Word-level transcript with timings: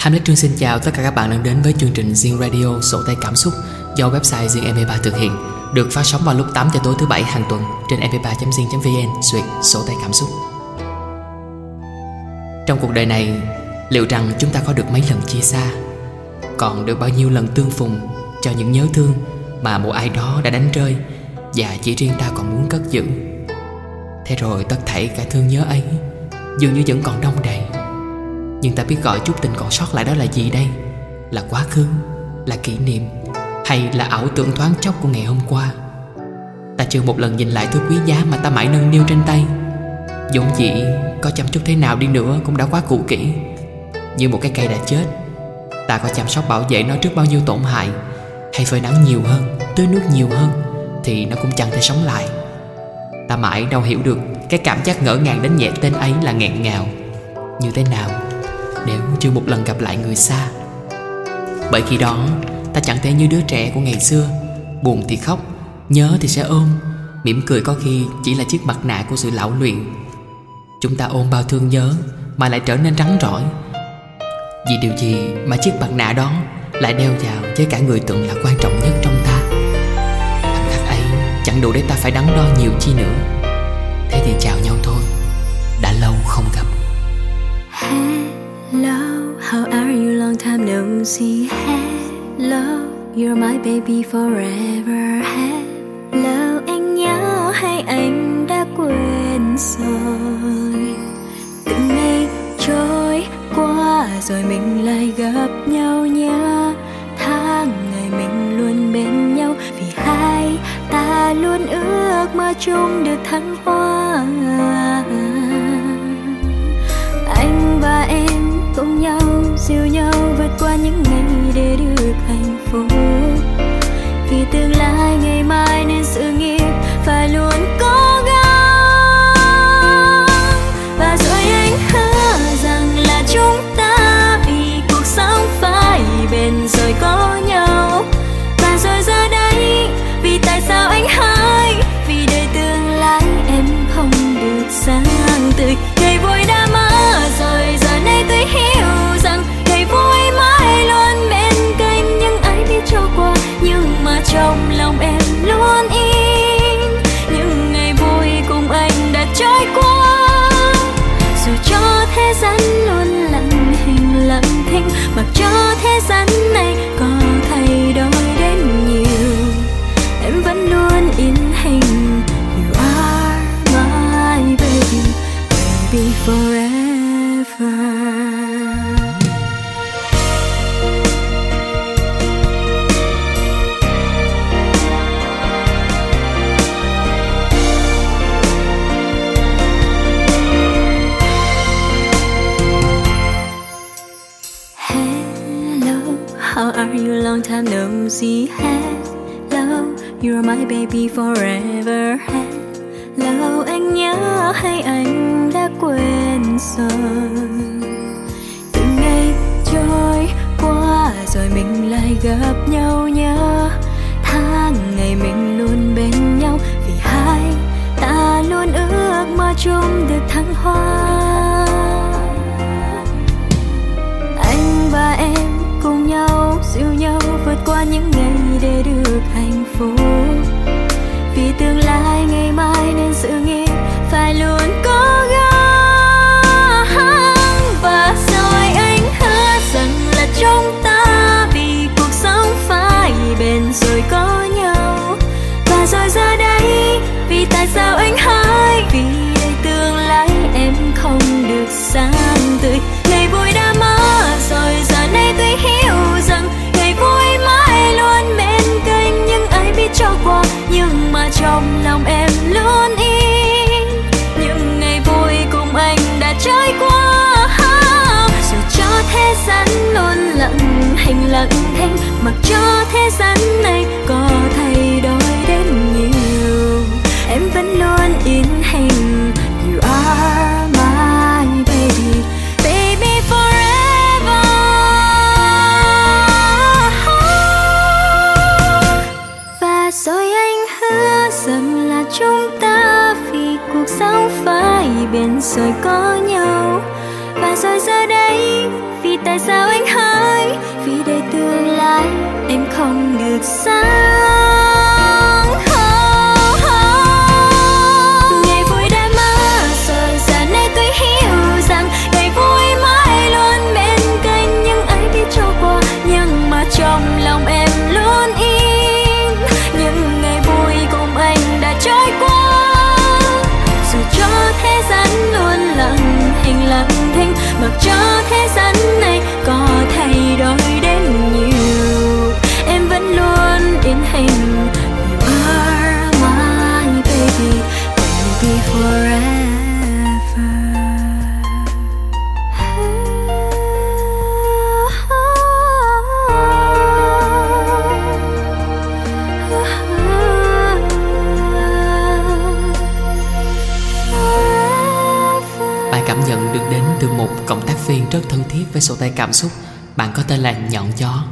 Hamlet 0.00 0.24
Trương 0.24 0.36
xin 0.36 0.50
chào 0.58 0.78
tất 0.78 0.90
cả 0.94 1.02
các 1.02 1.14
bạn 1.14 1.30
đang 1.30 1.42
đến 1.42 1.62
với 1.62 1.72
chương 1.72 1.90
trình 1.94 2.12
Zing 2.12 2.38
Radio 2.38 2.80
Sổ 2.80 3.02
tay 3.06 3.16
cảm 3.20 3.36
xúc 3.36 3.54
do 3.96 4.08
website 4.08 4.46
Zing 4.46 4.74
MP3 4.74 4.98
thực 5.02 5.16
hiện 5.16 5.36
được 5.74 5.88
phát 5.92 6.02
sóng 6.02 6.20
vào 6.24 6.34
lúc 6.34 6.46
8 6.54 6.68
giờ 6.74 6.80
tối 6.84 6.94
thứ 6.98 7.06
bảy 7.06 7.22
hàng 7.22 7.44
tuần 7.48 7.62
trên 7.90 8.00
mp3.zing.vn 8.00 9.22
duyệt 9.32 9.44
sổ 9.62 9.82
tay 9.86 9.96
cảm 10.02 10.12
xúc. 10.12 10.28
Trong 12.66 12.78
cuộc 12.80 12.90
đời 12.94 13.06
này, 13.06 13.40
liệu 13.88 14.06
rằng 14.08 14.32
chúng 14.38 14.50
ta 14.50 14.60
có 14.66 14.72
được 14.72 14.90
mấy 14.92 15.02
lần 15.10 15.20
chia 15.26 15.40
xa? 15.40 15.70
Còn 16.56 16.86
được 16.86 17.00
bao 17.00 17.08
nhiêu 17.08 17.30
lần 17.30 17.48
tương 17.48 17.70
phùng 17.70 18.00
cho 18.42 18.50
những 18.58 18.72
nhớ 18.72 18.86
thương 18.94 19.12
mà 19.62 19.78
một 19.78 19.90
ai 19.90 20.08
đó 20.08 20.40
đã 20.44 20.50
đánh 20.50 20.68
rơi 20.72 20.96
và 21.54 21.76
chỉ 21.82 21.94
riêng 21.94 22.12
ta 22.18 22.30
còn 22.34 22.50
muốn 22.50 22.68
cất 22.68 22.90
giữ? 22.90 23.04
Thế 24.26 24.36
rồi 24.36 24.64
tất 24.64 24.78
thảy 24.86 25.06
cả 25.06 25.24
thương 25.30 25.48
nhớ 25.48 25.64
ấy 25.68 25.82
dường 26.58 26.74
như 26.74 26.82
vẫn 26.86 27.02
còn 27.02 27.20
đông 27.20 27.42
đầy 27.42 27.79
nhưng 28.62 28.74
ta 28.74 28.84
biết 28.84 28.96
gọi 29.02 29.20
chút 29.24 29.42
tình 29.42 29.52
còn 29.56 29.70
sót 29.70 29.94
lại 29.94 30.04
đó 30.04 30.14
là 30.14 30.24
gì 30.24 30.50
đây? 30.50 30.66
Là 31.30 31.42
quá 31.50 31.64
khứ? 31.70 31.86
Là 32.46 32.56
kỷ 32.56 32.78
niệm? 32.78 33.08
Hay 33.66 33.90
là 33.92 34.04
ảo 34.04 34.28
tưởng 34.28 34.52
thoáng 34.56 34.72
chốc 34.80 34.94
của 35.02 35.08
ngày 35.08 35.24
hôm 35.24 35.38
qua? 35.48 35.72
Ta 36.78 36.84
chưa 36.84 37.02
một 37.02 37.18
lần 37.18 37.36
nhìn 37.36 37.48
lại 37.48 37.68
thứ 37.72 37.80
quý 37.88 37.96
giá 38.06 38.24
Mà 38.30 38.36
ta 38.36 38.50
mãi 38.50 38.68
nâng 38.72 38.90
niu 38.90 39.04
trên 39.08 39.18
tay. 39.26 39.44
Giống 40.32 40.50
dĩ, 40.56 40.72
có 41.22 41.30
chăm 41.30 41.48
chút 41.48 41.60
thế 41.64 41.76
nào 41.76 41.96
đi 41.96 42.06
nữa 42.06 42.40
Cũng 42.44 42.56
đã 42.56 42.66
quá 42.70 42.80
cũ 42.88 43.00
kỹ. 43.08 43.32
Như 44.16 44.28
một 44.28 44.38
cái 44.42 44.52
cây 44.54 44.68
đã 44.68 44.76
chết, 44.86 45.04
Ta 45.88 45.98
có 45.98 46.08
chăm 46.08 46.28
sóc 46.28 46.48
bảo 46.48 46.62
vệ 46.68 46.82
nó 46.82 46.96
trước 46.96 47.10
bao 47.14 47.24
nhiêu 47.24 47.40
tổn 47.46 47.58
hại. 47.62 47.88
Hay 48.54 48.64
phơi 48.64 48.80
nắng 48.80 49.04
nhiều 49.04 49.20
hơn, 49.24 49.58
Tưới 49.76 49.86
nước 49.86 50.02
nhiều 50.12 50.28
hơn, 50.30 50.50
Thì 51.04 51.26
nó 51.26 51.36
cũng 51.36 51.50
chẳng 51.56 51.70
thể 51.70 51.80
sống 51.80 52.04
lại. 52.04 52.28
Ta 53.28 53.36
mãi 53.36 53.66
đâu 53.70 53.80
hiểu 53.80 53.98
được 54.04 54.18
Cái 54.48 54.60
cảm 54.64 54.78
giác 54.84 55.02
ngỡ 55.02 55.16
ngàng 55.16 55.42
đến 55.42 55.56
nhẹ 55.56 55.70
tên 55.80 55.92
ấy 55.92 56.12
là 56.22 56.32
nghẹn 56.32 56.62
ngào. 56.62 56.86
Như 57.60 57.70
thế 57.74 57.84
nào? 57.90 58.29
Nếu 58.86 59.00
chưa 59.20 59.30
một 59.30 59.42
lần 59.46 59.64
gặp 59.64 59.80
lại 59.80 59.96
người 59.96 60.16
xa. 60.16 60.48
Bởi 61.72 61.82
khi 61.88 61.96
đó 61.96 62.26
ta 62.74 62.80
chẳng 62.80 62.98
thể 63.02 63.12
như 63.12 63.26
đứa 63.26 63.40
trẻ 63.40 63.70
của 63.74 63.80
ngày 63.80 64.00
xưa 64.00 64.28
Buồn 64.82 65.04
thì 65.08 65.16
khóc, 65.16 65.38
nhớ 65.88 66.18
thì 66.20 66.28
sẽ 66.28 66.42
ôm 66.42 66.68
Mỉm 67.24 67.42
cười 67.46 67.60
có 67.60 67.74
khi 67.84 68.04
chỉ 68.24 68.34
là 68.34 68.44
chiếc 68.44 68.64
mặt 68.64 68.84
nạ 68.84 69.04
của 69.10 69.16
sự 69.16 69.30
lão 69.30 69.52
luyện. 69.58 69.84
Chúng 70.80 70.96
ta 70.96 71.06
ôm 71.06 71.30
bao 71.30 71.42
thương 71.42 71.68
nhớ 71.68 71.94
mà 72.36 72.48
lại 72.48 72.60
trở 72.60 72.76
nên 72.76 72.96
trắng 72.96 73.18
rỏi. 73.20 73.42
Vì 74.68 74.74
điều 74.82 74.96
gì 74.96 75.16
mà 75.46 75.56
chiếc 75.56 75.72
mặt 75.80 75.88
nạ 75.92 76.12
đó 76.12 76.32
lại 76.72 76.94
đeo 76.94 77.12
vào 77.12 77.42
với 77.56 77.66
cả 77.66 77.78
người 77.78 78.00
tưởng 78.00 78.28
là 78.28 78.34
quan 78.44 78.54
trọng 78.60 78.80
nhất 78.80 78.92
trong 79.02 79.14
ta? 79.24 79.40
Thằng 80.42 80.68
khắc 80.70 80.88
ấy 80.88 81.00
chẳng 81.44 81.60
đủ 81.60 81.72
để 81.72 81.82
ta 81.88 81.94
phải 81.94 82.10
đắn 82.10 82.26
đo 82.36 82.44
nhiều 82.58 82.72
chi 82.80 82.92
nữa. 82.96 83.14
Thế 84.10 84.22
thì 84.24 84.34
chào 84.40 84.56
nhau 84.64 84.76
thôi. 84.82 85.02
Đã 85.82 85.92
lâu 86.00 86.14
không 86.26 86.44
gặp. 86.56 86.66
Hello, 88.72 89.34
how 89.40 89.64
are 89.64 89.90
you? 89.90 90.12
Long 90.12 90.36
time 90.36 90.64
no 90.64 91.02
see. 91.02 91.48
Hello, 92.38 92.86
you're 93.16 93.34
my 93.34 93.58
baby 93.58 94.04
forever. 94.04 95.24
Hello, 96.12 96.60
anh 96.66 96.94
nhớ 96.94 97.50
hay 97.54 97.80
anh 97.80 98.46
đã 98.48 98.66
quên 98.76 99.56
rồi? 99.58 100.94
Từng 101.64 101.88
ngày 101.88 102.28
trôi 102.58 103.26
qua 103.56 104.08
rồi 104.20 104.42
mình 104.48 104.86
lại 104.86 105.12
gặp 105.16 105.48
nhau 105.66 106.06
nhớ 106.06 106.74
tháng 107.18 107.72
ngày 107.92 108.10
mình 108.10 108.58
luôn 108.58 108.92
bên 108.92 109.34
nhau 109.34 109.54
vì 109.80 109.86
hai 109.96 110.58
ta 110.90 111.32
luôn 111.32 111.66
ước 111.66 112.26
mơ 112.34 112.52
chung 112.60 113.04
được 113.04 113.18
thăng 113.24 113.56
hoa 113.64 114.24
anh 117.40 117.78
và 117.82 118.06
em 118.08 118.39
cùng 118.80 119.00
nhau, 119.00 119.20
dìu 119.56 119.86
nhau 119.86 120.12
vượt 120.38 120.50
qua 120.58 120.76
những 120.76 121.02
ngày 121.02 121.52
để 121.54 121.76
được 121.76 122.14
hạnh 122.28 122.58
phúc. 122.66 122.86
Vì 124.30 124.44
tương 124.52 124.76
lai 124.76 125.16
ngày 125.22 125.42
mai 125.42 125.84
nên 125.84 126.04
sự 126.04 126.32
nghiệp 126.38 126.59
cho 166.08 166.49
Long 197.40 197.64
time 197.64 197.64
no 197.64 198.08
see. 198.08 198.46
Hello, 199.50 199.96
you're 200.20 200.42
my 200.42 200.62
baby 200.66 201.08
forever. 201.08 202.18
Hello, 203.16 203.64
anh 203.66 203.94
nhớ 203.94 204.52
hay 204.54 204.80
anh 204.80 205.50
đã 205.54 205.70
quên 205.80 206.58
rồi? 206.58 206.90
Từng 208.72 208.96
ngày 208.96 209.34
trôi 209.64 210.28
qua 210.62 211.12
rồi 211.26 211.48
mình 211.54 211.90
lại 211.90 212.16
gặp 212.22 212.54
nhau 212.68 213.08
nhớ 213.08 213.70
tháng 214.22 214.74
ngày 214.96 215.16
mình 215.16 215.58
luôn 215.58 215.94
bên 215.96 216.38
nhau 216.38 216.58
vì 216.86 216.92
hai 216.98 217.42
ta 218.00 218.42
luôn 218.48 218.72
ước 218.72 219.24
mơ 219.36 219.52
chung 219.56 220.06
được 220.08 220.22
thăng 220.28 220.54
hoa 220.54 221.66
anh 224.42 224.88
và 224.92 225.12
em 225.18 225.48
cùng 225.82 226.06
nhau 226.06 226.59
dìu 226.80 226.92
nhau 226.92 227.18
vượt 227.44 227.56
qua 227.66 227.84
những 227.84 228.10
ngày 228.10 228.58
để 228.62 228.82
được 228.84 229.20
hạnh 229.34 229.64
phúc. 229.78 230.00
Vì 231.34 231.52
tương 231.58 231.78
lai 231.78 232.24
ngày 232.30 232.52
mai 232.52 232.92
nên 232.96 233.14
sự 233.14 233.28
nghiệp 233.28 233.68
phải 234.10 234.34
luôn 234.34 234.60
cố 234.84 235.28
gắng. 235.30 236.46
Và 237.82 238.14
rồi 238.28 238.66
anh 238.76 239.00
hứa 239.20 239.60
rằng 239.74 239.90
là 240.16 240.26
trong 240.40 240.79
lặng 271.40 271.74
thinh 271.78 271.96
mặc 272.24 272.34
cho 272.42 272.84
thế 272.92 273.10
gian 273.18 273.38
này 273.62 273.86
có 274.06 274.30
thay 274.56 275.00
đổi 275.02 275.22
đến 275.48 275.92
nhiều. 275.96 276.84
Em 277.28 277.50
vẫn 277.54 277.78
luôn 277.78 278.18
in 278.24 278.44
hình, 278.72 279.32
you 279.66 279.80
are 279.82 280.66
my 280.72 281.46
baby 281.66 282.22
baby 282.64 283.20
forever. 283.30 284.44
Và 289.60 289.90
rồi 290.04 290.32
anh 290.32 290.66
hứa 290.80 291.30
rằng 291.46 291.88
là 291.88 292.04
chúng 292.18 292.50
ta 292.60 293.14
vì 293.32 293.56
cuộc 293.72 293.88
sống 293.98 294.30
phải 294.44 294.88
bền 295.12 295.40
rồi 295.40 295.72
có 295.84 296.18
nhau. 296.28 296.82
Và 297.34 297.56
rồi 297.62 297.80
giờ 297.80 298.06
đây, 298.06 298.68
vì 299.02 299.16
tại 299.24 299.38
sao 299.38 299.69
không 303.30 303.38
được 303.38 304.09
rất 358.10 358.20
thân 358.28 358.42
thiết 358.48 358.64
với 358.72 358.82
sổ 358.82 358.94
tay 358.94 359.12
cảm 359.16 359.32
xúc. 359.32 359.50
Bạn 359.96 360.12
có 360.14 360.22
tên 360.28 360.40
là 360.40 360.52
Nhọn 360.52 360.86
Gió 360.96 361.24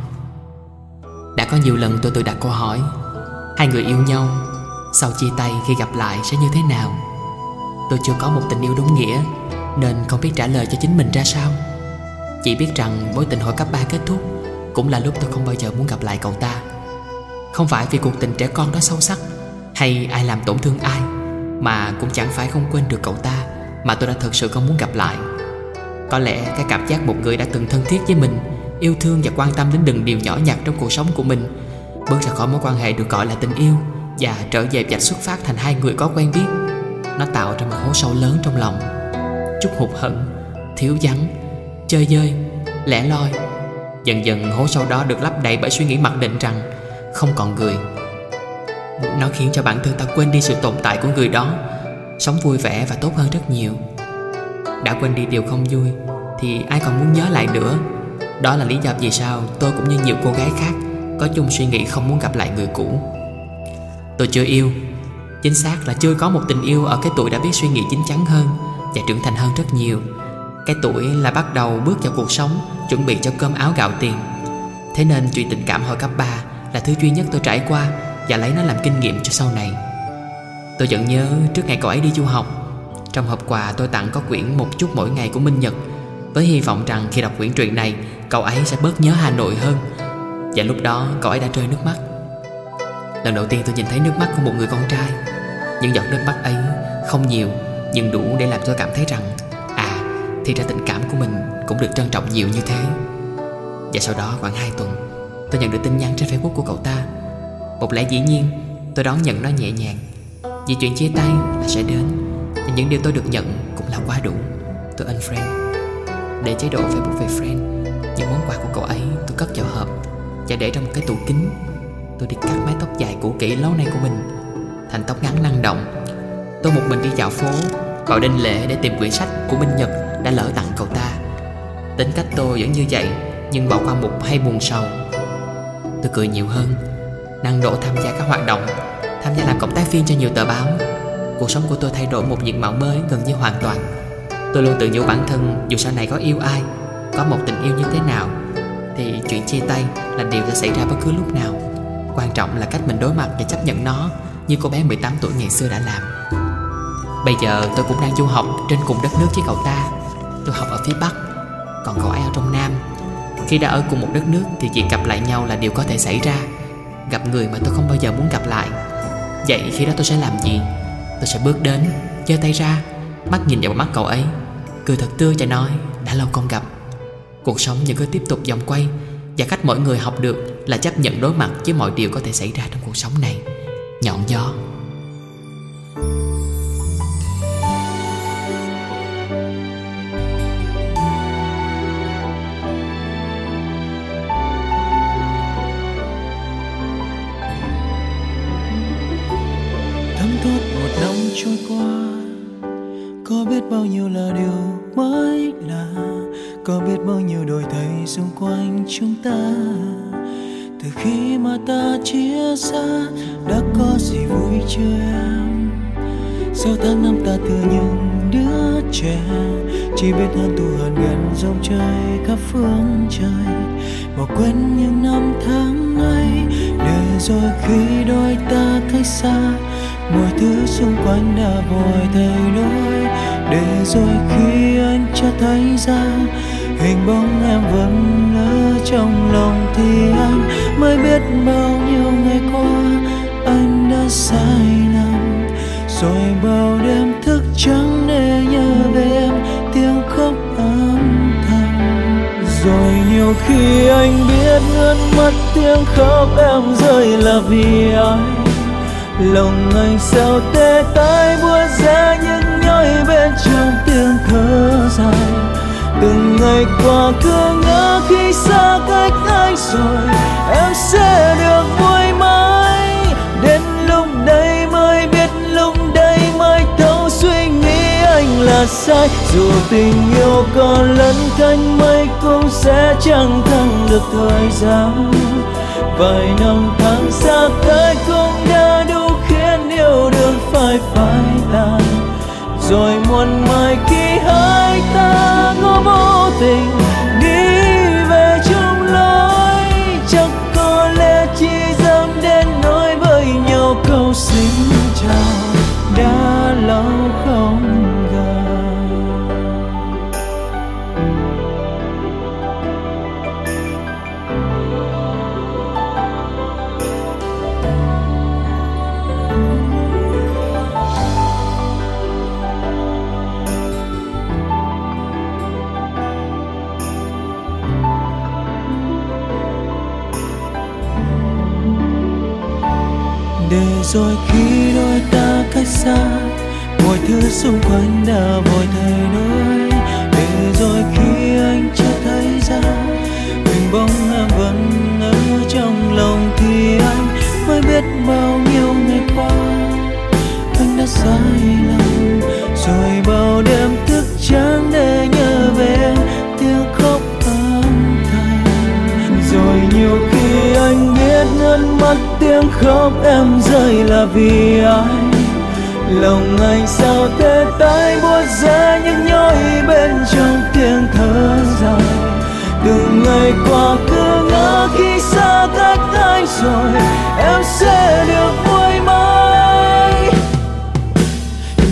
Đã 1.37 1.45
có 1.45 1.57
nhiều 1.57 1.77
lần 1.77 1.99
tôi 2.03 2.13
tự 2.13 2.23
đặt 2.23 2.37
câu 2.41 2.51
hỏi, 2.51 2.81
Hai 3.57 3.69
người 3.69 3.85
yêu 3.85 3.99
nhau, 3.99 4.29
Sau 4.93 5.11
chia 5.19 5.27
tay 5.37 5.53
khi 5.69 5.75
gặp 5.79 5.89
lại 5.95 6.19
sẽ 6.25 6.37
như 6.37 6.49
thế 6.55 6.61
nào? 6.69 6.99
Tôi 7.91 7.99
chưa 8.07 8.13
có 8.19 8.31
một 8.31 8.43
tình 8.51 8.61
yêu 8.61 8.75
đúng 8.77 8.95
nghĩa, 8.95 9.21
Nên 9.79 9.97
không 10.09 10.21
biết 10.21 10.33
trả 10.35 10.47
lời 10.47 10.67
cho 10.67 10.79
chính 10.81 10.97
mình 10.97 11.11
ra 11.13 11.25
sao. 11.25 11.53
Chỉ 12.45 12.55
biết 12.55 12.69
rằng 12.75 13.15
mối 13.15 13.25
tình 13.25 13.41
hồi 13.41 13.55
cấp 13.57 13.69
3 13.73 13.79
kết 13.89 13.99
thúc 14.07 14.23
Cũng 14.75 14.89
là 14.89 14.99
lúc 14.99 15.15
tôi 15.21 15.33
không 15.33 15.45
bao 15.45 15.55
giờ 15.55 15.71
muốn 15.71 15.87
gặp 15.87 16.03
lại 16.03 16.19
cậu 16.19 16.33
ta. 16.33 16.61
Không 17.53 17.69
phải 17.69 17.87
vì 17.91 17.99
cuộc 17.99 18.21
tình 18.21 18.35
trẻ 18.39 18.47
con 18.47 18.73
đó 18.73 18.81
sâu 18.81 19.01
sắc 19.01 19.19
Hay 19.75 20.09
ai 20.13 20.25
làm 20.25 20.41
tổn 20.47 20.59
thương 20.59 20.79
ai, 20.79 21.01
Mà 21.61 21.93
cũng 22.01 22.11
chẳng 22.13 22.29
phải 22.31 22.49
không 22.49 22.65
quên 22.73 22.85
được 22.89 23.01
cậu 23.03 23.15
ta 23.15 23.47
Mà 23.85 23.95
tôi 23.95 24.09
đã 24.09 24.15
thực 24.21 24.35
sự 24.35 24.49
không 24.49 24.67
muốn 24.67 24.77
gặp 24.77 24.95
lại. 24.95 25.17
Có 26.11 26.19
lẽ 26.19 26.53
cái 26.57 26.65
cảm 26.69 26.87
giác 26.87 27.07
một 27.07 27.15
người 27.23 27.37
đã 27.37 27.47
từng 27.53 27.67
thân 27.71 27.83
thiết 27.87 27.99
với 28.07 28.17
mình 28.17 28.39
Yêu 28.81 28.95
thương 29.01 29.21
và 29.25 29.31
quan 29.37 29.53
tâm 29.57 29.67
đến 29.73 29.83
từng 29.87 30.05
điều 30.05 30.19
nhỏ 30.19 30.39
nhặt 30.45 30.59
trong 30.65 30.75
cuộc 30.79 30.93
sống 30.93 31.07
của 31.15 31.23
mình 31.23 31.59
Bước 32.11 32.23
ra 32.23 32.31
khỏi 32.31 32.49
mối 32.49 32.61
quan 32.63 32.77
hệ 32.77 32.93
được 32.93 33.09
gọi 33.09 33.27
là 33.27 33.35
tình 33.41 33.55
yêu 33.55 33.75
Và 34.21 34.37
trở 34.51 34.65
về 34.73 34.85
vạch 34.91 35.03
xuất 35.03 35.19
phát 35.19 35.39
thành 35.45 35.57
hai 35.57 35.75
người 35.75 35.95
có 35.95 36.11
quen 36.15 36.31
biết. 36.35 36.47
Nó 37.19 37.27
tạo 37.35 37.55
ra 37.59 37.67
một 37.67 37.77
hố 37.85 37.93
sâu 37.95 38.15
lớn 38.15 38.39
trong 38.43 38.57
lòng. 38.57 38.79
Chút 39.63 39.69
hụt 39.79 39.91
hận, 39.95 40.19
thiếu 40.77 40.97
vắng, 41.03 41.19
chơi 41.89 42.07
dơi, 42.07 42.35
lẻ 42.85 43.07
loi. 43.07 43.31
Dần 44.05 44.27
dần 44.27 44.51
hố 44.51 44.67
sâu 44.67 44.85
đó 44.89 45.05
được 45.05 45.23
lấp 45.23 45.43
đầy 45.43 45.57
bởi 45.57 45.71
suy 45.71 45.85
nghĩ 45.85 45.99
mặc 45.99 46.13
định 46.21 46.39
rằng 46.39 46.61
Không 47.15 47.31
còn 47.35 47.55
người. 47.55 47.75
Nó 49.21 49.29
khiến 49.33 49.51
cho 49.53 49.63
bản 49.63 49.79
thân 49.85 49.95
ta 49.99 50.05
quên 50.17 50.31
đi 50.31 50.41
sự 50.41 50.55
tồn 50.55 50.75
tại 50.83 50.99
của 51.03 51.09
người 51.17 51.29
đó. 51.29 51.55
Sống 52.19 52.39
vui 52.43 52.59
vẻ 52.59 52.87
và 52.91 52.97
tốt 52.97 53.13
hơn 53.17 53.29
rất 53.33 53.51
nhiều. 53.51 53.73
Đã 54.85 54.97
quên 55.01 55.15
đi 55.15 55.27
điều 55.27 55.43
không 55.43 55.65
vui, 55.65 55.93
Thì 56.41 56.63
ai 56.69 56.81
còn 56.81 56.99
muốn 56.99 57.13
nhớ 57.13 57.29
lại 57.29 57.47
nữa? 57.55 57.79
Đó 58.43 58.57
là 58.57 58.65
lý 58.65 58.79
do 58.83 58.91
vì 59.01 59.11
sao 59.11 59.43
tôi 59.61 59.73
cũng 59.73 59.89
như 59.89 59.99
nhiều 60.05 60.17
cô 60.25 60.33
gái 60.33 60.51
khác 60.59 60.73
Có 61.21 61.29
chung 61.35 61.51
suy 61.51 61.67
nghĩ 61.67 61.85
không 61.85 62.09
muốn 62.09 62.19
gặp 62.19 62.37
lại 62.37 62.51
người 62.57 62.67
cũ. 62.75 63.01
Tôi 64.19 64.27
chưa 64.27 64.45
yêu. 64.45 64.71
Chính 65.43 65.55
xác 65.55 65.77
là 65.87 65.95
chưa 65.95 66.15
có 66.15 66.31
một 66.31 66.41
tình 66.49 66.63
yêu 66.63 66.85
ở 66.85 66.99
cái 67.03 67.13
tuổi 67.17 67.31
đã 67.31 67.39
biết 67.39 67.53
suy 67.53 67.69
nghĩ 67.69 67.83
chín 67.91 68.01
chắn 68.09 68.25
hơn 68.25 68.47
Và 68.95 69.03
trưởng 69.09 69.23
thành 69.25 69.35
hơn 69.37 69.51
rất 69.57 69.65
nhiều. 69.73 70.01
Cái 70.67 70.77
tuổi 70.83 71.05
là 71.05 71.31
bắt 71.31 71.55
đầu 71.55 71.81
bước 71.85 72.03
vào 72.03 72.13
cuộc 72.17 72.31
sống, 72.31 72.51
Chuẩn 72.91 73.07
bị 73.07 73.19
cho 73.23 73.31
cơm 73.39 73.55
áo 73.55 73.73
gạo 73.77 73.91
tiền. 74.01 74.15
Thế 74.95 75.05
nên 75.05 75.29
chuyện 75.35 75.51
tình 75.51 75.63
cảm 75.67 75.85
hồi 75.85 75.97
cấp 75.97 76.11
3 76.17 76.25
Là 76.73 76.81
thứ 76.81 76.95
duy 77.01 77.11
nhất 77.11 77.27
tôi 77.33 77.41
trải 77.45 77.63
qua 77.69 77.89
Và 78.29 78.37
lấy 78.37 78.53
nó 78.57 78.63
làm 78.63 78.77
kinh 78.83 79.01
nghiệm 79.01 79.23
cho 79.23 79.33
sau 79.33 79.51
này. 79.55 79.71
Tôi 80.79 80.89
vẫn 80.91 81.05
nhớ 81.05 81.27
trước 81.55 81.67
ngày 81.67 81.77
cậu 81.77 81.91
ấy 81.91 82.01
đi 82.01 82.11
du 82.11 82.25
học 82.25 82.68
trong 83.19 83.27
hộp 83.27 83.49
quà 83.49 83.73
tôi 83.77 83.89
tặng 83.89 84.09
có 84.13 84.21
quyển 84.29 84.57
một 84.57 84.69
chút 84.79 84.91
mỗi 84.95 85.11
ngày 85.11 85.29
của 85.29 85.41
Minh 85.41 85.61
Nhật. 85.61 85.75
Với 86.35 86.45
hy 86.45 86.61
vọng 86.61 86.85
rằng 86.87 87.07
khi 87.13 87.23
đọc 87.23 87.33
quyển 87.39 87.53
truyện 87.53 87.75
này, 87.75 87.95
Cậu 88.29 88.43
ấy 88.43 88.57
sẽ 88.65 88.77
bớt 88.83 89.01
nhớ 89.01 89.13
Hà 89.13 89.31
Nội 89.31 89.55
hơn. 89.55 89.77
Và 90.57 90.63
lúc 90.63 90.77
đó, 90.83 91.09
cậu 91.21 91.31
ấy 91.31 91.41
đã 91.41 91.49
rơi 91.55 91.67
nước 91.67 91.77
mắt. 91.85 91.95
Lần 93.25 93.35
đầu 93.35 93.47
tiên 93.47 93.63
tôi 93.67 93.75
nhìn 93.75 93.87
thấy 93.87 94.01
nước 94.01 94.11
mắt 94.19 94.29
của 94.37 94.43
một 94.43 94.53
người 94.57 94.67
con 94.67 94.81
trai. 94.89 95.11
Những 95.83 95.95
giọt 95.95 96.03
nước 96.11 96.19
mắt 96.27 96.41
ấy 96.45 96.55
không 97.09 97.29
nhiều, 97.29 97.49
Nhưng 97.93 98.11
đủ 98.11 98.23
để 98.39 98.47
làm 98.47 98.61
tôi 98.67 98.75
cảm 98.79 98.89
thấy 98.95 99.05
rằng 99.09 99.23
À 99.77 99.99
thì 100.45 100.55
ra 100.55 100.65
tình 100.69 100.85
cảm 100.87 101.03
của 101.11 101.17
mình 101.17 101.37
cũng 101.69 101.79
được 101.81 101.91
trân 101.95 102.09
trọng 102.11 102.31
nhiều 102.31 102.49
như 102.49 102.61
thế. 102.67 102.85
Và 103.93 104.01
sau 104.01 104.15
đó, 104.19 104.35
khoảng 104.41 104.55
2 104.55 104.71
tuần, 104.79 104.97
Tôi 105.51 105.61
nhận 105.61 105.71
được 105.71 105.81
tin 105.85 105.97
nhắn 105.97 106.13
trên 106.17 106.29
Facebook 106.29 106.55
của 106.55 106.63
cậu 106.63 106.77
ta. 106.77 106.97
Một 107.81 107.93
lẽ 107.93 108.07
dĩ 108.11 108.21
nhiên, 108.21 108.45
Tôi 108.95 109.05
đón 109.05 109.23
nhận 109.23 109.43
nó 109.43 109.49
nhẹ 109.49 109.71
nhàng. 109.71 109.97
Vì 110.69 110.75
chuyện 110.81 110.95
chia 110.95 111.11
tay 111.17 111.29
là 111.61 111.69
sẽ 111.69 111.83
đến 111.83 112.28
những 112.77 112.89
điều 112.89 113.01
tôi 113.03 113.13
được 113.13 113.27
nhận 113.27 113.59
cũng 113.77 113.87
là 113.91 113.99
quá 114.07 114.21
đủ. 114.23 114.33
Tôi 114.97 115.09
unfriend 115.09 115.73
Để 116.45 116.55
chế 116.59 116.69
độ 116.69 116.79
Facebook 116.79 117.19
về 117.19 117.27
friend 117.27 117.59
Những 118.17 118.31
món 118.31 118.41
quà 118.49 118.57
của 118.57 118.69
cậu 118.75 118.85
ấy 118.85 119.01
tôi 119.27 119.37
cất 119.37 119.49
vào 119.57 119.67
hộp. 119.75 119.89
Và 120.49 120.57
để 120.57 120.71
trong 120.71 120.85
một 120.85 120.91
cái 120.95 121.05
tủ 121.07 121.15
kính, 121.27 121.51
Tôi 122.19 122.29
đi 122.29 122.37
cắt 122.43 122.53
mái 122.65 122.75
tóc 122.81 122.89
dài 122.99 123.17
cũ 123.23 123.35
kỹ 123.39 123.57
lâu 123.57 123.75
nay 123.75 123.87
của 123.93 123.99
mình. 124.03 124.29
Thành 124.91 125.05
tóc 125.07 125.23
ngắn 125.23 125.43
năng 125.43 125.63
động. 125.63 126.05
Tôi 126.63 126.73
một 126.73 126.81
mình 126.89 127.03
đi 127.03 127.09
dạo 127.17 127.31
phố, 127.31 127.47
Vào 128.07 128.21
đinh 128.21 128.43
lễ 128.43 128.67
để 128.67 128.77
tìm 128.83 128.99
quyển 128.99 129.11
sách 129.11 129.29
của 129.51 129.57
Minh 129.57 129.77
Nhật 129.77 129.91
Đã 130.23 130.31
lỡ 130.31 130.51
tặng 130.55 130.69
cậu 130.77 130.87
ta. 130.87 131.13
Tính 131.97 132.11
cách 132.15 132.27
tôi 132.37 132.61
vẫn 132.61 132.73
như 132.73 132.85
vậy, 132.91 133.09
Nhưng 133.53 133.69
bỏ 133.69 133.81
qua 133.85 133.95
một 133.95 134.11
hay 134.25 134.39
buồn 134.39 134.61
sầu. 134.61 134.85
Tôi 136.03 136.11
cười 136.13 136.29
nhiều 136.29 136.47
hơn, 136.47 136.75
Năng 137.43 137.61
độ 137.61 137.77
tham 137.77 137.97
gia 138.05 138.11
các 138.11 138.25
hoạt 138.29 138.47
động, 138.47 138.67
Tham 139.23 139.33
gia 139.37 139.45
làm 139.45 139.59
cộng 139.59 139.75
tác 139.75 139.93
viên 139.93 140.05
cho 140.07 140.15
nhiều 140.19 140.31
tờ 140.35 140.45
báo. 140.45 140.88
Cuộc 141.39 141.51
sống 141.51 141.63
của 141.69 141.77
tôi 141.77 141.91
thay 141.95 142.07
đổi 142.07 142.23
một 142.23 142.45
diện 142.45 142.61
mạo 142.61 142.73
mới 142.73 143.01
gần 143.11 143.25
như 143.25 143.35
hoàn 143.35 143.55
toàn. 143.63 143.79
Tôi 144.55 144.63
luôn 144.63 144.77
tự 144.81 144.91
nhủ 144.93 145.03
bản 145.07 145.25
thân, 145.29 145.67
Dù 145.69 145.77
sau 145.77 145.93
này 145.93 146.07
có 146.07 146.17
yêu 146.17 146.39
ai, 146.39 146.63
Có 147.17 147.25
một 147.25 147.37
tình 147.47 147.63
yêu 147.63 147.75
như 147.79 147.85
thế 147.93 147.99
nào, 148.07 148.29
Thì 148.97 149.21
chuyện 149.29 149.47
chia 149.47 149.61
tay 149.61 149.85
là 150.17 150.25
điều 150.25 150.43
sẽ 150.49 150.55
xảy 150.55 150.71
ra 150.71 150.85
bất 150.85 150.97
cứ 151.05 151.13
lúc 151.13 151.35
nào. 151.35 151.53
Quan 152.15 152.31
trọng 152.35 152.59
là 152.59 152.67
cách 152.67 152.81
mình 152.87 153.01
đối 153.01 153.15
mặt 153.15 153.29
và 153.39 153.45
chấp 153.45 153.65
nhận 153.65 153.85
nó 153.85 154.11
Như 154.49 154.57
cô 154.63 154.69
bé 154.69 154.83
18 154.83 155.13
tuổi 155.21 155.33
ngày 155.39 155.51
xưa 155.51 155.69
đã 155.69 155.79
làm. 155.79 156.03
Bây 157.25 157.35
giờ 157.43 157.69
tôi 157.77 157.85
cũng 157.89 158.01
đang 158.01 158.17
du 158.17 158.25
học 158.25 158.47
Trên 158.71 158.79
cùng 158.87 158.99
đất 159.03 159.13
nước 159.21 159.27
với 159.35 159.45
cậu 159.47 159.59
ta. 159.65 159.91
Tôi 160.47 160.55
học 160.55 160.69
ở 160.71 160.79
phía 160.87 160.95
Bắc, 161.01 161.13
Còn 161.85 161.97
cậu 162.01 162.11
ấy 162.11 162.21
ở 162.21 162.31
trong 162.35 162.53
Nam. 162.53 162.73
Khi 163.49 163.59
đã 163.59 163.69
ở 163.69 163.83
cùng 163.91 164.01
một 164.01 164.09
đất 164.13 164.29
nước 164.29 164.45
Thì 164.61 164.69
việc 164.75 164.85
gặp 164.91 165.01
lại 165.07 165.21
nhau 165.21 165.47
là 165.47 165.57
điều 165.57 165.71
có 165.71 165.83
thể 165.83 165.99
xảy 165.99 166.19
ra. 166.19 166.35
Gặp 167.11 167.29
người 167.33 167.49
mà 167.49 167.59
tôi 167.65 167.75
không 167.75 167.89
bao 167.89 167.97
giờ 168.01 168.13
muốn 168.13 168.29
gặp 168.33 168.43
lại. 168.47 168.69
Vậy 169.49 169.73
khi 169.73 169.85
đó 169.85 169.93
tôi 169.97 170.05
sẽ 170.05 170.17
làm 170.17 170.33
gì? 170.45 170.61
Tôi 171.19 171.27
sẽ 171.27 171.41
bước 171.45 171.63
đến, 171.63 171.81
giơ 172.29 172.37
tay 172.43 172.53
ra, 172.53 172.83
Mắt 173.31 173.41
nhìn 173.47 173.61
vào 173.61 173.75
mắt 173.75 173.89
cậu 173.93 174.05
ấy. 174.05 174.23
Cười 174.87 174.97
thật 174.97 175.09
tươi 175.19 175.35
và 175.39 175.47
nói, 175.47 175.71
Đã 176.05 176.15
lâu 176.15 176.29
không 176.33 176.49
gặp. 176.49 176.63
Cuộc 177.45 177.61
sống 177.61 177.77
vẫn 177.87 177.97
cứ 177.97 178.07
tiếp 178.07 178.23
tục 178.29 178.41
vòng 178.49 178.61
quay 178.67 178.87
Và 179.39 179.47
cách 179.49 179.65
mỗi 179.65 179.81
người 179.81 179.99
học 179.99 180.21
được 180.21 180.65
là 180.67 180.77
chấp 180.77 180.99
nhận 180.99 181.21
đối 181.21 181.33
mặt 181.33 181.51
với 181.65 181.75
mọi 181.75 181.91
điều 181.97 182.11
có 182.11 182.21
thể 182.25 182.33
xảy 182.33 182.53
ra 182.53 182.65
trong 182.71 182.81
cuộc 182.87 182.97
sống 182.97 183.13
này. 183.21 183.39
Nhọn 184.03 184.21
gió. 184.27 184.53
Bao 203.71 203.85
nhiêu 203.85 204.09
là 204.09 204.33
điều 204.37 204.81
mới 204.97 205.53
lạ, 205.67 205.87
có 206.65 206.81
biết 206.81 206.97
bao 207.07 207.21
nhiêu 207.21 207.45
đổi 207.45 207.65
thay 207.71 208.07
xung 208.07 208.31
quanh 208.41 208.85
chúng 208.89 209.15
ta. 209.25 209.55
Từ 210.83 210.89
khi 210.95 211.39
mà 211.39 211.59
ta 211.67 211.99
chia 212.05 212.57
xa, 212.57 213.07
đã 213.49 213.61
có 213.79 213.95
gì 213.99 214.19
vui 214.27 214.61
chưa 214.69 214.99
em? 215.01 215.71
Sau 216.55 216.77
tháng 216.83 217.03
năm 217.03 217.19
ta 217.27 217.37
từ 217.49 217.55
những 217.73 218.29
đứa 218.33 218.81
trẻ, 218.93 219.21
chỉ 219.97 220.13
biết 220.13 220.29
hơn 220.37 220.57
tu 220.59 220.65
hận 220.65 220.95
gần 220.95 221.31
dòng 221.37 221.59
trời 221.63 222.27
khắp 222.27 222.39
phương 222.53 223.07
trời. 223.11 223.55
Bỏ 224.19 224.27
quên 224.37 224.77
những 224.77 225.03
năm 225.03 225.33
tháng 225.47 225.97
ấy, 225.99 226.29
để 226.79 227.19
rồi 227.19 227.51
khi 227.63 228.05
đôi 228.09 228.37
ta 228.51 228.81
cách 228.93 229.07
xa, 229.07 229.53
mọi 230.15 230.33
thứ 230.39 230.67
xung 230.67 230.97
quanh 231.05 231.35
đã 231.37 231.63
vội 231.71 232.09
thay 232.15 232.51
đổi 232.57 233.28
để 233.51 233.85
rồi 233.85 234.11
khi 234.29 234.79
anh 234.79 235.07
cho 235.15 235.27
thấy 235.41 235.77
ra, 235.77 236.05
hình 236.79 237.07
bóng 237.07 237.43
em 237.51 237.61
vẫn 237.73 238.33
lỡ 238.35 238.81
trong 238.85 239.33
lòng 239.33 239.73
thì 239.75 240.11
anh 240.19 240.49
mới 240.81 240.97
biết 240.97 241.23
bao 241.47 241.71
nhiêu 241.71 242.13
ngày 242.25 242.41
qua 242.53 242.63
anh 243.47 243.91
đã 243.91 244.09
sai 244.09 244.67
lầm. 244.95 245.47
Rồi 246.01 246.23
bao 246.45 246.79
đêm 246.83 247.13
thức 247.23 247.43
trắng 247.57 248.05
để 248.09 248.45
nhớ 248.51 248.73
về 248.95 249.11
em, 249.13 249.33
tiếng 249.75 250.03
khóc 250.09 250.35
âm 250.57 250.99
thầm. 251.49 251.79
Rồi 252.65 252.93
nhiều 253.13 253.35
khi 253.47 253.89
anh 253.89 254.29
biết 254.29 254.63
nước 254.75 254.97
mắt 255.17 255.33
tiếng 255.55 255.85
khóc 255.85 256.29
em 256.39 256.63
rơi 256.75 257.07
là 257.07 257.41
vì 257.49 257.93
ai 257.93 258.19
lòng 259.21 259.71
anh 259.75 259.99
sao 259.99 260.41
tê 260.55 260.83
tái, 260.95 261.37
buốt 261.43 261.67
giá 261.79 262.18
mãi 262.89 263.05
bên 263.09 263.33
trong 263.45 263.73
tiếng 263.87 264.17
thở 264.29 264.89
dài. 264.89 265.29
Từng 266.01 266.37
ngày 266.41 266.67
qua 266.85 267.13
cứ 267.23 267.61
ngỡ 267.63 268.01
khi 268.09 268.33
xa 268.33 268.79
cách 268.89 269.13
anh 269.29 269.57
rồi, 269.57 270.15
em 270.53 270.73
sẽ 270.75 271.37
được 271.39 271.65
vui 271.79 272.13
mãi. 272.19 273.07
Đến 273.43 273.61
lúc 273.89 274.07
đây 274.27 274.67
mới 274.67 275.07
biết, 275.07 275.31
lúc 275.51 275.75
đây 275.95 276.19
mới 276.39 276.63
thấu 276.79 277.11
suy 277.11 277.49
nghĩ 277.49 278.03
anh 278.05 278.41
là 278.41 278.67
sai. 278.67 279.09
Dù 279.35 279.51
tình 279.71 280.15
yêu 280.17 280.45
còn 280.57 280.97
lẫn 280.97 281.15
cánh 281.39 281.79
mây 281.79 282.09
cũng 282.23 282.51
sẽ 282.51 282.95
chẳng 283.01 283.43
thăng 283.47 283.87
được 283.91 284.03
thời 284.13 284.51
gian. 284.51 285.13
Vài 285.99 286.29
năm 286.41 286.71
tháng 286.79 287.11
xa 287.11 287.49
cách 287.67 287.97
cũng 288.07 288.49
đã 288.49 288.85
đủ 288.89 289.09
khiến 289.29 289.69
yêu 289.71 290.11
đương 290.11 290.39
phải 290.53 290.79
phai 290.95 291.25
tàn 291.53 291.98
rồi 292.71 292.95
muôn 293.09 293.45
mai 293.49 293.77
khi 293.89 294.19
hai 294.19 294.83
ta 294.95 295.55
có 295.63 295.83
vô 295.85 296.31
tình. 296.41 296.78
Xa. 335.89 336.07
Mọi 336.87 336.99
thứ 337.09 337.21
xung 337.21 337.61
quanh 337.69 338.05
đã 338.07 338.39
vội 338.51 338.67
thay 338.73 338.93
đổi 339.15 339.71
để 340.13 340.53
rồi 340.61 340.83
khi 340.95 341.37
anh 341.37 341.71
chưa 341.77 341.95
thấy 342.05 342.27
ra, 342.49 342.61
mình 343.45 343.73
bóng 343.73 343.91
em 344.15 344.29
vẫn 344.39 344.71
ở 345.01 345.15
trong 345.49 345.97
lòng 345.97 346.31
thì 346.37 346.79
anh 346.79 347.07
mới 347.49 347.61
biết 347.63 347.85
bao 348.09 348.41
nhiêu 348.53 348.75
ngày 348.89 349.01
qua. 349.17 349.31
Anh 350.59 350.77
đã 350.79 350.87
sai 350.87 351.41
lầm, 351.69 352.21
rồi 352.67 352.91
bao 353.07 353.43
đêm 353.43 353.71
thức 353.87 354.05
trắng 354.29 354.71
để 354.73 355.09
nhớ 355.13 355.51
về 355.57 355.77
em 355.83 355.97
tiếng 356.39 356.65
khóc 356.73 357.01
âm 357.27 357.63
thầm. 358.11 358.43
Rồi 359.33 359.61
nhiều 359.75 359.99
khi 360.11 360.55
anh 360.55 360.95
biết 360.95 361.27
nước 361.39 361.67
mắt 361.81 361.97
tiếng 362.21 362.51
khóc 362.61 362.93
em 363.05 363.41
rơi 363.41 363.85
là 363.85 364.05
vì 364.05 364.61
ai? 364.61 364.98
Lòng 365.91 366.37
anh 366.41 366.67
sao 366.67 367.09
thế 367.19 367.45
tái 367.59 367.99
buốt 368.03 368.25
ra 368.43 368.79
những 368.85 369.07
nhói 369.07 369.37
bên 369.69 369.91
trong 370.13 370.41
tiếng 370.55 370.87
thở 370.95 371.39
dài. 371.63 371.83
Từng 372.65 373.03
ngày 373.05 373.33
qua 373.51 373.77
cứ 373.91 374.29
ngỡ 374.31 374.69
khi 374.79 375.01
xa 375.01 375.49
cách 375.57 375.79
anh 375.93 376.27
rồi, 376.43 376.83
em 377.19 377.43
sẽ 377.45 378.05
được 378.09 378.33
vui 378.45 378.81
mãi. 378.81 380.11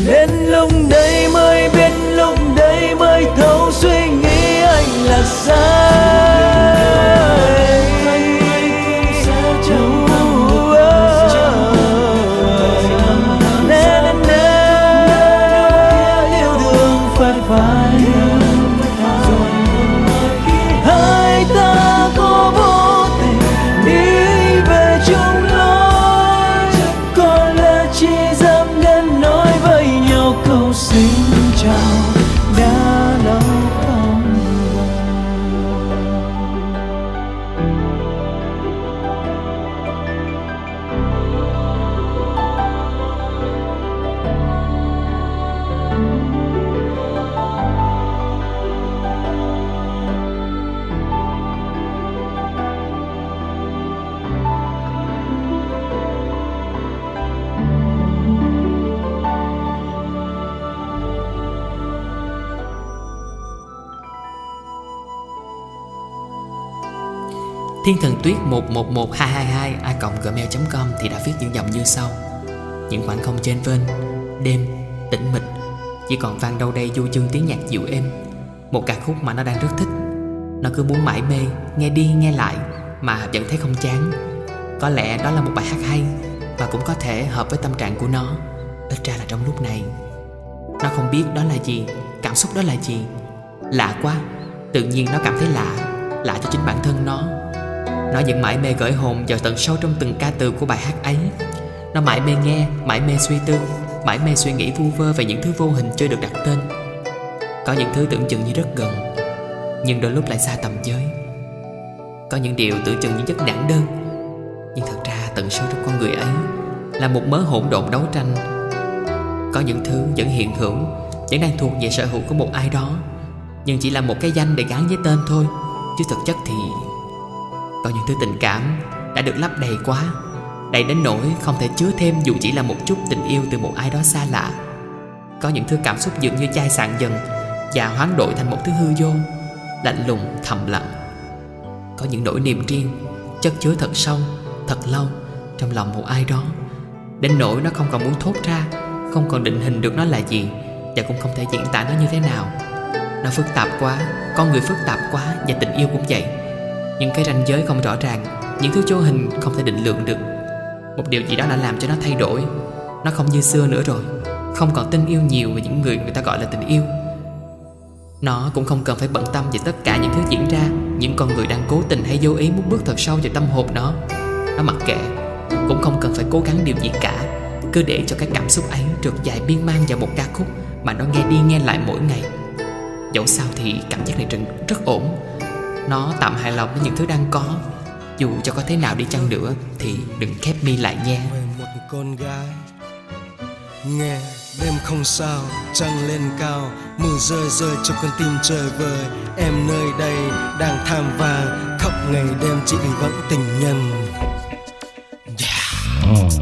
Đến 0.07 0.31
lúc 0.47 0.71
đây 0.91 1.29
mới 1.29 1.69
biết, 1.69 1.91
lúc 2.17 2.39
đây 2.57 2.95
mới 2.95 3.27
thấu 3.37 3.71
suy 3.73 4.09
nghĩ 4.09 4.61
anh 4.61 5.05
là 5.05 5.23
sai. 5.23 5.86
111222 68.61 69.75
a 69.83 69.95
gmail.com 70.25 70.87
thì 71.01 71.09
đã 71.09 71.21
viết 71.27 71.33
những 71.41 71.55
dòng 71.55 71.71
như 71.71 71.85
sau. 71.85 72.09
Những 72.91 73.07
khoảng 73.07 73.23
không 73.23 73.39
trên 73.43 73.59
vên, 73.65 73.81
đêm, 74.45 74.67
tĩnh 75.11 75.33
mịch 75.33 75.43
Chỉ 76.09 76.17
còn 76.17 76.39
vang 76.39 76.59
đâu 76.59 76.73
đây 76.73 76.91
du 76.95 77.07
dương 77.13 77.29
tiếng 77.33 77.47
nhạc 77.47 77.59
dịu 77.69 77.83
êm. 77.91 78.11
Một 78.71 78.87
ca 78.87 78.95
khúc 79.07 79.17
mà 79.23 79.33
nó 79.33 79.43
đang 79.43 79.59
rất 79.59 79.69
thích. 79.79 79.89
Nó 80.63 80.71
cứ 80.75 80.83
muốn 80.83 81.05
mãi 81.05 81.23
mê, 81.23 81.39
nghe 81.79 81.91
đi 81.91 82.07
nghe 82.07 82.33
lại 82.33 82.57
Mà 83.01 83.27
vẫn 83.33 83.45
thấy 83.49 83.59
không 83.59 83.75
chán. 83.81 84.13
Có 84.81 84.89
lẽ 84.89 85.19
đó 85.19 85.31
là 85.31 85.41
một 85.41 85.51
bài 85.55 85.65
hát 85.65 85.79
hay 85.89 86.03
Và 86.59 86.69
cũng 86.73 86.81
có 86.87 86.95
thể 86.95 87.25
hợp 87.25 87.51
với 87.51 87.59
tâm 87.63 87.75
trạng 87.75 87.97
của 87.97 88.09
nó. 88.09 88.37
Ít 88.91 89.05
ra 89.05 89.15
là 89.19 89.25
trong 89.29 89.41
lúc 89.47 89.63
này 89.63 89.83
Nó 90.83 90.89
không 90.97 91.11
biết 91.11 91.25
đó 91.35 91.45
là 91.45 91.55
gì, 91.65 91.87
cảm 92.23 92.35
xúc 92.35 92.51
đó 92.55 92.63
là 92.63 92.77
gì. 92.83 92.99
Lạ 93.71 93.99
quá, 94.03 94.17
tự 94.73 94.83
nhiên 94.83 95.07
nó 95.13 95.19
cảm 95.25 95.37
thấy 95.39 95.49
lạ 95.49 95.93
Lạ 96.25 96.39
cho 96.43 96.51
chính 96.51 96.67
bản 96.67 96.79
thân 96.83 97.05
nó. 97.05 97.23
Nó 98.17 98.23
vẫn 98.27 98.43
mãi 98.43 98.59
mê 98.59 98.75
gửi 98.79 98.93
hồn 98.93 99.25
vào 99.29 99.39
tận 99.39 99.57
sâu 99.57 99.77
trong 99.81 99.95
từng 99.99 100.15
ca 100.19 100.33
từ 100.39 100.51
của 100.51 100.67
bài 100.67 100.79
hát 100.79 100.95
ấy. 101.03 101.17
Nó 101.95 102.01
mãi 102.01 102.21
mê 102.21 102.33
nghe, 102.45 102.67
mãi 102.85 103.01
mê 103.01 103.17
suy 103.19 103.37
tư 103.47 103.59
Mãi 104.07 104.19
mê 104.25 104.35
suy 104.35 104.53
nghĩ 104.53 104.71
vu 104.71 104.85
vơ 104.97 105.13
về 105.13 105.25
những 105.25 105.43
thứ 105.43 105.53
vô 105.57 105.71
hình 105.71 105.91
chưa 105.97 106.09
được 106.09 106.21
đặt 106.21 106.33
tên. 106.47 106.59
Có 107.67 107.73
những 107.73 107.89
thứ 107.95 108.07
tưởng 108.11 108.29
chừng 108.29 108.45
như 108.45 108.53
rất 108.53 108.67
gần 108.77 108.95
Nhưng 109.85 110.01
đôi 110.01 110.11
lúc 110.11 110.29
lại 110.29 110.39
xa 110.39 110.57
tầm 110.63 110.73
giới 110.83 111.03
Có 112.31 112.37
những 112.37 112.57
điều 112.57 112.75
tưởng 112.85 113.01
chừng 113.01 113.17
như 113.17 113.25
rất 113.27 113.47
nản 113.47 113.69
đơn 113.69 113.87
Nhưng 114.75 114.87
thật 114.87 114.99
ra 115.05 115.29
tận 115.35 115.51
sâu 115.51 115.67
trong 115.73 115.83
con 115.87 115.99
người 115.99 116.13
ấy 116.13 116.35
Là 116.93 117.09
một 117.09 117.23
mớ 117.29 117.39
hỗn 117.39 117.63
độn 117.71 117.91
đấu 117.91 118.03
tranh. 118.13 118.35
Có 119.55 119.61
những 119.61 119.85
thứ 119.85 120.05
vẫn 120.17 120.29
hiện 120.29 120.55
hữu 120.57 120.77
Vẫn 121.31 121.41
đang 121.41 121.59
thuộc 121.59 121.73
về 121.83 121.91
sở 121.91 122.07
hữu 122.07 122.21
của 122.29 122.35
một 122.35 122.53
ai 122.53 122.69
đó 122.69 122.91
Nhưng 123.67 123.79
chỉ 123.79 123.91
là 123.91 124.01
một 124.01 124.15
cái 124.21 124.31
danh 124.31 124.57
để 124.57 124.65
gắn 124.69 124.87
với 124.89 124.97
tên 125.05 125.19
thôi 125.29 125.47
Chứ 125.99 126.05
thực 126.11 126.19
chất 126.27 126.37
thì 126.47 126.55
có 127.87 127.93
những 127.93 128.05
thứ 128.07 128.14
tình 128.21 128.37
cảm 128.40 128.81
đã 129.14 129.23
được 129.23 129.37
lấp 129.37 129.50
đầy 129.59 129.78
quá. 129.85 130.05
Đầy 130.73 130.85
đến 130.85 131.02
nỗi 131.02 131.21
không 131.43 131.55
thể 131.61 131.69
chứa 131.76 131.90
thêm 131.99 132.14
dù 132.25 132.35
chỉ 132.40 132.52
là 132.52 132.62
một 132.62 132.75
chút 132.87 132.99
tình 133.11 133.25
yêu 133.28 133.43
từ 133.50 133.59
một 133.59 133.73
ai 133.76 133.90
đó 133.90 134.02
xa 134.02 134.26
lạ. 134.31 134.50
Có 135.40 135.49
những 135.49 135.64
thứ 135.69 135.78
cảm 135.85 135.99
xúc 135.99 136.21
dường 136.21 136.37
như 136.37 136.47
chai 136.55 136.71
sạn 136.71 136.97
dần 136.99 137.12
Và 137.75 137.88
hoán 137.88 138.16
đổi 138.16 138.35
thành 138.35 138.50
một 138.50 138.59
thứ 138.64 138.73
hư 138.73 138.87
vô 138.99 139.12
Lạnh 139.85 140.05
lùng 140.07 140.37
thầm 140.45 140.66
lặng. 140.66 140.87
Có 141.99 142.07
những 142.11 142.25
nỗi 142.25 142.40
niềm 142.40 142.66
riêng 142.66 142.88
Chất 143.40 143.52
chứa 143.61 143.75
thật 143.78 143.90
sâu, 143.93 144.19
thật 144.69 144.78
lâu 144.88 145.07
Trong 145.59 145.71
lòng 145.71 145.93
một 145.93 146.05
ai 146.07 146.25
đó. 146.25 146.43
Đến 147.21 147.38
nỗi 147.38 147.61
nó 147.61 147.71
không 147.75 147.87
còn 147.93 148.05
muốn 148.05 148.14
thốt 148.21 148.35
ra 148.45 148.64
Không 149.14 149.28
còn 149.28 149.45
định 149.45 149.61
hình 149.61 149.81
được 149.81 149.97
nó 149.97 150.05
là 150.05 150.19
gì 150.19 150.49
Và 150.97 151.02
cũng 151.09 151.21
không 151.21 151.33
thể 151.37 151.47
diễn 151.52 151.64
tả 151.73 151.85
nó 151.85 152.00
như 152.00 152.07
thế 152.11 152.21
nào. 152.21 152.50
Nó 153.25 153.31
phức 153.31 153.47
tạp 153.55 153.69
quá 153.81 153.99
Con 154.37 154.52
người 154.52 154.61
phức 154.61 154.76
tạp 154.87 154.99
quá 155.12 155.35
Và 155.49 155.55
tình 155.61 155.73
yêu 155.73 155.88
cũng 155.93 156.05
vậy. 156.09 156.46
Những 157.00 157.11
cái 157.15 157.25
ranh 157.25 157.43
giới 157.47 157.62
không 157.67 157.81
rõ 157.81 157.97
ràng, 158.00 158.25
Những 158.61 158.73
thứ 158.73 158.83
vô 158.88 158.97
hình 158.97 159.31
không 159.41 159.55
thể 159.57 159.62
định 159.62 159.85
lượng 159.85 160.05
được. 160.05 160.17
Một 160.97 161.05
điều 161.09 161.23
gì 161.23 161.37
đó 161.37 161.47
đã 161.49 161.57
làm 161.57 161.79
cho 161.79 161.88
nó 161.88 161.95
thay 162.03 162.15
đổi. 162.15 162.43
Nó 163.05 163.11
không 163.11 163.26
như 163.26 163.41
xưa 163.41 163.67
nữa 163.67 163.83
rồi, 163.87 164.00
Không 164.55 164.71
còn 164.75 164.91
tin 164.91 165.07
yêu 165.07 165.21
nhiều 165.21 165.50
về 165.55 165.61
những 165.62 165.83
người 165.83 165.97
người 165.97 166.11
ta 166.11 166.21
gọi 166.21 166.38
là 166.38 166.45
tình 166.45 166.67
yêu. 166.67 166.83
Nó 168.21 168.50
cũng 168.55 168.65
không 168.65 168.85
cần 168.85 168.97
phải 168.99 169.09
bận 169.12 169.25
tâm 169.33 169.45
về 169.53 169.61
tất 169.65 169.73
cả 169.85 169.97
những 169.97 170.12
thứ 170.15 170.21
diễn 170.29 170.49
ra, 170.49 170.69
Những 170.99 171.17
con 171.17 171.35
người 171.35 171.47
đang 171.47 171.62
cố 171.69 171.83
tình 171.88 172.05
hay 172.05 172.19
vô 172.23 172.35
ý 172.35 172.50
muốn 172.50 172.69
bước 172.71 172.81
thật 172.85 172.95
sâu 173.00 173.17
vào 173.17 173.33
tâm 173.35 173.47
hồn 173.47 173.67
nó. 173.75 173.93
Nó 174.57 174.62
mặc 174.62 174.76
kệ, 174.87 174.99
Cũng 175.69 175.83
không 175.83 175.99
cần 176.00 176.15
phải 176.15 176.25
cố 176.31 176.41
gắng 176.41 176.57
điều 176.65 176.76
gì 176.83 176.91
cả, 177.00 177.25
Cứ 177.73 177.83
để 177.83 178.05
cho 178.07 178.17
cái 178.19 178.29
cảm 178.35 178.49
xúc 178.49 178.65
ấy 178.71 178.81
trượt 179.03 179.15
dài 179.23 179.41
biên 179.47 179.67
mang 179.67 179.85
vào 179.88 179.99
một 179.99 180.09
ca 180.17 180.25
khúc 180.33 180.47
Mà 180.85 180.93
nó 180.93 181.05
nghe 181.05 181.25
đi 181.31 181.37
nghe 181.47 181.59
lại 181.59 181.79
mỗi 181.87 182.00
ngày. 182.00 182.23
Dẫu 183.12 183.26
sao 183.26 183.47
thì 183.57 183.81
cảm 183.91 184.00
giác 184.05 184.19
này 184.19 184.26
rất 184.69 184.85
ổn. 184.85 185.17
Nó 185.88 186.12
tạm 186.21 186.37
hài 186.37 186.52
lòng 186.52 186.75
với 186.75 186.85
những 186.85 186.97
thứ 186.97 187.07
đang 187.07 187.26
có. 187.31 187.45
Dù 188.19 188.31
cho 188.43 188.52
có 188.52 188.62
thế 188.66 188.76
nào 188.76 188.95
đi 188.95 189.05
chăng 189.11 189.28
nữa 189.28 189.55
Thì 189.78 189.97
đừng 190.19 190.35
khép 190.43 190.57
mi 190.62 190.76
lại 190.76 190.97
nha. 191.07 191.21
Về 191.33 191.40
một 191.59 191.64
con 191.90 192.16
gái 192.16 192.47
Nghe 193.87 194.21
đêm 194.62 194.75
không 194.85 195.05
sao 195.05 195.43
Trăng 195.75 196.09
lên 196.09 196.21
cao 196.38 196.71
Mưa 196.99 197.19
rơi 197.21 197.49
rơi 197.50 197.76
trong 197.85 197.97
con 198.02 198.11
tim 198.19 198.38
trời 198.43 198.71
vời. 198.78 199.07
Em 199.37 199.66
nơi 199.66 199.93
đây 199.99 200.16
đang 200.59 200.85
tham 200.87 201.19
vàng 201.19 201.78
Khóc 201.81 201.93
ngày 202.11 202.26
đêm 202.40 202.61
chỉ 202.66 202.76
vì 202.76 202.88
vẫn 203.00 203.12
tình 203.31 203.61
nhân. 203.61 204.07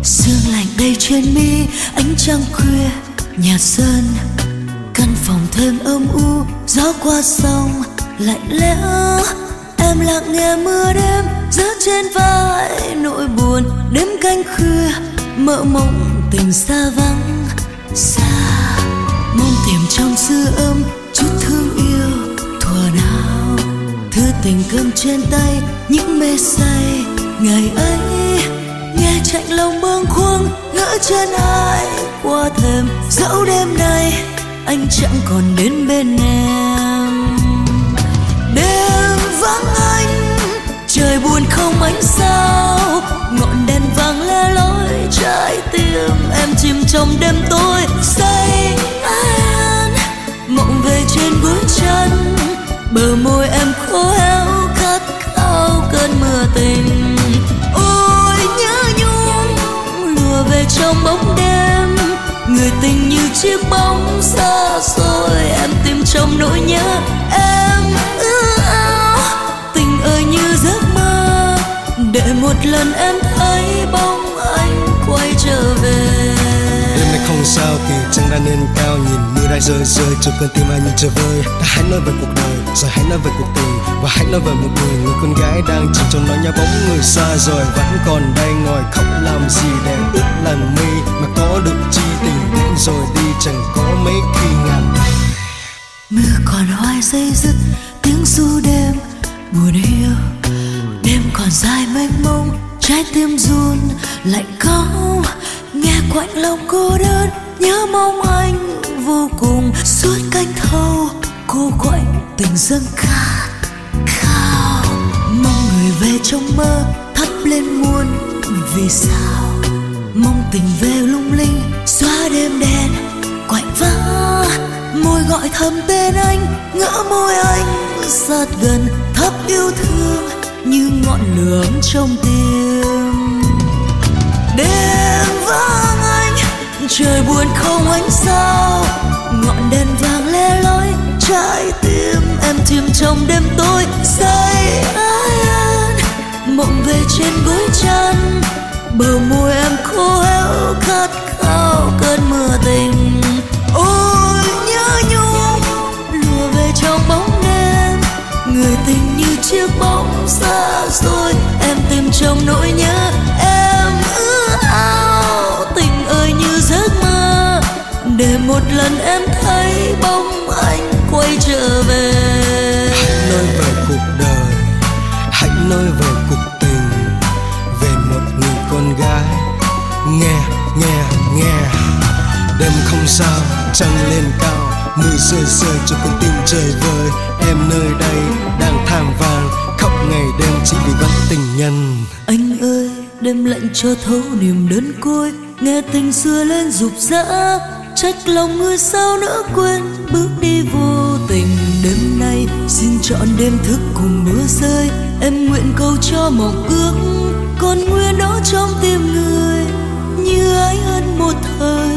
Sương 0.03 0.53
lạnh 0.53 0.67
đầy 0.79 0.97
trên 0.99 1.35
mi 1.35 1.67
ánh 1.95 2.15
trăng 2.17 2.41
khuya 2.53 2.91
nhà 3.37 3.59
sơn. 3.59 4.05
Căn 4.95 5.15
phòng 5.15 5.47
thêm 5.53 5.79
âm 5.79 6.09
u 6.09 6.45
gió 6.67 6.93
qua 7.03 7.23
sông 7.23 7.83
lạnh 8.19 8.49
lẽo. 8.49 9.21
Em 9.77 10.01
lặng 10.01 10.33
nghe 10.33 10.57
mưa 10.57 10.93
đêm 10.93 11.25
rớt 11.51 11.77
trên 11.85 12.07
vai 12.15 12.95
nỗi 12.97 13.27
buồn. 13.27 13.63
Đêm 13.93 14.09
canh 14.21 14.43
khuya, 14.43 14.93
mơ 15.37 15.65
mộng 15.65 16.23
tình 16.31 16.53
xa 16.53 16.91
vắng. 16.97 17.47
Xa, 17.95 18.79
mong 19.39 19.55
tìm 19.67 19.81
trong 19.91 20.15
dư 20.17 20.45
âm 20.57 20.85
chút 21.13 21.29
thương 21.41 21.77
yêu, 21.77 22.37
thuở 22.61 22.83
nào. 22.95 23.57
Thư 24.13 24.23
tình 24.43 24.63
cơm 24.73 24.93
trên 24.93 25.23
tay, 25.31 25.61
những 25.89 26.19
mê 26.19 26.37
say. 26.39 27.05
Ngày 27.41 27.71
ấy, 27.77 27.99
nghe 28.99 29.21
chạy 29.25 29.45
lòng 29.49 29.81
bâng 29.81 30.05
khuâng, 30.09 30.49
ngỡ 30.75 30.99
chân 31.09 31.29
ai 31.33 31.87
qua 32.23 32.51
thềm 32.57 32.89
dẫu 33.11 33.45
đêm 33.45 33.79
nay. 33.79 34.13
Anh 34.67 34.87
chẳng 34.91 35.17
còn 35.31 35.43
đến 35.57 35.89
bên 35.89 36.17
em 36.17 36.74
vắng 39.45 39.75
anh, 39.97 40.37
trời 40.89 41.19
buồn 41.19 41.43
không 41.51 41.83
ánh 41.83 42.03
sao. 42.03 42.79
Ngọn 43.31 43.67
đèn 43.67 43.83
vàng 43.97 44.21
le 44.27 44.51
lói 44.55 44.89
trái 45.11 45.59
tim 45.73 46.31
em 46.41 46.55
chìm 46.63 46.85
trong 46.89 47.17
đêm 47.21 47.35
tối. 47.51 47.81
Say 48.03 48.77
anh 49.05 49.95
mộng 50.49 50.83
về 50.85 51.03
trên 51.15 51.33
bước 51.43 51.61
chân. 51.77 52.37
Bờ 52.91 53.17
môi 53.17 53.49
em 53.49 53.73
khô 53.87 54.11
héo 54.11 54.47
khát 54.75 55.03
khao 55.21 55.83
cơn 55.93 56.11
mưa 56.21 56.45
tình. 56.55 57.17
Ôi, 57.75 58.37
nhớ 58.59 58.83
nhung 58.99 59.57
lùa 60.15 60.43
về 60.51 60.65
trong 60.79 60.97
bóng 61.05 61.37
đêm. 61.37 61.97
Người 62.49 62.71
tình 62.83 63.09
như 63.09 63.29
chiếc 63.43 63.71
bóng 63.71 64.23
xa 64.23 64.81
xôi, 64.81 65.39
em 65.61 65.71
tìm 65.85 66.05
trong 66.05 66.39
nỗi 66.39 66.61
nhớ 66.61 67.01
em 67.31 67.83
giấc 70.57 70.83
mơ 70.95 71.57
để 72.13 72.33
một 72.41 72.55
lần 72.65 72.93
em 72.93 73.15
thấy 73.37 73.87
bóng 73.93 74.37
anh 74.57 74.87
quay 75.09 75.35
trở 75.39 75.75
về. 75.83 76.35
Đêm 76.97 77.07
nay 77.13 77.21
không 77.27 77.45
sao 77.45 77.77
kỳ 77.89 77.95
trăng 78.13 78.31
đã 78.31 78.39
lên 78.47 78.59
cao 78.77 78.97
Nhìn 78.97 79.21
mưa 79.35 79.47
đã 79.51 79.61
rơi 79.61 79.85
rơi 79.85 80.15
cho 80.21 80.31
cơn 80.41 80.49
tim 80.55 80.65
anh 80.71 80.83
trời 80.97 81.11
vơi. 81.11 81.43
Ta 81.45 81.67
hãy 81.67 81.85
nói 81.91 82.01
về 82.01 82.13
cuộc 82.21 82.33
đời 82.37 82.55
rồi 82.77 82.91
hãy 82.91 83.05
nói 83.11 83.19
về 83.25 83.31
cuộc 83.39 83.49
tình 83.55 83.79
Và 84.03 84.09
hãy 84.13 84.25
nói 84.25 84.41
về 84.41 84.53
một 84.53 84.69
người 84.77 84.97
người 85.05 85.15
con 85.23 85.35
gái 85.35 85.63
đang 85.69 85.93
chìm 85.95 86.05
trong 86.11 86.27
nỗi 86.29 86.37
nhớ 86.45 86.53
bóng 86.57 86.89
người 86.89 87.03
xa 87.03 87.37
rồi 87.37 87.65
Vẫn 87.77 87.99
còn 88.07 88.23
đây 88.37 88.53
ngồi 88.55 88.83
khóc 88.93 89.05
làm 89.23 89.51
gì 89.51 89.69
để 89.87 89.97
ướt 90.13 90.25
làn 90.45 90.75
mi 90.75 91.13
Mà 91.21 91.29
có 91.37 91.61
được 91.65 91.77
chi 91.93 92.03
tình 92.21 92.55
đến 92.55 92.75
rồi 92.79 93.05
đi 93.15 93.27
chẳng 93.41 93.63
có 93.77 93.83
mấy 94.05 94.15
khi 94.35 94.49
ngàn. 94.67 94.95
Mưa 96.11 96.39
còn 96.45 96.67
hoài 96.67 97.03
dây 97.03 97.33
dứt 97.35 97.55
tiếng 98.03 98.25
ru 98.25 98.61
đêm 98.65 98.84
buồn 99.55 99.73
hiu 99.73 100.11
đêm 101.03 101.23
còn 101.33 101.51
dài 101.51 101.87
mênh 101.95 102.11
mông, 102.25 102.51
trái 102.81 103.05
tim 103.15 103.39
run, 103.39 103.79
lạnh 104.25 104.57
cóng 104.59 105.23
nghe 105.75 106.01
quạnh 106.15 106.37
lòng 106.37 106.59
cô 106.69 106.99
đơn. 106.99 107.29
Nhớ 107.59 107.87
mong 107.93 108.23
anh 108.23 108.81
vô 109.05 109.31
cùng, 109.39 109.73
suốt 109.85 110.17
canh 110.31 110.53
thâu, 110.57 111.09
cô 111.47 111.71
quạnh 111.79 112.35
tình 112.37 112.57
dâng 112.57 112.83
khát 112.97 113.49
khao. 114.07 114.85
Mong 115.31 115.69
người 115.75 115.93
về 116.01 116.19
trong 116.23 116.57
mơ, 116.57 116.85
thắp 117.15 117.29
lên 117.45 117.65
muôn 117.65 118.07
vì 118.75 118.89
sao? 118.89 119.45
Mong 120.15 120.43
tình 120.53 120.69
về 120.81 120.95
lung 120.95 121.33
linh, 121.33 121.61
xóa 121.87 122.29
đêm 122.33 122.61
đen, 122.61 122.91
quạnh 123.49 123.75
vắng 123.79 124.74
môi 124.95 125.23
gọi 125.29 125.51
thầm 125.55 125.81
tên 125.89 126.15
anh 126.15 126.47
ngỡ 126.75 127.05
môi 127.11 127.35
anh, 127.35 127.67
sát 128.09 128.47
gần 128.63 128.87
thấp 129.15 129.33
yêu 129.47 129.71
thương 129.71 130.29
như 130.65 130.91
ngọn 131.07 131.21
lửa 131.37 131.65
trong 131.83 132.17
tim. 132.23 133.43
Đêm 134.57 135.27
vắng 135.47 136.03
anh, 136.03 136.33
trời 136.89 137.23
buồn 137.23 137.47
không 137.57 137.91
ánh 137.91 138.11
sao. 138.11 138.85
Ngọn 139.45 139.71
đèn 139.71 139.87
vàng 140.01 140.33
le 140.33 140.63
lói, 140.63 140.87
trái 141.21 141.73
tim 141.83 142.21
em 142.43 142.57
chìm 142.67 142.89
trong 143.01 143.27
đêm 143.27 143.43
tối. 143.59 143.87
Say 144.05 144.85
an, 144.95 145.97
mộng 146.47 146.83
về 146.87 147.01
trên 147.19 147.33
gối 147.47 147.69
chăn. 147.83 148.41
Bờ 148.99 149.19
môi 149.19 149.53
em 149.53 149.73
khô 149.83 150.21
héo 150.21 150.75
khát 150.81 151.11
khao 151.39 151.93
cơn 152.01 152.21
mưa 152.31 152.59
tình. 152.65 153.21
Ôi 153.75 154.24
người 158.55 158.77
tình 158.87 159.17
như 159.17 159.37
chiếc 159.43 159.67
bóng 159.81 160.25
xa 160.29 160.87
rồi 161.03 161.33
em 161.61 161.77
tìm 161.91 162.11
trong 162.13 162.39
nỗi 162.47 162.73
nhớ 162.73 163.11
em 163.39 163.93
ước 164.17 164.59
ao. 164.73 165.65
Tình 165.77 166.07
ơi 166.07 166.33
như 166.33 166.61
giấc 166.61 166.93
mơ. 167.03 167.61
Để 168.17 168.39
một 168.39 168.61
lần 168.73 168.99
em 168.99 169.23
thấy 169.43 169.95
bóng 170.03 170.51
anh 170.67 170.93
quay 171.11 171.39
trở 171.41 171.83
về. 171.83 172.13
Hãy 172.93 173.29
nói 173.31 173.45
về 173.59 173.85
cuộc 173.89 174.05
đời. 174.19 174.53
Hãy 175.31 175.51
nói 175.71 175.85
về 176.01 176.09
cuộc 176.31 176.45
tình. 176.61 176.91
Về 177.81 177.89
một 178.11 178.23
người 178.41 178.57
con 178.71 178.97
gái. 178.97 179.25
Nghe, 180.09 180.37
nghe, 180.77 181.05
nghe. 181.37 181.55
Đêm 182.59 182.73
không 182.85 183.07
sao, 183.07 183.41
trăng 183.73 184.11
lên 184.11 184.33
cao. 184.41 184.74
Mưa 184.97 185.17
rơi 185.31 185.45
rơi 185.45 185.79
cho 185.87 185.97
con 186.05 186.19
tim 186.21 186.33
trời 186.47 186.73
vơi 186.81 187.11
Em 187.49 187.57
nơi 187.71 187.89
đây 188.01 188.23
đang 188.61 188.87
than 188.87 189.15
vàng 189.21 189.49
Khóc 189.79 189.93
ngày 190.11 190.27
đêm 190.39 190.53
chỉ 190.65 190.77
vì 190.87 190.93
vẫn 191.01 191.11
tình 191.31 191.41
nhân. 191.57 191.97
Anh 192.27 192.59
ơi, 192.61 192.91
đêm 193.21 193.45
lạnh 193.45 193.69
cho 193.75 193.95
thấu 194.05 194.21
niềm 194.41 194.69
đơn 194.71 194.93
côi. 195.01 195.33
Nghe 195.61 195.83
tình 195.93 196.13
xưa 196.13 196.45
lên 196.45 196.71
rục 196.71 196.93
rã. 196.99 197.59
Trách 197.97 198.29
lòng 198.29 198.59
người 198.59 198.79
sao 198.79 199.17
nỡ 199.17 199.43
quên. 199.55 199.83
Bước 200.13 200.29
đi 200.41 200.63
vô 200.63 201.19
tình 201.29 201.47
đêm 201.85 202.19
nay. 202.21 202.47
Xin 202.69 202.91
chọn 203.03 203.29
đêm 203.39 203.59
thức 203.65 203.79
cùng 203.95 204.25
mưa 204.25 204.43
rơi. 204.49 204.91
Em 205.21 205.47
nguyện 205.47 205.73
cầu 205.77 205.97
cho 206.01 206.31
mộng 206.31 206.67
ước. 206.69 206.95
Còn 207.59 207.79
nguyên 207.91 208.19
đó 208.19 208.41
trong 208.45 208.71
tim 208.83 209.01
người. 209.15 209.65
Như 210.25 210.55
ái 210.57 210.79
ân 210.87 211.19
một 211.19 211.35
thời 211.59 211.94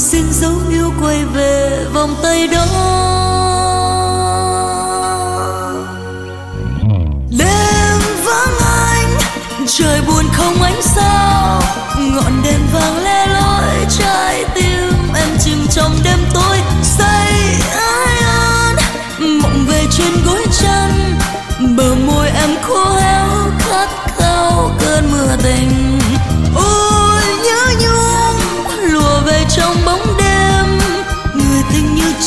xin 0.00 0.32
dấu 0.32 0.52
yêu 0.70 0.92
quay 1.02 1.24
về 1.24 1.84
vòng 1.92 2.14
tay 2.22 2.48
đó. 2.48 2.64
Đêm 7.38 8.00
vắng 8.24 8.58
anh, 8.60 9.18
trời 9.66 10.00
buồn 10.06 10.24
không 10.32 10.62
ánh 10.62 10.82
sao. 10.82 11.62
Ngọn 11.98 12.42
đèn 12.44 12.60
vàng 12.72 13.04
le 13.04 13.26
lói, 13.26 13.86
trái 13.98 14.44
tim 14.54 15.12
em 15.14 15.28
chìm 15.44 15.66
trong 15.70 15.92
đêm 16.04 16.18
tối. 16.34 16.58
Say 16.82 17.32
ai 17.72 18.18
an 18.18 18.76
mộng 19.18 19.66
về 19.68 19.86
trên 19.90 20.12
gối 20.26 20.44
chăn 20.60 21.18
bờ 21.76 21.94
môi 21.94 22.28
em 22.28 22.50
khô 22.62 22.84
héo 22.84 23.50
khát 23.58 23.88
khao 24.18 24.70
cơn 24.80 25.12
mưa 25.12 25.36
tình. 25.42 25.98
Ôi 26.56 26.79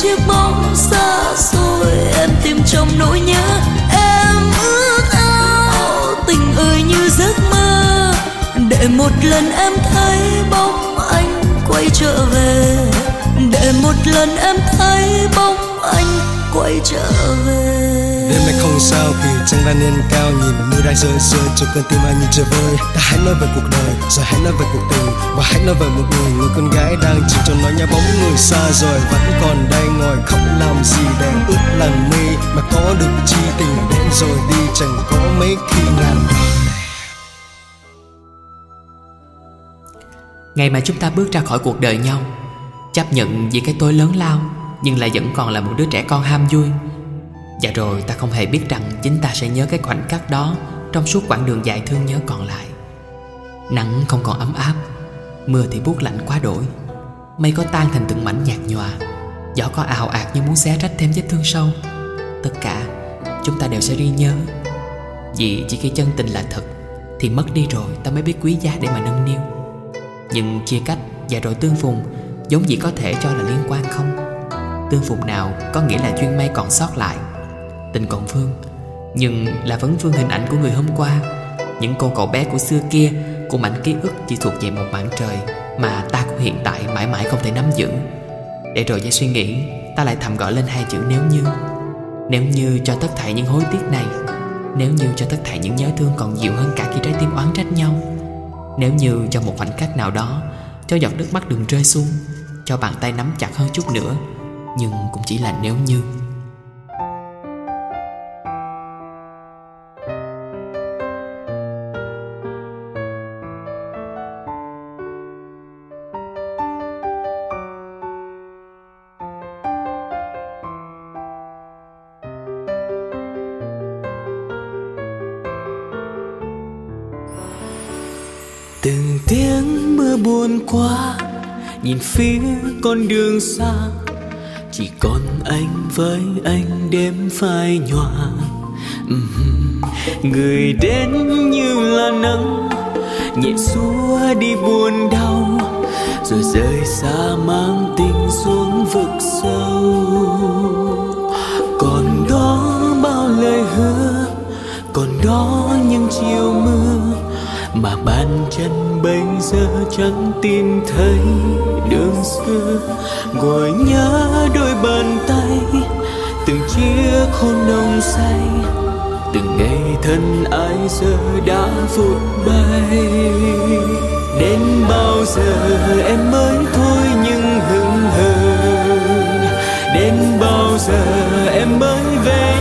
chiếc 0.03 0.19
bóng 0.27 0.75
xa 0.75 1.35
xôi, 1.35 1.91
em 2.19 2.29
tìm 2.43 2.57
trong 2.65 2.87
nỗi 2.99 3.19
nhớ 3.19 3.59
em 3.91 4.51
ước 4.61 5.03
ao. 5.11 6.15
Tình 6.27 6.55
ơi 6.57 6.83
như 6.83 7.09
giấc 7.09 7.35
mơ, 7.51 8.13
để 8.69 8.87
một 8.87 9.11
lần 9.23 9.51
em 9.51 9.73
thấy 9.93 10.19
bóng 10.51 10.97
anh 11.13 11.43
quay 11.69 11.89
trở 11.93 12.25
về. 12.25 12.77
Để 13.51 13.73
một 13.83 13.93
lần 14.05 14.37
em 14.37 14.55
thấy 14.77 15.27
bóng 15.35 15.79
anh 15.81 16.19
quay 16.53 16.81
trở 16.83 17.09
về 17.45 17.62
đêm 18.29 18.41
nay 18.45 18.55
không 18.61 18.79
sao 18.79 19.13
thì 19.23 19.29
trăng 19.47 19.61
đang 19.65 19.79
lên 19.79 19.93
cao, 20.11 20.31
nhìn 20.31 20.69
mưa 20.69 20.81
đang 20.85 20.95
rơi 20.95 21.11
rơi. 21.19 21.47
Cho 21.55 21.65
cơn 21.73 21.83
tim 21.89 21.99
anh 22.05 22.19
như 22.19 22.27
chơi 22.31 22.45
vơi. 22.45 22.75
Ta 22.95 23.01
hãy 23.01 23.19
nói 23.25 23.33
về 23.41 23.47
cuộc 23.55 23.67
đời, 23.71 23.95
rồi 24.09 24.25
hãy 24.25 24.39
nói 24.43 24.53
về 24.59 24.65
cuộc 24.73 24.83
tình. 24.91 25.13
Và 25.35 25.43
hãy 25.43 25.65
nói 25.65 25.75
về 25.79 25.87
một 25.89 26.03
người 26.11 26.31
người 26.37 26.49
con 26.55 26.69
gái 26.69 26.95
đang 27.03 27.21
chỉ 27.29 27.37
cho 27.45 27.53
nói 27.61 27.73
nhà 27.77 27.85
bóng 27.91 28.21
người 28.21 28.37
xa 28.37 28.71
rồi 28.71 28.99
vẫn 29.11 29.21
còn 29.41 29.65
đây 29.69 29.87
ngồi 29.99 30.17
khóc 30.25 30.39
làm 30.59 30.83
gì 30.83 31.03
để 31.19 31.31
ướt 31.47 31.77
làn 31.77 32.09
mi 32.09 32.37
mà 32.55 32.61
có 32.71 32.95
được 32.99 33.11
chi 33.25 33.41
tình 33.57 33.75
đến 33.89 34.07
rồi 34.11 34.37
đi 34.49 34.65
chẳng 34.75 34.97
có 35.09 35.17
mấy 35.39 35.55
khi 35.69 35.81
ngàn 35.81 36.15
đời. 36.29 36.39
Ngày 40.55 40.69
mà 40.69 40.79
chúng 40.79 40.97
ta 40.97 41.09
bước 41.09 41.31
ra 41.31 41.41
khỏi 41.41 41.59
cuộc 41.59 41.79
đời 41.79 41.97
nhau, 41.97 42.21
Chấp 42.93 43.13
nhận 43.13 43.49
vì 43.49 43.59
cái 43.59 43.75
tôi 43.79 43.93
lớn 43.93 44.15
lao, 44.15 44.39
Nhưng 44.83 44.99
lại 44.99 45.11
vẫn 45.13 45.31
còn 45.35 45.49
là 45.49 45.61
một 45.61 45.71
đứa 45.77 45.85
trẻ 45.85 46.03
con 46.07 46.23
ham 46.23 46.47
vui. 46.47 46.65
Và 47.63 47.71
rồi, 47.71 48.01
ta 48.01 48.13
không 48.13 48.31
hề 48.31 48.45
biết 48.45 48.69
rằng 48.69 48.91
Chính 49.01 49.19
ta 49.21 49.31
sẽ 49.33 49.49
nhớ 49.49 49.65
cái 49.65 49.79
khoảnh 49.83 50.03
khắc 50.09 50.29
đó 50.29 50.55
Trong 50.91 51.07
suốt 51.07 51.23
quãng 51.27 51.45
đường 51.45 51.65
dài 51.65 51.81
thương 51.85 52.05
nhớ 52.05 52.19
còn 52.25 52.47
lại. 52.47 52.65
Nắng 53.71 54.03
không 54.07 54.19
còn 54.23 54.39
ấm 54.39 54.53
áp, 54.53 54.73
Mưa 55.47 55.65
thì 55.71 55.79
buốt 55.79 56.03
lạnh 56.03 56.17
quá 56.27 56.39
đổi. 56.39 56.63
Mây 57.37 57.51
có 57.51 57.63
tan 57.63 57.87
thành 57.93 58.05
từng 58.07 58.23
mảnh 58.23 58.43
nhạt 58.43 58.57
nhòa, 58.67 58.89
Gió 59.55 59.69
có 59.75 59.83
ào 59.83 60.07
ạt 60.07 60.35
như 60.35 60.41
muốn 60.41 60.55
xé 60.55 60.77
rách 60.77 60.91
thêm 60.97 61.11
vết 61.15 61.23
thương 61.29 61.43
sâu. 61.43 61.67
Tất 62.43 62.51
cả, 62.61 62.83
chúng 63.43 63.59
ta 63.59 63.67
đều 63.67 63.81
sẽ 63.81 63.95
ghi 63.95 64.09
nhớ. 64.09 64.33
Vì 65.37 65.65
chỉ 65.67 65.77
khi 65.77 65.89
chân 65.89 66.07
tình 66.17 66.27
là 66.27 66.43
thật 66.49 66.61
Thì 67.19 67.29
mất 67.29 67.53
đi 67.53 67.67
rồi, 67.69 67.87
ta 68.03 68.11
mới 68.11 68.21
biết 68.21 68.35
quý 68.41 68.57
giá 68.61 68.73
để 68.81 68.87
mà 68.87 68.99
nâng 68.99 69.25
niu. 69.25 69.39
Nhưng 70.33 70.59
chia 70.65 70.79
cách 70.85 70.97
và 71.29 71.39
rồi 71.39 71.55
tương 71.55 71.75
phùng 71.75 72.03
Giống 72.49 72.69
gì 72.69 72.75
có 72.75 72.91
thể 72.95 73.13
cho 73.23 73.29
là 73.29 73.43
liên 73.43 73.63
quan 73.67 73.83
không? 73.89 74.17
Tương 74.91 75.03
phùng 75.03 75.27
nào 75.27 75.53
có 75.73 75.81
nghĩa 75.81 75.97
là 75.97 76.17
chuyên 76.19 76.37
may 76.37 76.49
còn 76.53 76.71
sót 76.71 76.97
lại. 76.97 77.17
Tình 77.93 78.05
còn 78.09 78.25
vương. 78.25 78.49
Nhưng 79.15 79.45
là 79.65 79.77
vẫn 79.77 79.97
vương 79.97 80.13
hình 80.13 80.29
ảnh 80.29 80.45
của 80.49 80.57
người 80.57 80.71
hôm 80.71 80.85
qua. 80.97 81.19
Những 81.81 81.93
cô 81.99 82.11
cậu 82.15 82.27
bé 82.27 82.43
của 82.43 82.57
xưa 82.57 82.79
kia 82.91 83.11
Của 83.49 83.57
mảnh 83.57 83.81
ký 83.83 83.95
ức 84.01 84.13
chỉ 84.27 84.35
thuộc 84.35 84.53
về 84.61 84.71
một 84.71 84.85
mảng 84.91 85.09
trời 85.15 85.37
Mà 85.79 86.05
ta 86.11 86.25
của 86.29 86.37
hiện 86.39 86.55
tại 86.63 86.83
mãi 86.95 87.07
mãi 87.07 87.23
không 87.23 87.39
thể 87.43 87.51
nắm 87.51 87.65
giữ. 87.75 87.89
Để 88.75 88.83
rồi 88.83 88.99
ra 88.99 89.11
suy 89.11 89.27
nghĩ, 89.27 89.63
Ta 89.95 90.03
lại 90.03 90.17
thầm 90.21 90.37
gọi 90.37 90.53
lên 90.53 90.65
hai 90.67 90.85
chữ 90.89 90.97
nếu 91.09 91.21
như. 91.31 91.43
Nếu 92.29 92.43
như 92.43 92.79
cho 92.83 92.95
tất 92.95 93.07
thảy 93.15 93.33
những 93.33 93.45
hối 93.45 93.63
tiếc 93.71 93.81
này. 93.91 94.05
Nếu 94.77 94.93
như 94.93 95.05
cho 95.15 95.25
tất 95.29 95.37
thảy 95.43 95.59
những 95.59 95.75
nhớ 95.75 95.87
thương 95.97 96.11
còn 96.17 96.37
dịu 96.37 96.53
hơn 96.53 96.73
cả 96.75 96.91
khi 96.93 96.99
trái 97.03 97.13
tim 97.19 97.35
oán 97.35 97.47
trách 97.53 97.71
nhau. 97.71 97.95
Nếu 98.77 98.93
như 98.93 99.27
cho 99.29 99.41
một 99.41 99.53
khoảnh 99.57 99.77
khắc 99.77 99.97
nào 99.97 100.11
đó, 100.11 100.41
Cho 100.87 100.95
giọt 100.95 101.11
nước 101.17 101.27
mắt 101.33 101.49
đừng 101.49 101.65
rơi 101.67 101.83
xuống, 101.83 102.07
Cho 102.65 102.77
bàn 102.77 102.93
tay 103.01 103.11
nắm 103.11 103.33
chặt 103.37 103.55
hơn 103.55 103.69
chút 103.73 103.93
nữa. 103.93 104.15
Nhưng 104.77 104.91
cũng 105.11 105.23
chỉ 105.25 105.37
là 105.37 105.59
nếu 105.61 105.75
như. 105.85 106.01
Con 132.83 133.07
đường 133.07 133.39
xa, 133.39 133.73
chỉ 134.71 134.89
còn 134.99 135.21
anh 135.45 135.89
với 135.95 136.21
anh 136.45 136.89
đêm 136.89 137.29
phai 137.31 137.81
nhòa. 137.89 138.11
Người 140.23 140.73
đến 140.73 141.09
như 141.49 141.97
là 141.97 142.11
nắng 142.11 142.69
nhẹ 143.35 143.53
xua 143.57 144.19
đi 144.39 144.55
buồn 144.55 145.09
đau, 145.11 145.59
rồi 146.23 146.43
rời 146.43 146.85
xa 146.85 147.35
mang 147.45 147.93
tình 147.97 148.27
xuống 148.43 148.85
vực 148.85 149.11
sâu. 149.41 150.05
Còn 151.79 152.27
đó 152.29 152.73
bao 153.03 153.27
lời 153.27 153.63
hứa, 153.75 154.25
còn 154.93 155.07
đó 155.25 155.75
những 155.89 156.07
chiều 156.11 156.53
mưa 156.53 157.12
mà 157.73 157.95
bàn 158.05 158.45
chân 158.49 159.01
bây 159.03 159.21
giờ 159.39 159.67
chẳng 159.97 160.31
tìm 160.41 160.81
thấy 160.87 161.19
đường 161.89 162.23
xưa. 162.23 162.79
Ngồi 163.33 163.71
nhớ 163.71 164.29
đôi 164.55 164.73
bàn 164.83 165.17
tay, 165.27 165.81
từng 166.45 166.61
chiếc 166.75 167.27
hôn 167.31 167.55
nồng 167.67 168.01
say. 168.01 168.39
Từng 169.33 169.57
ngày 169.57 169.97
thân 170.01 170.43
ai 170.51 170.77
giờ 170.89 171.17
đã 171.45 171.67
vụt 171.95 172.21
bay. 172.45 172.99
Đến 174.39 174.59
bao 174.89 175.25
giờ 175.25 175.53
em 176.05 176.31
mới 176.31 176.57
thôi 176.73 177.07
nhưng 177.23 177.59
hững 177.59 178.09
hờ? 178.17 178.33
Đến 179.95 180.13
bao 180.39 180.77
giờ 180.77 181.03
em 181.53 181.79
mới 181.79 182.03
về? 182.25 182.52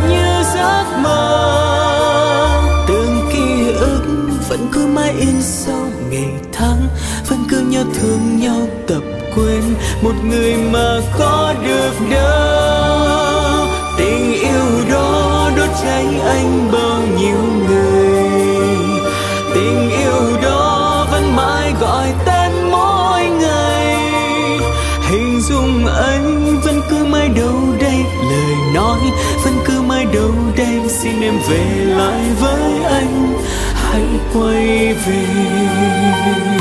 Mãi 4.94 5.14
in 5.18 5.42
sâu 5.42 5.86
ngày 6.10 6.30
tháng, 6.52 6.88
vẫn 7.28 7.44
cứ 7.50 7.60
nhớ 7.60 7.84
thương 7.94 8.40
nhau 8.40 8.68
tập 8.86 9.02
quên 9.36 9.62
một 10.02 10.14
người 10.24 10.56
mà 10.56 11.00
có 11.18 11.54
được 11.66 11.92
đâu 12.10 13.32
tình 13.98 14.32
yêu 14.32 14.90
đó 14.90 15.50
đốt 15.56 15.68
cháy 15.82 16.06
anh 16.26 16.70
bao 16.72 17.00
nhiêu 17.18 17.38
người. 17.68 18.30
Tình 19.54 19.90
yêu 19.90 20.36
đó 20.42 21.06
vẫn 21.10 21.36
mãi 21.36 21.72
gọi 21.80 22.08
tên 22.26 22.52
mỗi 22.70 23.24
ngày. 23.24 23.96
Hình 25.10 25.40
dung 25.40 25.86
anh 25.86 26.60
vẫn 26.64 26.80
cứ 26.90 27.04
mãi 27.04 27.28
đâu 27.28 27.54
đây, 27.80 27.96
lời 28.30 28.56
nói 28.74 28.98
vẫn 29.44 29.54
cứ 29.66 29.80
mãi 29.82 30.06
đâu 30.14 30.32
đây. 30.56 30.80
Xin 30.88 31.20
em 31.20 31.34
về 31.48 31.84
lại 31.84 32.20
với 32.40 32.71
quay 34.32 34.94
về. 34.94 36.51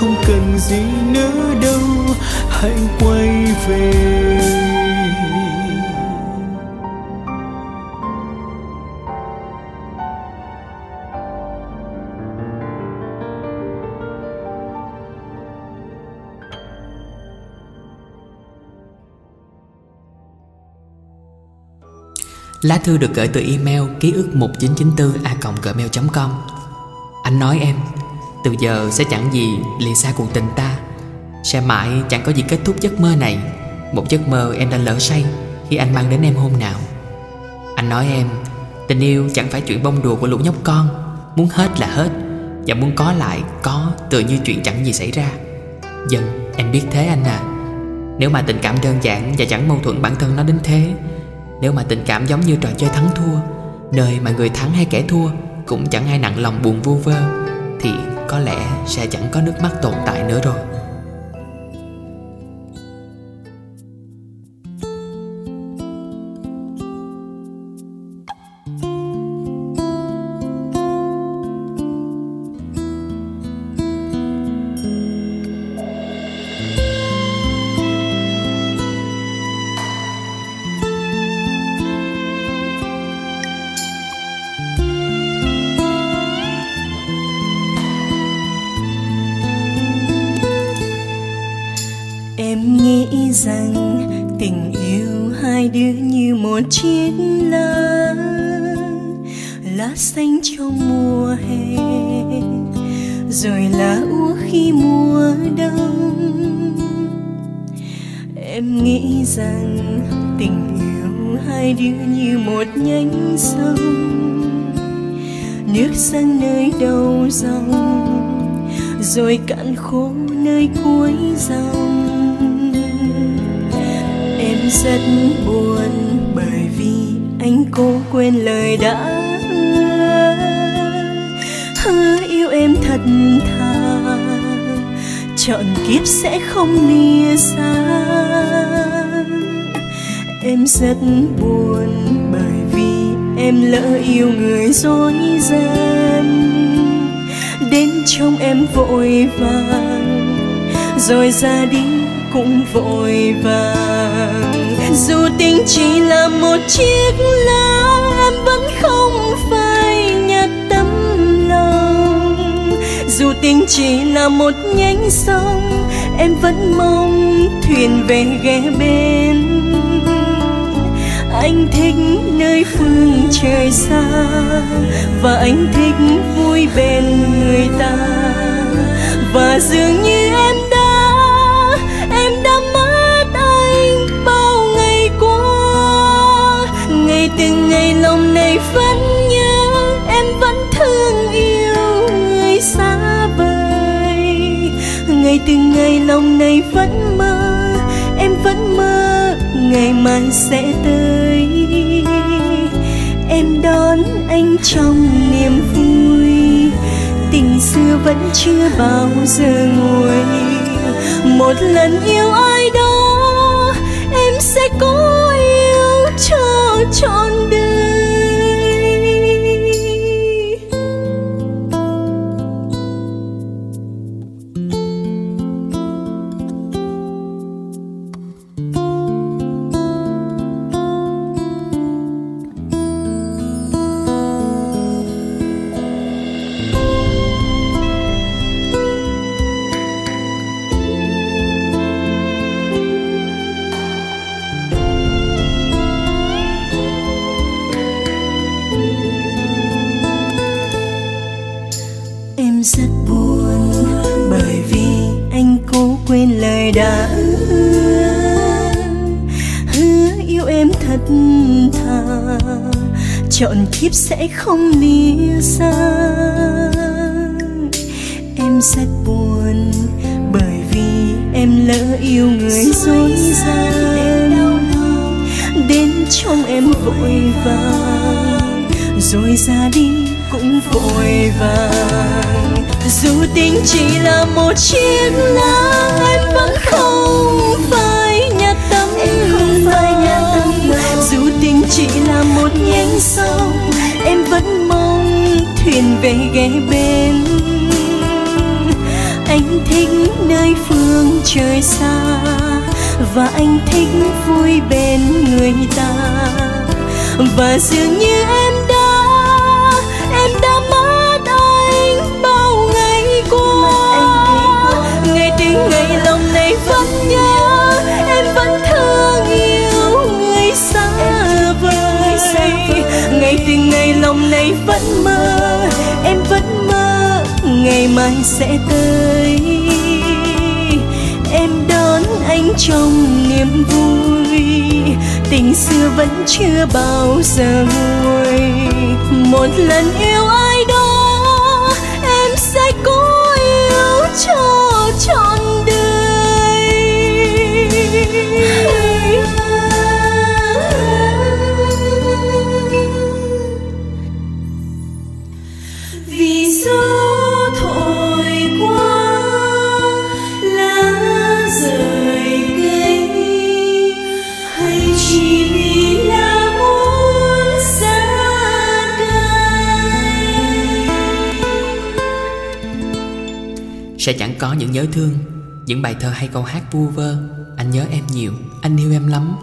Không 0.00 0.14
cần 0.26 0.58
gì 0.58 0.82
nữa 1.12 1.54
đâu, 1.62 1.80
hãy 2.48 2.76
quay 3.00 3.54
về. 3.68 3.92
Lá 22.62 22.78
thư 22.78 22.96
được 22.96 23.14
gửi 23.14 23.28
từ 23.28 23.40
email 23.40 23.82
ký 24.00 24.12
ức 24.12 24.28
1994 24.34 25.24
a 25.24 25.36
gmail.com 25.62 26.30
Anh 27.24 27.38
nói 27.38 27.58
em. 27.58 27.99
Từ 28.44 28.54
giờ 28.60 28.88
sẽ 28.92 29.04
chẳng 29.10 29.32
gì 29.32 29.58
lìa 29.80 29.94
xa 29.94 30.12
cuộc 30.16 30.34
tình 30.34 30.44
ta. 30.56 30.78
Sẽ 31.44 31.60
mãi 31.60 31.88
chẳng 32.08 32.22
có 32.24 32.32
gì 32.32 32.44
kết 32.48 32.58
thúc 32.64 32.80
giấc 32.80 33.00
mơ 33.00 33.14
này. 33.20 33.38
Một 33.92 34.08
giấc 34.08 34.28
mơ 34.28 34.54
em 34.58 34.70
đã 34.70 34.76
lỡ 34.76 34.98
say 34.98 35.24
Khi 35.68 35.76
anh 35.76 35.94
mang 35.94 36.10
đến 36.10 36.22
em 36.22 36.34
hôm 36.34 36.52
nào. 36.58 36.78
Anh 37.76 37.88
nói 37.88 38.06
em, 38.12 38.26
Tình 38.88 39.00
yêu 39.00 39.28
chẳng 39.34 39.48
phải 39.50 39.60
chuyện 39.60 39.82
bông 39.82 40.02
đùa 40.02 40.16
của 40.16 40.26
lũ 40.26 40.38
nhóc 40.38 40.54
con. 40.64 40.88
Muốn 41.36 41.48
hết 41.48 41.80
là 41.80 41.86
hết, 41.86 42.10
Và 42.66 42.74
muốn 42.74 42.92
có 42.96 43.12
lại, 43.12 43.42
có 43.62 43.92
Tự 44.10 44.20
như 44.20 44.38
chuyện 44.44 44.62
chẳng 44.62 44.86
gì 44.86 44.92
xảy 44.92 45.10
ra. 45.10 45.30
Dần 46.10 46.52
em 46.56 46.72
biết 46.72 46.82
thế 46.90 47.06
anh 47.06 47.24
à. 47.24 47.40
Nếu 48.18 48.30
mà 48.30 48.42
tình 48.42 48.58
cảm 48.62 48.76
đơn 48.82 48.96
giản 49.02 49.34
Và 49.38 49.44
chẳng 49.44 49.68
mâu 49.68 49.78
thuẫn 49.82 50.02
bản 50.02 50.16
thân 50.16 50.36
nó 50.36 50.42
đến 50.42 50.58
thế, 50.62 50.92
nếu 51.60 51.72
mà 51.72 51.82
tình 51.82 52.02
cảm 52.06 52.26
giống 52.26 52.40
như 52.40 52.56
trò 52.56 52.68
chơi 52.76 52.90
thắng 52.90 53.08
thua, 53.14 53.38
Nơi 53.92 54.20
mà 54.20 54.30
người 54.30 54.48
thắng 54.48 54.72
hay 54.72 54.84
kẻ 54.84 55.02
thua 55.08 55.30
Cũng 55.66 55.86
chẳng 55.86 56.06
ai 56.06 56.18
nặng 56.18 56.38
lòng 56.38 56.62
buồn 56.62 56.82
vu 56.82 56.94
vơ. 56.94 57.49
Thì 57.82 57.90
có 58.28 58.38
lẽ 58.38 58.66
sẽ 58.86 59.06
chẳng 59.06 59.28
có 59.32 59.40
nước 59.40 59.60
mắt 59.62 59.70
tồn 59.82 59.94
tại 60.06 60.22
nữa 60.22 60.40
rồi. 60.44 60.79
Cạn 119.50 119.76
khô 119.76 120.10
nơi 120.30 120.68
cuối 120.84 121.12
dòng. 121.36 122.72
Em 124.38 124.58
rất 124.70 125.00
buồn 125.46 126.18
bởi 126.34 126.68
vì 126.78 126.94
anh 127.40 127.64
cố 127.70 127.92
quên 128.12 128.34
lời 128.34 128.76
đã 128.76 129.22
hứa 131.84 132.16
yêu 132.28 132.48
em 132.48 132.76
thật 132.82 133.00
thà, 133.46 134.00
chọn 135.36 135.64
kiếp 135.88 136.06
sẽ 136.06 136.40
không 136.48 136.88
lìa 136.88 137.36
xa. 137.36 137.74
Em 140.42 140.66
rất 140.66 140.96
vội 148.74 149.28
vàng, 149.38 150.38
rồi 150.98 151.30
ra 151.30 151.64
đi 151.70 151.84
cũng 152.32 152.60
vội 152.72 153.34
vàng. 153.42 154.52
Dù 154.94 155.28
tình 155.38 155.62
chỉ 155.66 156.00
là 156.00 156.28
một 156.28 156.56
chiếc 156.68 157.12
lá 157.46 158.00
em 158.24 158.32
vẫn 158.44 158.60
không 158.82 159.12
phải 159.50 160.14
nhạt 160.14 160.50
tấm 160.70 160.86
lòng. 161.48 162.36
Dù 163.08 163.32
tình 163.40 163.64
chỉ 163.68 164.04
là 164.04 164.28
một 164.28 164.54
nhánh 164.76 165.10
sông, 165.10 165.70
em 166.18 166.34
vẫn 166.34 166.74
mong 166.78 167.48
thuyền 167.62 168.04
về 168.06 168.26
ghé 168.42 168.62
bên. 168.78 169.46
Anh 171.32 171.68
thích 171.72 171.94
nơi 172.32 172.64
phương 172.64 173.28
trời 173.30 173.70
xa, 173.70 174.04
và 175.22 175.36
anh 175.36 175.66
thích 175.72 176.20
vui 176.36 176.68
bên 176.76 177.04
người 177.40 177.68
ta 177.78 177.96
và 179.32 179.58
dường 179.60 180.02
như 180.02 180.34
em 180.34 180.56
đã 180.70 180.90
từng 187.40 187.68
ngày 187.68 187.94
lòng 187.94 188.34
này 188.34 188.58
vẫn 188.74 188.98
nhớ, 189.28 189.96
em 190.08 190.24
vẫn 190.40 190.56
thương 190.72 191.32
yêu 191.32 192.08
người 192.10 192.60
xa 192.60 193.26
vời. 193.38 194.36
Ngày 195.08 195.40
từng 195.46 195.72
ngày 195.72 196.00
lòng 196.00 196.38
này 196.38 196.62
vẫn 196.72 197.18
mơ, 197.18 197.74
em 198.18 198.32
vẫn 198.44 198.76
mơ 198.76 199.36
ngày 199.54 199.92
mai 199.92 200.22
sẽ 200.30 200.72
tới. 200.84 201.48
Em 203.28 203.62
đón 203.62 203.98
anh 204.28 204.56
trong 204.62 205.08
niềm 205.30 205.62
vui 205.74 206.09
tình 207.40 207.60
xưa 207.60 207.98
vẫn 208.04 208.30
chưa 208.34 208.68
bao 208.78 209.08
giờ 209.24 209.66
nguôi. 209.76 210.16
Một 211.24 211.52
lần 211.60 212.00
yêu 212.06 212.30
ai 212.30 212.70
đó, 212.74 213.74
em 214.12 214.34
sẽ 214.40 214.68
có 214.78 215.32
yêu 215.38 216.10
cho 216.28 216.76
trọn 216.92 217.29
kiếp 263.90 263.94
sẽ 263.94 264.28
không 264.36 264.72
lìa 264.80 265.40
xa 265.40 265.72
em 268.36 268.60
rất 268.62 268.86
buồn 269.06 269.72
bởi 270.32 270.62
vì 270.70 271.14
em 271.34 271.66
lỡ 271.66 271.96
yêu 272.02 272.26
người 272.26 272.64
dối 272.64 273.12
gian. 273.16 274.66
Đến 275.68 275.90
trong 276.10 276.44
em 276.44 276.72
vội 276.84 277.32
vàng 277.44 278.68
rồi 278.98 279.36
ra 279.36 279.70
đi 279.74 279.90
cũng 280.32 280.60
vội 280.72 281.32
vàng. 281.40 282.64
Dù 283.02 283.24
tình 283.34 283.54
chỉ 283.64 283.98
là 284.04 284.26
một 284.34 284.52
chiếc 284.56 285.10
lá 285.14 285.90
em 286.10 286.34
vẫn 286.34 286.50
không 286.64 287.54
phải 287.70 288.30
nhà 288.38 288.54
tâm 288.70 288.88
dù 291.10 291.30
tình 291.40 291.62
chỉ 291.70 291.86
là 292.06 292.22
một 292.22 292.48
nhánh 292.66 293.00
sông 293.00 293.69
em 294.10 294.24
vẫn 294.24 294.68
mong 294.68 295.38
thuyền 295.64 295.96
về 296.02 296.14
ghé 296.32 296.48
bên. 296.70 297.24
Anh 299.28 299.60
thích 299.64 299.88
nơi 300.28 300.54
phương 300.68 301.20
trời 301.24 301.62
xa 301.62 302.20
và 303.14 303.30
anh 303.34 303.58
thích 303.66 303.88
vui 304.28 304.60
bên 304.70 305.00
người 305.30 305.54
ta. 305.76 305.92
Và 307.36 307.58
dường 307.58 307.98
như 307.98 308.22
em 308.22 308.49
lòng 324.10 324.30
này 324.30 324.52
vẫn 324.66 325.04
mơ, 325.04 325.68
em 326.04 326.22
vẫn 326.30 326.66
mơ, 326.66 327.24
ngày 327.44 327.88
mai 327.88 328.14
sẽ 328.22 328.58
tới. 328.70 329.38
Em 331.32 331.50
đón 331.68 332.02
anh 332.28 332.48
trong 332.58 333.06
niềm 333.28 333.64
vui, 333.64 334.40
tình 335.30 335.54
xưa 335.54 335.90
vẫn 335.96 336.08
chưa 336.26 336.66
bao 336.72 337.18
giờ 337.22 337.66
nguôi. 338.04 338.40
Một 339.10 339.48
lần 339.56 339.84
yêu 339.98 340.26
anh 340.26 340.39
Sẽ 374.10 374.16
chẳng 374.18 374.34
có 374.38 374.52
những 374.52 374.72
nhớ 374.72 374.86
thương. 374.92 375.10
Những 375.66 375.82
bài 375.82 375.96
thơ 376.00 376.08
hay 376.08 376.28
câu 376.28 376.42
hát 376.42 376.72
vu 376.72 376.86
vơ 376.86 377.16
Anh 377.56 377.70
nhớ 377.70 377.84
em 377.90 378.04
nhiều, 378.12 378.32
anh 378.62 378.76
yêu 378.76 378.92
em 378.92 379.06
lắm. 379.06 379.36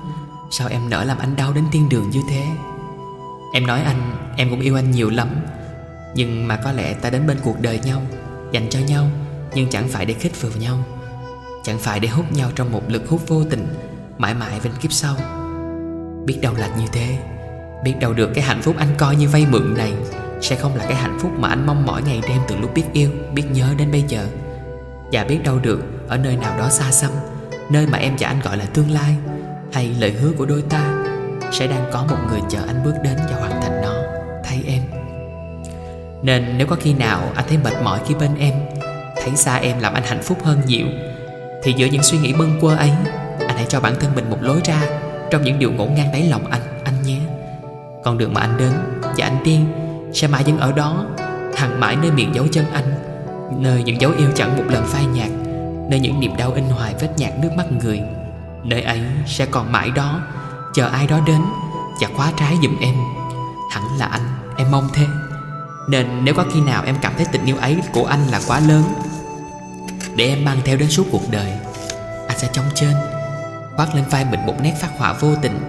Sao 0.51 0.67
em 0.67 0.89
nỡ 0.89 1.03
làm 1.03 1.17
anh 1.17 1.35
đau 1.35 1.53
đến 1.53 1.63
thiên 1.71 1.89
đường 1.89 2.09
như 2.09 2.21
thế? 2.29 2.45
Em 3.53 3.67
nói 3.67 3.81
anh, 3.81 4.31
em 4.37 4.49
cũng 4.49 4.59
yêu 4.59 4.75
anh 4.75 4.91
nhiều 4.91 5.09
lắm. 5.09 5.29
Nhưng 6.15 6.47
mà 6.47 6.55
có 6.55 6.71
lẽ 6.71 6.93
ta 6.93 7.09
đến 7.09 7.27
bên 7.27 7.37
cuộc 7.43 7.61
đời 7.61 7.79
nhau 7.85 8.01
Dành 8.51 8.69
cho 8.69 8.79
nhau 8.79 9.07
Nhưng 9.53 9.69
chẳng 9.69 9.87
phải 9.87 10.05
để 10.05 10.13
khích 10.13 10.41
vào 10.41 10.51
nhau. 10.59 10.83
Chẳng 11.63 11.79
phải 11.79 11.99
để 11.99 12.07
hút 12.07 12.31
nhau 12.31 12.51
trong 12.55 12.71
một 12.71 12.83
lực 12.87 13.09
hút 13.09 13.27
vô 13.27 13.43
tình 13.43 13.67
Mãi 14.17 14.33
mãi 14.33 14.59
bên 14.63 14.73
kiếp 14.81 14.91
sau. 14.91 15.15
Biết 16.25 16.39
đâu 16.41 16.53
là 16.57 16.67
như 16.67 16.87
thế. 16.91 17.19
Biết 17.83 17.93
đâu 17.99 18.13
được 18.13 18.29
cái 18.33 18.43
hạnh 18.43 18.61
phúc 18.61 18.75
anh 18.77 18.89
coi 18.97 19.15
như 19.15 19.29
vay 19.29 19.45
mượn 19.51 19.73
này 19.77 19.93
Sẽ 20.41 20.55
không 20.55 20.75
là 20.75 20.83
cái 20.83 20.95
hạnh 20.95 21.17
phúc 21.21 21.31
mà 21.37 21.47
anh 21.47 21.65
mong 21.65 21.85
mỏi 21.85 22.01
ngày 22.03 22.21
đêm 22.27 22.41
từ 22.47 22.57
lúc 22.57 22.73
biết 22.73 22.83
yêu 22.93 23.09
Biết 23.33 23.43
nhớ 23.51 23.73
đến 23.77 23.91
bây 23.91 24.01
giờ. 24.07 24.27
Và 25.11 25.23
biết 25.23 25.39
đâu 25.43 25.59
được, 25.59 25.79
ở 26.07 26.17
nơi 26.17 26.35
nào 26.35 26.57
đó 26.57 26.69
xa 26.69 26.91
xăm, 26.91 27.11
Nơi 27.69 27.87
mà 27.87 27.97
em 27.97 28.15
và 28.19 28.27
anh 28.27 28.39
gọi 28.43 28.57
là 28.57 28.65
tương 28.65 28.91
lai, 28.91 29.15
Hay 29.71 29.95
lời 29.99 30.11
hứa 30.11 30.31
của 30.37 30.45
đôi 30.45 30.63
ta, 30.69 31.05
Sẽ 31.51 31.67
đang 31.67 31.89
có 31.91 32.05
một 32.09 32.17
người 32.29 32.41
chờ 32.49 32.59
anh 32.67 32.81
bước 32.85 32.93
đến 33.03 33.17
và 33.17 33.39
hoàn 33.39 33.61
thành 33.61 33.81
nó. 33.81 33.93
Thay 34.43 34.63
em. 34.67 34.81
Nên 36.21 36.57
nếu 36.57 36.67
có 36.67 36.75
khi 36.75 36.93
nào 36.93 37.31
anh 37.35 37.45
thấy 37.49 37.57
mệt 37.57 37.73
mỏi 37.83 37.99
khi 38.07 38.15
bên 38.15 38.31
em, 38.39 38.53
Thấy 39.15 39.35
xa 39.35 39.55
em 39.55 39.79
làm 39.79 39.93
anh 39.93 40.03
hạnh 40.03 40.21
phúc 40.23 40.37
hơn 40.43 40.61
nhiều, 40.65 40.87
Thì 41.63 41.73
giữa 41.77 41.85
những 41.85 42.03
suy 42.03 42.17
nghĩ 42.17 42.33
bâng 42.33 42.57
quơ 42.61 42.75
ấy, 42.75 42.91
Anh 43.39 43.57
hãy 43.57 43.65
cho 43.67 43.79
bản 43.79 43.95
thân 43.99 44.15
mình 44.15 44.29
một 44.29 44.37
lối 44.41 44.59
ra 44.63 44.81
Trong 45.31 45.41
những 45.41 45.59
điều 45.59 45.71
ngổn 45.71 45.93
ngang 45.93 46.11
đáy 46.11 46.23
lòng 46.29 46.45
anh 46.49 46.61
Anh 46.83 47.03
nhé. 47.03 47.19
Con 48.03 48.17
đường 48.17 48.33
mà 48.33 48.41
anh 48.41 48.57
đến 48.57 48.71
và 49.01 49.25
anh 49.25 49.43
đi 49.43 49.59
Sẽ 50.13 50.27
mãi 50.27 50.43
vẫn 50.43 50.57
ở 50.57 50.71
đó 50.71 51.05
Hằng 51.55 51.79
mãi 51.79 51.95
nơi 52.01 52.11
miệng 52.11 52.35
dấu 52.35 52.45
chân 52.51 52.65
anh 52.73 53.06
Nơi 53.51 53.83
những 53.83 54.01
dấu 54.01 54.11
yêu 54.17 54.29
chẳng 54.35 54.57
một 54.57 54.63
lần 54.69 54.85
phai 54.85 55.05
nhạt 55.05 55.29
Nơi 55.89 55.99
những 55.99 56.19
niềm 56.19 56.37
đau 56.37 56.53
in 56.53 56.63
hoài 56.63 56.95
vết 56.99 57.09
nhạt 57.17 57.31
nước 57.41 57.49
mắt 57.57 57.71
người. 57.71 58.01
Nơi 58.63 58.81
ấy 58.81 59.01
sẽ 59.25 59.45
còn 59.45 59.71
mãi 59.71 59.91
đó 59.95 60.21
Chờ 60.73 60.87
ai 60.87 61.07
đó 61.07 61.19
đến 61.25 61.41
Và 62.01 62.07
khóa 62.15 62.31
trái 62.37 62.57
giùm 62.63 62.79
em. 62.81 62.95
Hẳn 63.71 63.83
là 63.97 64.05
anh, 64.05 64.55
em 64.57 64.71
mong 64.71 64.89
thế. 64.93 65.05
Nên 65.89 66.07
nếu 66.23 66.33
có 66.33 66.45
khi 66.53 66.61
nào 66.61 66.83
em 66.85 66.95
cảm 67.01 67.13
thấy 67.17 67.25
tình 67.31 67.45
yêu 67.45 67.57
ấy 67.57 67.77
của 67.93 68.05
anh 68.05 68.27
là 68.31 68.41
quá 68.47 68.59
lớn 68.59 68.83
Để 70.15 70.25
em 70.25 70.45
mang 70.45 70.57
theo 70.65 70.77
đến 70.77 70.89
suốt 70.89 71.03
cuộc 71.11 71.31
đời 71.31 71.51
Anh 72.27 72.39
sẽ 72.39 72.49
trông 72.53 72.65
trên 72.75 72.93
Khoác 73.77 73.95
lên 73.95 74.03
vai 74.09 74.25
mình 74.31 74.39
một 74.45 74.55
nét 74.61 74.73
phát 74.79 74.97
họa 74.97 75.13
vô 75.13 75.35
tình. 75.41 75.59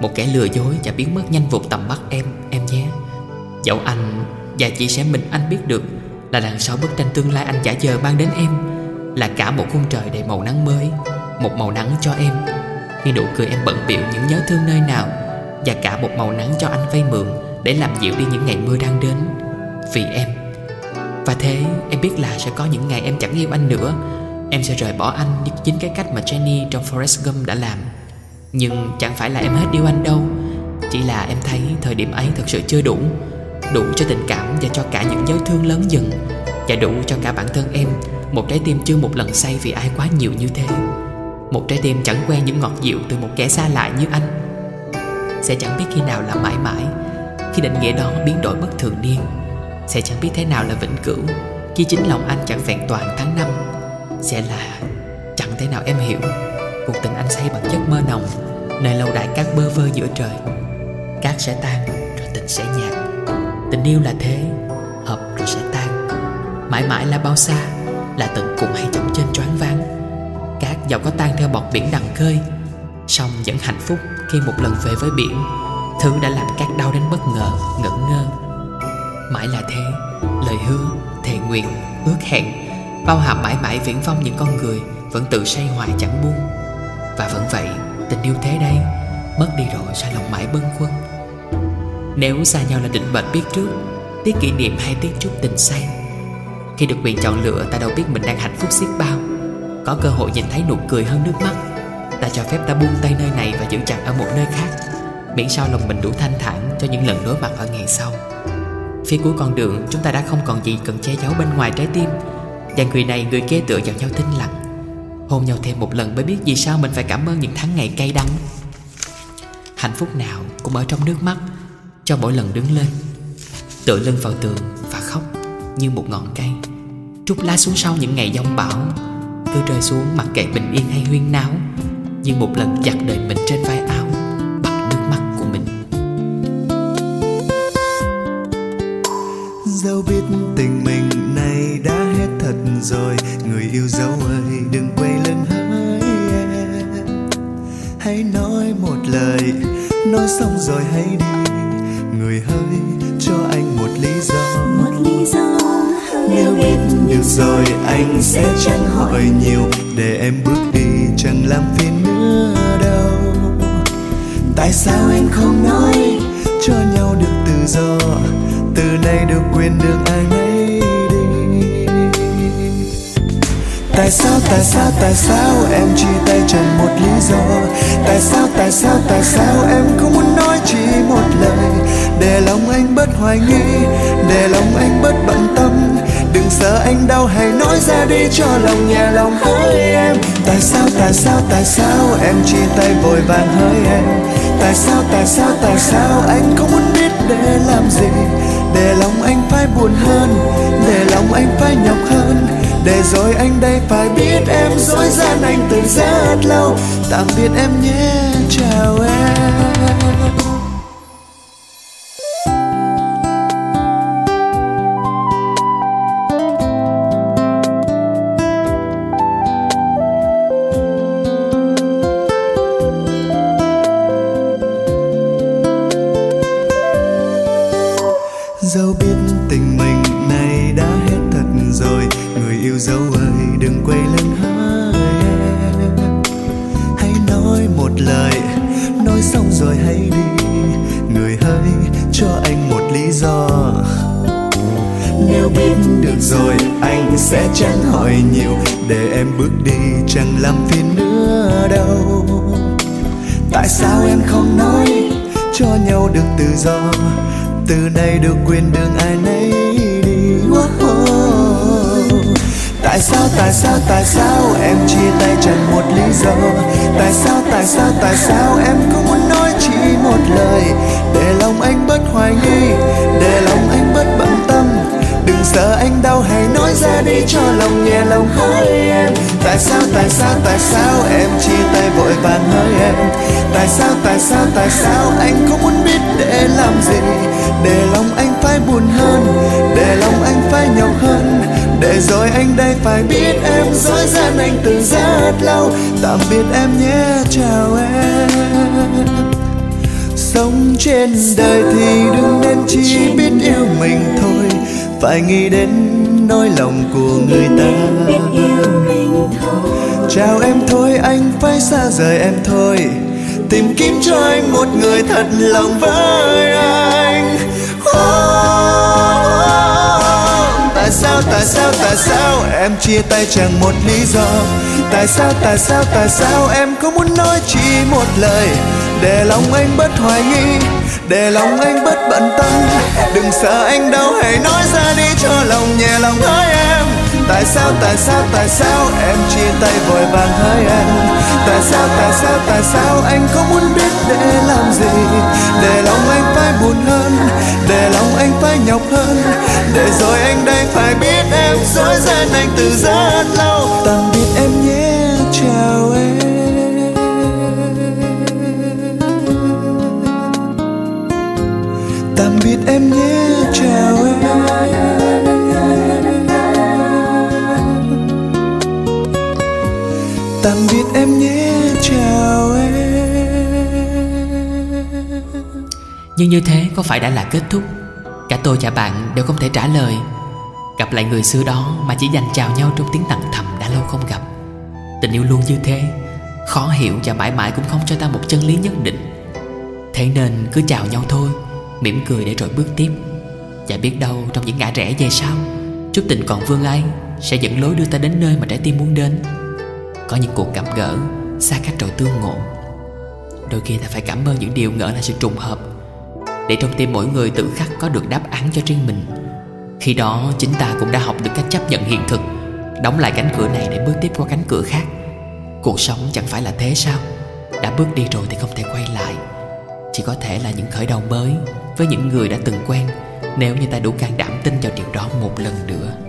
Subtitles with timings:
[0.00, 2.86] Một kẻ lừa dối và biến mất nhanh vụt tầm mắt em, em nhé.
[3.64, 4.24] Dẫu anh
[4.58, 5.82] và chỉ sẽ mình anh biết được
[6.32, 8.50] là đằng sau bức tranh tương lai anh giả giờ mang đến em,
[9.16, 10.90] Là cả một khung trời đầy màu nắng mới,
[11.40, 12.32] Một màu nắng cho em.
[13.02, 15.08] Khi nụ cười em bận biểu những nhớ thương nơi nào,
[15.66, 17.26] Và cả một màu nắng cho anh vay mượn
[17.62, 19.16] Để làm dịu đi những ngày mưa đang đến.
[19.94, 20.28] Vì em.
[21.26, 23.94] Và thế, em biết là sẽ có những ngày em chẳng yêu anh nữa.
[24.50, 27.54] Em sẽ rời bỏ anh như chính cái cách mà Jenny trong Forrest Gump đã
[27.54, 27.78] làm.
[28.52, 30.22] Nhưng chẳng phải là em hết yêu anh đâu.
[30.90, 32.98] Chỉ là em thấy thời điểm ấy thật sự chưa đủ.
[33.74, 36.10] Đủ cho tình cảm và cho cả những nhớ thương lớn dần.
[36.68, 37.88] Và đủ cho cả bản thân em.
[38.32, 40.66] Một trái tim chưa một lần say vì ai quá nhiều như thế.
[41.50, 44.22] Một trái tim chẳng quen những ngọt dịu từ một kẻ xa lạ như anh.
[45.42, 46.82] Sẽ chẳng biết khi nào là mãi mãi.
[47.54, 49.20] Khi định nghĩa đó biến đổi bất thường niên
[49.86, 51.18] Sẽ chẳng biết thế nào là vĩnh cửu.
[51.76, 53.50] Khi chính lòng anh chẳng vẹn toàn tháng năm.
[54.22, 54.80] Sẽ là
[55.36, 56.18] chẳng thể nào em hiểu.
[56.86, 58.26] Cuộc tình anh say bằng giấc mơ nồng.
[58.82, 60.36] Nơi lâu đài cát bơ vơ giữa trời.
[61.22, 61.86] Cát sẽ tan,
[62.18, 63.05] rồi tình sẽ nhạt.
[63.70, 64.44] Tình yêu là thế
[65.06, 66.08] Hợp rồi sẽ tan.
[66.70, 67.66] Mãi mãi là bao xa
[68.16, 69.82] Là tận cùng hay chậm trên choáng váng.
[70.60, 72.38] Cát dầu có tan theo bọt biển đằng khơi
[73.06, 73.98] Song vẫn hạnh phúc
[74.30, 75.42] Khi một lần về với biển.
[76.02, 77.50] Thứ đã làm cát đau đến bất ngờ
[77.82, 78.26] Ngẩn ngơ.
[79.30, 79.80] Mãi là thế
[80.22, 80.88] Lời hứa,
[81.24, 81.64] thề nguyện,
[82.06, 82.44] ước hẹn
[83.06, 86.48] Bao hàm mãi mãi viễn vong những con người Vẫn tự say hoài chẳng buông.
[87.18, 87.68] Và vẫn vậy
[88.10, 88.76] tình yêu thế đây
[89.38, 90.90] Mất đi rồi sao lòng mãi bâng khuâng.
[92.16, 93.68] Nếu xa nhau là định mệnh biết trước
[94.24, 95.88] tiết kỷ niệm hay tiết chút tình say
[96.78, 99.18] Khi được quyền chọn lựa, ta đâu biết mình đang hạnh phúc xiết bao.
[99.86, 101.54] Có cơ hội nhìn thấy nụ cười hơn nước mắt.
[102.20, 104.86] Ta cho phép ta buông tay nơi này và giữ chặt ở một nơi khác,
[105.36, 108.12] Miễn sao lòng mình đủ thanh thản cho những lần đối mặt ở ngày sau.
[109.06, 111.72] Phía cuối con đường, chúng ta đã không còn gì cần che giấu bên ngoài
[111.76, 112.08] trái tim.
[112.76, 114.54] Và người này, người kia tựa vào nhau thinh lặng.
[115.28, 117.76] Hôn nhau thêm một lần mới biết vì sao mình phải cảm ơn những tháng
[117.76, 118.28] ngày cay đắng.
[119.76, 121.36] Hạnh phúc nào cũng ở trong nước mắt.
[122.06, 122.86] Cho mỗi lần đứng lên.
[123.84, 124.56] Tựa lưng vào tường
[124.92, 125.22] và khóc
[125.76, 126.46] Như một ngọn cây.
[127.24, 128.88] Trút lá xuống sau những ngày giông bão.
[129.46, 131.50] Cứ rơi xuống mặc kệ bình yên hay huyên náo.
[132.22, 134.06] Như một lần giặt đời mình trên vai áo
[134.62, 135.66] Bằng nước mắt của mình.
[139.66, 140.22] Dẫu biết
[140.56, 143.16] tình mình này đã hết thật rồi,
[143.50, 146.00] Người yêu dấu ơi, đừng quay lưng hỡi
[146.30, 147.28] em.
[147.98, 149.52] Hãy nói một lời,
[150.06, 151.45] Nói xong rồi hãy đi.
[152.26, 152.78] Người hỡi
[153.20, 154.64] cho anh một lý do.
[154.78, 155.58] Một lý do
[156.28, 156.76] Nếu biết.
[157.08, 159.62] Được rồi anh sẽ chẳng hỏi nhiều
[159.96, 160.84] Để em bước đi
[161.16, 163.10] chẳng làm phiền nữa đâu.
[164.56, 166.20] Tại sao anh không nói
[166.62, 167.98] cho nhau được tự do?
[168.74, 171.86] Từ nay được quyền đường ai nấy đi.
[173.96, 177.60] Tại sao, tại sao, tại sao em chia tay chẳng một lý do?
[178.06, 181.55] Tại sao, tại sao, tại sao em không muốn nói chỉ một lời
[182.36, 183.86] để lòng anh bớt hoài nghi
[184.28, 185.98] Để lòng anh bớt bận tâm.
[186.32, 190.16] Đừng sợ anh đau hãy nói ra đi cho lòng nhẹ lòng hỡi em.
[190.46, 194.04] Tại sao, tại sao, tại sao em chia tay vội vàng hỡi em?
[194.60, 198.08] Tại sao, tại sao, tại sao anh không muốn biết để làm gì?
[198.74, 200.34] Để lòng anh phải buồn hơn
[200.86, 202.46] Để lòng anh phải nhọc hơn.
[202.84, 206.76] Để rồi anh đây phải biết em dối gian anh từ rất lâu.
[207.10, 208.12] Tạm biệt em nhé
[208.50, 209.56] chào em.
[257.68, 259.52] Từ nay được quyền đường ai nấy
[260.02, 260.12] đi
[260.50, 261.86] Wow.
[262.82, 266.34] tại sao tại sao tại sao em chia tay chẳng một lý do
[266.98, 270.62] tại sao tại sao tại sao em không muốn nói chỉ một lời
[271.14, 272.68] để lòng anh bớt hoài nghi,
[273.20, 274.66] để lòng anh bớt bận tâm
[275.26, 276.45] đừng sợ anh đau hay
[276.80, 279.14] ra đi cho lòng nhẹ lòng hỡi em.
[279.44, 282.94] Tại sao tại sao tại sao em chia tay vội vàng hỡi em?
[283.54, 286.98] Tại sao tại sao tại sao anh không muốn biết để làm gì?
[287.64, 289.26] Để lòng anh phải buồn hơn,
[289.76, 291.42] để lòng anh phải nhọc hơn.
[291.80, 295.70] Để rồi anh đây phải biết em, dối gian anh từ rất lâu.
[296.02, 298.28] Tạm biệt em nhé, chào em.
[300.16, 304.60] Sống trên đời thì đừng nên chỉ biết yêu mình thôi.
[305.00, 305.68] Phải nghĩ đến
[306.28, 307.64] nỗi lòng của người ta.
[310.08, 312.78] Chào em thôi anh phải xa rời em thôi.
[313.50, 317.38] Tìm kiếm cho anh một người thật lòng với anh.
[317.80, 317.92] Oh,
[320.74, 324.26] tại sao tại sao tại sao em chia tay chẳng một lý do?
[324.92, 328.48] Tại sao tại sao tại sao em không muốn nói chỉ một lời
[329.02, 330.66] để lòng anh bớt hoài nghi,
[331.08, 332.52] để lòng anh bớt bận tâm.
[333.14, 336.86] Đừng sợ anh đau hãy nói ra đi cho lòng nhẹ lòng hỡi em.
[337.28, 340.86] Tại sao tại sao tại sao em chia tay vội vàng hỡi em?
[341.46, 344.88] Tại sao tại sao tại sao anh không muốn biết để làm gì?
[345.62, 347.28] Để lòng anh phải buồn hơn,
[347.68, 349.22] để lòng anh phải nhọc hơn.
[349.74, 353.68] Để rồi anh đây phải biết em, dối gian anh từ rất lâu.
[353.84, 354.85] Tạm biệt em nhé.
[362.66, 364.20] Em nhé chào em.
[370.42, 371.52] Tạm biệt em nhé
[371.82, 372.72] chào em.
[376.16, 377.62] Nhưng như thế có phải đã là kết thúc?
[378.28, 379.94] Cả tôi và bạn đều không thể trả lời.
[380.78, 383.68] Gặp lại người xưa đó mà chỉ dành chào nhau trong tiếng tặng thầm đã
[383.68, 384.20] lâu không gặp.
[385.02, 385.82] Tình yêu luôn như thế,
[386.46, 388.96] Khó hiểu và mãi mãi cũng không cho ta một chân lý nhất định.
[389.94, 391.28] Thế nên cứ chào nhau thôi.
[391.80, 392.90] Mỉm cười để rồi bước tiếp.
[393.68, 395.36] Chả biết đâu trong những ngã rẽ về sau,
[395.92, 396.82] Chút tình còn vương ai
[397.20, 399.22] Sẽ dẫn lối đưa ta đến nơi mà trái tim muốn đến.
[400.08, 400.96] Có những cuộc gặp gỡ,
[401.40, 402.34] Xa cách rồi tương ngộ.
[403.50, 405.58] Đôi khi ta phải cảm ơn những điều ngỡ là sự trùng hợp,
[406.48, 409.06] Để trong tim mỗi người tự khắc có được đáp án cho riêng mình.
[409.80, 412.20] Khi đó, chính ta cũng đã học được cách chấp nhận hiện thực,
[412.82, 414.82] Đóng lại cánh cửa này để bước tiếp qua cánh cửa khác.
[415.62, 416.98] Cuộc sống chẳng phải là thế sao?
[417.62, 419.14] Đã bước đi rồi thì không thể quay lại
[419.96, 421.32] chỉ có thể là những khởi đầu mới
[421.76, 422.86] với những người đã từng quen,
[423.38, 426.05] nếu như ta đủ can đảm tin vào điều đó một lần nữa.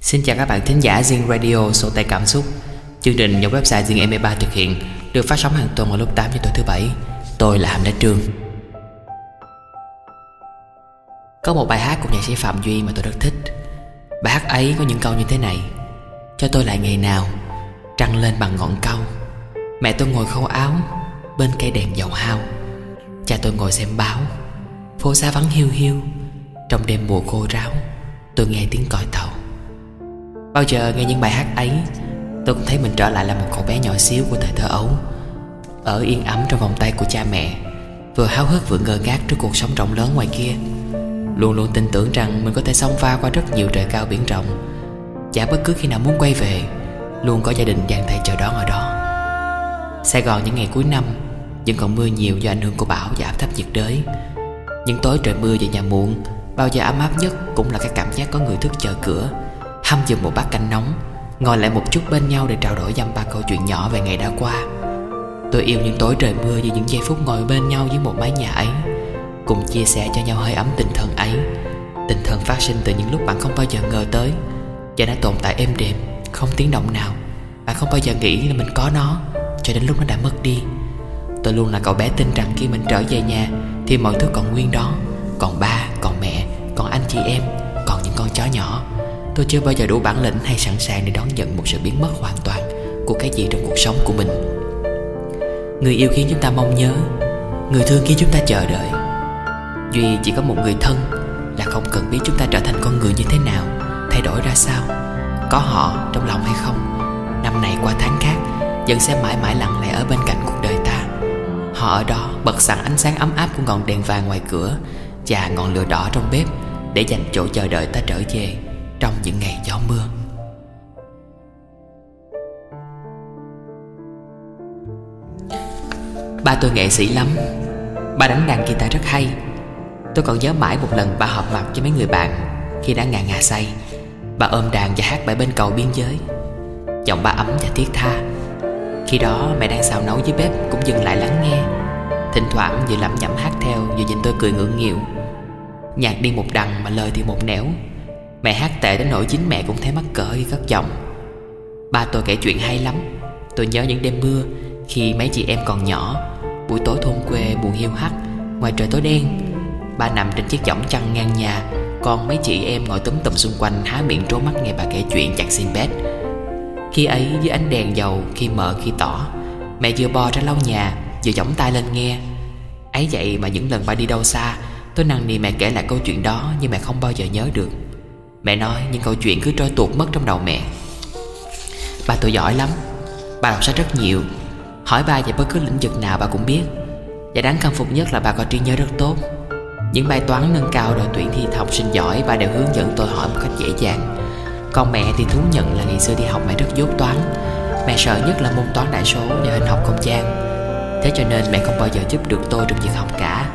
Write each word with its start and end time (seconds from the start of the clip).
Xin 0.00 0.22
chào 0.22 0.36
các 0.36 0.48
bạn 0.48 0.60
thính 0.66 0.82
giả 0.82 1.00
Zing 1.00 1.28
Radio, 1.28 1.72
số 1.72 1.90
tay 1.90 2.04
cảm 2.04 2.26
xúc. 2.26 2.44
Chương 3.00 3.16
trình 3.16 3.40
do 3.40 3.48
website 3.48 3.84
Zing 3.84 4.08
MP3 4.08 4.36
thực 4.40 4.52
hiện, 4.52 4.74
Được 5.12 5.24
phát 5.28 5.38
sóng 5.38 5.52
hàng 5.52 5.68
tuần 5.76 5.88
vào 5.88 5.98
lúc 5.98 6.14
8 6.14 6.30
giờ 6.32 6.40
tối 6.42 6.52
thứ 6.54 6.62
bảy. 6.66 6.90
Tôi 7.38 7.58
là 7.58 7.68
Hàm 7.68 7.84
Đá 7.84 7.90
Trương 7.98 8.18
Có 11.42 11.54
một 11.54 11.66
bài 11.68 11.78
hát 11.78 11.98
của 12.02 12.08
nhạc 12.12 12.24
sĩ 12.26 12.34
Phạm 12.34 12.62
Duy 12.64 12.82
mà 12.82 12.92
tôi 12.94 13.02
rất 13.02 13.20
thích. 13.20 13.34
Bài 14.22 14.32
hát 14.32 14.48
ấy 14.48 14.74
có 14.78 14.84
những 14.84 14.98
câu 14.98 15.14
như 15.14 15.24
thế 15.28 15.38
này. 15.38 15.60
Cho 16.38 16.48
tôi 16.52 16.64
lại 16.64 16.78
ngày 16.78 16.96
nào, 16.96 17.26
Trăng 17.96 18.16
lên 18.16 18.34
bằng 18.40 18.56
ngọn 18.56 18.76
cau 18.82 18.98
Mẹ 19.80 19.92
tôi 19.92 20.08
ngồi 20.08 20.26
khâu 20.26 20.46
áo, 20.46 20.72
Bên 21.38 21.50
cây 21.58 21.70
đèn 21.70 21.96
dầu 21.96 22.08
hao. 22.08 22.38
Cha 23.26 23.36
tôi 23.42 23.52
ngồi 23.52 23.72
xem 23.72 23.88
báo, 23.96 24.20
Phố 24.98 25.14
xa 25.14 25.30
vắng 25.30 25.50
hiu 25.50 25.68
hiu. 25.72 26.00
Trong 26.68 26.86
đêm 26.86 27.06
mùa 27.06 27.20
khô 27.20 27.46
ráo, 27.50 27.70
Tôi 28.36 28.46
nghe 28.46 28.66
tiếng 28.70 28.84
còi 28.90 29.04
tàu 29.12 29.29
Bao 30.52 30.62
giờ 30.62 30.92
nghe 30.96 31.04
những 31.04 31.20
bài 31.20 31.30
hát 31.30 31.46
ấy, 31.56 31.70
Tôi 32.46 32.54
cũng 32.54 32.64
thấy 32.66 32.78
mình 32.78 32.92
trở 32.96 33.10
lại 33.10 33.24
là 33.24 33.34
một 33.34 33.46
cậu 33.50 33.64
bé 33.68 33.78
nhỏ 33.78 33.92
xíu 33.98 34.24
của 34.30 34.36
thời 34.40 34.52
thơ 34.56 34.68
ấu, 34.68 34.88
Ở 35.84 36.00
yên 36.00 36.24
ấm 36.24 36.38
trong 36.48 36.60
vòng 36.60 36.74
tay 36.78 36.92
của 36.92 37.04
cha 37.08 37.24
mẹ, 37.30 37.54
Vừa 38.16 38.26
háo 38.26 38.46
hức 38.46 38.68
vừa 38.68 38.78
ngơ 38.78 38.98
ngác 39.04 39.18
trước 39.28 39.36
cuộc 39.38 39.56
sống 39.56 39.70
rộng 39.76 39.94
lớn 39.94 40.08
ngoài 40.14 40.28
kia. 40.32 40.52
Luôn 41.36 41.52
luôn 41.52 41.68
tin 41.74 41.88
tưởng 41.92 42.12
rằng 42.12 42.44
mình 42.44 42.54
có 42.54 42.62
thể 42.64 42.72
xông 42.72 42.96
pha 42.98 43.18
qua 43.20 43.30
rất 43.30 43.42
nhiều 43.54 43.68
trời 43.72 43.84
cao 43.90 44.06
biển 44.10 44.26
rộng, 44.26 44.46
Chả 45.32 45.46
bất 45.46 45.60
cứ 45.64 45.74
khi 45.78 45.88
nào 45.88 45.98
muốn 45.98 46.14
quay 46.18 46.34
về, 46.34 46.62
Luôn 47.22 47.42
có 47.42 47.50
gia 47.50 47.64
đình 47.64 47.78
đang 47.88 48.04
tay 48.06 48.20
chờ 48.24 48.36
đón 48.36 48.54
ở 48.54 48.64
đó. 48.64 48.96
Sài 50.04 50.22
Gòn 50.22 50.42
những 50.44 50.54
ngày 50.54 50.68
cuối 50.74 50.84
năm, 50.84 51.04
Vẫn 51.66 51.76
còn 51.76 51.94
mưa 51.94 52.06
nhiều 52.06 52.38
do 52.38 52.50
ảnh 52.50 52.60
hưởng 52.60 52.74
của 52.76 52.86
bão 52.86 53.08
và 53.18 53.26
áp 53.26 53.38
thấp 53.38 53.50
nhiệt 53.56 53.66
đới. 53.72 54.02
Những 54.86 54.98
tối 55.02 55.18
trời 55.22 55.34
mưa 55.40 55.56
về 55.60 55.68
nhà 55.68 55.82
muộn, 55.82 56.14
Bao 56.56 56.68
giờ 56.68 56.84
ấm 56.84 56.98
áp 56.98 57.18
nhất 57.18 57.32
cũng 57.54 57.70
là 57.70 57.78
cái 57.78 57.90
cảm 57.94 58.12
giác 58.12 58.28
có 58.30 58.38
người 58.38 58.56
thức 58.56 58.72
chờ 58.78 58.94
cửa. 59.02 59.30
Hâm 59.90 60.00
dừng 60.06 60.22
một 60.22 60.32
bát 60.34 60.50
canh 60.50 60.70
nóng 60.70 60.92
Ngồi 61.40 61.58
lại 61.58 61.70
một 61.70 61.82
chút 61.90 62.00
bên 62.10 62.28
nhau 62.28 62.46
để 62.48 62.56
trao 62.60 62.74
đổi 62.74 62.92
dăm 62.92 63.14
ba 63.14 63.22
câu 63.32 63.42
chuyện 63.48 63.64
nhỏ 63.64 63.88
về 63.92 64.00
ngày 64.00 64.16
đã 64.16 64.30
qua. 64.38 64.54
Tôi 65.52 65.62
yêu 65.62 65.78
những 65.84 65.96
tối 65.98 66.16
trời 66.18 66.34
mưa 66.34 66.56
như 66.56 66.70
những 66.74 66.88
giây 66.88 67.00
phút 67.06 67.18
ngồi 67.26 67.44
bên 67.44 67.68
nhau 67.68 67.86
dưới 67.90 67.98
một 67.98 68.14
mái 68.18 68.30
nhà 68.30 68.50
ấy 68.50 68.66
Cùng 69.46 69.66
chia 69.66 69.84
sẻ 69.84 70.08
cho 70.14 70.22
nhau 70.26 70.36
hơi 70.36 70.52
ấm 70.52 70.66
tình 70.76 70.86
thân 70.94 71.08
ấy. 71.16 71.30
Tình 72.08 72.18
thân 72.24 72.40
phát 72.40 72.60
sinh 72.60 72.76
từ 72.84 72.94
những 72.98 73.12
lúc 73.12 73.20
bạn 73.26 73.40
không 73.40 73.52
bao 73.56 73.66
giờ 73.70 73.80
ngờ 73.92 74.04
tới 74.12 74.32
Và 74.98 75.06
đã 75.06 75.14
tồn 75.22 75.34
tại 75.42 75.54
êm 75.58 75.76
đềm, 75.76 75.96
không 76.32 76.48
tiếng 76.56 76.70
động 76.70 76.92
nào. 76.92 77.12
Bạn 77.66 77.76
không 77.78 77.88
bao 77.90 77.98
giờ 77.98 78.14
nghĩ 78.20 78.48
là 78.48 78.54
mình 78.54 78.68
có 78.74 78.90
nó 78.94 79.20
Cho 79.62 79.72
đến 79.74 79.84
lúc 79.86 79.96
nó 79.98 80.04
đã 80.08 80.16
mất 80.22 80.42
đi. 80.42 80.62
Tôi 81.44 81.54
luôn 81.54 81.68
là 81.68 81.78
cậu 81.82 81.94
bé 81.94 82.08
tin 82.16 82.26
rằng 82.34 82.52
khi 82.56 82.68
mình 82.68 82.84
trở 82.88 83.02
về 83.10 83.22
nhà 83.22 83.48
Thì 83.86 83.98
mọi 83.98 84.14
thứ 84.20 84.28
còn 84.32 84.52
nguyên 84.52 84.70
đó 84.70 84.92
Còn 85.38 85.60
ba, 85.60 85.86
còn 86.00 86.14
mẹ, 86.20 86.46
còn 86.76 86.90
anh 86.90 87.02
chị 87.08 87.18
em 87.26 87.42
Còn 87.86 88.00
những 88.04 88.14
con 88.16 88.28
chó 88.34 88.44
nhỏ. 88.52 88.82
Tôi 89.40 89.46
chưa 89.48 89.60
bao 89.60 89.72
giờ 89.72 89.86
đủ 89.86 90.00
bản 90.00 90.22
lĩnh 90.22 90.38
hay 90.44 90.58
sẵn 90.58 90.74
sàng 90.78 91.02
để 91.04 91.10
đón 91.10 91.28
nhận 91.34 91.56
một 91.56 91.62
sự 91.66 91.78
biến 91.84 92.00
mất 92.00 92.08
hoàn 92.20 92.34
toàn 92.44 92.60
Của 93.06 93.16
cái 93.20 93.30
gì 93.30 93.48
trong 93.50 93.60
cuộc 93.66 93.74
sống 93.76 93.98
của 94.04 94.12
mình. 94.12 94.28
Người 95.80 95.94
yêu 95.94 96.10
khiến 96.12 96.26
chúng 96.30 96.40
ta 96.40 96.50
mong 96.50 96.74
nhớ, 96.74 96.92
Người 97.72 97.82
thương 97.86 98.02
khiến 98.04 98.16
chúng 98.20 98.30
ta 98.30 98.38
chờ 98.46 98.66
đợi. 98.66 98.88
Duy 99.92 100.18
chỉ 100.22 100.32
có 100.36 100.42
một 100.42 100.54
người 100.62 100.74
thân 100.80 100.96
Là 101.58 101.64
không 101.64 101.84
cần 101.92 102.10
biết 102.10 102.18
chúng 102.24 102.36
ta 102.36 102.46
trở 102.50 102.60
thành 102.60 102.74
con 102.80 102.98
người 102.98 103.12
như 103.16 103.24
thế 103.28 103.38
nào, 103.44 103.64
Thay 104.10 104.20
đổi 104.22 104.40
ra 104.40 104.54
sao, 104.54 104.82
Có 105.50 105.58
họ 105.58 106.10
trong 106.12 106.26
lòng 106.26 106.42
hay 106.44 106.54
không. 106.64 106.98
Năm 107.44 107.62
này 107.62 107.76
qua 107.82 107.94
tháng 107.98 108.18
khác, 108.20 108.36
Vẫn 108.88 109.00
sẽ 109.00 109.22
mãi 109.22 109.36
mãi 109.42 109.54
lặng 109.54 109.80
lẽ 109.82 109.90
ở 109.92 110.04
bên 110.10 110.18
cạnh 110.26 110.42
cuộc 110.46 110.58
đời 110.62 110.74
ta. 110.84 111.04
Họ 111.74 111.88
ở 111.88 112.04
đó 112.04 112.30
bật 112.44 112.60
sẵn 112.60 112.78
ánh 112.78 112.98
sáng 112.98 113.16
ấm 113.16 113.30
áp 113.36 113.48
của 113.56 113.62
ngọn 113.66 113.86
đèn 113.86 114.02
vàng 114.02 114.26
ngoài 114.26 114.40
cửa 114.48 114.76
Và 115.28 115.48
ngọn 115.48 115.74
lửa 115.74 115.84
đỏ 115.88 116.08
trong 116.12 116.28
bếp 116.32 116.46
Để 116.94 117.02
dành 117.02 117.24
chỗ 117.32 117.46
chờ 117.52 117.68
đợi 117.68 117.86
ta 117.86 118.00
trở 118.06 118.20
về. 118.34 118.69
Trong 119.00 119.14
những 119.24 119.34
ngày 119.40 119.58
gió 119.64 119.80
mưa. 119.88 120.02
Ba 126.44 126.54
tôi 126.60 126.70
nghệ 126.70 126.88
sĩ 126.88 127.08
lắm. 127.08 127.26
Ba 128.18 128.28
đánh 128.28 128.46
đàn 128.46 128.64
guitar 128.66 128.92
rất 128.92 129.00
hay. 129.04 129.34
Tôi 130.14 130.24
còn 130.24 130.38
nhớ 130.38 130.52
mãi 130.52 130.78
một 130.82 130.88
lần 130.96 131.16
ba 131.18 131.26
họp 131.26 131.52
mặt 131.52 131.64
với 131.72 131.82
mấy 131.82 131.90
người 131.90 132.06
bạn 132.06 132.30
Khi 132.82 132.94
đã 132.94 133.04
ngà 133.04 133.22
ngà 133.22 133.40
say. 133.40 133.68
Bà 134.38 134.46
ôm 134.46 134.70
đàn 134.72 134.90
và 134.96 135.04
hát 135.06 135.26
bài 135.26 135.36
bên 135.36 135.48
cầu 135.56 135.70
biên 135.70 135.86
giới. 135.92 136.18
Giọng 137.04 137.22
ba 137.22 137.30
ấm 137.30 137.46
và 137.46 137.68
thiết 137.74 137.86
tha. 137.92 138.20
Khi 139.08 139.18
đó 139.18 139.54
mẹ 139.60 139.68
đang 139.68 139.82
xào 139.82 140.02
nấu 140.02 140.18
dưới 140.24 140.36
bếp 140.38 140.50
Cũng 140.70 140.80
dừng 140.84 141.04
lại 141.04 141.16
lắng 141.16 141.42
nghe. 141.42 141.62
Thỉnh 142.34 142.44
thoảng 142.50 142.86
vừa 142.88 142.96
lẩm 142.96 143.14
nhẩm 143.20 143.36
hát 143.36 143.52
theo 143.60 143.78
Vừa 143.80 144.04
nhìn 144.08 144.18
tôi 144.24 144.32
cười 144.38 144.52
ngưỡng 144.52 144.76
nghịu. 144.76 144.96
Nhạc 145.96 146.16
đi 146.20 146.32
một 146.32 146.44
đằng 146.52 146.84
mà 146.84 146.90
lời 146.90 147.10
thì 147.14 147.22
một 147.22 147.44
nẻo. 147.44 147.64
Mẹ 148.42 148.52
hát 148.52 148.80
tệ 148.80 148.98
đến 148.98 149.08
nỗi 149.10 149.26
chính 149.28 149.48
mẹ 149.48 149.62
cũng 149.66 149.76
thấy 149.76 149.92
mắc 149.92 150.04
cỡ 150.12 150.26
khi 150.34 150.44
cất 150.44 150.66
giọng 150.66 150.90
Ba 151.92 152.04
tôi 152.04 152.22
kể 152.26 152.36
chuyện 152.36 152.58
hay 152.58 152.78
lắm. 152.78 152.94
Tôi 153.56 153.66
nhớ 153.66 153.82
những 153.82 154.02
đêm 154.02 154.20
mưa 154.22 154.42
Khi 154.88 155.14
mấy 155.14 155.28
chị 155.28 155.44
em 155.48 155.58
còn 155.66 155.84
nhỏ, 155.84 156.16
Buổi 156.68 156.80
tối 156.84 156.98
thôn 157.02 157.14
quê 157.28 157.54
buồn 157.62 157.72
hiu 157.72 157.90
hắt, 157.90 158.12
Ngoài 158.60 158.72
trời 158.76 158.88
tối 158.90 159.00
đen, 159.00 159.24
Ba 159.98 160.08
nằm 160.08 160.30
trên 160.36 160.46
chiếc 160.48 160.66
võng 160.66 160.84
chăn 160.88 161.02
ngang 161.14 161.32
nhà, 161.38 161.62
Còn 162.02 162.28
mấy 162.28 162.38
chị 162.42 162.64
em 162.64 162.84
ngồi 162.84 163.00
túm 163.00 163.14
tùm 163.24 163.34
xung 163.34 163.52
quanh 163.58 163.84
Há 163.84 164.02
miệng 164.02 164.22
trố 164.28 164.38
mắt 164.38 164.52
nghe 164.64 164.72
bà 164.78 164.84
kể 164.92 165.04
chuyện 165.12 165.34
chặt 165.36 165.46
xin 165.48 165.66
bét. 165.74 165.88
Khi 166.92 167.04
ấy, 167.04 167.26
dưới 167.42 167.50
ánh 167.50 167.70
đèn 167.70 167.96
dầu, 167.96 168.22
Khi 168.34 168.48
mờ, 168.48 168.76
khi 168.84 168.92
tỏ, 168.98 169.26
Mẹ 169.80 169.92
vừa 169.98 170.08
bò 170.08 170.30
ra 170.32 170.42
lau 170.42 170.56
nhà, 170.66 170.96
Vừa 171.26 171.32
giỏng 171.32 171.54
tay 171.56 171.72
lên 171.72 171.84
nghe. 171.92 172.18
Ấy 172.92 173.08
vậy 173.12 173.38
mà 173.38 173.48
những 173.48 173.70
lần 173.70 173.82
ba 173.86 173.94
đi 173.94 174.06
đâu 174.06 174.24
xa, 174.24 174.56
Tôi 174.94 175.04
năn 175.04 175.26
nỉ 175.26 175.38
mẹ 175.38 175.52
kể 175.58 175.70
lại 175.70 175.84
câu 175.88 175.98
chuyện 176.04 176.22
đó 176.22 176.52
Nhưng 176.60 176.70
mẹ 176.70 176.78
không 176.78 177.00
bao 177.00 177.12
giờ 177.12 177.26
nhớ 177.32 177.48
được. 177.54 177.68
Mẹ 178.42 178.56
nói 178.56 178.82
những 178.92 179.02
câu 179.02 179.14
chuyện 179.14 179.40
cứ 179.40 179.52
trôi 179.56 179.70
tuột 179.76 179.90
mất 179.96 180.06
trong 180.12 180.24
đầu 180.24 180.40
mẹ. 180.44 180.60
Ba 182.08 182.14
tôi 182.20 182.32
giỏi 182.32 182.54
lắm. 182.54 182.68
Ba 183.42 183.50
đọc 183.50 183.64
sách 183.64 183.76
rất 183.76 183.84
nhiều. 183.94 184.20
Hỏi 184.84 185.02
ba 185.06 185.20
về 185.20 185.32
bất 185.38 185.44
cứ 185.48 185.60
lĩnh 185.60 185.78
vực 185.80 186.00
nào 186.00 186.18
bà 186.18 186.26
cũng 186.26 186.46
biết. 186.46 186.62
Và 187.34 187.42
đáng 187.42 187.58
khâm 187.60 187.72
phục 187.72 187.92
nhất 187.92 188.08
là 188.12 188.20
bà 188.20 188.32
có 188.32 188.44
trí 188.44 188.58
nhớ 188.58 188.76
rất 188.76 188.84
tốt. 188.98 189.16
Những 189.92 190.08
bài 190.08 190.20
toán 190.20 190.54
nâng 190.54 190.68
cao 190.72 190.94
đội 190.94 191.06
tuyển 191.14 191.30
thi 191.34 191.46
học 191.56 191.74
sinh 191.74 191.86
giỏi, 191.92 192.22
Bà 192.26 192.36
đều 192.36 192.48
hướng 192.52 192.74
dẫn 192.74 192.92
tôi 192.96 193.06
hỏi 193.06 193.28
một 193.28 193.40
cách 193.42 193.50
dễ 193.58 193.66
dàng. 193.78 194.16
Còn 194.72 194.92
mẹ 194.92 195.04
thì 195.18 195.24
thú 195.24 195.40
nhận 195.52 195.76
là 195.76 195.84
ngày 195.84 196.00
xưa 196.00 196.14
đi 196.18 196.24
học 196.24 196.42
mẹ 196.48 196.54
rất 196.58 196.66
dốt 196.74 196.88
toán. 196.98 197.16
Mẹ 197.86 197.94
sợ 197.96 198.22
nhất 198.26 198.42
là 198.42 198.52
môn 198.56 198.64
toán 198.74 198.86
đại 198.92 199.04
số 199.04 199.20
và 199.28 199.52
hình 199.52 199.66
học 199.66 199.80
không 199.86 200.02
gian. 200.02 200.24
Thế 201.04 201.12
cho 201.14 201.24
nên 201.28 201.44
mẹ 201.52 201.64
không 201.64 201.78
bao 201.78 201.88
giờ 201.88 202.00
giúp 202.08 202.28
được 202.28 202.40
tôi 202.50 202.64
trong 202.68 202.80
việc 202.80 202.94
học 202.96 203.18
cả. 203.18 203.50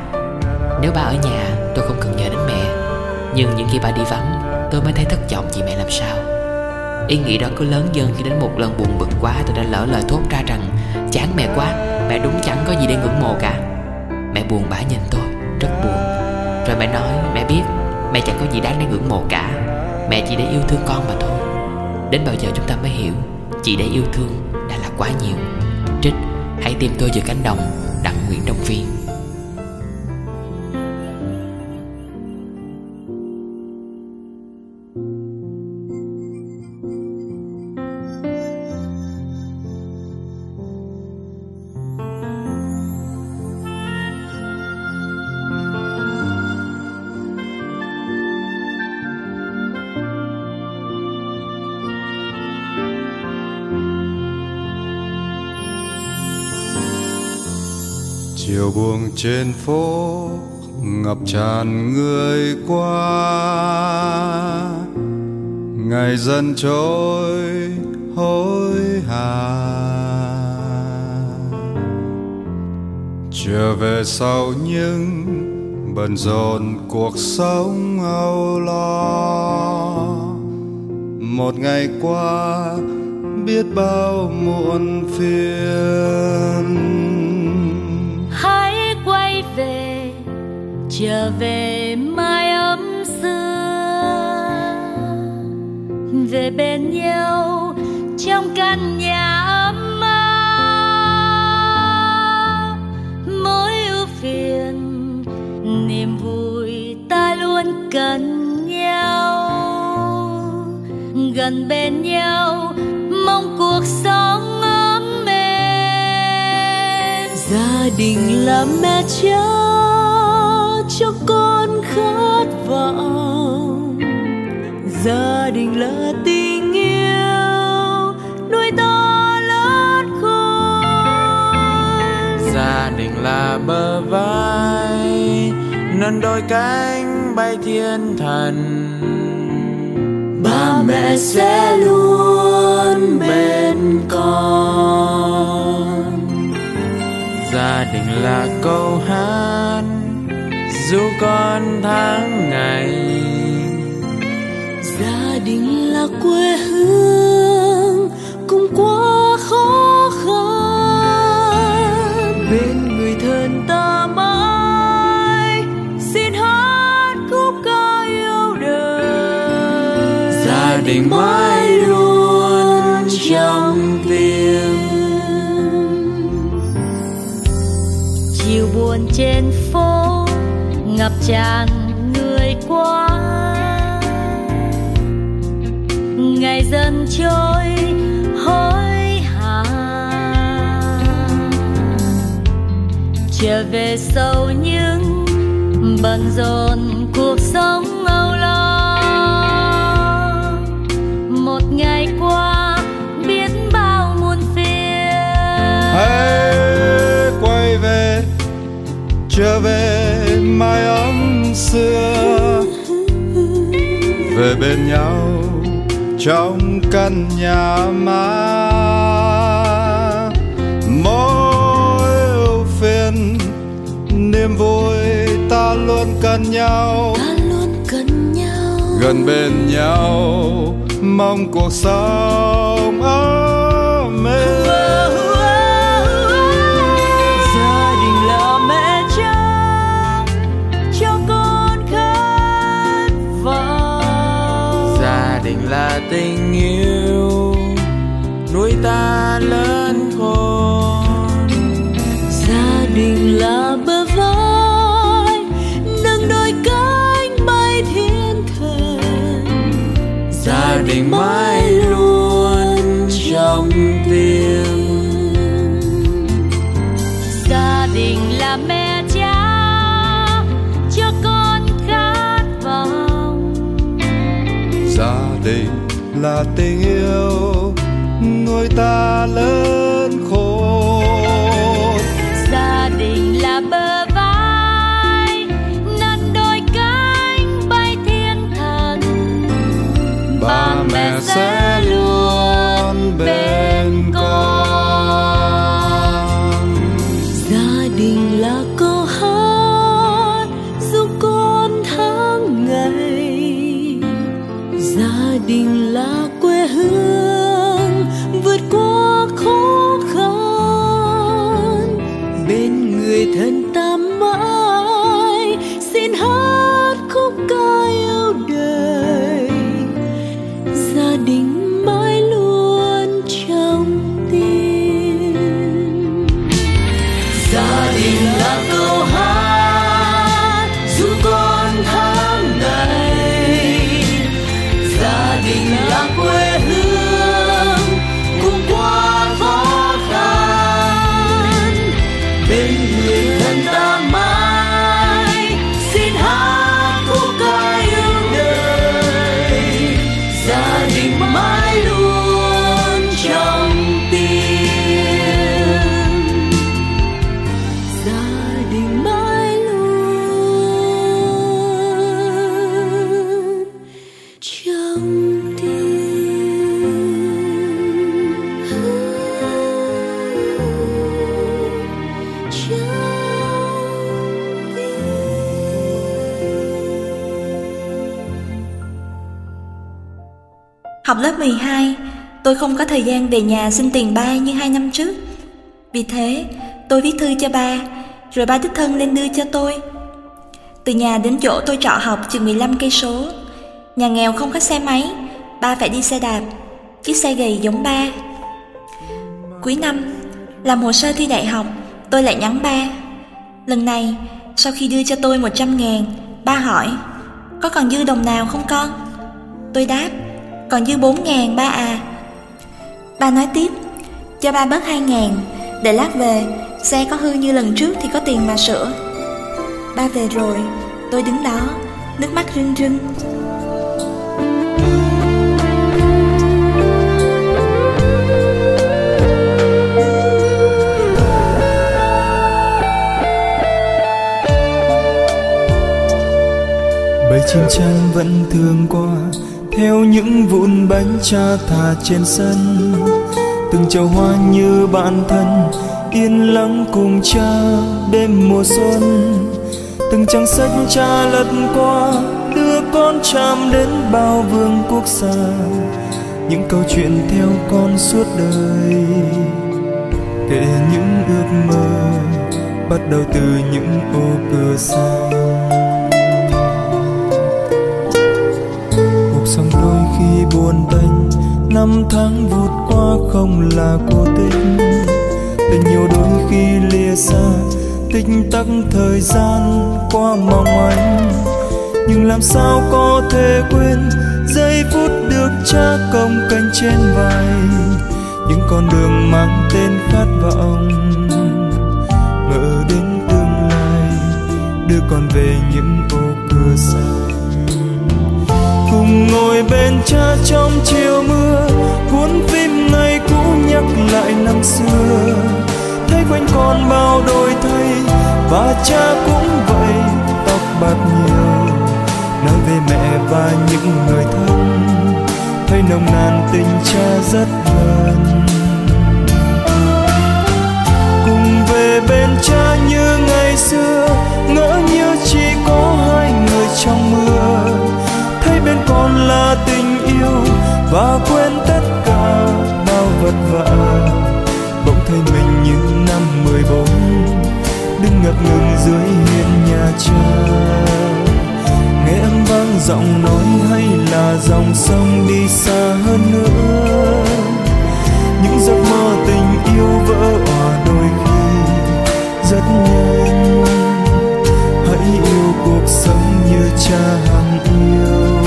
Nếu 0.82 0.92
ba 0.92 1.00
ở 1.00 1.12
nhà, 1.12 1.56
tôi 1.74 1.88
không 1.88 2.00
cần 2.00 2.16
nhờ 2.16 2.28
đến 2.28 2.38
mẹ. 2.46 2.64
Nhưng 3.34 3.56
những 3.56 3.68
khi 3.72 3.78
ba 3.78 3.90
đi 3.90 4.02
vắng 4.10 4.55
Tôi 4.70 4.82
mới 4.82 4.92
thấy 4.92 5.04
thất 5.04 5.18
vọng 5.30 5.48
chị 5.52 5.62
mẹ 5.62 5.76
làm 5.76 5.90
sao. 5.90 6.16
Ý 7.08 7.18
nghĩ 7.18 7.38
đó 7.38 7.48
cứ 7.56 7.64
lớn 7.64 7.88
dần 7.92 8.14
khi 8.16 8.24
đến 8.24 8.38
một 8.40 8.50
lần 8.58 8.76
buồn 8.78 8.98
bực 8.98 9.08
quá 9.20 9.34
Tôi 9.46 9.56
đã 9.56 9.62
lỡ 9.70 9.86
lời 9.86 10.02
thốt 10.08 10.20
ra 10.30 10.42
rằng 10.46 10.60
Chán 11.12 11.28
mẹ 11.36 11.48
quá, 11.56 11.74
mẹ 12.08 12.18
đúng 12.18 12.40
chẳng 12.44 12.64
có 12.66 12.72
gì 12.72 12.86
để 12.88 12.96
ngưỡng 12.96 13.20
mộ 13.20 13.34
cả. 13.40 13.60
Mẹ 14.34 14.44
buồn 14.50 14.62
bã 14.70 14.80
nhìn 14.80 14.98
tôi, 15.10 15.24
rất 15.60 15.68
buồn. 15.82 15.96
Rồi 16.66 16.76
mẹ 16.78 16.86
nói, 16.86 17.08
mẹ 17.34 17.44
biết 17.48 17.62
Mẹ 18.12 18.20
chẳng 18.26 18.36
có 18.40 18.52
gì 18.52 18.60
đáng 18.60 18.76
để 18.78 18.86
ngưỡng 18.90 19.08
mộ 19.08 19.22
cả. 19.28 19.50
Mẹ 20.10 20.26
chỉ 20.28 20.36
để 20.36 20.44
yêu 20.50 20.60
thương 20.68 20.80
con 20.86 21.04
mà 21.08 21.14
thôi. 21.20 21.38
Đến 22.10 22.22
bao 22.26 22.34
giờ 22.34 22.48
chúng 22.54 22.66
ta 22.66 22.76
mới 22.76 22.90
hiểu 22.90 23.12
chị 23.62 23.76
để 23.76 23.84
yêu 23.84 24.02
thương 24.12 24.52
đã 24.70 24.76
là 24.76 24.88
quá 24.98 25.08
nhiều. 25.22 25.36
Trích, 26.02 26.14
hãy 26.62 26.74
tìm 26.80 26.92
tôi 26.98 27.10
giữa 27.14 27.22
cánh 27.26 27.42
đồng 27.44 27.58
Đặng 28.04 28.14
Nguyễn 28.28 28.40
Đông 28.46 28.56
Viên 28.66 28.95
chiều 58.56 58.72
buông 58.74 59.08
trên 59.16 59.52
phố, 59.52 60.30
ngập 60.82 61.18
tràn 61.26 61.92
người 61.92 62.56
qua. 62.68 62.96
Ngày 65.76 66.16
dần 66.16 66.54
trôi, 66.56 67.70
hối 68.14 68.74
hả. 69.08 69.56
Trở 73.30 73.74
về 73.74 74.02
sau 74.04 74.52
những 74.64 75.24
bận 75.94 76.16
rộn 76.16 76.74
cuộc 76.88 77.18
sống 77.18 77.98
âu 78.04 78.60
lo. 78.60 79.96
Một 81.20 81.58
ngày 81.58 81.88
qua, 82.02 82.76
biết 83.44 83.66
bao 83.74 84.32
muộn 84.44 85.04
phiền. 85.18 87.05
Trở 90.98 91.30
về 91.38 91.96
mái 91.96 92.50
ấm 92.50 93.04
xưa. 93.22 94.46
Về 96.30 96.50
bên 96.50 96.90
nhau 96.90 97.74
trong 98.18 98.44
căn 98.54 98.98
nhà 98.98 99.42
ấm 99.42 100.00
áp. 100.00 100.76
Mỗi 103.44 103.72
ưu 103.88 104.06
phiền, 104.20 104.76
niềm 105.88 106.18
vui 106.18 106.96
ta 107.08 107.34
luôn 107.34 107.88
cần 107.92 108.56
nhau. 108.66 109.50
Gần 111.34 111.68
bên 111.68 112.02
nhau, 112.02 112.74
mong 113.26 113.56
cuộc 113.58 113.84
sống 113.84 114.60
ấm 114.62 115.26
êm 115.26 117.30
gia 117.36 117.88
đình 117.98 118.46
là 118.46 118.64
mẹ 118.82 119.02
cháu 119.22 119.85
gia 125.06 125.50
đình 125.54 125.80
là 125.80 126.12
tình 126.24 126.72
yêu 126.72 128.14
nuôi 128.52 128.70
ta 128.76 129.40
lớn 129.40 130.06
khôn. 130.20 130.84
Gia 132.54 132.90
đình 132.98 133.22
là 133.22 133.58
bờ 133.66 134.00
vai 134.00 135.52
nâng 135.94 136.20
đôi 136.20 136.42
cánh 136.48 137.32
bay 137.36 137.56
thiên 137.64 138.16
thần. 138.18 138.56
Ba 140.44 140.82
mẹ 140.86 141.16
sẽ 141.16 141.76
luôn 141.76 143.18
bên 143.18 144.00
con. 144.08 145.36
Gia 147.52 147.84
đình 147.92 148.22
là 148.22 148.46
câu 148.62 149.00
hát 149.08 149.82
dù 150.90 151.00
con 151.20 151.80
tháng 151.82 152.50
ngày 152.50 152.95
mãi 171.10 171.78
luôn 171.78 173.08
trong 173.30 173.98
tim. 174.08 174.76
Chiều 178.38 178.68
buồn 178.74 179.08
trên 179.12 179.44
phố, 179.72 180.26
ngập 180.86 181.12
tràn 181.26 181.68
người 182.14 182.56
qua. 182.68 183.08
Ngày 186.16 186.64
dần 186.70 187.06
trôi, 187.10 187.64
hối 188.44 189.20
hả? 189.20 189.64
Trở 193.40 193.64
về 193.70 193.96
sau 193.98 194.50
những 194.62 195.26
bận 196.02 196.30
rộn 196.36 196.78
cuộc 197.16 197.40
sống. 197.40 197.85
Trở 209.36 209.60
về 209.60 210.26
mái 210.42 210.84
ấm 210.86 211.44
xưa. 211.54 212.64
Về 214.36 214.54
bên 214.60 214.88
nhau 214.88 215.42
trong 216.18 216.80
căn 216.92 217.28
nhà 217.38 217.86
má 217.92 218.40
mỗi 220.88 222.08
ưu 222.34 222.64
phiền 222.80 223.38
niềm 224.08 224.56
vui 224.56 224.96
ta 225.50 225.74
luôn 225.74 226.14
cần 226.22 226.42
nhau. 226.50 227.14
Ta 227.18 227.36
luôn 227.50 227.84
cần 227.88 228.32
nhau. 228.32 228.78
Gần 229.00 229.26
bên 229.26 229.66
nhau 229.72 230.74
mong 231.00 231.52
cuộc 231.52 231.72
sống 231.72 233.02
ấm 233.02 234.24
êm 234.24 235.25
tình 246.10 246.52
yêu 246.52 247.54
nuôi 248.54 248.72
ta 248.82 249.38
lớn 249.42 250.10
khôn 250.18 251.48
gia 252.30 252.86
đình 252.94 253.38
là 253.38 253.76
bờ 253.86 254.04
vai 254.16 255.40
nâng 256.04 256.28
đôi 256.28 256.54
cánh 256.64 257.46
bay 257.46 257.82
thiên 257.94 258.44
thần. 258.58 259.44
Gia 260.30 260.82
đình 260.86 261.10
mãi 261.10 261.55
là 276.22 276.44
tình 276.56 276.80
yêu. 276.80 277.74
Nuôi 278.46 278.68
ta 278.76 279.26
lớn 279.26 279.75
lớp 381.38 381.44
12, 381.44 381.94
tôi 382.42 382.54
không 382.54 382.76
có 382.76 382.84
thời 382.84 383.02
gian 383.02 383.28
về 383.28 383.40
nhà 383.40 383.70
xin 383.70 383.90
tiền 383.90 384.14
ba 384.14 384.36
như 384.36 384.52
hai 384.52 384.68
năm 384.70 384.90
trước. 384.90 385.14
Vì 385.92 386.02
thế, 386.02 386.44
tôi 386.88 387.00
viết 387.00 387.14
thư 387.18 387.34
cho 387.38 387.48
ba, 387.48 387.78
rồi 388.32 388.46
ba 388.46 388.58
đích 388.58 388.74
thân 388.74 388.96
lên 388.96 389.14
đưa 389.14 389.28
cho 389.28 389.44
tôi. 389.52 389.80
Từ 390.84 390.92
nhà 390.92 391.18
đến 391.18 391.38
chỗ 391.42 391.60
tôi 391.66 391.78
trọ 391.80 391.90
học 391.90 392.26
chừng 392.30 392.44
15 392.44 392.78
cây 392.78 392.90
số. 392.90 393.24
Nhà 393.96 394.08
nghèo 394.08 394.32
không 394.32 394.50
có 394.50 394.60
xe 394.60 394.78
máy, 394.78 395.10
ba 395.60 395.74
phải 395.74 395.88
đi 395.88 396.02
xe 396.02 396.18
đạp, 396.18 396.40
chiếc 397.02 397.16
xe 397.16 397.34
gầy 397.34 397.58
giống 397.62 397.82
ba. 397.82 398.06
Cuối 399.62 399.76
năm, 399.76 400.04
làm 400.62 400.82
hồ 400.82 400.92
sơ 400.92 401.12
thi 401.12 401.26
đại 401.26 401.46
học, 401.46 401.66
tôi 402.10 402.22
lại 402.22 402.36
nhắn 402.36 402.58
ba. 402.62 402.88
Lần 403.66 403.84
này, 403.84 404.16
sau 404.56 404.72
khi 404.76 404.88
đưa 404.88 405.02
cho 405.02 405.16
tôi 405.22 405.38
100 405.38 405.76
ngàn, 405.76 406.04
ba 406.44 406.54
hỏi, 406.54 406.88
có 407.62 407.68
còn 407.68 407.90
dư 407.90 408.04
đồng 408.04 408.24
nào 408.24 408.46
không 408.46 408.62
con? 408.68 408.88
Tôi 409.74 409.86
đáp, 409.86 410.08
còn 410.70 410.86
dư 410.86 410.96
4 410.96 411.24
ngàn 411.24 411.56
ba 411.56 411.68
à. 411.68 411.98
Ba 413.18 413.30
nói 413.30 413.48
tiếp, 413.54 413.68
cho 414.40 414.52
ba 414.52 414.66
bớt 414.66 414.86
2 414.86 415.00
ngàn, 415.00 415.36
để 415.82 415.92
lát 415.92 416.14
về, 416.14 416.44
xe 416.82 417.06
có 417.10 417.16
hư 417.16 417.32
như 417.32 417.52
lần 417.52 417.74
trước 417.74 417.94
thì 418.02 418.08
có 418.12 418.20
tiền 418.20 418.46
mà 418.46 418.56
sửa. 418.56 418.92
Ba 419.96 420.08
về 420.08 420.28
rồi, 420.28 420.56
tôi 421.12 421.22
đứng 421.22 421.42
đó, 421.42 421.60
nước 422.18 422.32
mắt 422.32 422.46
rưng 422.54 422.74
rưng. 422.78 422.98
Bầy 437.30 437.40
chim 437.46 437.62
trắng 437.68 438.10
vẫn 438.14 438.44
thương 438.50 438.86
qua 438.90 439.08
theo 439.76 440.04
những 440.04 440.46
vụn 440.46 440.88
bánh 440.88 441.18
cha 441.22 441.56
thả 441.68 441.94
trên 442.02 442.24
sân. 442.24 442.92
Từng 443.72 443.88
chậu 443.88 444.06
hoa 444.06 444.36
như 444.50 444.86
bạn 444.86 445.24
thân, 445.28 445.46
yên 446.10 446.54
lặng 446.54 446.84
cùng 446.92 447.20
cha 447.22 447.60
đêm 448.12 448.48
mùa 448.48 448.64
xuân. 448.64 449.02
Từng 450.12 450.26
trang 450.26 450.46
sách 450.46 450.70
cha 450.88 451.26
lật 451.26 451.46
qua, 451.74 452.12
đưa 452.54 452.80
con 452.92 453.20
chạm 453.22 453.58
đến 453.72 453.88
bao 454.12 454.44
vương 454.50 454.82
quốc 454.90 455.06
xa. 455.06 455.34
Những 456.48 456.62
câu 456.68 456.80
chuyện 456.88 457.20
theo 457.30 457.48
con 457.70 457.98
suốt 457.98 458.24
đời, 458.38 459.04
kể 460.50 460.66
những 460.92 461.24
ước 461.28 461.58
mơ 461.68 462.10
bắt 462.90 463.00
đầu 463.10 463.20
từ 463.34 463.42
những 463.72 464.00
ô 464.14 464.28
cửa 464.52 464.76
xa. 464.76 465.25
Cuộc 469.56 469.62
đôi 469.72 469.98
khi 470.18 470.56
buồn 470.56 470.86
tênh 470.90 471.40
năm 471.74 472.04
tháng 472.10 472.48
vụt 472.48 472.70
qua 472.88 473.30
không 473.32 473.68
là 473.76 473.98
cố 474.10 474.24
tình 474.36 474.76
tình 475.58 475.84
yêu 475.84 476.08
đôi 476.12 476.46
khi 476.50 476.78
lìa 476.92 477.14
xa, 477.14 477.50
tích 478.12 478.26
tắc 478.52 478.66
thời 478.90 479.20
gian 479.20 479.90
qua 480.10 480.36
mong 480.36 480.66
anh 480.66 481.32
nhưng 482.08 482.24
làm 482.24 482.42
sao 482.42 482.82
có 482.90 483.22
thể 483.30 483.62
quên 483.70 484.08
giây 484.46 484.84
phút 484.92 485.10
được 485.30 485.50
cha 485.66 485.98
công 486.12 486.38
canh 486.50 486.70
trên 486.72 486.98
vai. 487.16 487.46
Những 488.48 488.60
con 488.70 488.88
đường 488.92 489.30
mang 489.30 489.68
tên 489.72 489.90
khát 490.08 490.26
vọng, 490.42 490.88
ngỡ 492.50 492.84
đến 492.88 493.20
tương 493.28 493.68
lai. 493.68 494.10
Đưa 494.88 495.00
con 495.10 495.28
về 495.34 495.56
những 495.74 495.98
ô 496.10 496.34
cửa 496.50 496.76
xa 496.76 497.25
cùng 499.06 499.26
ngồi 499.26 499.62
bên 499.70 500.00
cha 500.06 500.36
trong 500.44 500.70
chiều 500.84 501.22
mưa, 501.28 501.68
cuốn 502.10 502.30
phim 502.48 502.92
ngày 502.92 503.20
cũ 503.28 503.42
nhắc 503.66 503.84
lại 504.12 504.32
năm 504.44 504.62
xưa. 504.62 505.34
Thấy 506.08 506.24
quanh 506.30 506.46
con 506.54 506.88
bao 506.90 507.22
đổi 507.26 507.50
thay 507.62 507.92
và 508.50 508.82
cha 508.84 509.14
cũng 509.26 509.48
vậy, 509.66 509.94
tóc 510.46 510.60
bạc 510.80 510.96
nhiều. 511.18 511.76
Nói 512.46 512.54
về 512.68 512.78
mẹ 512.90 513.18
và 513.30 513.52
những 513.70 514.06
người 514.06 514.24
thân, 514.32 514.84
thấy 515.66 515.82
nồng 515.90 516.06
nàn 516.06 516.48
tình 516.52 516.68
cha 516.84 517.18
rất 517.32 517.46
gần 517.64 518.35
và 530.92 531.18
quên 531.30 531.52
tất 531.66 531.80
cả 532.04 532.46
bao 532.86 533.06
vất 533.22 533.34
vả. 533.52 534.08
Bỗng 534.86 535.00
thấy 535.06 535.18
mình 535.32 535.62
như 535.62 535.78
năm 536.08 536.44
mười 536.44 536.62
bốn, 536.70 536.86
đứng 538.02 538.22
ngập 538.22 538.34
ngừng 538.44 538.76
dưới 538.84 539.06
hiên 539.06 539.64
nhà 539.66 539.92
cha 539.98 540.46
nghe 542.06 542.18
âm 542.20 542.44
vang 542.44 542.80
giọng 542.80 543.22
nói 543.22 543.44
hay 543.70 543.84
là 544.12 544.36
dòng 544.42 544.74
sông 544.74 545.26
đi 545.28 545.48
xa 545.48 545.96
hơn 546.06 546.20
nữa. 546.32 547.24
Những 548.42 548.60
giấc 548.60 548.76
mơ 548.90 549.16
tình 549.26 549.74
yêu 549.74 549.88
vỡ 550.06 550.38
hòa 550.46 550.78
đôi 550.86 551.08
khi 551.24 551.72
rất 552.50 552.62
nhanh. 552.70 553.64
Hãy 554.86 555.12
yêu 555.12 555.52
cuộc 555.64 555.86
sống 555.86 556.42
như 556.50 556.70
cha 556.78 556.98
hằng 557.26 557.58
yêu. 557.64 558.38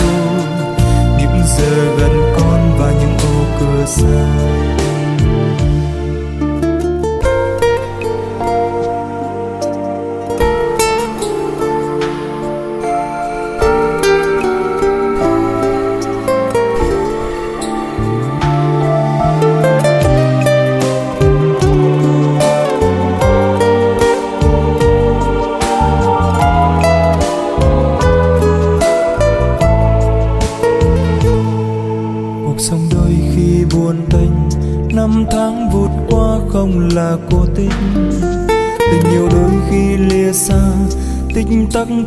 Những 1.17 1.41
giờ 1.57 1.95
gần 1.99 2.28
ô 3.97 4.78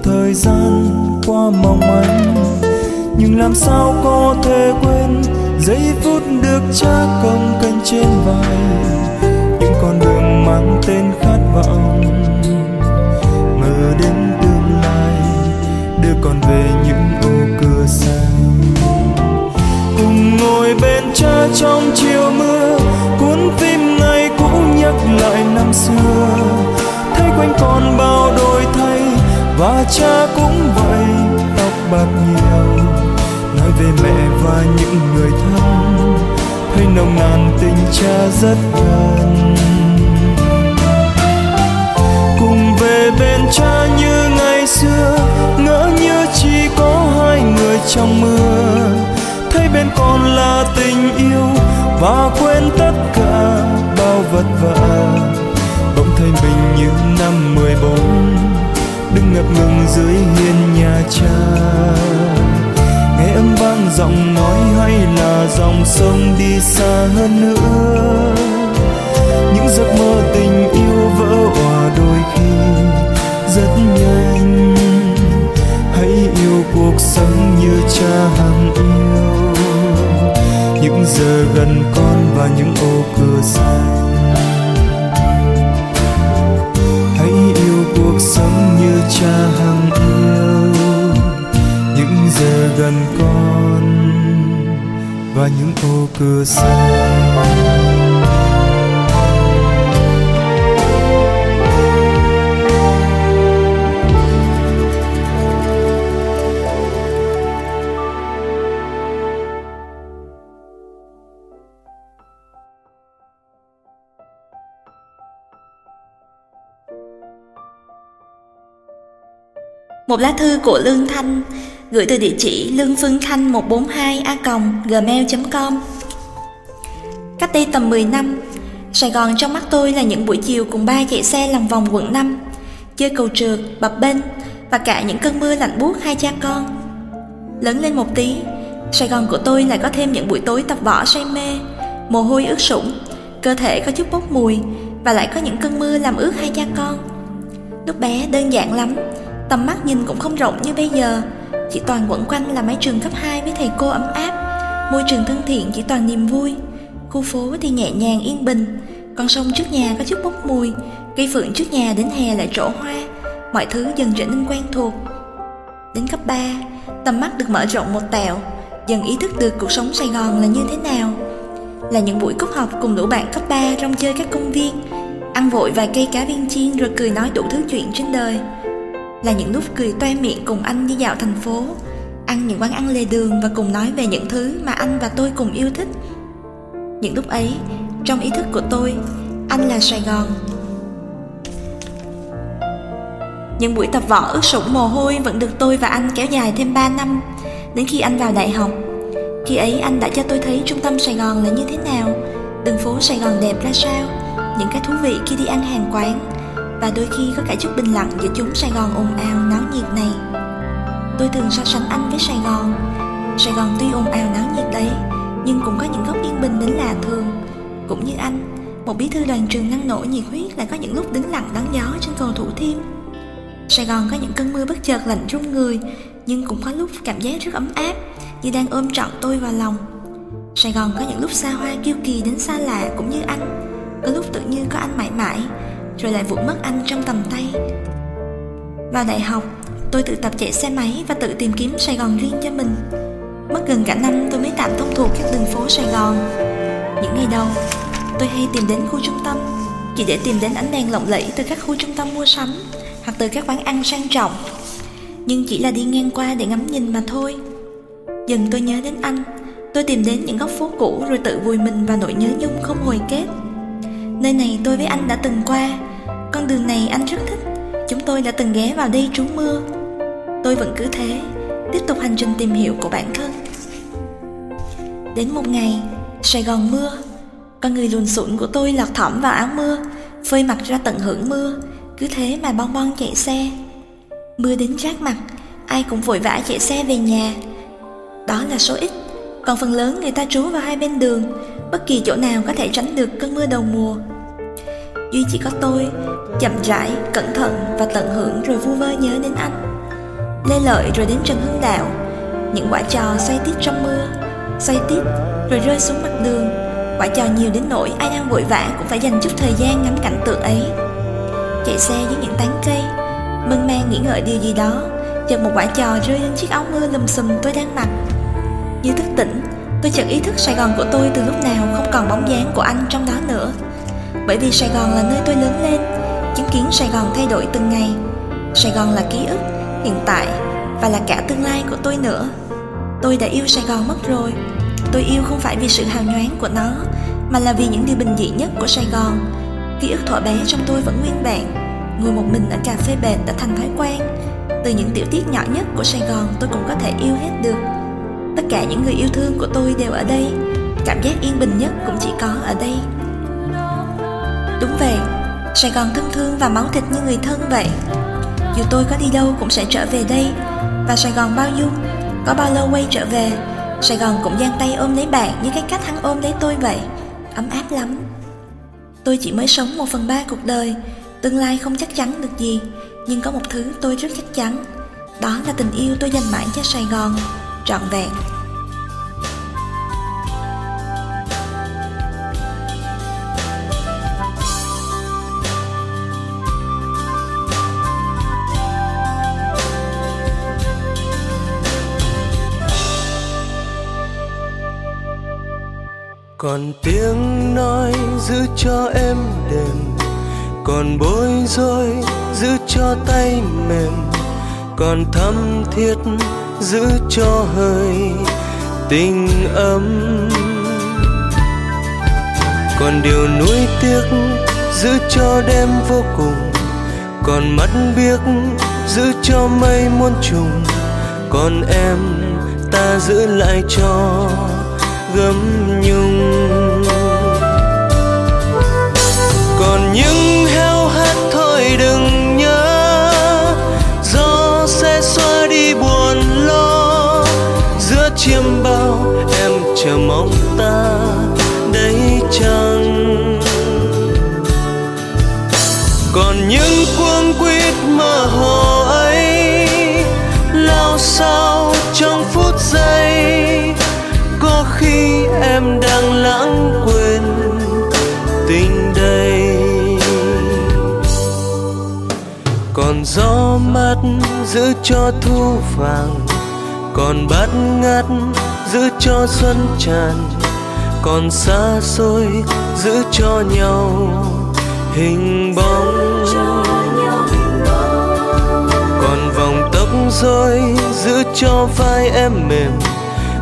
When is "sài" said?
128.92-129.10, 138.92-139.08, 169.94-170.08, 189.80-190.02, 200.98-201.14, 203.00-203.18, 208.54-208.70, 212.18-212.36, 213.38-213.52, 223.68-223.86, 230.54-230.72, 241.78-241.96, 245.68-245.86, 276.22-276.42, 320.36-320.54, 324.50-324.68, 326.70-326.88, 328.54-328.72, 333.46-333.64, 338.66-338.84, 345.84-346.00, 355.54-355.70, 360.96-361.12, 363.80-363.96, 376.62-376.84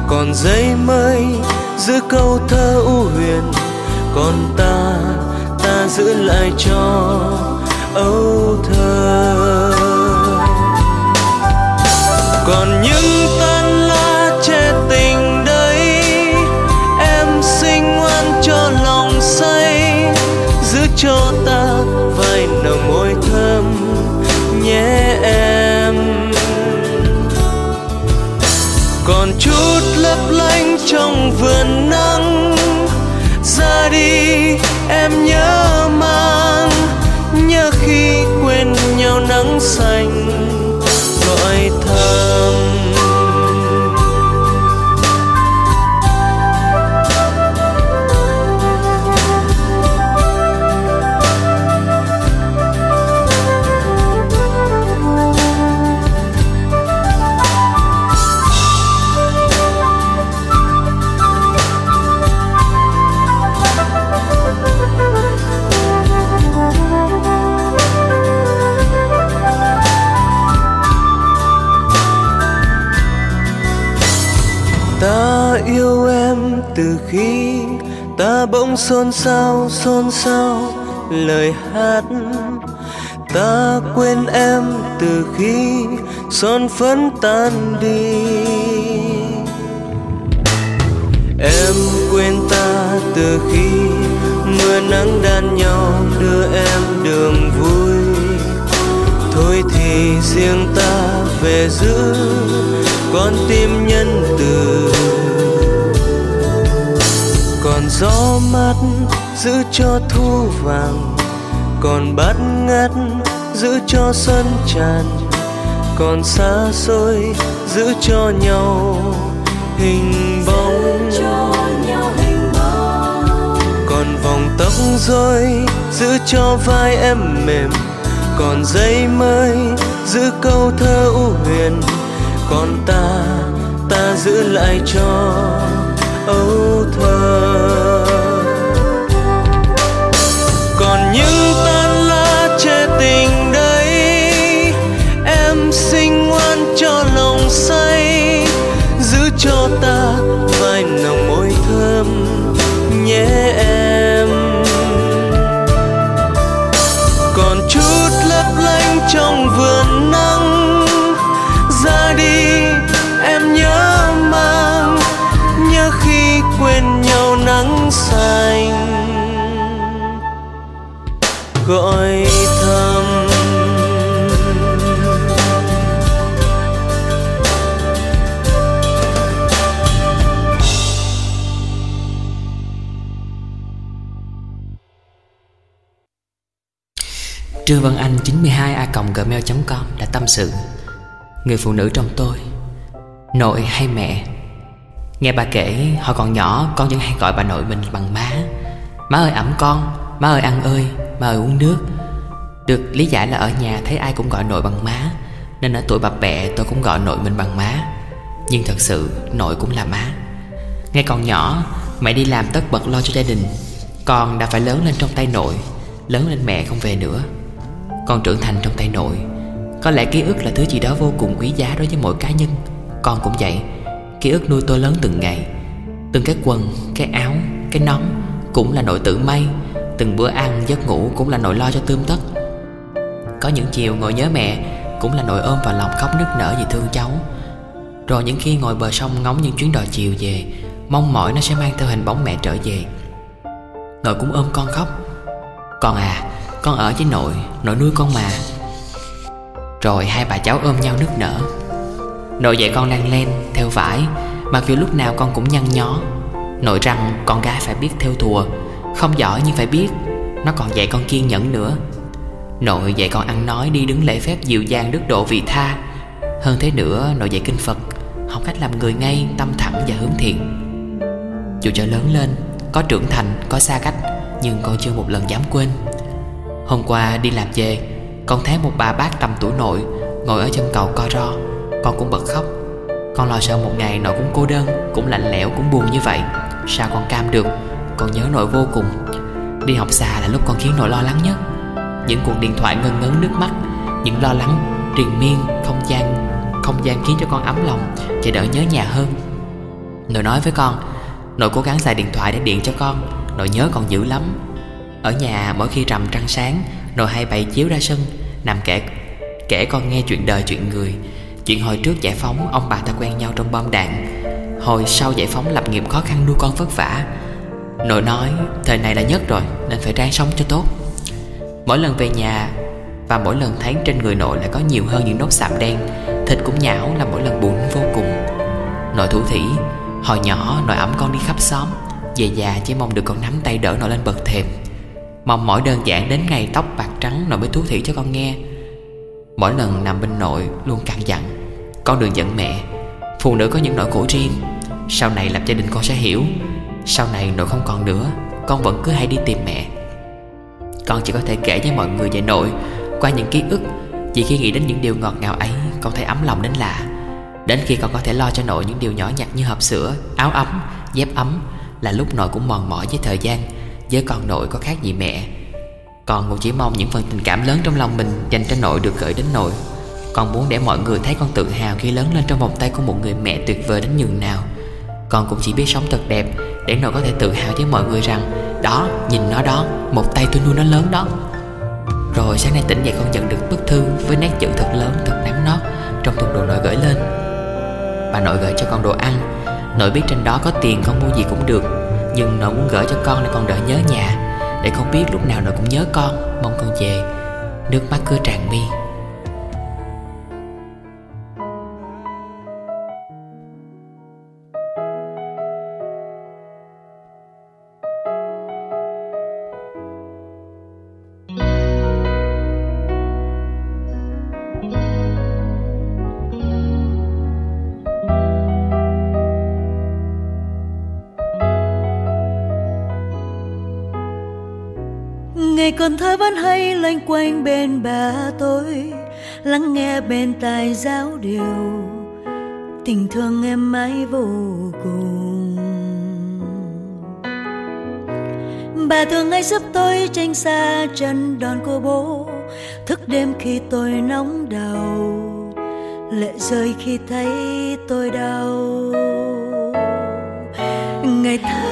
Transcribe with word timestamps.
còn 0.08 0.34
giấy 0.34 0.74
mây 0.86 1.26
giữ 1.78 2.00
câu 2.08 2.38
thơ 2.48 2.82
u 2.86 3.04
huyền, 3.16 3.42
còn 4.14 4.54
ta 4.56 4.96
ta 5.62 5.88
giữ 5.88 6.14
lại 6.14 6.52
cho 6.58 7.20
âu 7.94 8.56
thơ. 8.64 9.39
Còn 12.50 12.82
những 12.82 13.28
tan 13.40 13.88
lá 13.88 14.38
che 14.42 14.72
tình 14.90 15.44
đấy, 15.44 16.02
em 17.00 17.42
xinh 17.42 17.96
ngoan 17.96 18.40
cho 18.42 18.70
lòng 18.84 19.20
say, 19.20 20.04
giữ 20.62 20.80
cho 20.96 21.32
ta 21.46 21.74
vài 22.16 22.46
nồng 22.64 22.88
môi 22.88 23.14
thơm 23.22 23.64
nhé 24.64 25.16
em. 25.22 25.94
Còn 29.04 29.32
chút 29.38 29.80
lấp 29.96 30.18
lánh 30.30 30.76
trong 30.86 31.32
vườn 31.40 31.90
nắng, 31.90 32.56
ra 33.44 33.88
đi 33.88 34.56
em 34.88 35.24
nhớ 35.24 35.88
mang, 35.98 36.70
nhớ 37.32 37.70
khi 37.80 38.14
quên 38.44 38.74
nhau 38.96 39.20
nắng 39.20 39.60
xanh. 39.60 40.09
Ta 78.40 78.46
bỗng 78.46 78.76
xôn 78.76 79.12
xao 79.12 79.68
xôn 79.70 80.10
xao. 80.10 80.72
Lời 81.10 81.54
hát 81.72 82.04
ta 83.34 83.80
quên 83.94 84.26
em 84.26 84.62
từ 84.98 85.26
khi 85.38 85.84
son 86.30 86.68
phấn 86.68 87.10
tan 87.22 87.52
đi. 87.80 88.24
Em 91.38 91.74
quên 92.12 92.34
ta 92.50 92.98
từ 93.14 93.40
khi 93.52 93.70
mưa 94.44 94.80
nắng 94.90 95.22
đan 95.22 95.56
nhau, 95.56 95.92
đưa 96.20 96.42
em 96.42 96.82
đường 97.04 97.50
vui. 97.60 98.24
Thôi 99.32 99.62
thì 99.74 100.20
riêng 100.34 100.66
ta 100.76 101.24
về 101.42 101.68
giữ 101.70 102.14
con 103.12 103.32
tim 103.48 103.86
nhân 103.86 104.22
từ 104.38 104.92
còn 107.64 107.88
gió 107.88 108.38
mát 108.52 108.74
giữ 109.36 109.52
cho 109.72 110.00
thu 110.08 110.48
vàng, 110.62 111.16
còn 111.80 112.16
bát 112.16 112.34
ngát 112.66 112.90
giữ 113.54 113.78
cho 113.86 114.12
xuân 114.12 114.46
tràn, 114.66 115.04
còn 115.98 116.24
xa 116.24 116.66
xôi 116.72 117.34
giữ 117.66 117.94
cho 118.00 118.32
nhau 118.40 118.96
hình 119.76 120.12
bóng. 120.46 121.10
Còn 123.88 124.16
vòng 124.24 124.48
tóc 124.58 124.72
rối 124.98 125.66
giữ 125.92 126.18
cho 126.26 126.58
vai 126.66 126.96
em 126.96 127.46
mềm, 127.46 127.70
còn 128.38 128.64
giấy 128.64 129.08
mới 129.08 129.56
giữ 130.06 130.30
câu 130.40 130.72
thơ 130.78 131.10
u 131.14 131.32
huyền, 131.44 131.80
còn 132.50 132.82
ta 132.86 133.24
ta 133.90 134.16
giữ 134.16 134.42
lại 134.48 134.80
cho 134.86 135.32
âu 136.26 136.84
thơ. 137.00 138.04
Còn 140.78 141.12
những 141.12 141.54
tan 141.64 141.90
lá 142.08 142.58
che 142.64 142.86
tình 142.98 143.52
đấy, 143.52 143.88
em 145.24 145.72
xinh 145.72 146.28
ngoan 146.28 146.74
cho 146.76 147.04
lòng 147.14 147.50
say. 147.50 147.99
Trương 187.70 187.82
Văn 187.82 187.96
Anh 187.96 188.16
92a.gmail.com 188.24 189.86
đã 189.98 190.06
tâm 190.12 190.26
sự. 190.26 190.52
Người 191.44 191.56
phụ 191.56 191.72
nữ 191.72 191.90
trong 191.94 192.08
tôi, 192.16 192.38
Nội 193.34 193.62
hay 193.62 193.88
mẹ? 193.88 194.24
Nghe 195.20 195.32
bà 195.32 195.44
kể, 195.44 195.96
hồi 196.02 196.16
còn 196.18 196.32
nhỏ, 196.32 196.72
Con 196.76 196.88
vẫn 196.88 196.98
hay 196.98 197.14
gọi 197.20 197.32
bà 197.32 197.42
nội 197.42 197.64
mình 197.64 197.78
bằng 197.92 198.14
má. 198.14 198.30
Má 199.08 199.18
ơi 199.18 199.30
ẩm 199.30 199.54
con, 199.58 199.96
Má 200.20 200.28
ơi 200.28 200.40
ăn 200.40 200.62
ơi, 200.62 200.86
Má 201.20 201.26
ơi 201.26 201.36
uống 201.36 201.58
nước. 201.58 201.76
Được 202.66 202.80
lý 202.92 203.06
giải 203.06 203.26
là 203.26 203.36
ở 203.36 203.50
nhà 203.60 203.80
thấy 203.84 203.96
ai 203.96 204.12
cũng 204.12 204.28
gọi 204.28 204.44
nội 204.44 204.62
bằng 204.62 204.84
má, 204.84 205.10
Nên 205.60 205.72
ở 205.72 205.82
tuổi 205.88 205.98
bà 205.98 206.10
bẹ 206.10 206.48
tôi 206.56 206.66
cũng 206.68 206.82
gọi 206.82 206.98
nội 206.98 207.18
mình 207.24 207.36
bằng 207.36 207.56
má. 207.56 207.84
Nhưng 208.48 208.64
thật 208.64 208.80
sự, 208.80 209.10
nội 209.32 209.56
cũng 209.56 209.70
là 209.70 209.84
má. 209.84 210.06
Ngay 210.92 211.02
còn 211.02 211.24
nhỏ, 211.24 211.64
Mẹ 212.00 212.12
đi 212.12 212.24
làm 212.24 212.46
tất 212.52 212.62
bật 212.70 212.88
lo 212.88 213.00
cho 213.00 213.12
gia 213.14 213.28
đình. 213.28 213.44
Con 214.04 214.38
đã 214.38 214.46
phải 214.46 214.60
lớn 214.60 214.82
lên 214.84 214.94
trong 214.98 215.10
tay 215.14 215.26
nội, 215.26 215.54
Lớn 216.08 216.28
lên 216.28 216.38
mẹ 216.46 216.64
không 216.64 216.78
về 216.78 216.96
nữa. 216.96 217.22
Con 218.10 218.22
trưởng 218.22 218.40
thành 218.40 218.54
trong 218.62 218.72
tay 218.76 218.88
nội. 218.88 219.16
Có 219.82 219.90
lẽ 219.90 220.04
ký 220.04 220.22
ức 220.22 220.44
là 220.44 220.50
thứ 220.54 220.64
gì 220.64 220.80
đó 220.80 220.94
vô 220.98 221.12
cùng 221.18 221.36
quý 221.38 221.52
giá 221.56 221.74
đối 221.78 221.86
với 221.86 221.98
mỗi 222.02 222.14
cá 222.20 222.30
nhân. 222.30 222.48
Con 223.02 223.18
cũng 223.22 223.32
vậy. 223.40 223.60
Ký 224.20 224.30
ức 224.30 224.50
nuôi 224.50 224.62
tôi 224.66 224.78
lớn 224.78 224.94
từng 225.02 225.20
ngày. 225.20 225.46
Từng 226.12 226.22
cái 226.24 226.36
quần, 226.44 226.68
cái 226.94 227.10
áo, 227.12 227.32
cái 227.70 227.82
nón 227.86 228.00
Cũng 228.52 228.72
là 228.72 228.82
nội 228.82 229.00
tự 229.04 229.18
may. 229.18 229.46
Từng 229.98 230.16
bữa 230.16 230.28
ăn, 230.28 230.62
giấc 230.66 230.86
ngủ 230.86 231.10
cũng 231.16 231.28
là 231.28 231.38
nội 231.38 231.54
lo 231.54 231.70
cho 231.70 231.80
tươm 231.86 231.98
tất. 232.06 232.16
Có 233.40 233.48
những 233.48 233.66
chiều 233.72 233.94
ngồi 233.94 234.14
nhớ 234.14 234.28
mẹ 234.32 234.64
Cũng 235.00 235.12
là 235.12 235.22
nội 235.22 235.40
ôm 235.40 235.58
vào 235.64 235.78
lòng 235.78 235.90
khóc 235.98 236.10
nức 236.18 236.28
nở 236.38 236.54
vì 236.58 236.64
thương 236.70 236.86
cháu. 236.92 237.10
Rồi 238.08 238.24
những 238.24 238.36
khi 238.40 238.56
ngồi 238.56 238.74
bờ 238.74 238.90
sông 238.90 239.10
ngóng 239.22 239.42
những 239.42 239.56
chuyến 239.56 239.72
đò 239.72 239.80
chiều 239.90 240.14
về 240.18 240.44
Mong 240.88 241.12
mỏi 241.12 241.32
nó 241.32 241.40
sẽ 241.40 241.54
mang 241.54 241.72
theo 241.78 241.88
hình 241.88 242.04
bóng 242.04 242.24
mẹ 242.24 242.36
trở 242.42 242.56
về. 242.64 242.84
Nội 244.04 244.14
cũng 244.20 244.32
ôm 244.32 244.46
con 244.52 244.66
khóc. 244.66 244.88
Con 245.80 245.96
à 245.96 246.30
con 246.62 246.76
ở 246.76 246.92
với 246.96 247.06
nội 247.10 247.32
Nội 247.62 247.76
nuôi 247.76 247.90
con 247.94 248.14
mà. 248.14 248.30
Rồi 249.80 250.06
hai 250.06 250.24
bà 250.24 250.38
cháu 250.38 250.58
ôm 250.62 250.80
nhau 250.80 250.96
nức 251.00 251.18
nở. 251.18 251.40
Nội 252.40 252.56
dạy 252.56 252.72
con 252.74 252.90
lăn 252.90 253.10
len 253.10 253.28
Theo 253.54 253.68
vải 253.68 254.00
Mặc 254.52 254.64
dù 254.66 254.76
lúc 254.76 254.94
nào 254.94 255.14
con 255.16 255.32
cũng 255.34 255.48
nhăn 255.48 255.62
nhó. 255.72 256.00
Nội 256.62 256.78
rằng 256.82 257.22
con 257.26 257.42
gái 257.42 257.60
phải 257.60 257.74
biết 257.74 257.88
theo 257.98 258.12
thùa 258.18 258.44
Không 258.96 259.18
giỏi 259.18 259.42
nhưng 259.46 259.56
phải 259.56 259.66
biết 259.66 259.88
Nó 260.46 260.52
còn 260.56 260.76
dạy 260.76 260.86
con 260.86 261.04
kiên 261.04 261.28
nhẫn 261.28 261.52
nữa. 261.52 261.76
Nội 262.60 262.94
dạy 262.94 263.08
con 263.08 263.26
ăn 263.26 263.46
nói 263.46 263.70
đi 263.70 263.86
đứng 263.86 264.04
lễ 264.04 264.20
phép 264.20 264.36
dịu 264.42 264.62
dàng 264.62 264.90
đức 264.90 265.00
độ 265.08 265.24
vị 265.24 265.42
tha. 265.46 265.76
Hơn 266.42 266.56
thế 266.60 266.70
nữa 266.70 267.14
nội 267.18 267.30
dạy 267.30 267.42
kinh 267.44 267.56
Phật 267.56 267.78
Học 268.28 268.42
cách 268.46 268.56
làm 268.60 268.78
người 268.78 268.92
ngay, 268.92 269.28
tâm 269.38 269.52
thẳng 269.58 269.84
và 269.88 269.94
hướng 270.00 270.14
thiện. 270.18 270.56
Dù 271.60 271.70
cho 271.74 271.84
lớn 271.84 272.10
lên 272.12 272.34
Có 272.72 272.82
trưởng 272.82 273.06
thành, 273.10 273.26
có 273.48 273.58
xa 273.58 273.78
cách 273.78 273.94
Nhưng 274.42 274.58
con 274.62 274.76
chưa 274.80 274.92
một 274.92 275.10
lần 275.10 275.30
dám 275.30 275.42
quên. 275.50 275.68
Hôm 276.70 276.82
qua 276.86 277.16
đi 277.16 277.30
làm 277.30 277.48
về 277.54 277.78
Con 278.26 278.40
thấy 278.44 278.58
một 278.62 278.70
bà 278.76 278.92
bác 278.92 279.20
tầm 279.20 279.34
tuổi 279.40 279.52
nội 279.58 279.84
Ngồi 280.26 280.40
ở 280.40 280.48
chân 280.52 280.70
cầu 280.72 280.90
co 280.96 281.08
ro. 281.10 281.32
Con 281.84 281.98
cũng 281.98 282.10
bật 282.10 282.24
khóc. 282.34 282.44
Con 283.16 283.28
lo 283.28 283.40
sợ 283.40 283.56
một 283.56 283.70
ngày 283.78 283.98
nội 283.98 284.14
cũng 284.18 284.30
cô 284.34 284.46
đơn 284.46 284.66
Cũng 284.94 285.06
lạnh 285.06 285.30
lẽo, 285.30 285.50
cũng 285.56 285.70
buồn 285.70 285.90
như 285.92 285.98
vậy. 286.04 286.20
Sao 286.66 286.88
con 286.92 287.02
cam 287.08 287.30
được? 287.30 287.46
Con 287.96 288.10
nhớ 288.12 288.22
nội 288.32 288.46
vô 288.46 288.66
cùng. 288.74 288.84
Đi 289.66 289.74
học 289.74 289.90
xa 289.90 290.20
là 290.20 290.28
lúc 290.28 290.46
con 290.46 290.56
khiến 290.58 290.72
nội 290.76 290.88
lo 290.88 291.02
lắng 291.02 291.18
nhất. 291.24 291.36
Những 292.08 292.20
cuộc 292.26 292.40
điện 292.40 292.54
thoại 292.56 292.76
ngân 292.76 293.00
ngấn 293.00 293.20
nước 293.20 293.30
mắt 293.32 293.50
Những 294.04 294.22
lo 294.22 294.32
lắng 294.32 294.82
triền 294.96 295.18
miên 295.20 295.36
không 295.64 295.80
gian 295.86 296.30
Không 296.62 296.84
gian 296.84 297.04
khiến 297.06 297.16
cho 297.20 297.26
con 297.30 297.44
ấm 297.44 297.56
lòng 297.66 297.94
Và 298.08 298.30
đỡ 298.34 298.44
nhớ 298.52 298.62
nhà 298.70 298.84
hơn. 298.84 299.06
Nội 300.08 300.22
nói 300.22 300.40
với 300.40 300.52
con 300.52 300.74
Nội 301.36 301.50
cố 301.52 301.60
gắng 301.60 301.78
xài 301.78 301.94
điện 301.94 302.06
thoại 302.12 302.32
để 302.32 302.38
điện 302.38 302.60
cho 302.62 302.72
con. 302.78 302.96
Nội 303.38 303.48
nhớ 303.48 303.68
con 303.72 303.84
dữ 303.88 304.04
lắm. 304.04 304.22
Ở 305.02 305.12
nhà, 305.12 305.54
mỗi 305.58 305.68
khi 305.68 305.84
rằm 305.84 306.06
trăng 306.10 306.28
sáng 306.28 306.62
Nội 306.96 307.08
hay 307.08 307.26
bày 307.26 307.44
chiếu 307.44 307.68
ra 307.68 307.76
sân, 307.80 307.98
Nằm 308.44 308.56
kể 308.64 308.82
kể 309.48 309.64
con 309.64 309.88
nghe 309.88 310.02
chuyện 310.02 310.26
đời 310.26 310.42
chuyện 310.42 310.68
người. 310.68 310.94
Chuyện 311.46 311.60
hồi 311.60 311.80
trước 311.82 312.00
giải 312.00 312.14
phóng, 312.14 312.48
Ông 312.52 312.68
bà 312.68 312.76
ta 312.76 312.92
quen 313.00 313.18
nhau 313.18 313.32
trong 313.36 313.52
bom 313.52 313.70
đạn. 313.70 314.22
Hồi 314.62 314.84
sau 314.86 315.12
giải 315.12 315.26
phóng 315.26 315.48
lập 315.48 315.68
nghiệp 315.68 315.88
khó 315.88 316.00
khăn 316.00 316.26
nuôi 316.26 316.36
con 316.38 316.54
vất 316.54 316.76
vả. 316.76 317.06
Nội 317.86 318.02
nói, 318.02 318.30
thời 318.64 318.78
này 318.78 318.94
là 318.94 319.02
nhất 319.02 319.28
rồi, 319.28 319.40
Nên 319.68 319.78
phải 319.80 319.92
ráng 319.92 320.12
sống 320.12 320.28
cho 320.36 320.44
tốt. 320.48 320.64
Mỗi 321.66 321.78
lần 321.78 321.96
về 321.96 322.08
nhà, 322.08 322.50
Và 323.08 323.18
mỗi 323.18 323.36
lần 323.36 323.56
thấy 323.60 323.76
trên 323.84 323.98
người 323.98 324.14
nội 324.14 324.38
lại 324.38 324.48
có 324.52 324.60
nhiều 324.60 324.84
hơn 324.86 325.04
những 325.04 325.18
nốt 325.18 325.32
sạm 325.32 325.58
đen, 325.58 325.78
Thịt 326.26 326.38
cũng 326.44 326.58
nhão 326.58 326.94
là 326.98 327.04
mỗi 327.04 327.22
lần 327.22 327.40
buồn 327.40 327.58
vô 327.74 327.80
cùng. 327.94 328.12
Nội 328.96 329.06
thủ 329.10 329.20
thỉ, 329.28 329.40
Hồi 330.04 330.18
nhỏ, 330.18 330.62
nội 330.66 330.76
ẩm 330.76 330.92
con 330.96 331.12
đi 331.12 331.18
khắp 331.26 331.40
xóm, 331.40 331.68
Về 332.16 332.26
già 332.26 332.58
chỉ 332.64 332.74
mong 332.74 332.94
được 332.94 333.02
con 333.04 333.20
nắm 333.20 333.32
tay 333.44 333.58
đỡ 333.58 333.76
nội 333.80 333.90
lên 333.90 334.00
bậc 334.04 334.24
thềm. 334.24 334.46
Mong 335.30 335.46
mỏi 335.46 335.62
đơn 335.64 335.80
giản 335.84 336.08
đến 336.08 336.20
ngày 336.30 336.48
tóc 336.52 336.64
bạc 336.76 336.88
trắng 337.00 337.24
Nội 337.28 337.38
mới 337.38 337.48
thú 337.48 337.62
thị 337.68 337.80
cho 337.84 337.92
con 337.96 338.12
nghe. 338.12 338.34
Mỗi 339.36 339.54
lần 339.54 339.84
nằm 339.84 340.00
bên 340.00 340.18
nội 340.18 340.48
luôn 340.64 340.78
căn 340.86 340.98
dặn 341.06 341.22
Con 341.84 342.00
đừng 342.00 342.16
giận 342.16 342.36
mẹ 342.36 342.60
Phụ 343.20 343.36
nữ 343.36 343.48
có 343.48 343.58
những 343.58 343.76
nỗi 343.76 343.90
khổ 343.90 344.06
riêng 344.08 344.32
Sau 344.88 345.10
này 345.10 345.28
lập 345.28 345.42
gia 345.46 345.54
đình 345.54 345.66
con 345.70 345.82
sẽ 345.82 345.94
hiểu 345.94 346.22
Sau 346.86 347.06
này 347.12 347.32
nội 347.36 347.46
không 347.46 347.62
còn 347.64 347.84
nữa 347.84 348.10
Con 348.46 348.62
vẫn 348.62 348.80
cứ 348.84 348.92
hay 348.92 349.06
đi 349.06 349.16
tìm 349.26 349.38
mẹ. 349.44 349.66
Con 350.86 351.00
chỉ 351.04 351.12
có 351.12 351.20
thể 351.26 351.36
kể 351.36 351.58
với 351.58 351.72
mọi 351.72 351.88
người 351.88 352.10
về 352.10 352.20
nội 352.20 352.52
Qua 353.00 353.10
những 353.10 353.26
ký 353.30 353.42
ức 353.50 353.60
Chỉ 354.14 354.22
khi 354.22 354.38
nghĩ 354.38 354.50
đến 354.50 354.66
những 354.66 354.80
điều 354.80 354.94
ngọt 354.96 355.14
ngào 355.20 355.34
ấy 355.34 355.50
Con 355.80 355.92
thấy 355.96 356.04
ấm 356.04 356.18
lòng 356.24 356.42
đến 356.42 356.52
lạ. 356.58 356.86
Đến 357.46 357.60
khi 357.66 357.76
con 357.76 357.90
có 357.92 357.98
thể 357.98 358.12
lo 358.12 358.30
cho 358.30 358.42
nội 358.42 358.64
những 358.64 358.78
điều 358.80 358.92
nhỏ 358.92 359.10
nhặt 359.16 359.28
như 359.34 359.44
hộp 359.44 359.62
sữa 359.62 359.94
Áo 360.16 360.30
ấm, 360.30 360.60
dép 360.94 361.08
ấm 361.14 361.42
Là 361.80 361.92
lúc 361.92 362.14
nội 362.14 362.28
cũng 362.32 362.48
mòn 362.48 362.70
mỏi 362.70 362.86
với 362.90 362.98
thời 363.02 363.18
gian. 363.18 363.59
Với 363.92 364.02
con 364.02 364.28
nội 364.28 364.46
có 364.46 364.58
khác 364.58 364.82
gì 364.82 364.92
mẹ. 364.92 365.24
Con 366.06 366.26
cũng 366.28 366.38
chỉ 366.40 366.52
mong 366.52 366.72
những 366.76 366.90
phần 366.90 367.02
tình 367.10 367.20
cảm 367.24 367.46
lớn 367.46 367.58
trong 367.64 367.76
lòng 367.76 367.96
mình 367.96 368.26
Dành 368.30 368.44
cho 368.48 368.56
nội 368.60 368.80
được 368.80 368.92
gửi 369.00 369.14
đến 369.14 369.26
nội. 369.32 369.52
Con 370.14 370.32
muốn 370.32 370.46
để 370.48 370.58
mọi 370.58 370.78
người 370.78 370.98
thấy 371.04 371.14
con 371.20 371.28
tự 371.34 371.48
hào 371.50 371.76
khi 371.78 371.90
lớn 371.90 372.06
lên 372.14 372.24
trong 372.26 372.38
vòng 372.38 372.56
tay 372.58 372.70
của 372.70 372.82
một 372.82 372.96
người 373.02 373.14
mẹ 373.14 373.38
tuyệt 373.46 373.68
vời 373.68 373.80
đến 373.80 373.96
nhường 373.96 374.20
nào. 374.20 374.42
Con 375.08 375.26
cũng 375.30 375.38
chỉ 375.42 375.52
biết 375.52 375.64
sống 375.66 375.84
thật 375.90 376.00
đẹp 376.08 376.26
Để 376.66 376.76
nội 376.76 376.92
có 376.92 377.00
thể 377.00 377.12
tự 377.18 377.32
hào 377.32 377.52
với 377.56 377.66
mọi 377.66 377.84
người 377.84 378.00
rằng 378.00 378.30
Đó, 378.62 378.88
nhìn 379.10 379.22
nó 379.30 379.42
đó, 379.42 379.66
một 379.92 380.14
tay 380.14 380.26
tôi 380.32 380.42
nuôi 380.46 380.54
nó 380.54 380.64
lớn 380.64 380.86
đó. 380.90 381.06
Rồi 382.14 382.38
sáng 382.38 382.54
nay 382.54 382.62
tỉnh 382.68 382.82
dậy 382.82 382.94
con 382.98 383.10
nhận 383.10 383.28
được 383.28 383.50
bức 383.50 383.66
thư 383.66 383.82
Với 384.06 384.16
nét 384.16 384.30
chữ 384.40 384.48
thật 384.56 384.72
lớn, 384.74 384.92
thật 385.06 385.22
nắng 385.24 385.44
nót 385.44 385.58
Trong 386.02 386.16
thùng 386.16 386.32
đồ 386.34 386.46
nội 386.46 386.58
gửi 386.64 386.76
lên. 386.76 386.96
Bà 388.12 388.20
nội 388.20 388.36
gửi 388.40 388.54
cho 388.58 388.66
con 388.70 388.82
đồ 388.82 388.90
ăn. 388.90 389.44
Nội 389.78 389.90
biết 389.90 390.02
trên 390.08 390.24
đó 390.24 390.40
có 390.44 390.50
tiền 390.50 390.82
con 390.86 391.00
mua 391.00 391.16
gì 391.16 391.24
cũng 391.30 391.46
được. 391.46 391.89
Nhưng 392.20 392.40
nội 392.40 392.50
muốn 392.50 392.68
gửi 392.68 392.84
cho 392.88 392.96
con 393.04 393.22
để 393.22 393.30
con 393.34 393.46
đỡ 393.46 393.56
nhớ 393.66 393.78
nhà. 393.88 394.16
Để 394.64 394.70
con 394.76 394.90
biết 394.90 395.04
lúc 395.12 395.26
nào 395.26 395.40
nội 395.40 395.54
cũng 395.56 395.68
nhớ 395.68 395.84
con, 395.92 396.42
Mong 396.42 396.54
con 396.58 396.70
về. 396.80 397.02
Nước 397.70 397.80
mắt 397.90 397.98
cứ 398.06 398.16
tràn 398.24 398.48
mi. 398.50 398.79
Ngày 425.70 425.78
còn 425.78 425.96
thơ 425.96 426.16
vẫn 426.16 426.34
hay 426.34 426.74
loanh 426.74 427.00
quanh 427.06 427.44
bên 427.44 427.82
bà 427.82 428.12
tôi, 428.38 428.92
lắng 429.42 429.72
nghe 429.72 430.00
bên 430.00 430.32
tai 430.40 430.74
giáo 430.74 431.10
điều. 431.20 431.82
Tình 432.84 433.08
thương 433.10 433.44
em 433.44 433.72
mãi 433.72 434.06
vô 434.10 434.26
cùng. 434.82 435.56
Bà 438.88 439.04
thường 439.04 439.30
hay 439.30 439.42
giúp 439.42 439.62
tôi 439.72 440.08
tranh 440.12 440.34
xa 440.34 440.86
chân 440.94 441.38
đòn 441.38 441.60
của 441.64 441.80
bố, 441.80 442.26
thức 442.86 443.00
đêm 443.08 443.34
khi 443.38 443.60
tôi 443.70 443.90
nóng 443.90 444.46
đầu, 444.48 445.54
lệ 446.12 446.32
rơi 446.36 446.74
khi 446.78 446.98
thấy 447.08 447.26
tôi 447.88 448.10
đau. 448.10 448.50
Ngày 451.04 451.38
tháng 451.42 451.69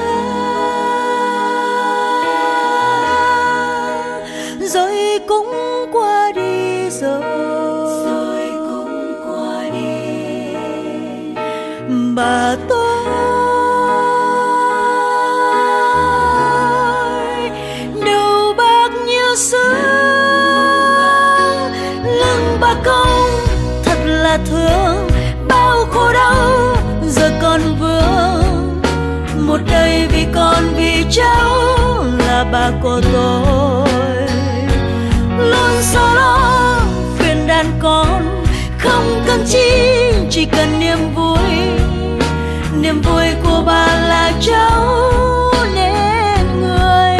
rồi 5.19 5.27
cũng 5.27 5.51
qua 5.91 6.31
đi 6.35 6.89
rồi. 6.89 7.21
Rồi 8.05 8.49
cũng 8.69 9.13
qua 9.27 9.69
đi. 9.73 10.53
Bà 12.15 12.55
tôi 12.69 13.05
đâu 18.05 18.53
bác 18.57 18.89
như 19.05 19.35
xưa 19.35 19.75
lưng 22.03 22.57
bà 22.61 22.75
công 22.83 23.07
thật 23.83 23.97
là 24.05 24.39
thương. 24.45 25.09
Bao 25.47 25.85
khổ 25.91 26.13
đau 26.13 26.75
giờ 27.07 27.31
còn 27.41 27.61
vương. 27.79 28.81
Một 29.47 29.57
đời 29.71 30.07
vì 30.11 30.25
con 30.35 30.63
vì 30.77 31.05
cháu 31.11 31.49
là 32.27 32.45
bà 32.51 32.71
của 32.83 33.01
tôi 33.13 33.48
solo 35.81 36.13
so 36.13 36.81
khuyên 37.17 37.47
đàn 37.47 37.65
con 37.79 38.43
không 38.77 39.23
cần 39.27 39.45
chi, 39.47 39.71
chỉ 40.29 40.45
cần 40.45 40.79
niềm 40.79 40.97
vui. 41.15 41.49
Niềm 42.81 43.01
vui 43.01 43.25
của 43.43 43.63
bà 43.65 43.85
là 43.85 44.31
cháu 44.41 45.03
nên 45.75 46.61
người. 46.61 47.19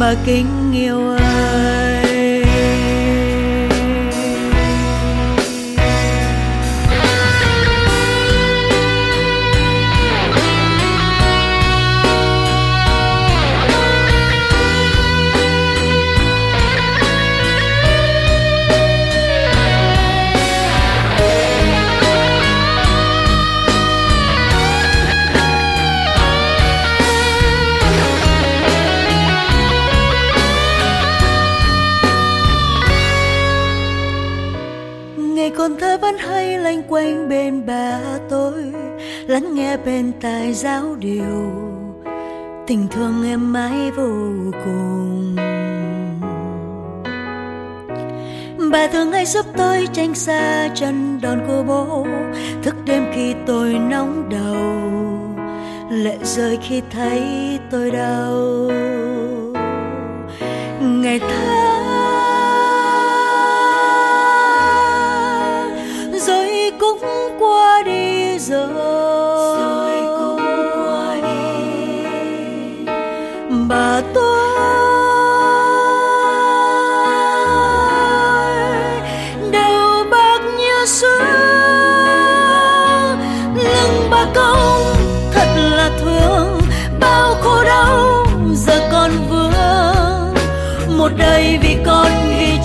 Bà 0.00 0.14
kính 0.24 0.59
bên 39.76 40.12
tai 40.20 40.52
giáo 40.52 40.96
điều, 40.98 41.52
tình 42.66 42.88
thương 42.90 43.24
em 43.24 43.52
mãi 43.52 43.90
vô 43.96 44.10
cùng. 44.64 45.36
Bà 48.72 48.86
thường 48.86 49.12
hay 49.12 49.26
giúp 49.26 49.46
tôi 49.56 49.88
tránh 49.92 50.14
xa 50.14 50.68
chân 50.74 51.20
đòn 51.22 51.40
của 51.46 51.62
bố, 51.66 52.06
thức 52.62 52.74
đêm 52.84 53.06
khi 53.14 53.34
tôi 53.46 53.72
nóng 53.72 54.28
đầu, 54.28 54.80
lệ 55.90 56.16
rơi 56.22 56.58
khi 56.62 56.82
thấy 56.90 57.22
tôi 57.70 57.90
đau. 57.90 58.70
Ngày 60.80 61.20
tháng 61.20 61.59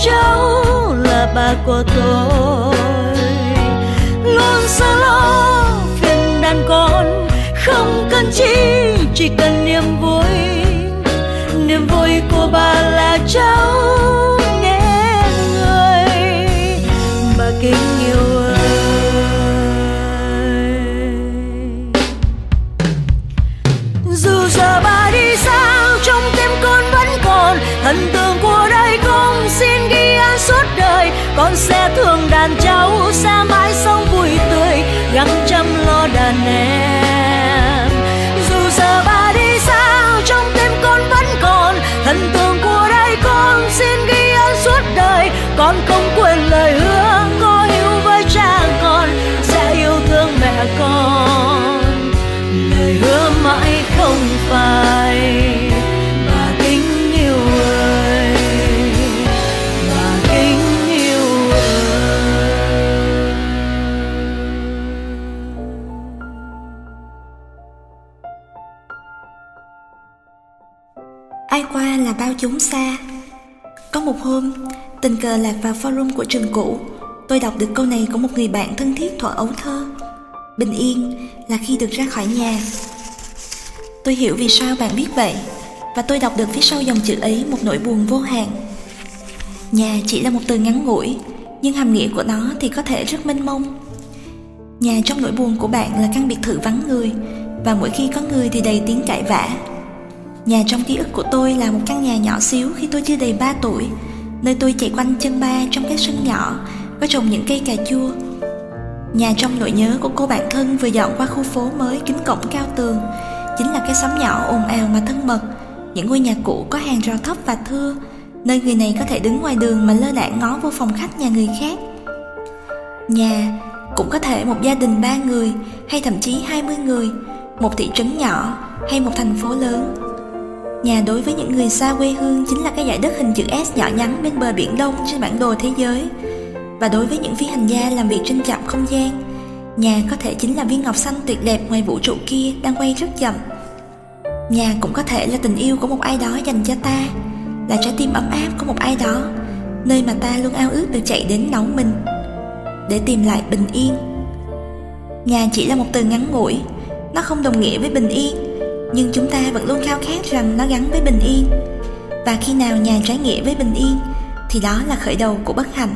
cháu 0.05 0.63
là 1.03 1.31
bà 1.35 1.53
của 1.65 1.83
tôi. 1.95 2.75
Luôn 4.23 4.67
xa 4.67 4.95
lo 4.95 5.65
phiền 6.01 6.41
đàn 6.41 6.65
con, 6.67 7.27
không 7.65 8.07
cần 8.11 8.25
chi, 8.33 8.55
chỉ 9.15 9.29
cần 9.37 9.65
niềm 9.65 10.01
vui. 10.01 10.23
Niềm 11.67 11.87
vui 11.87 12.21
của 12.31 12.49
bà 12.51 12.73
là 12.73 13.17
cháu. 13.27 14.04
Chúng 72.37 72.59
xa. 72.59 72.97
Có 73.91 73.99
một 73.99 74.15
hôm, 74.21 74.53
Tình 75.01 75.17
cờ 75.17 75.37
lạc 75.37 75.55
vào 75.61 75.73
forum 75.73 76.13
của 76.15 76.25
trường 76.25 76.51
cũ, 76.51 76.79
Tôi 77.27 77.39
đọc 77.39 77.53
được 77.57 77.69
câu 77.73 77.85
này 77.85 78.07
của 78.11 78.17
một 78.17 78.27
người 78.35 78.47
bạn 78.47 78.75
thân 78.75 78.95
thiết 78.95 79.19
thuở 79.19 79.29
ấu 79.29 79.49
thơ. 79.63 79.85
Bình 80.57 80.73
yên 80.73 81.27
là 81.47 81.57
khi 81.57 81.77
được 81.77 81.91
ra 81.91 82.05
khỏi 82.09 82.25
nhà. 82.27 82.59
Tôi 84.03 84.15
hiểu 84.15 84.35
vì 84.35 84.49
sao 84.49 84.75
bạn 84.79 84.91
biết 84.95 85.07
vậy, 85.15 85.35
Và 85.95 86.01
tôi 86.01 86.19
đọc 86.19 86.37
được 86.37 86.49
phía 86.53 86.61
sau 86.61 86.81
dòng 86.81 86.99
chữ 87.03 87.19
ấy 87.21 87.45
một 87.49 87.57
nỗi 87.61 87.77
buồn 87.77 88.05
vô 88.05 88.19
hạn. 88.19 88.47
Nhà 89.71 89.99
chỉ 90.07 90.21
là 90.21 90.29
một 90.29 90.41
từ 90.47 90.57
ngắn 90.57 90.85
ngủi, 90.85 91.17
Nhưng 91.61 91.73
hàm 91.73 91.93
nghĩa 91.93 92.07
của 92.15 92.23
nó 92.23 92.51
thì 92.59 92.69
có 92.69 92.81
thể 92.81 93.03
rất 93.03 93.25
mênh 93.25 93.45
mông. 93.45 93.79
Nhà 94.79 95.01
trong 95.05 95.21
nỗi 95.21 95.31
buồn 95.31 95.57
của 95.59 95.67
bạn 95.67 96.01
là 96.01 96.09
căn 96.13 96.27
biệt 96.27 96.37
thự 96.43 96.59
vắng 96.63 96.81
người, 96.87 97.11
Và 97.65 97.75
mỗi 97.75 97.89
khi 97.89 98.09
có 98.15 98.21
người 98.21 98.49
thì 98.49 98.61
đầy 98.61 98.81
tiếng 98.87 99.01
cãi 99.07 99.23
vã. 99.29 99.49
Nhà 100.45 100.63
trong 100.67 100.83
ký 100.83 100.97
ức 100.97 101.07
của 101.13 101.23
tôi 101.31 101.53
là 101.53 101.71
một 101.71 101.79
căn 101.85 102.03
nhà 102.03 102.17
nhỏ 102.17 102.39
xíu 102.39 102.69
khi 102.75 102.87
tôi 102.87 103.01
chưa 103.01 103.15
đầy 103.15 103.33
3 103.33 103.53
tuổi. 103.61 103.87
Nơi 104.41 104.55
tôi 104.59 104.75
chạy 104.77 104.91
quanh 104.95 105.15
chân 105.19 105.39
ba 105.39 105.61
trong 105.71 105.83
cái 105.83 105.97
sân 105.97 106.15
nhỏ, 106.23 106.55
Có 107.01 107.07
trồng 107.07 107.29
những 107.29 107.43
cây 107.47 107.61
cà 107.65 107.73
chua. 107.89 108.09
Nhà 109.13 109.33
trong 109.37 109.51
nỗi 109.59 109.71
nhớ 109.71 109.97
của 110.01 110.09
cô 110.15 110.27
bạn 110.27 110.47
thân 110.49 110.77
vừa 110.77 110.87
dọn 110.87 111.11
qua 111.17 111.25
khu 111.25 111.43
phố 111.43 111.69
mới 111.77 111.99
kính 112.05 112.17
cổng 112.25 112.47
cao 112.51 112.65
tường, 112.75 112.97
Chính 113.57 113.67
là 113.67 113.79
cái 113.79 113.95
xóm 113.95 114.11
nhỏ 114.19 114.45
ồn 114.47 114.67
ào 114.67 114.87
mà 114.93 115.01
thân 115.05 115.27
mật. 115.27 115.39
Những 115.93 116.07
ngôi 116.07 116.19
nhà 116.19 116.35
cũ 116.43 116.65
có 116.69 116.77
hàng 116.77 116.99
rào 116.99 117.17
thấp 117.23 117.37
và 117.45 117.57
thưa, 117.69 117.95
Nơi 118.43 118.61
người 118.61 118.75
này 118.75 118.95
có 118.99 119.05
thể 119.07 119.19
đứng 119.19 119.41
ngoài 119.41 119.55
đường 119.55 119.87
mà 119.87 119.93
lơ 119.93 120.11
đãng 120.11 120.39
ngó 120.39 120.59
vô 120.61 120.69
phòng 120.73 120.93
khách 120.93 121.19
nhà 121.19 121.29
người 121.29 121.49
khác. 121.59 121.79
Nhà 123.07 123.59
cũng 123.95 124.09
có 124.09 124.19
thể 124.19 124.45
một 124.45 124.61
gia 124.61 124.73
đình 124.73 125.01
ba 125.01 125.17
người, 125.17 125.53
hay 125.89 126.01
thậm 126.01 126.19
chí 126.21 126.41
20 126.47 126.75
người, 126.77 127.09
Một 127.59 127.77
thị 127.77 127.89
trấn 127.93 128.17
nhỏ 128.17 128.57
hay 128.89 128.99
một 128.99 129.11
thành 129.15 129.33
phố 129.41 129.55
lớn. 129.55 130.04
Nhà 130.85 131.01
đối 131.05 131.21
với 131.21 131.33
những 131.33 131.55
người 131.55 131.69
xa 131.69 131.93
quê 131.93 132.09
hương 132.09 132.45
chính 132.49 132.63
là 132.63 132.71
cái 132.75 132.85
dải 132.87 132.97
đất 132.97 133.13
hình 133.17 133.33
chữ 133.33 133.43
S 133.65 133.77
nhỏ 133.77 133.89
nhắn 133.95 134.19
bên 134.23 134.39
bờ 134.39 134.53
biển 134.53 134.77
Đông 134.77 134.95
trên 135.11 135.21
bản 135.21 135.39
đồ 135.39 135.55
thế 135.59 135.69
giới. 135.77 136.03
Và 136.79 136.87
đối 136.87 137.05
với 137.05 137.17
những 137.17 137.35
phi 137.35 137.45
hành 137.45 137.67
gia 137.67 137.89
làm 137.89 138.07
việc 138.07 138.19
trên 138.25 138.43
trạm 138.43 138.59
không 138.65 138.85
gian, 138.89 139.23
nhà 139.77 140.01
có 140.09 140.15
thể 140.19 140.33
chính 140.33 140.55
là 140.55 140.63
viên 140.63 140.81
ngọc 140.81 140.95
xanh 140.95 141.13
tuyệt 141.25 141.45
đẹp 141.45 141.59
ngoài 141.69 141.81
vũ 141.81 141.99
trụ 141.99 142.13
kia 142.25 142.51
đang 142.61 142.75
quay 142.75 142.93
rất 142.93 143.07
chậm. 143.19 143.33
Nhà 144.49 144.75
cũng 144.81 144.93
có 144.93 145.03
thể 145.03 145.27
là 145.27 145.37
tình 145.41 145.55
yêu 145.55 145.77
của 145.81 145.87
một 145.87 146.01
ai 146.01 146.17
đó 146.17 146.39
dành 146.45 146.63
cho 146.63 146.73
ta, 146.83 146.99
là 147.69 147.77
trái 147.81 147.93
tim 147.97 148.13
ấm 148.13 148.29
áp 148.31 148.49
của 148.59 148.65
một 148.65 148.79
ai 148.79 148.95
đó, 149.03 149.21
nơi 149.85 150.03
mà 150.07 150.13
ta 150.21 150.37
luôn 150.37 150.53
ao 150.53 150.69
ước 150.69 150.91
được 150.91 151.01
chạy 151.05 151.25
đến 151.29 151.47
nấu 151.51 151.63
mình, 151.75 151.91
để 152.89 152.99
tìm 153.05 153.23
lại 153.23 153.41
bình 153.51 153.67
yên. 153.73 153.93
Nhà 155.25 155.47
chỉ 155.51 155.65
là 155.65 155.75
một 155.75 155.85
từ 155.91 156.03
ngắn 156.03 156.25
ngủi, 156.31 156.59
nó 157.13 157.21
không 157.21 157.43
đồng 157.43 157.59
nghĩa 157.59 157.79
với 157.79 157.89
bình 157.89 158.09
yên, 158.09 158.35
nhưng 158.93 159.11
chúng 159.13 159.29
ta 159.31 159.41
vẫn 159.53 159.65
luôn 159.65 159.81
khao 159.85 159.99
khát 160.01 160.25
rằng 160.31 160.57
nó 160.57 160.65
gắn 160.67 160.89
với 160.91 161.01
bình 161.01 161.19
yên. 161.19 161.49
Và 162.25 162.37
khi 162.41 162.53
nào 162.53 162.77
nhà 162.77 162.99
trái 163.05 163.17
nghĩa 163.17 163.43
với 163.43 163.55
bình 163.55 163.73
yên, 163.73 163.97
thì 164.49 164.59
đó 164.59 164.81
là 164.87 164.95
khởi 164.95 165.15
đầu 165.15 165.39
của 165.45 165.53
bất 165.53 165.75
hạnh. 165.75 165.95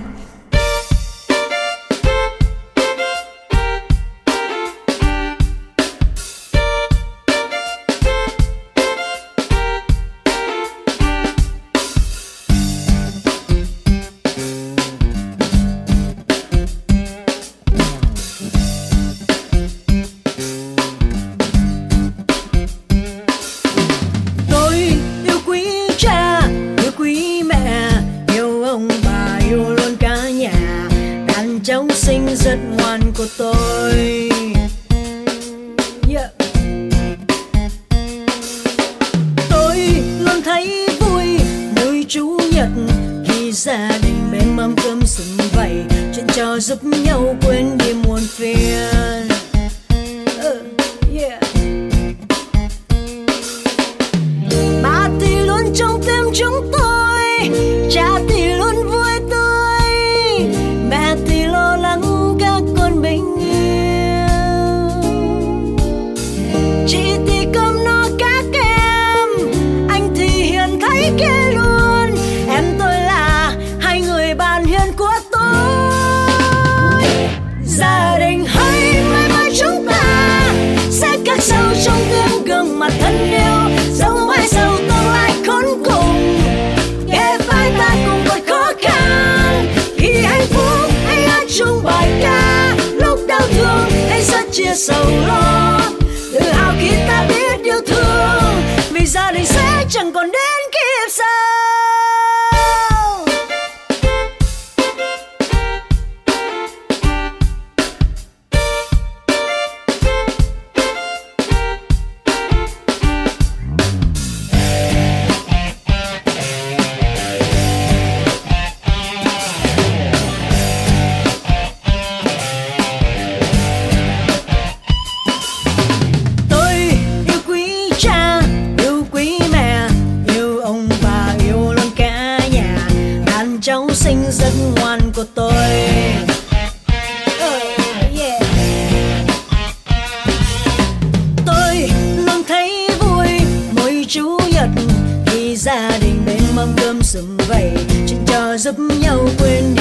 Đàn 134.10 134.24
cháu 134.24 134.32
rất 134.32 134.54
ngoan 134.76 135.00
của 135.16 135.26
tôi 135.36 135.54
Oh, 137.42 138.20
yeah. 138.20 138.42
tôi 141.46 141.90
luôn 142.26 142.44
thấy 142.48 142.90
vui 143.00 143.28
mỗi 143.72 144.06
chủ 144.08 144.40
nhật 144.54 144.70
khi 145.26 145.56
gia 145.56 145.92
đình 146.02 146.22
bên 146.26 146.42
mâm 146.56 146.74
cơm 146.78 147.04
sum 147.04 147.38
vầy 147.38 147.72
chuyện 148.08 148.26
trò 148.28 148.58
giúp 148.58 148.76
nhau 149.02 149.28
quên 149.40 149.76
đi 149.76 149.79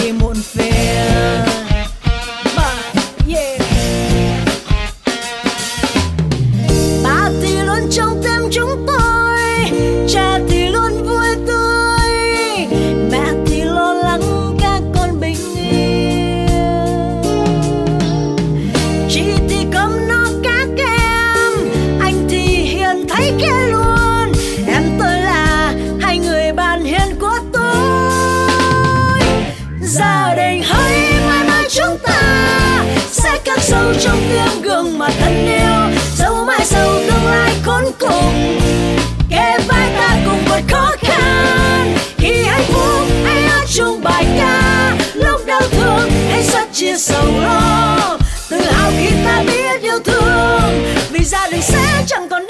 chia 46.79 46.97
sầu 46.97 47.41
lo. 47.41 48.19
Tự 48.51 48.61
hào 48.61 48.91
khi 48.91 49.09
ta 49.25 49.43
biết 49.47 49.83
yêu 49.83 49.99
thương, 50.05 50.85
Vì 51.11 51.25
gia 51.25 51.49
đình 51.51 51.63
sẽ 51.63 52.05
chẳng 52.07 52.29
còn 52.29 52.47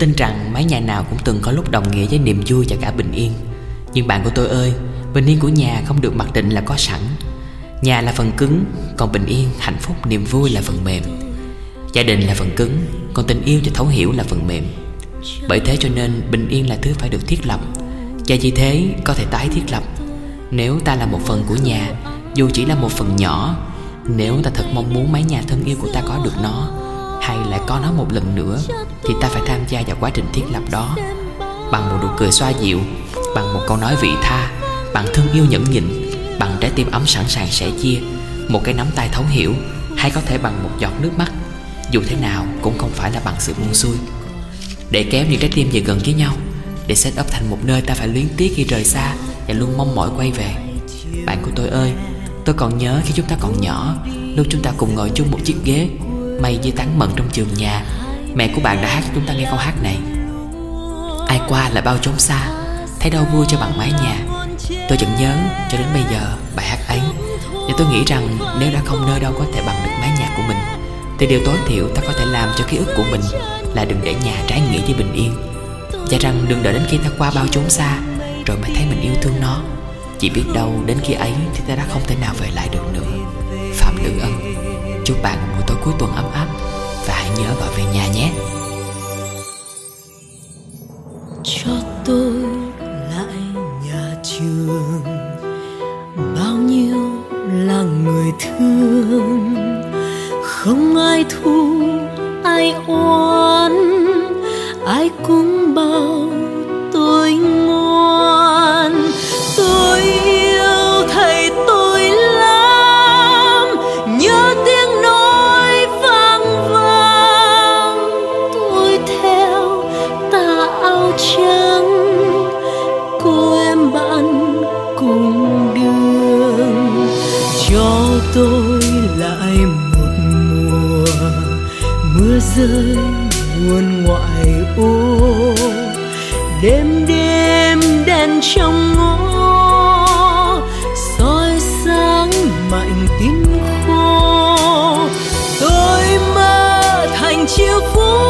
tin 0.00 0.12
rằng 0.12 0.52
mái 0.52 0.64
nhà 0.64 0.80
nào 0.80 1.06
cũng 1.10 1.18
từng 1.24 1.38
có 1.42 1.52
lúc 1.52 1.70
đồng 1.70 1.90
nghĩa 1.90 2.06
với 2.06 2.18
niềm 2.18 2.42
vui 2.46 2.66
và 2.68 2.76
cả 2.80 2.90
bình 2.90 3.12
yên. 3.12 3.32
Nhưng 3.94 4.06
bạn 4.06 4.24
của 4.24 4.30
tôi 4.34 4.48
ơi 4.48 4.72
Bình 5.14 5.26
yên 5.26 5.38
của 5.40 5.48
nhà 5.48 5.82
không 5.86 6.00
được 6.00 6.16
mặc 6.16 6.32
định 6.32 6.50
là 6.50 6.60
có 6.60 6.76
sẵn. 6.76 7.00
Nhà 7.82 8.00
là 8.00 8.12
phần 8.12 8.32
cứng 8.36 8.64
Còn 8.96 9.12
bình 9.12 9.26
yên, 9.26 9.48
hạnh 9.58 9.76
phúc, 9.80 10.06
niềm 10.06 10.24
vui 10.24 10.50
là 10.50 10.60
phần 10.60 10.84
mềm. 10.84 11.02
Gia 11.92 12.02
đình 12.02 12.20
là 12.20 12.34
phần 12.34 12.50
cứng 12.56 12.78
Còn 13.14 13.26
tình 13.26 13.42
yêu 13.44 13.60
và 13.64 13.70
thấu 13.74 13.86
hiểu 13.86 14.12
là 14.12 14.24
phần 14.24 14.46
mềm. 14.46 14.64
Bởi 15.48 15.60
thế 15.60 15.76
cho 15.76 15.88
nên 15.88 16.22
bình 16.30 16.48
yên 16.48 16.68
là 16.68 16.76
thứ 16.82 16.92
phải 16.98 17.08
được 17.08 17.26
thiết 17.26 17.46
lập. 17.46 17.60
Và 18.28 18.36
vì 18.40 18.50
thế 18.50 18.94
có 19.04 19.14
thể 19.14 19.24
tái 19.24 19.48
thiết 19.54 19.62
lập. 19.70 19.82
Nếu 20.50 20.80
ta 20.80 20.96
là 20.96 21.06
một 21.06 21.20
phần 21.24 21.44
của 21.48 21.56
nhà 21.56 21.92
Dù 22.34 22.48
chỉ 22.52 22.64
là 22.64 22.74
một 22.74 22.90
phần 22.90 23.16
nhỏ 23.16 23.56
Nếu 24.06 24.42
ta 24.42 24.50
thật 24.54 24.64
mong 24.74 24.94
muốn 24.94 25.12
mái 25.12 25.22
nhà 25.22 25.42
thân 25.48 25.64
yêu 25.64 25.76
của 25.80 25.88
ta 25.92 26.00
có 26.00 26.20
được 26.24 26.34
nó 26.42 26.79
hay 27.20 27.38
lại 27.48 27.60
có 27.66 27.80
nó 27.82 27.92
một 27.92 28.12
lần 28.12 28.34
nữa, 28.34 28.58
Thì 29.04 29.14
ta 29.20 29.28
phải 29.28 29.42
tham 29.46 29.60
gia 29.68 29.82
vào 29.86 29.96
quá 30.00 30.10
trình 30.10 30.26
thiết 30.32 30.42
lập 30.50 30.62
đó. 30.70 30.96
Bằng 31.72 31.88
một 31.88 31.98
nụ 32.02 32.08
cười 32.16 32.32
xoa 32.32 32.50
dịu, 32.50 32.80
Bằng 33.34 33.54
một 33.54 33.60
câu 33.68 33.76
nói 33.76 33.96
vị 34.00 34.10
tha, 34.22 34.50
Bằng 34.94 35.06
thương 35.14 35.32
yêu 35.32 35.44
nhẫn 35.44 35.64
nhịn, 35.64 35.84
Bằng 36.38 36.56
trái 36.60 36.70
tim 36.74 36.90
ấm 36.90 37.06
sẵn 37.06 37.24
sàng 37.28 37.46
sẻ 37.46 37.70
chia, 37.82 37.98
Một 38.48 38.60
cái 38.64 38.74
nắm 38.74 38.86
tay 38.94 39.08
thấu 39.12 39.24
hiểu, 39.30 39.54
Hay 39.96 40.10
có 40.10 40.20
thể 40.20 40.38
bằng 40.38 40.62
một 40.62 40.70
giọt 40.78 40.92
nước 41.02 41.10
mắt. 41.18 41.32
Dù 41.90 42.02
thế 42.08 42.16
nào 42.16 42.46
cũng 42.62 42.78
không 42.78 42.90
phải 42.90 43.12
là 43.12 43.20
bằng 43.24 43.34
sự 43.38 43.54
buông 43.58 43.74
xuôi. 43.74 43.96
Để 44.90 45.02
kéo 45.10 45.24
những 45.30 45.40
trái 45.40 45.50
tim 45.54 45.68
về 45.72 45.80
gần 45.80 45.98
với 46.04 46.14
nhau, 46.14 46.32
Để 46.86 46.94
set 46.94 47.20
up 47.20 47.26
thành 47.30 47.50
một 47.50 47.58
nơi 47.64 47.80
ta 47.80 47.94
phải 47.94 48.08
luyến 48.08 48.28
tiếc 48.36 48.52
khi 48.56 48.64
rời 48.64 48.84
xa 48.84 49.14
Và 49.48 49.54
luôn 49.54 49.78
mong 49.78 49.94
mỏi 49.94 50.08
quay 50.16 50.30
về. 50.30 50.54
Bạn 51.26 51.38
của 51.42 51.50
tôi 51.56 51.68
ơi, 51.68 51.92
Tôi 52.44 52.54
còn 52.54 52.78
nhớ 52.78 53.00
khi 53.04 53.12
chúng 53.16 53.26
ta 53.26 53.36
còn 53.40 53.60
nhỏ, 53.60 53.94
Lúc 54.36 54.46
chúng 54.50 54.62
ta 54.62 54.72
cùng 54.76 54.94
ngồi 54.94 55.10
chung 55.14 55.30
một 55.30 55.38
chiếc 55.44 55.56
ghế 55.64 55.88
Mây 56.42 56.58
với 56.62 56.72
tán 56.72 56.98
mận 56.98 57.10
trong 57.16 57.28
trường 57.32 57.54
nhà. 57.54 57.82
Mẹ 58.34 58.48
của 58.54 58.60
bạn 58.60 58.82
đã 58.82 58.88
hát 58.88 59.02
cho 59.06 59.10
chúng 59.14 59.26
ta 59.26 59.34
nghe 59.34 59.44
câu 59.44 59.58
hát 59.58 59.74
này. 59.82 59.98
Ai 61.28 61.40
qua 61.48 61.68
là 61.68 61.80
bao 61.80 61.98
trốn 61.98 62.18
xa, 62.18 62.48
Thấy 63.00 63.10
đâu 63.10 63.24
vui 63.32 63.46
cho 63.48 63.58
bằng 63.58 63.78
mái 63.78 63.92
nhà. 63.92 64.16
Tôi 64.88 64.98
vẫn 65.00 65.10
nhớ, 65.20 65.36
cho 65.70 65.78
đến 65.78 65.86
bây 65.94 66.02
giờ, 66.02 66.36
bài 66.56 66.66
hát 66.66 66.78
ấy. 66.88 67.00
Và 67.52 67.74
tôi 67.78 67.86
nghĩ 67.86 68.04
rằng 68.06 68.38
nếu 68.60 68.72
đã 68.72 68.80
không 68.84 69.06
nơi 69.06 69.20
đâu 69.20 69.32
có 69.38 69.44
thể 69.54 69.62
bằng 69.66 69.76
được 69.84 69.90
mái 70.00 70.10
nhà 70.18 70.32
của 70.36 70.42
mình, 70.48 70.56
Thì 71.18 71.26
điều 71.26 71.40
tối 71.44 71.56
thiểu 71.66 71.88
ta 71.88 72.02
có 72.06 72.12
thể 72.18 72.24
làm 72.24 72.48
cho 72.56 72.64
ký 72.68 72.76
ức 72.76 72.94
của 72.96 73.04
mình 73.10 73.20
Là 73.74 73.84
đừng 73.84 74.00
để 74.04 74.14
nhà 74.24 74.42
trái 74.46 74.60
nghĩa 74.60 74.80
với 74.80 74.94
bình 74.94 75.12
yên. 75.12 75.36
Và 76.10 76.18
rằng 76.20 76.44
đừng 76.48 76.62
đợi 76.62 76.72
đến 76.72 76.82
khi 76.88 76.96
ta 76.96 77.10
qua 77.18 77.32
bao 77.34 77.46
trốn 77.50 77.70
xa, 77.70 77.98
Rồi 78.46 78.58
mới 78.58 78.70
thấy 78.74 78.86
mình 78.86 79.00
yêu 79.00 79.12
thương 79.22 79.40
nó. 79.40 79.62
Chỉ 80.18 80.30
biết 80.30 80.44
đâu 80.54 80.82
đến 80.86 80.96
khi 81.04 81.12
ấy 81.14 81.32
thì 81.54 81.60
ta 81.68 81.74
đã 81.74 81.84
không 81.88 82.02
thể 82.06 82.16
nào 82.20 82.34
về 82.38 82.48
lại 82.54 82.68
được 82.72 82.92
nữa. 82.94 83.26
Phạm 83.74 83.96
Lương 84.04 84.20
Ân, 84.20 84.54
Chúc 85.04 85.22
bạn 85.22 85.38
cuối 85.84 85.94
tuần 85.98 86.12
ấm 86.12 86.24
áp. 86.32 86.46
Và 87.06 87.14
hãy 87.14 87.30
nhớ 87.38 87.54
gọi 87.60 87.68
về 87.76 87.84
nhà 87.94 88.06
nhé. 88.14 88.32
Cho 91.44 91.70
tôi 92.04 92.32
lại 93.10 93.64
nhà 93.86 94.16
trường. 94.22 95.02
Bao 96.36 96.56
nhiêu 96.56 96.96
là 97.52 97.82
người 97.82 98.32
thương. 98.40 99.54
Không 100.42 100.96
ai 100.96 101.24
thu, 101.28 101.82
ai 102.44 102.74
oán. 102.86 103.72
Ai 104.86 105.10
cũng 105.26 105.74
bảo 105.74 106.29
rơi 132.56 132.96
buồn 133.56 134.04
ngoại 134.04 134.64
ô. 134.76 135.54
Đêm 136.62 137.06
đêm 137.08 137.80
đèn 138.06 138.40
trong 138.42 138.94
ngõ, 138.94 140.60
soi 141.18 141.60
sáng 141.84 142.30
mạnh 142.70 143.06
tiếng 143.20 143.44
khô. 143.86 144.56
Tôi 145.60 146.02
mơ 146.34 147.06
thành 147.16 147.46
chiều 147.48 147.80
phú 147.94 148.29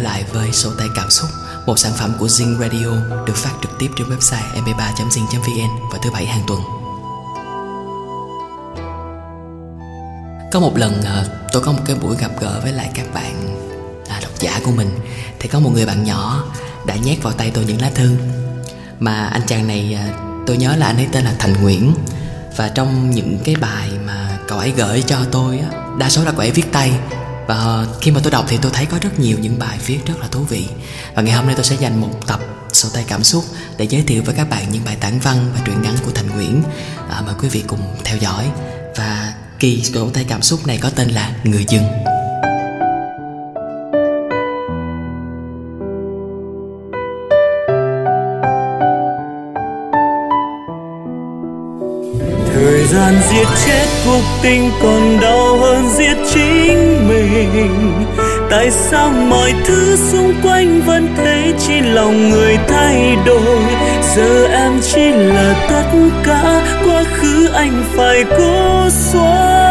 trở 0.00 0.04
lại 0.04 0.24
với 0.32 0.52
Sổ 0.52 0.70
tay 0.78 0.88
cảm 0.94 1.10
xúc. 1.10 1.30
Một 1.66 1.78
sản 1.78 1.92
phẩm 1.96 2.12
của 2.18 2.26
Zing 2.26 2.58
Radio 2.58 2.86
Được 3.26 3.36
phát 3.36 3.52
trực 3.62 3.70
tiếp 3.78 3.90
trên 3.96 4.08
website 4.08 4.64
mp3.zing.vn 4.64 5.90
Vào 5.90 6.00
thứ 6.02 6.10
bảy 6.10 6.26
hàng 6.26 6.42
tuần. 6.46 6.60
Có 10.52 10.60
một 10.60 10.76
lần 10.76 11.02
ờ, 11.02 11.24
tôi 11.52 11.62
có 11.62 11.72
một 11.72 11.82
cái 11.86 11.96
buổi 11.96 12.16
gặp 12.16 12.30
gỡ 12.40 12.60
với 12.62 12.72
lại 12.72 12.90
các 12.94 13.14
bạn 13.14 13.56
à, 14.08 14.20
độc 14.22 14.30
giả 14.38 14.60
của 14.64 14.70
mình. 14.70 14.90
Thì 15.38 15.48
có 15.48 15.60
một 15.60 15.70
người 15.74 15.86
bạn 15.86 16.04
nhỏ 16.04 16.44
đã 16.86 16.96
nhét 16.96 17.22
vào 17.22 17.32
tay 17.32 17.50
tôi 17.54 17.64
những 17.64 17.80
lá 17.80 17.90
thư. 17.94 18.16
Mà 19.00 19.24
anh 19.24 19.42
chàng 19.46 19.66
này 19.66 19.98
ờ, 20.02 20.14
tôi 20.46 20.56
nhớ 20.56 20.76
là 20.76 20.86
anh 20.86 20.96
ấy 20.96 21.08
tên 21.12 21.24
là 21.24 21.34
Thành 21.38 21.62
Nguyễn. 21.62 21.94
Và 22.56 22.68
trong 22.68 23.10
những 23.10 23.38
cái 23.44 23.56
bài 23.56 23.90
mà 24.06 24.38
cậu 24.48 24.58
ấy 24.58 24.72
gửi 24.76 25.02
cho 25.02 25.18
tôi 25.32 25.60
Đa 25.98 26.10
số 26.10 26.24
là 26.24 26.32
cậu 26.32 26.40
ấy 26.40 26.50
viết 26.50 26.72
tay 26.72 26.92
và 27.46 27.54
ờ, 27.54 27.86
khi 28.00 28.10
mà 28.10 28.20
tôi 28.22 28.30
đọc 28.30 28.44
thì 28.48 28.58
tôi 28.62 28.72
thấy 28.74 28.86
có 28.86 28.98
rất 29.02 29.18
nhiều 29.18 29.38
những 29.40 29.58
bài 29.58 29.78
viết 29.86 29.98
rất 30.06 30.14
là 30.20 30.26
thú 30.30 30.40
vị. 30.40 30.68
Và 31.14 31.22
ngày 31.22 31.34
hôm 31.34 31.46
nay 31.46 31.54
tôi 31.54 31.64
sẽ 31.64 31.76
dành 31.80 32.00
một 32.00 32.26
tập 32.26 32.40
sổ 32.72 32.88
tay 32.94 33.04
cảm 33.08 33.24
xúc 33.24 33.44
Để 33.76 33.84
giới 33.84 34.02
thiệu 34.02 34.22
với 34.26 34.34
các 34.34 34.50
bạn 34.50 34.66
những 34.70 34.84
bài 34.84 34.96
tản 35.00 35.18
văn 35.20 35.36
và 35.54 35.60
truyện 35.64 35.82
ngắn 35.82 35.94
của 36.04 36.10
Thành 36.14 36.30
Nguyễn. 36.30 36.62
À, 37.10 37.22
Mời 37.26 37.34
quý 37.40 37.48
vị 37.48 37.64
cùng 37.66 37.80
theo 38.04 38.16
dõi. 38.16 38.50
Và 38.96 39.34
kỳ 39.58 39.82
sổ 39.82 40.10
tay 40.10 40.24
cảm 40.28 40.42
xúc 40.42 40.66
này 40.66 40.78
có 40.78 40.90
tên 40.90 41.08
là 41.08 41.32
Người 41.44 41.64
dưng 41.68 41.84
thời 52.54 52.86
gian 52.86 53.14
giết 53.30 53.48
chết 53.66 53.86
cuộc 54.04 54.22
tình 54.42 54.70
còn 54.82 55.20
đau 55.20 55.56
hơn 55.58 55.90
giết 55.98 56.16
chính 56.34 56.89
mình 57.54 58.04
tại 58.50 58.70
sao 58.70 59.10
mọi 59.10 59.54
thứ 59.64 59.96
xung 59.96 60.32
quanh 60.42 60.80
vẫn 60.86 61.08
thế? 61.16 61.52
Chỉ 61.58 61.80
lòng 61.80 62.30
người 62.30 62.58
thay 62.68 63.16
đổi. 63.26 63.64
Giờ 64.16 64.46
em 64.46 64.72
chỉ 64.82 65.12
là 65.12 65.66
tất 65.70 65.98
cả. 66.24 66.62
Quá 66.84 67.04
khứ 67.04 67.48
anh 67.52 67.82
phải 67.96 68.24
cố 68.38 68.88
xóa. 68.90 69.70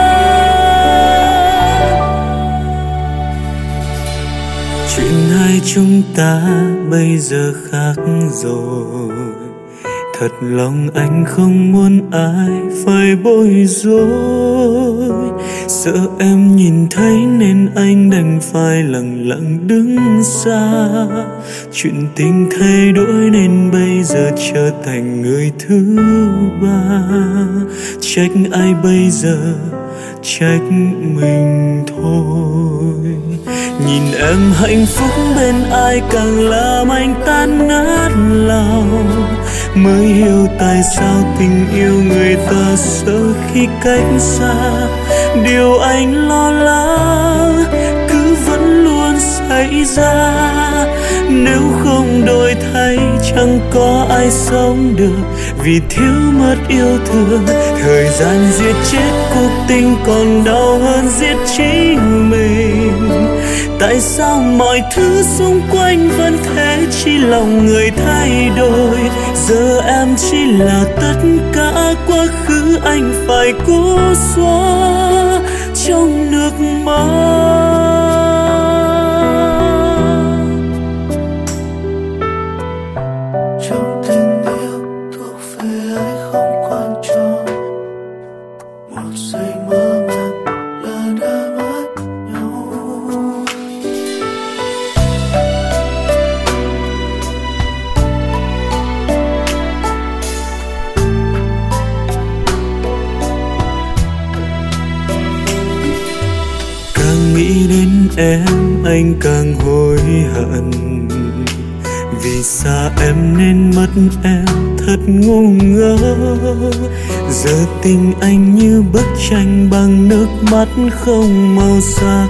Chuyện 4.95 5.14
hai 5.38 5.61
chúng 5.73 6.01
ta 6.15 6.41
bây 6.91 7.18
giờ 7.18 7.53
khác 7.72 7.93
rồi. 8.31 9.15
Thật 10.19 10.31
lòng 10.41 10.88
anh 10.95 11.26
không 11.27 11.72
muốn 11.72 12.11
ai 12.11 12.49
phải 12.85 13.15
bối 13.23 13.65
rối 13.68 14.98
sợ 15.84 16.07
em 16.19 16.56
nhìn 16.56 16.88
thấy 16.91 17.18
nên 17.18 17.69
anh 17.76 18.10
đành 18.10 18.39
phải 18.41 18.84
lặng 18.84 19.30
lặng 19.30 19.68
đứng 19.68 20.23
xa. 20.23 20.88
Chuyện 21.73 22.07
tình 22.15 22.49
thay 22.60 22.91
đổi 22.91 23.30
nên 23.31 23.72
bây 23.72 24.03
giờ 24.03 24.31
trở 24.53 24.72
thành 24.85 25.22
người 25.22 25.51
thứ 25.60 25.97
ba. 26.61 27.01
Trách 28.01 28.31
ai 28.51 28.73
bây 28.84 29.10
giờ? 29.10 29.38
Trách 30.22 30.61
mình 31.01 31.84
thôi. 31.88 33.15
Nhìn 33.88 34.03
em 34.19 34.51
hạnh 34.53 34.85
phúc 34.85 35.11
bên 35.35 35.56
ai 35.72 36.01
càng 36.11 36.39
làm 36.39 36.89
anh 36.89 37.14
tan 37.26 37.68
nát 37.68 38.10
lòng 38.34 38.98
mới 39.75 40.05
hiểu 40.05 40.47
tại 40.59 40.81
sao 40.95 41.35
tình 41.39 41.65
yêu 41.73 42.03
người 42.03 42.35
ta 42.35 42.75
sợ 42.75 43.33
khi 43.53 43.67
cách 43.83 44.19
xa. 44.19 44.87
Điều 45.43 45.79
anh 45.79 46.13
lo 46.27 46.51
lắng 46.51 47.63
cứ 48.09 48.35
vẫn 48.47 48.83
luôn 48.83 49.19
xảy 49.49 49.85
ra. 49.85 50.34
Nếu 51.30 51.61
không 51.84 52.26
đổi 52.26 52.55
thay, 52.73 52.97
chẳng 53.31 53.59
có 53.71 54.05
ai 54.09 54.31
sống 54.31 54.95
được. 54.95 55.26
Vì 55.63 55.81
thiếu 55.89 56.31
mất 56.39 56.55
yêu 56.67 56.97
thương, 57.05 57.45
thời 57.81 58.09
gian 58.09 58.51
giết 58.57 58.76
chết 58.91 59.11
cuộc 59.34 59.51
tình 59.67 59.95
còn 60.05 60.43
đau 60.43 60.80
hơn 60.80 61.09
giết 61.19 61.35
chính 61.57 62.30
mình. 62.30 63.27
Tại 63.80 63.99
sao 63.99 64.41
mọi 64.41 64.81
thứ 64.95 65.23
xung 65.38 65.61
quanh 65.71 66.09
vẫn 66.17 66.38
thế? 66.43 66.77
Chỉ 67.03 67.17
lòng 67.17 67.65
người 67.65 67.91
thay 68.05 68.49
đổi. 68.57 68.97
Giờ 69.47 69.81
em 69.85 70.15
chỉ 70.31 70.45
là 70.45 70.84
tất 71.01 71.19
cả 71.53 71.93
quá 72.07 72.26
khứ 72.45 72.77
anh 72.84 73.13
phải 73.27 73.53
cố 73.67 73.99
xóa 74.35 75.39
trong 75.88 76.31
nước 76.31 76.51
mắt. 76.59 77.59
Anh 108.99 109.13
càng 109.21 109.55
hối 109.55 109.99
hận. 110.34 110.71
Vì 112.23 112.43
xa 112.43 112.91
em 113.01 113.38
nên 113.38 113.71
mất 113.76 113.88
em 114.23 114.45
thật 114.77 114.97
ngu 115.07 115.41
ngơ. 115.41 115.97
Giờ 117.31 117.65
tình 117.81 118.13
anh 118.19 118.55
như 118.55 118.84
bức 118.93 119.05
tranh 119.30 119.69
bằng 119.71 120.09
nước 120.09 120.27
mắt 120.51 120.67
không 120.91 121.55
màu 121.55 121.81
sắc. 121.81 122.27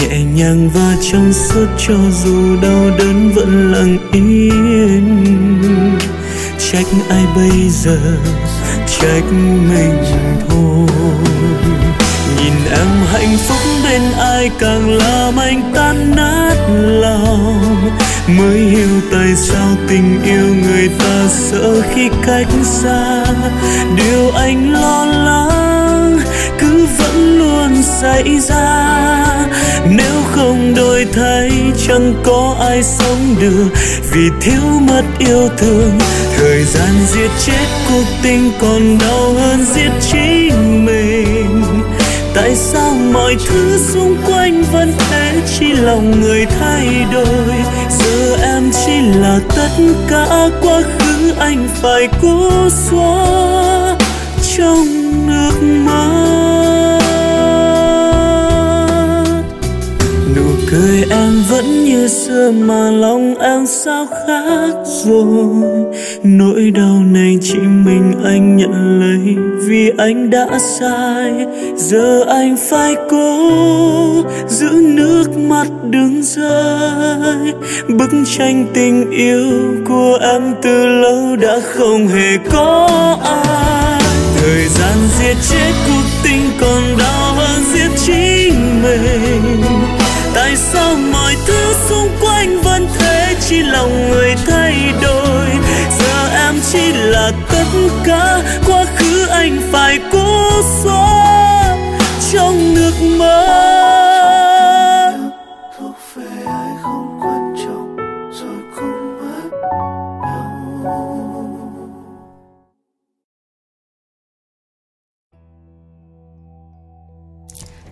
Nhẹ 0.00 0.24
nhàng 0.34 0.70
và 0.74 0.96
trong 1.12 1.32
suốt 1.32 1.66
cho 1.78 1.96
dù 2.24 2.56
đau 2.62 2.90
đớn 2.98 3.32
vẫn 3.34 3.72
lặng 3.72 3.98
yên. 4.12 5.26
Trách 6.58 6.86
ai 7.08 7.24
bây 7.36 7.68
giờ, 7.68 7.98
trách 8.86 9.24
mình 9.72 9.98
thôi 10.48 10.71
nhìn 12.42 12.54
em 12.70 12.88
hạnh 13.12 13.36
phúc 13.48 13.60
bên 13.84 14.02
ai 14.18 14.50
càng 14.58 14.90
làm 14.90 15.36
anh 15.36 15.72
tan 15.74 16.16
nát 16.16 16.54
lòng. 17.00 17.90
Mới 18.28 18.58
hiểu 18.58 19.00
tại 19.12 19.28
sao 19.36 19.68
tình 19.88 20.22
yêu 20.24 20.54
người 20.54 20.88
ta 20.98 21.28
sợ 21.28 21.82
khi 21.94 22.08
cách 22.26 22.48
xa. 22.62 23.24
Điều 23.96 24.30
anh 24.30 24.72
lo 24.72 25.04
lắng 25.04 26.18
cứ 26.58 26.86
vẫn 26.98 27.38
luôn 27.38 27.82
xảy 27.82 28.40
ra. 28.40 28.86
Nếu 29.86 30.22
không 30.32 30.74
đổi 30.74 31.06
thay, 31.12 31.50
chẳng 31.86 32.14
có 32.24 32.56
ai 32.60 32.82
sống 32.82 33.34
được. 33.40 33.68
Vì 34.12 34.30
thiếu 34.40 34.80
mất 34.80 35.02
yêu 35.18 35.48
thương, 35.58 35.98
thời 36.36 36.64
gian 36.64 36.94
giết 37.12 37.30
chết 37.46 37.66
cuộc 37.88 38.06
tình 38.22 38.52
còn 38.60 38.98
đau 38.98 39.32
hơn 39.32 39.64
giết 39.74 39.90
chính 40.12 40.84
mình 40.84 41.41
tại 42.34 42.56
sao 42.56 42.94
mọi 43.12 43.36
thứ 43.46 43.78
xung 43.78 44.16
quanh 44.26 44.62
vẫn 44.72 44.92
thế? 44.98 45.32
Chỉ 45.58 45.72
lòng 45.72 46.20
người 46.20 46.46
thay 46.46 47.06
đổi. 47.12 47.54
Giờ 47.90 48.36
em 48.42 48.70
chỉ 48.86 49.00
là 49.00 49.40
tất 49.56 49.70
cả 50.08 50.48
quá 50.62 50.82
khứ, 50.98 51.32
anh 51.38 51.68
phải 51.82 52.08
cố 52.22 52.68
xóa 52.70 53.96
trong 54.56 54.86
nước 55.26 55.52
mắt. 55.62 56.41
Chưa 62.32 62.50
mà 62.50 62.90
lòng 62.90 63.34
em 63.38 63.66
sao 63.66 64.06
khác 64.06 64.74
rồi. 65.04 65.84
Nỗi 66.22 66.70
đau 66.74 67.02
này 67.12 67.38
chỉ 67.42 67.58
mình 67.58 68.12
anh 68.24 68.56
nhận 68.56 69.00
lấy 69.00 69.36
vì 69.66 69.90
anh 69.98 70.30
đã 70.30 70.46
sai. 70.58 71.32
Giờ 71.76 72.24
anh 72.28 72.56
phải 72.70 72.96
cố 73.10 74.24
giữ 74.48 74.70
nước 74.84 75.36
mắt 75.36 75.66
đứng 75.90 76.22
rơi 76.22 77.52
bức 77.88 78.10
tranh 78.36 78.66
tình 78.74 79.10
yêu 79.10 79.50
của 79.88 80.18
em 80.20 80.54
từ 80.62 80.86
lâu 80.86 81.36
đã 81.36 81.60
không 81.74 82.08
hề 82.08 82.38
có 82.50 82.88
ai. 83.24 84.02
Thời 84.36 84.68
gian 84.68 84.98
giết 85.18 85.36
chết 85.50 85.72
cuộc 85.86 86.04
tình 86.24 86.50
còn 86.60 86.82
đau 86.98 87.34
hơn 87.34 87.60
giết 87.72 87.90
chính 88.06 88.82
mình. 88.82 89.62
Tại 90.34 90.56
sao 90.56 90.91
chỉ 93.48 93.62
lòng 93.62 94.10
người 94.10 94.34
thay 94.46 94.92
đổi. 95.02 95.46
Giờ 95.98 96.28
em 96.28 96.54
chỉ 96.72 96.92
là 96.92 97.32
tất 97.50 97.64
cả 98.04 98.42
quá 98.66 98.84
khứ 98.96 99.26
anh 99.26 99.58
phải 99.72 100.00
cố 100.12 100.50
xóa. 100.82 101.52
Trong 102.32 102.74
nước 102.74 102.92
mắt 103.18 103.62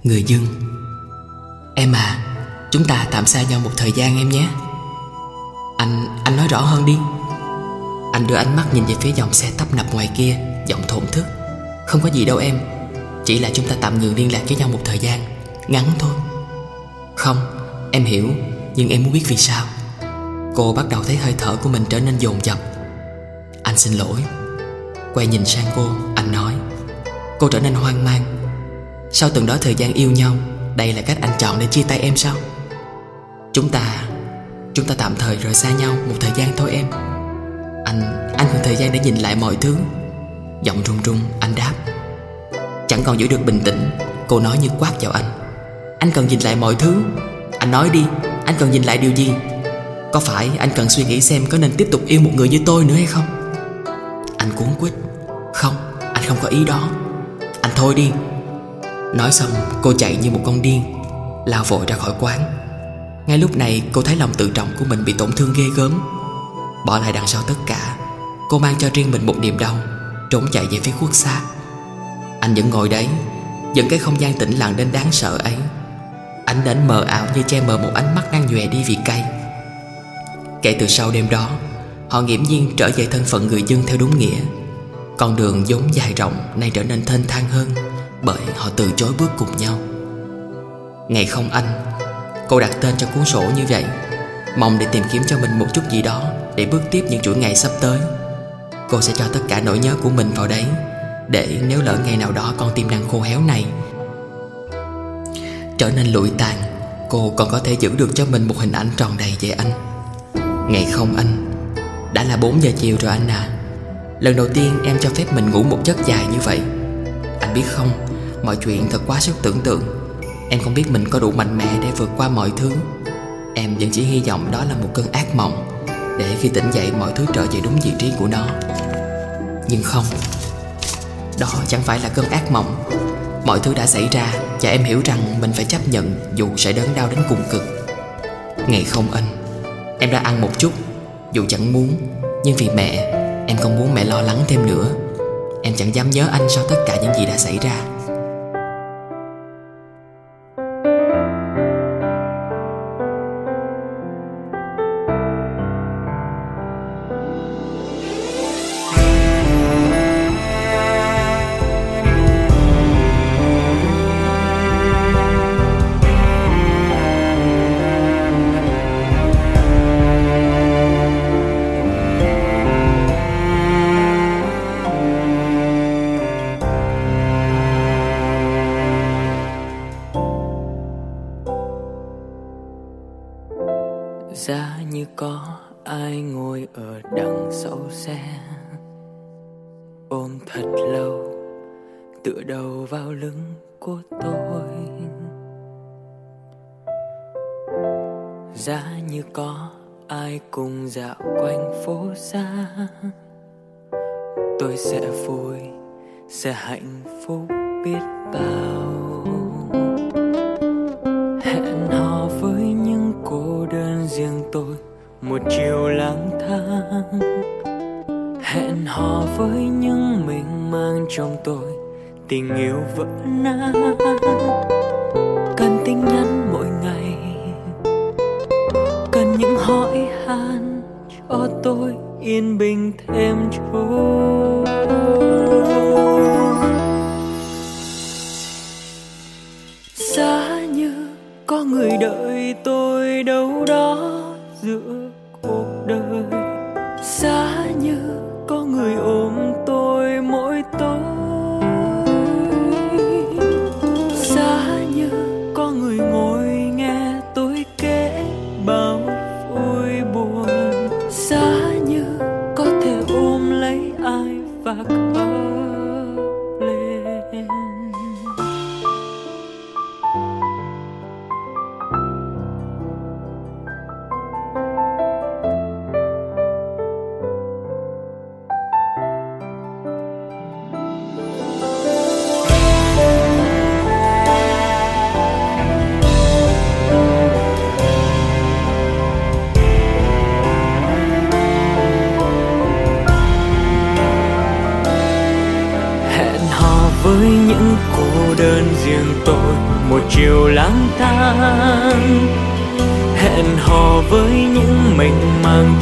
Người 0.03 0.23
dân 0.23 0.47
Em 1.77 1.93
à 1.93 2.17
Chúng 2.71 2.85
ta 2.85 3.07
tạm 3.11 3.27
xa 3.27 3.43
nhau 3.43 3.61
một 3.65 3.71
thời 3.77 3.93
gian 3.93 4.19
em 4.19 4.29
nhé 4.29 4.49
anh, 5.81 6.09
anh 6.25 6.37
nói 6.37 6.49
rõ 6.49 6.61
hơn 6.61 6.87
đi. 6.87 6.99
Anh 8.13 8.27
đưa 8.27 8.35
ánh 8.35 8.57
mắt 8.57 8.65
nhìn 8.75 8.85
về 8.85 8.95
phía 9.01 9.13
dòng 9.13 9.33
xe 9.33 9.51
tấp 9.59 9.75
nập 9.75 9.95
ngoài 9.95 10.11
kia 10.17 10.37
Giọng 10.67 10.83
thổn 10.89 11.07
thức. 11.13 11.25
Không 11.87 12.01
có 12.01 12.09
gì 12.09 12.25
đâu 12.25 12.37
em 12.37 12.59
Chỉ 13.25 13.39
là 13.39 13.51
chúng 13.55 13.69
ta 13.69 13.77
tạm 13.81 14.01
ngừng 14.01 14.15
liên 14.15 14.33
lạc 14.33 14.41
với 14.49 14.57
nhau 14.57 14.69
một 14.69 14.79
thời 14.85 14.99
gian 14.99 15.21
Ngắn 15.69 15.85
thôi. 15.99 16.11
Không, 17.17 17.37
em 17.93 18.05
hiểu 18.05 18.29
Nhưng 18.75 18.89
em 18.89 19.03
muốn 19.03 19.13
biết 19.13 19.23
vì 19.29 19.37
sao. 19.37 19.67
Cô 20.55 20.73
bắt 20.73 20.87
đầu 20.89 21.03
thấy 21.05 21.17
hơi 21.17 21.35
thở 21.39 21.57
của 21.57 21.69
mình 21.69 21.85
trở 21.89 22.01
nên 22.01 22.19
dồn 22.19 22.37
dập. 22.43 22.59
Anh 23.63 23.79
xin 23.79 23.93
lỗi. 23.93 24.25
Quay 25.15 25.27
nhìn 25.27 25.45
sang 25.47 25.67
cô, 25.77 25.89
anh 26.17 26.33
nói 26.33 26.53
Cô 27.39 27.49
trở 27.49 27.61
nên 27.61 27.75
hoang 27.75 28.05
mang. 28.05 28.51
Sau 29.13 29.31
từng 29.35 29.47
đó 29.47 29.57
thời 29.61 29.75
gian 29.75 29.93
yêu 29.93 30.11
nhau 30.11 30.33
Đây 30.77 30.93
là 30.93 31.03
cách 31.03 31.19
anh 31.21 31.33
chọn 31.39 31.59
để 31.59 31.67
chia 31.67 31.83
tay 31.83 31.99
em 31.99 32.17
sao? 32.17 32.37
Chúng 33.53 33.69
ta 33.69 34.10
Chúng 34.75 34.87
ta 34.87 34.95
tạm 34.99 35.15
thời 35.19 35.37
rời 35.37 35.55
xa 35.55 35.71
nhau 35.71 35.95
một 36.09 36.15
thời 36.21 36.31
gian 36.37 36.49
thôi 36.57 36.71
em. 36.73 36.91
Anh 37.85 38.29
Anh 38.37 38.47
cần 38.53 38.61
thời 38.65 38.77
gian 38.77 38.93
để 38.93 38.99
nhìn 38.99 39.17
lại 39.17 39.35
mọi 39.35 39.57
thứ. 39.61 39.77
Giọng 40.63 40.83
run 40.85 41.03
run, 41.05 41.19
anh 41.41 41.55
đáp. 41.55 41.73
Chẳng 42.89 43.03
còn 43.05 43.21
giữ 43.21 43.29
được 43.29 43.45
bình 43.45 43.61
tĩnh, 43.65 43.91
Cô 44.29 44.41
nói 44.41 44.59
như 44.59 44.69
quát 44.79 44.93
vào 45.01 45.13
anh. 45.13 45.25
Anh 45.99 46.11
cần 46.15 46.29
nhìn 46.29 46.41
lại 46.41 46.57
mọi 46.57 46.75
thứ. 46.75 46.95
Anh 47.59 47.71
nói 47.71 47.91
đi, 47.91 48.05
Anh 48.45 48.55
cần 48.59 48.71
nhìn 48.71 48.83
lại 48.83 48.99
điều 48.99 49.11
gì? 49.11 49.33
Có 50.13 50.21
phải 50.21 50.51
anh 50.59 50.71
cần 50.75 50.89
suy 50.89 51.05
nghĩ 51.05 51.21
xem 51.21 51.47
có 51.51 51.59
nên 51.59 51.71
tiếp 51.77 51.89
tục 51.93 52.01
yêu 52.07 52.21
một 52.21 52.31
người 52.35 52.49
như 52.49 52.61
tôi 52.67 52.85
nữa 52.85 52.95
hay 52.95 53.07
không? 53.07 53.25
Anh 54.37 54.51
cuốn 54.57 54.69
quýt. 54.81 54.93
Không, 55.55 55.75
Anh 56.15 56.25
không 56.27 56.37
có 56.43 56.49
ý 56.49 56.65
đó. 56.65 56.89
Anh 57.61 57.73
thôi 57.77 57.95
đi. 57.95 58.11
Nói 59.15 59.33
xong, 59.33 59.51
cô 59.83 59.93
chạy 59.99 60.17
như 60.17 60.31
một 60.31 60.41
con 60.45 60.63
điên, 60.63 60.83
Lao 61.47 61.65
vội 61.65 61.85
ra 61.89 61.97
khỏi 61.97 62.13
quán. 62.21 62.60
Ngay 63.31 63.39
lúc 63.39 63.57
này, 63.57 63.83
cô 63.93 64.03
thấy 64.03 64.17
lòng 64.17 64.35
tự 64.35 64.51
trọng 64.55 64.69
của 64.79 64.85
mình 64.85 65.05
bị 65.05 65.13
tổn 65.13 65.33
thương 65.33 65.53
ghê 65.57 65.65
gớm. 65.77 66.01
Bỏ 66.87 66.99
lại 66.99 67.13
đằng 67.13 67.27
sau 67.27 67.43
tất 67.43 67.55
cả, 67.67 67.97
Cô 68.49 68.59
mang 68.59 68.75
cho 68.79 68.91
riêng 68.95 69.11
mình 69.11 69.27
một 69.27 69.39
niềm 69.39 69.59
đau, 69.59 69.77
Trốn 70.31 70.47
chạy 70.53 70.67
về 70.67 70.79
phía 70.83 70.91
khuất 70.91 71.15
xa 71.15 71.41
Anh 72.41 72.55
vẫn 72.55 72.71
ngồi 72.71 72.89
đấy, 72.89 73.09
Dẫn 73.75 73.89
cái 73.89 73.99
không 73.99 74.21
gian 74.21 74.39
tĩnh 74.39 74.51
lặng 74.51 74.75
đến 74.77 74.89
đáng 74.93 75.13
sợ 75.13 75.39
ấy. 75.43 75.55
Ánh 76.47 76.65
đến 76.65 76.79
mờ 76.89 77.05
ảo 77.05 77.27
như 77.35 77.43
che 77.43 77.61
mờ 77.61 77.79
một 77.79 77.91
ánh 77.95 78.15
mắt 78.15 78.33
đang 78.33 78.47
nhòe 78.47 78.67
đi 78.67 78.85
vì 78.87 78.97
cay. 79.05 79.25
Kể 80.63 80.77
từ 80.81 80.87
sau 80.87 81.11
đêm 81.11 81.31
đó, 81.31 81.51
Họ 82.09 82.21
nghiễm 82.21 82.43
nhiên 82.43 82.71
trở 82.77 82.91
về 82.97 83.07
thân 83.07 83.25
phận 83.25 83.47
người 83.47 83.63
dân 83.67 83.83
theo 83.87 83.97
đúng 83.97 84.19
nghĩa. 84.19 84.41
Con 85.19 85.37
đường 85.37 85.65
vốn 85.69 85.95
dài 85.95 86.13
rộng 86.17 86.35
nay 86.57 86.71
trở 86.71 86.83
nên 86.83 87.05
thênh 87.05 87.27
thang 87.29 87.49
hơn 87.49 87.69
Bởi 88.23 88.41
họ 88.57 88.71
từ 88.77 88.93
chối 88.97 89.13
bước 89.19 89.31
cùng 89.39 89.57
nhau. 89.57 89.79
Ngày 91.09 91.27
không 91.27 91.51
anh 91.51 91.90
Cô 92.51 92.61
đặt 92.61 92.71
tên 92.81 92.95
cho 92.99 93.07
cuốn 93.07 93.25
sổ 93.25 93.43
như 93.57 93.65
vậy. 93.69 93.85
Mong 94.57 94.79
để 94.79 94.87
tìm 94.93 95.05
kiếm 95.13 95.23
cho 95.27 95.39
mình 95.39 95.59
một 95.59 95.67
chút 95.75 95.83
gì 95.91 96.03
đó 96.03 96.23
Để 96.57 96.67
bước 96.67 96.83
tiếp 96.91 97.05
những 97.11 97.21
chuỗi 97.21 97.37
ngày 97.37 97.57
sắp 97.57 97.71
tới. 97.81 97.99
Cô 98.89 99.01
sẽ 99.01 99.13
cho 99.17 99.25
tất 99.33 99.41
cả 99.49 99.61
nỗi 99.61 99.79
nhớ 99.79 99.95
của 100.03 100.11
mình 100.11 100.31
vào 100.37 100.49
đấy, 100.49 100.65
Để 101.29 101.61
nếu 101.69 101.83
lỡ 101.83 101.99
ngày 102.05 102.17
nào 102.17 102.33
đó 102.33 102.55
con 102.57 102.71
tim 102.75 102.89
đang 102.89 103.09
khô 103.09 103.21
héo 103.21 103.41
này 103.41 103.65
Trở 105.79 105.91
nên 105.97 106.07
lụi 106.07 106.31
tàn, 106.39 106.57
Cô 107.11 107.33
còn 107.37 107.51
có 107.51 107.59
thể 107.59 107.77
giữ 107.81 107.91
được 107.97 108.11
cho 108.15 108.25
mình 108.27 108.49
một 108.49 108.55
hình 108.59 108.73
ảnh 108.73 108.89
tròn 108.97 109.11
đầy 109.19 109.35
về 109.41 109.51
anh 109.51 109.71
Ngày 110.71 110.87
không 110.93 111.17
anh, 111.17 111.53
Đã 112.13 112.25
là 112.25 112.37
4 112.37 112.63
giờ 112.63 112.71
chiều 112.79 112.97
rồi 113.01 113.11
anh 113.11 113.29
à 113.29 113.49
Lần 114.21 114.37
đầu 114.37 114.49
tiên 114.55 114.79
em 114.85 114.97
cho 115.01 115.11
phép 115.11 115.33
mình 115.33 115.51
ngủ 115.51 115.63
một 115.63 115.79
giấc 115.85 116.07
dài 116.07 116.27
như 116.33 116.39
vậy. 116.45 116.61
Anh 117.41 117.55
biết 117.55 117.65
không, 117.67 117.91
Mọi 118.43 118.57
chuyện 118.57 118.89
thật 118.91 119.01
quá 119.07 119.21
sức 119.21 119.37
tưởng 119.43 119.61
tượng. 119.61 120.00
Em 120.51 120.61
không 120.61 120.75
biết 120.75 120.91
mình 120.91 121.09
có 121.09 121.19
đủ 121.19 121.31
mạnh 121.31 121.59
mẽ 121.59 121.79
để 121.83 121.89
vượt 121.97 122.11
qua 122.17 122.29
mọi 122.29 122.53
thứ. 122.57 122.71
Em 123.55 123.77
vẫn 123.79 123.91
chỉ 123.93 124.03
hy 124.03 124.21
vọng 124.21 124.51
đó 124.53 124.65
là 124.69 124.75
một 124.83 124.89
cơn 124.95 125.13
ác 125.13 125.35
mộng 125.35 125.83
Để 126.19 126.27
khi 126.41 126.49
tỉnh 126.49 126.71
dậy 126.73 126.93
mọi 126.99 127.13
thứ 127.17 127.27
trở 127.33 127.43
về 127.43 127.61
đúng 127.65 127.81
vị 127.85 127.93
trí 127.99 128.13
của 128.19 128.27
nó. 128.29 128.47
Nhưng 129.69 129.83
không, 129.83 130.05
Đó 131.39 131.49
chẳng 131.69 131.83
phải 131.83 131.99
là 131.99 132.09
cơn 132.09 132.31
ác 132.31 132.53
mộng. 132.53 132.85
Mọi 133.45 133.59
thứ 133.63 133.75
đã 133.75 133.87
xảy 133.87 134.09
ra 134.13 134.35
Và 134.61 134.71
em 134.71 134.85
hiểu 134.85 135.01
rằng 135.05 135.41
mình 135.41 135.53
phải 135.53 135.65
chấp 135.65 135.89
nhận 135.89 136.21
Dù 136.35 136.49
sẽ 136.57 136.73
đớn 136.73 136.89
đau 136.97 137.09
đến 137.09 137.19
cùng 137.29 137.43
cực. 137.51 137.63
Ngày 138.69 138.85
không 138.85 139.11
anh 139.13 139.25
Em 139.99 140.11
đã 140.11 140.19
ăn 140.19 140.41
một 140.41 140.59
chút, 140.59 140.73
Dù 141.33 141.45
chẳng 141.49 141.73
muốn, 141.73 141.89
Nhưng 142.45 142.57
vì 142.57 142.69
mẹ, 142.75 143.13
Em 143.47 143.57
không 143.57 143.79
muốn 143.79 143.95
mẹ 143.95 144.05
lo 144.05 144.21
lắng 144.21 144.39
thêm 144.49 144.67
nữa. 144.67 144.87
Em 145.63 145.75
chẳng 145.77 145.95
dám 145.95 146.11
nhớ 146.11 146.29
anh 146.33 146.49
sau 146.49 146.65
tất 146.69 146.77
cả 146.87 146.97
những 147.03 147.15
gì 147.15 147.27
đã 147.27 147.39
xảy 147.39 147.59
ra. 147.59 147.83
Tôi 204.71 204.77
sẽ 204.77 205.01
vui, 205.27 205.57
sẽ 206.29 206.53
hạnh 206.53 207.03
phúc 207.27 207.41
biết 207.85 208.01
bao. 208.33 209.25
Hẹn 211.43 211.87
hò 211.91 212.29
với 212.41 212.63
những 212.63 213.13
cô 213.25 213.67
đơn 213.73 214.07
riêng 214.09 214.43
tôi 214.53 214.77
một 215.23 215.39
chiều 215.51 215.89
lang 215.89 216.31
thang. 216.41 217.21
Hẹn 218.43 218.87
hò 218.87 219.23
với 219.37 219.65
những 219.65 220.27
mình 220.27 220.71
mang 220.71 221.07
trong 221.09 221.37
tôi 221.45 221.73
tình 222.29 222.57
yêu 222.57 222.77
vỡ 222.97 223.07
nát. 223.43 223.73
Cần 225.57 225.79
tin 225.85 226.01
nhắn 226.01 226.49
mỗi 226.53 226.67
ngày, 226.83 227.17
cần 229.13 229.37
những 229.39 229.57
hỏi 229.57 230.09
han. 230.27 230.83
Cho 231.29 231.49
tôi 231.63 231.95
yên 232.31 232.59
bình 232.59 232.93
thêm 233.07 233.37
chút. 233.53 234.65
Giá 239.95 240.61
như 240.73 241.09
có 241.47 241.65
người 241.65 241.91
đợi 242.01 242.55
tôi 242.65 243.23
đâu 243.23 243.65
đó 243.69 244.21
giữa 244.63 245.00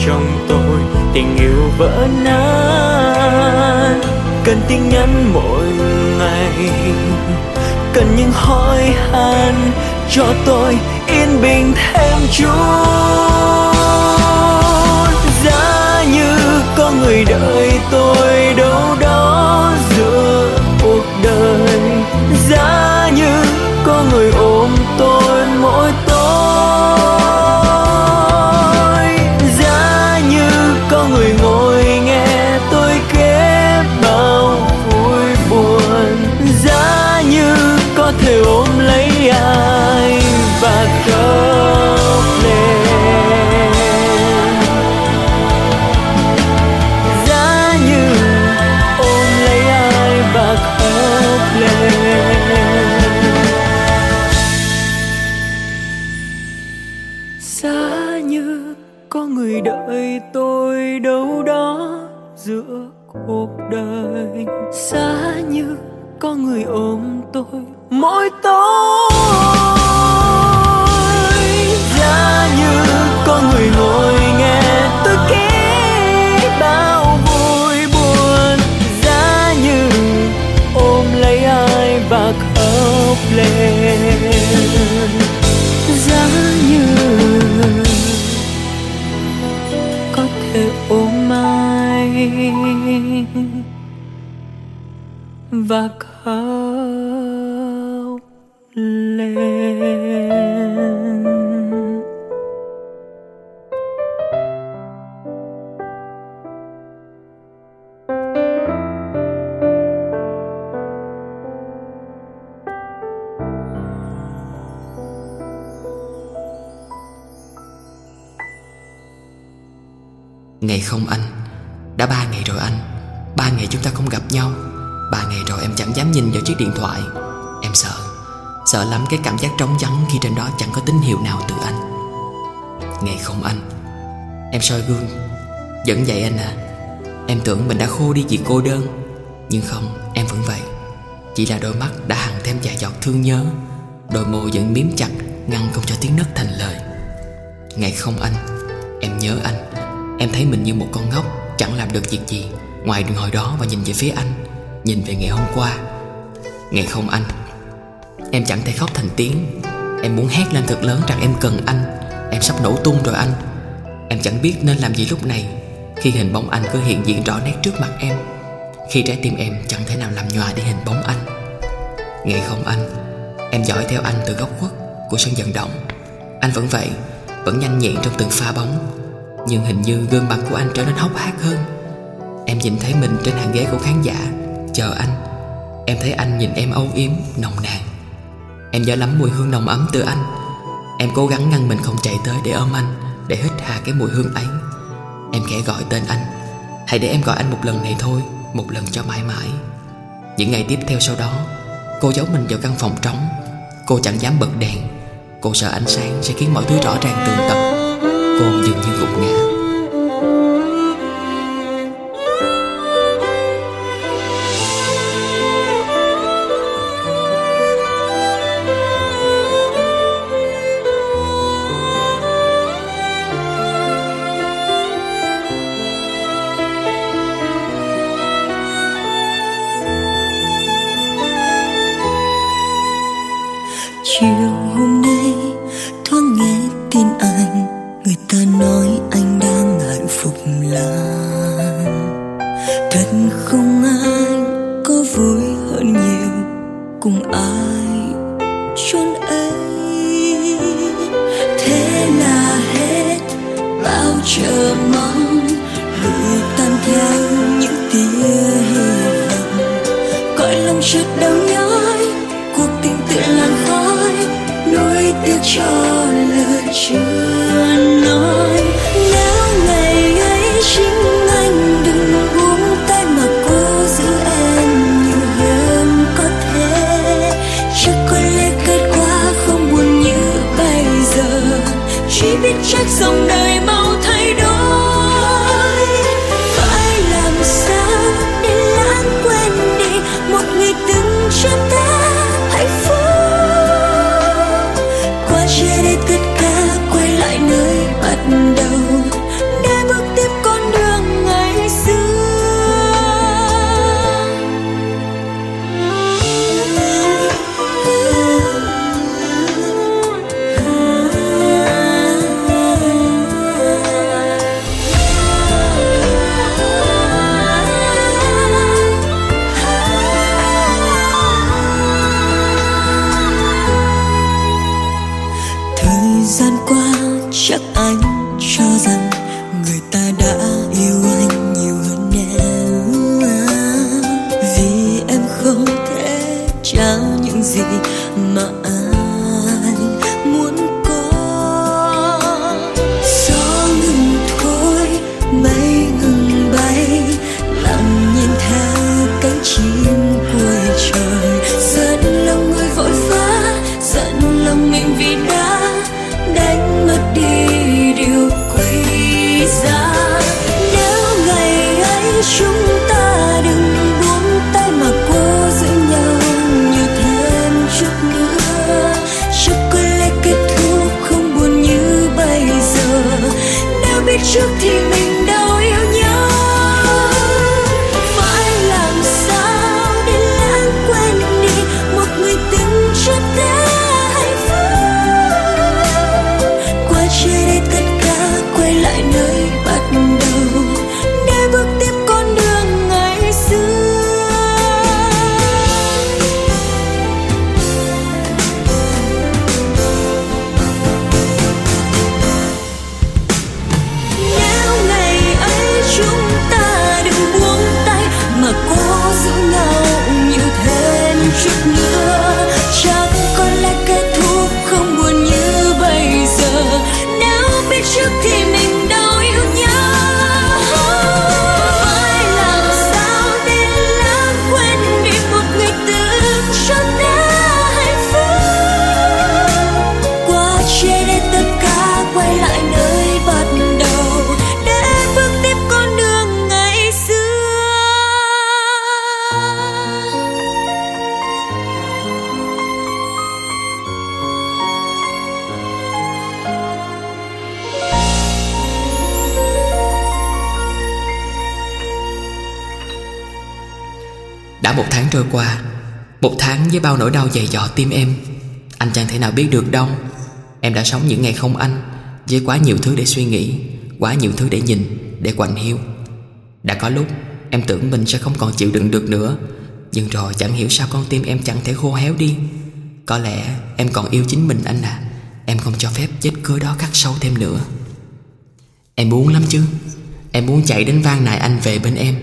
trong 0.07 0.47
tôi, 0.49 1.03
tình 1.15 1.37
yêu 1.37 1.71
vỡ 1.79 2.07
nát. 2.25 3.95
Cần 4.45 4.61
tin 4.69 4.89
nhắn 4.89 5.31
mỗi 5.35 5.67
ngày, 6.19 6.71
cần 7.93 8.17
những 8.17 8.33
hỏi 8.33 8.83
han 9.13 9.55
cho 10.11 10.25
tôi 10.45 10.79
yên 11.07 11.43
bình 11.43 11.73
thêm 11.77 12.19
chút. 12.33 12.49
Giá 15.45 16.05
như 16.13 16.39
có 16.77 16.91
người 16.91 17.25
đợi 17.25 17.81
tôi 17.91 18.55
đâu. 18.57 18.68
Lấy 39.41 39.88
cái 129.11 129.21
cảm 129.23 129.39
giác 129.39 129.51
trống 129.59 129.77
vắng 129.81 130.05
khi 130.13 130.19
trên 130.23 130.35
đó 130.35 130.49
chẳng 130.59 130.69
có 130.73 130.81
tín 130.87 130.99
hiệu 130.99 131.19
nào 131.25 131.43
từ 131.49 131.55
anh. 131.65 131.75
Ngày 133.03 133.19
không 133.23 133.43
anh, 133.43 133.61
Em 134.53 134.63
soi 134.63 134.81
gương, 134.81 135.07
Vẫn 135.87 136.05
vậy 136.07 136.23
anh 136.23 136.37
à. 136.37 136.53
Em 137.27 137.41
tưởng 137.45 137.69
mình 137.69 137.79
đã 137.79 137.87
khô 137.87 138.13
đi 138.13 138.25
vì 138.29 138.39
cô 138.45 138.61
đơn, 138.61 138.87
Nhưng 139.51 139.63
không, 139.67 139.99
em 140.15 140.27
vẫn 140.27 140.43
vậy. 140.47 140.61
Chỉ 141.35 141.47
là 141.47 141.59
đôi 141.59 141.75
mắt 141.75 141.91
đã 142.07 142.17
hằn 142.17 142.35
thêm 142.45 142.57
vài 142.63 142.77
giọt 142.77 142.93
thương 143.03 143.23
nhớ, 143.23 143.45
Đôi 144.13 144.27
môi 144.27 144.51
vẫn 144.55 144.73
miếm 144.73 144.97
chặt, 144.97 145.11
Ngăn 145.47 145.69
không 145.73 145.85
cho 145.87 145.95
tiếng 146.01 146.17
nấc 146.17 146.27
thành 146.35 146.51
lời. 146.59 146.77
Ngày 147.77 147.93
không 147.93 148.21
anh, 148.21 148.35
Em 149.01 149.19
nhớ 149.19 149.39
anh. 149.45 149.55
Em 150.19 150.31
thấy 150.33 150.45
mình 150.45 150.63
như 150.63 150.75
một 150.75 150.87
con 150.93 151.11
ngốc, 151.11 151.25
Chẳng 151.57 151.75
làm 151.75 151.93
được 151.93 152.11
việc 152.11 152.21
gì, 152.27 152.47
Ngoài 152.85 153.05
ngồi 153.17 153.31
đó 153.31 153.57
và 153.59 153.67
nhìn 153.67 153.83
về 153.83 153.93
phía 153.93 154.11
anh, 154.11 154.45
Nhìn 154.85 155.03
về 155.07 155.15
ngày 155.15 155.29
hôm 155.29 155.47
qua. 155.55 155.79
Ngày 156.71 156.87
không 156.87 157.09
anh 157.09 157.25
Em 158.33 158.45
chẳng 158.45 158.61
thể 158.65 158.73
khóc 158.73 158.95
thành 158.95 159.09
tiếng. 159.17 159.61
Em 160.03 160.17
muốn 160.17 160.29
hét 160.29 160.45
lên 160.53 160.65
thật 160.67 160.83
lớn 160.83 161.01
rằng 161.09 161.21
em 161.21 161.35
cần 161.41 161.61
anh. 161.67 161.85
Em 162.31 162.43
sắp 162.43 162.63
nổ 162.63 162.77
tung 162.77 163.03
rồi 163.03 163.15
anh. 163.15 163.33
Em 164.09 164.21
chẳng 164.23 164.43
biết 164.43 164.55
nên 164.63 164.77
làm 164.77 164.95
gì 164.95 165.07
lúc 165.11 165.27
này. 165.27 165.47
Khi 165.97 166.11
hình 166.11 166.33
bóng 166.33 166.51
anh 166.51 166.63
cứ 166.73 166.81
hiện 166.81 167.03
diện 167.07 167.25
rõ 167.25 167.41
nét 167.45 167.55
trước 167.63 167.81
mặt 167.81 167.91
em 167.99 168.17
Khi 168.91 169.03
trái 169.03 169.19
tim 169.23 169.37
em 169.37 169.55
chẳng 169.69 169.81
thể 169.87 169.97
nào 169.97 170.11
làm 170.11 170.29
nhòa 170.29 170.53
đi 170.57 170.63
hình 170.63 170.77
bóng 170.87 171.03
anh. 171.03 171.19
Ngày 172.25 172.43
không 172.49 172.65
anh 172.65 172.89
Em 173.51 173.65
dõi 173.65 173.85
theo 173.89 174.01
anh 174.05 174.15
từ 174.27 174.35
góc 174.35 174.51
khuất 174.61 174.73
của 175.11 175.19
sân 175.19 175.35
vận 175.37 175.53
động. 175.53 175.71
Anh 176.41 176.51
vẫn 176.51 176.67
vậy 176.71 176.89
Vẫn 177.45 177.61
nhanh 177.61 177.79
nhẹn 177.79 177.95
trong 178.03 178.15
từng 178.19 178.31
pha 178.31 178.53
bóng 178.53 178.79
Nhưng 179.49 179.65
hình 179.65 179.83
như 179.83 180.07
gương 180.11 180.29
mặt 180.29 180.39
của 180.51 180.57
anh 180.57 180.71
trở 180.75 180.85
nên 180.85 180.95
hốc 180.95 181.17
hác 181.17 181.43
hơn. 181.43 181.59
Em 182.47 182.59
nhìn 182.59 182.79
thấy 182.81 182.95
mình 182.95 183.17
trên 183.25 183.35
hàng 183.35 183.53
ghế 183.53 183.67
của 183.71 183.79
khán 183.79 184.03
giả 184.03 184.33
Chờ 184.75 184.95
anh. 184.99 185.11
Em 185.87 185.97
thấy 186.01 186.13
anh 186.13 186.39
nhìn 186.39 186.55
em 186.55 186.71
âu 186.71 186.87
yếm, 186.95 187.11
nồng 187.37 187.63
nàn. 187.63 187.81
Em 188.71 188.83
nhớ 188.83 188.97
lắm 188.97 189.19
mùi 189.19 189.31
hương 189.31 189.51
nồng 189.51 189.69
ấm 189.69 189.89
từ 189.93 190.01
anh. 190.01 190.25
Em 190.99 191.11
cố 191.15 191.27
gắng 191.27 191.51
ngăn 191.51 191.69
mình 191.69 191.79
không 191.83 191.97
chạy 192.03 192.15
tới 192.25 192.37
để 192.45 192.51
ôm 192.51 192.73
anh, 192.73 192.95
Để 193.29 193.37
hít 193.37 193.53
hà 193.61 193.81
cái 193.85 193.95
mùi 193.95 194.11
hương 194.11 194.35
ấy. 194.35 194.45
Em 195.33 195.43
khẽ 195.49 195.57
gọi 195.67 195.83
tên 195.91 196.03
anh. 196.09 196.21
Hãy 196.87 196.99
để 196.99 197.09
em 197.09 197.21
gọi 197.21 197.37
anh 197.37 197.51
một 197.51 197.59
lần 197.63 197.83
này 197.83 197.97
thôi, 197.99 198.23
Một 198.55 198.65
lần 198.69 198.85
cho 198.87 199.03
mãi 199.03 199.23
mãi. 199.23 199.49
Những 200.37 200.51
ngày 200.51 200.65
tiếp 200.69 200.79
theo 200.89 201.01
sau 201.01 201.17
đó, 201.19 201.33
Cô 202.01 202.13
giấu 202.13 202.27
mình 202.33 202.47
vào 202.51 202.59
căn 202.63 202.73
phòng 202.79 202.97
trống. 203.03 203.29
Cô 203.87 203.99
chẳng 204.03 204.21
dám 204.21 204.39
bật 204.41 204.57
đèn. 204.59 204.79
Cô 205.41 205.55
sợ 205.55 205.69
ánh 205.69 205.87
sáng 205.87 206.19
sẽ 206.23 206.35
khiến 206.37 206.55
mọi 206.55 206.65
thứ 206.65 206.81
rõ 206.83 206.97
ràng 207.03 207.25
tường 207.27 207.49
tận. 207.49 207.59
Cô 208.41 208.67
dường 208.67 208.81
như 208.81 208.99
gục 209.01 209.19
ngã. 209.19 209.58
Những 461.09 461.23
ngày 461.23 461.33
không 461.33 461.57
anh, 461.57 461.83
Với 462.27 462.43
quá 462.45 462.57
nhiều 462.57 462.77
thứ 462.83 462.95
để 462.97 463.05
suy 463.05 463.25
nghĩ, 463.25 463.55
Quá 463.99 464.15
nhiều 464.15 464.33
thứ 464.37 464.49
để 464.49 464.61
nhìn, 464.61 464.99
Để 465.21 465.33
quạnh 465.33 465.55
hiu. 465.55 465.79
Đã 466.63 466.75
có 466.75 466.89
lúc, 466.89 467.07
em 467.51 467.63
tưởng 467.63 467.91
mình 467.91 468.07
sẽ 468.07 468.19
không 468.19 468.35
còn 468.39 468.53
chịu 468.53 468.71
đựng 468.73 468.91
được 468.91 469.11
nữa, 469.11 469.37
Nhưng 469.93 470.09
rồi 470.09 470.35
chẳng 470.35 470.53
hiểu 470.53 470.69
sao 470.69 470.89
con 470.91 471.05
tim 471.09 471.23
em 471.23 471.39
chẳng 471.43 471.59
thể 471.65 471.75
khô 471.75 471.95
héo 471.95 472.15
đi. 472.15 472.37
Có 473.07 473.19
lẽ 473.19 473.59
em 473.77 473.89
còn 473.93 474.11
yêu 474.11 474.25
chính 474.29 474.49
mình 474.49 474.61
anh 474.65 474.83
à 474.83 475.03
Em 475.47 475.59
không 475.59 475.75
cho 475.79 475.91
phép 475.91 476.09
vết 476.23 476.31
cưa 476.43 476.59
đó 476.59 476.77
khắc 476.79 476.91
sâu 476.93 477.15
thêm 477.21 477.39
nữa. 477.39 477.61
Em 478.95 479.09
muốn 479.09 479.29
lắm 479.29 479.43
chứ, 479.49 479.63
Em 480.33 480.47
muốn 480.47 480.63
chạy 480.65 480.85
đến 480.85 481.03
van 481.03 481.25
nài 481.25 481.39
anh 481.39 481.59
về 481.63 481.79
bên 481.79 481.95
em, 481.95 482.17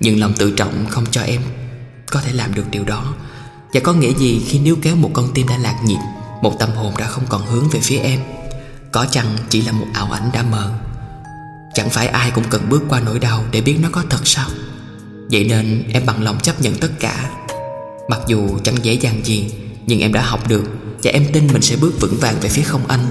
Nhưng 0.00 0.20
lòng 0.20 0.32
tự 0.38 0.50
trọng 0.50 0.86
không 0.90 1.06
cho 1.10 1.22
em 1.22 1.40
Có 2.10 2.20
thể 2.20 2.32
làm 2.32 2.54
được 2.54 2.70
điều 2.70 2.84
đó. 2.84 3.14
Và 3.72 3.80
có 3.80 3.92
nghĩa 3.92 4.12
gì 4.12 4.42
khi 4.48 4.58
níu 4.58 4.76
kéo 4.82 4.96
một 4.96 5.10
con 5.12 5.30
tim 5.34 5.48
đã 5.48 5.56
lạc 5.56 5.80
nhịp 5.84 5.98
một 6.42 6.58
tâm 6.58 6.70
hồn 6.70 6.96
đã 6.98 7.06
không 7.06 7.24
còn 7.28 7.46
hướng 7.46 7.68
về 7.68 7.80
phía 7.82 7.98
em. 7.98 8.20
Có 8.92 9.06
chăng 9.10 9.36
chỉ 9.48 9.62
là 9.62 9.72
một 9.72 9.86
ảo 9.94 10.10
ảnh 10.10 10.30
đã 10.32 10.42
mờ? 10.42 10.72
Chẳng 11.74 11.90
phải 11.90 12.06
ai 12.06 12.30
cũng 12.30 12.44
cần 12.50 12.68
bước 12.68 12.82
qua 12.88 13.00
nỗi 13.00 13.18
đau 13.18 13.44
Để 13.50 13.60
biết 13.60 13.76
nó 13.82 13.88
có 13.92 14.02
thật 14.10 14.26
sao? 14.26 14.48
Vậy 15.30 15.44
nên 15.44 15.88
em 15.92 16.06
bằng 16.06 16.22
lòng 16.22 16.40
chấp 16.40 16.60
nhận 16.60 16.74
tất 16.74 16.90
cả. 17.00 17.30
Mặc 18.08 18.20
dù 18.26 18.58
chẳng 18.64 18.84
dễ 18.84 18.92
dàng 18.92 19.20
gì, 19.24 19.52
Nhưng 19.86 20.00
em 20.00 20.12
đã 20.12 20.22
học 20.22 20.48
được 20.48 20.64
Và 21.02 21.10
em 21.10 21.26
tin 21.32 21.46
mình 21.46 21.62
sẽ 21.62 21.76
bước 21.76 21.92
vững 22.00 22.16
vàng 22.20 22.36
về 22.40 22.48
phía 22.48 22.62
không 22.62 22.86
anh. 22.86 23.06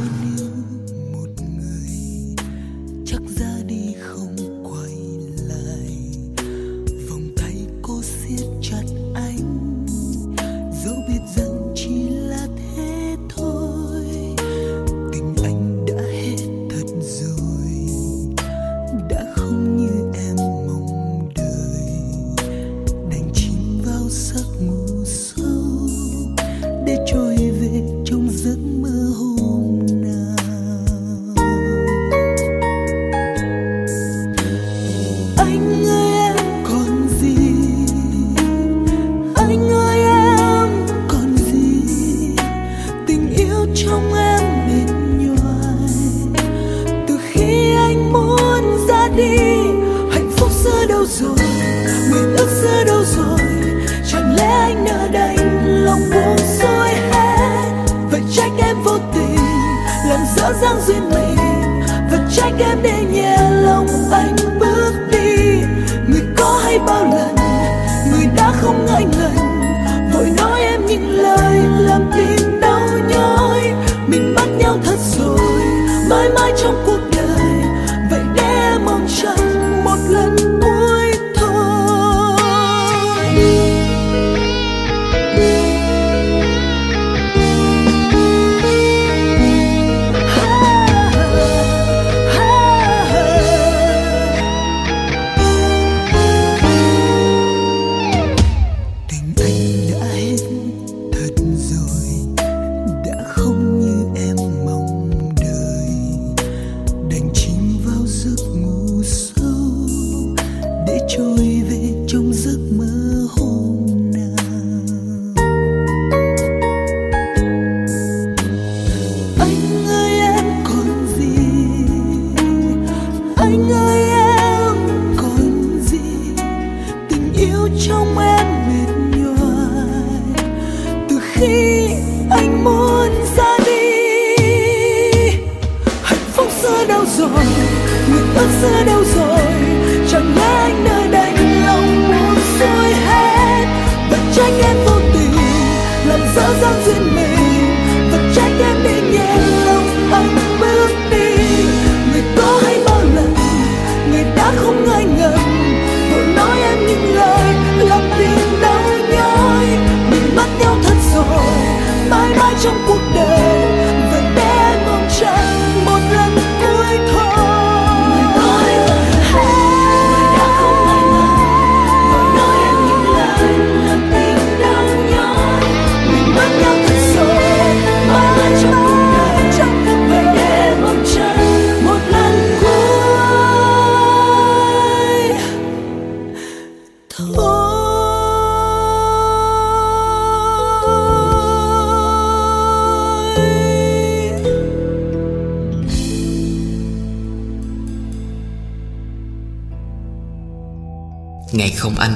Ngày 201.51 201.69
không 201.69 201.95
anh, 201.95 202.15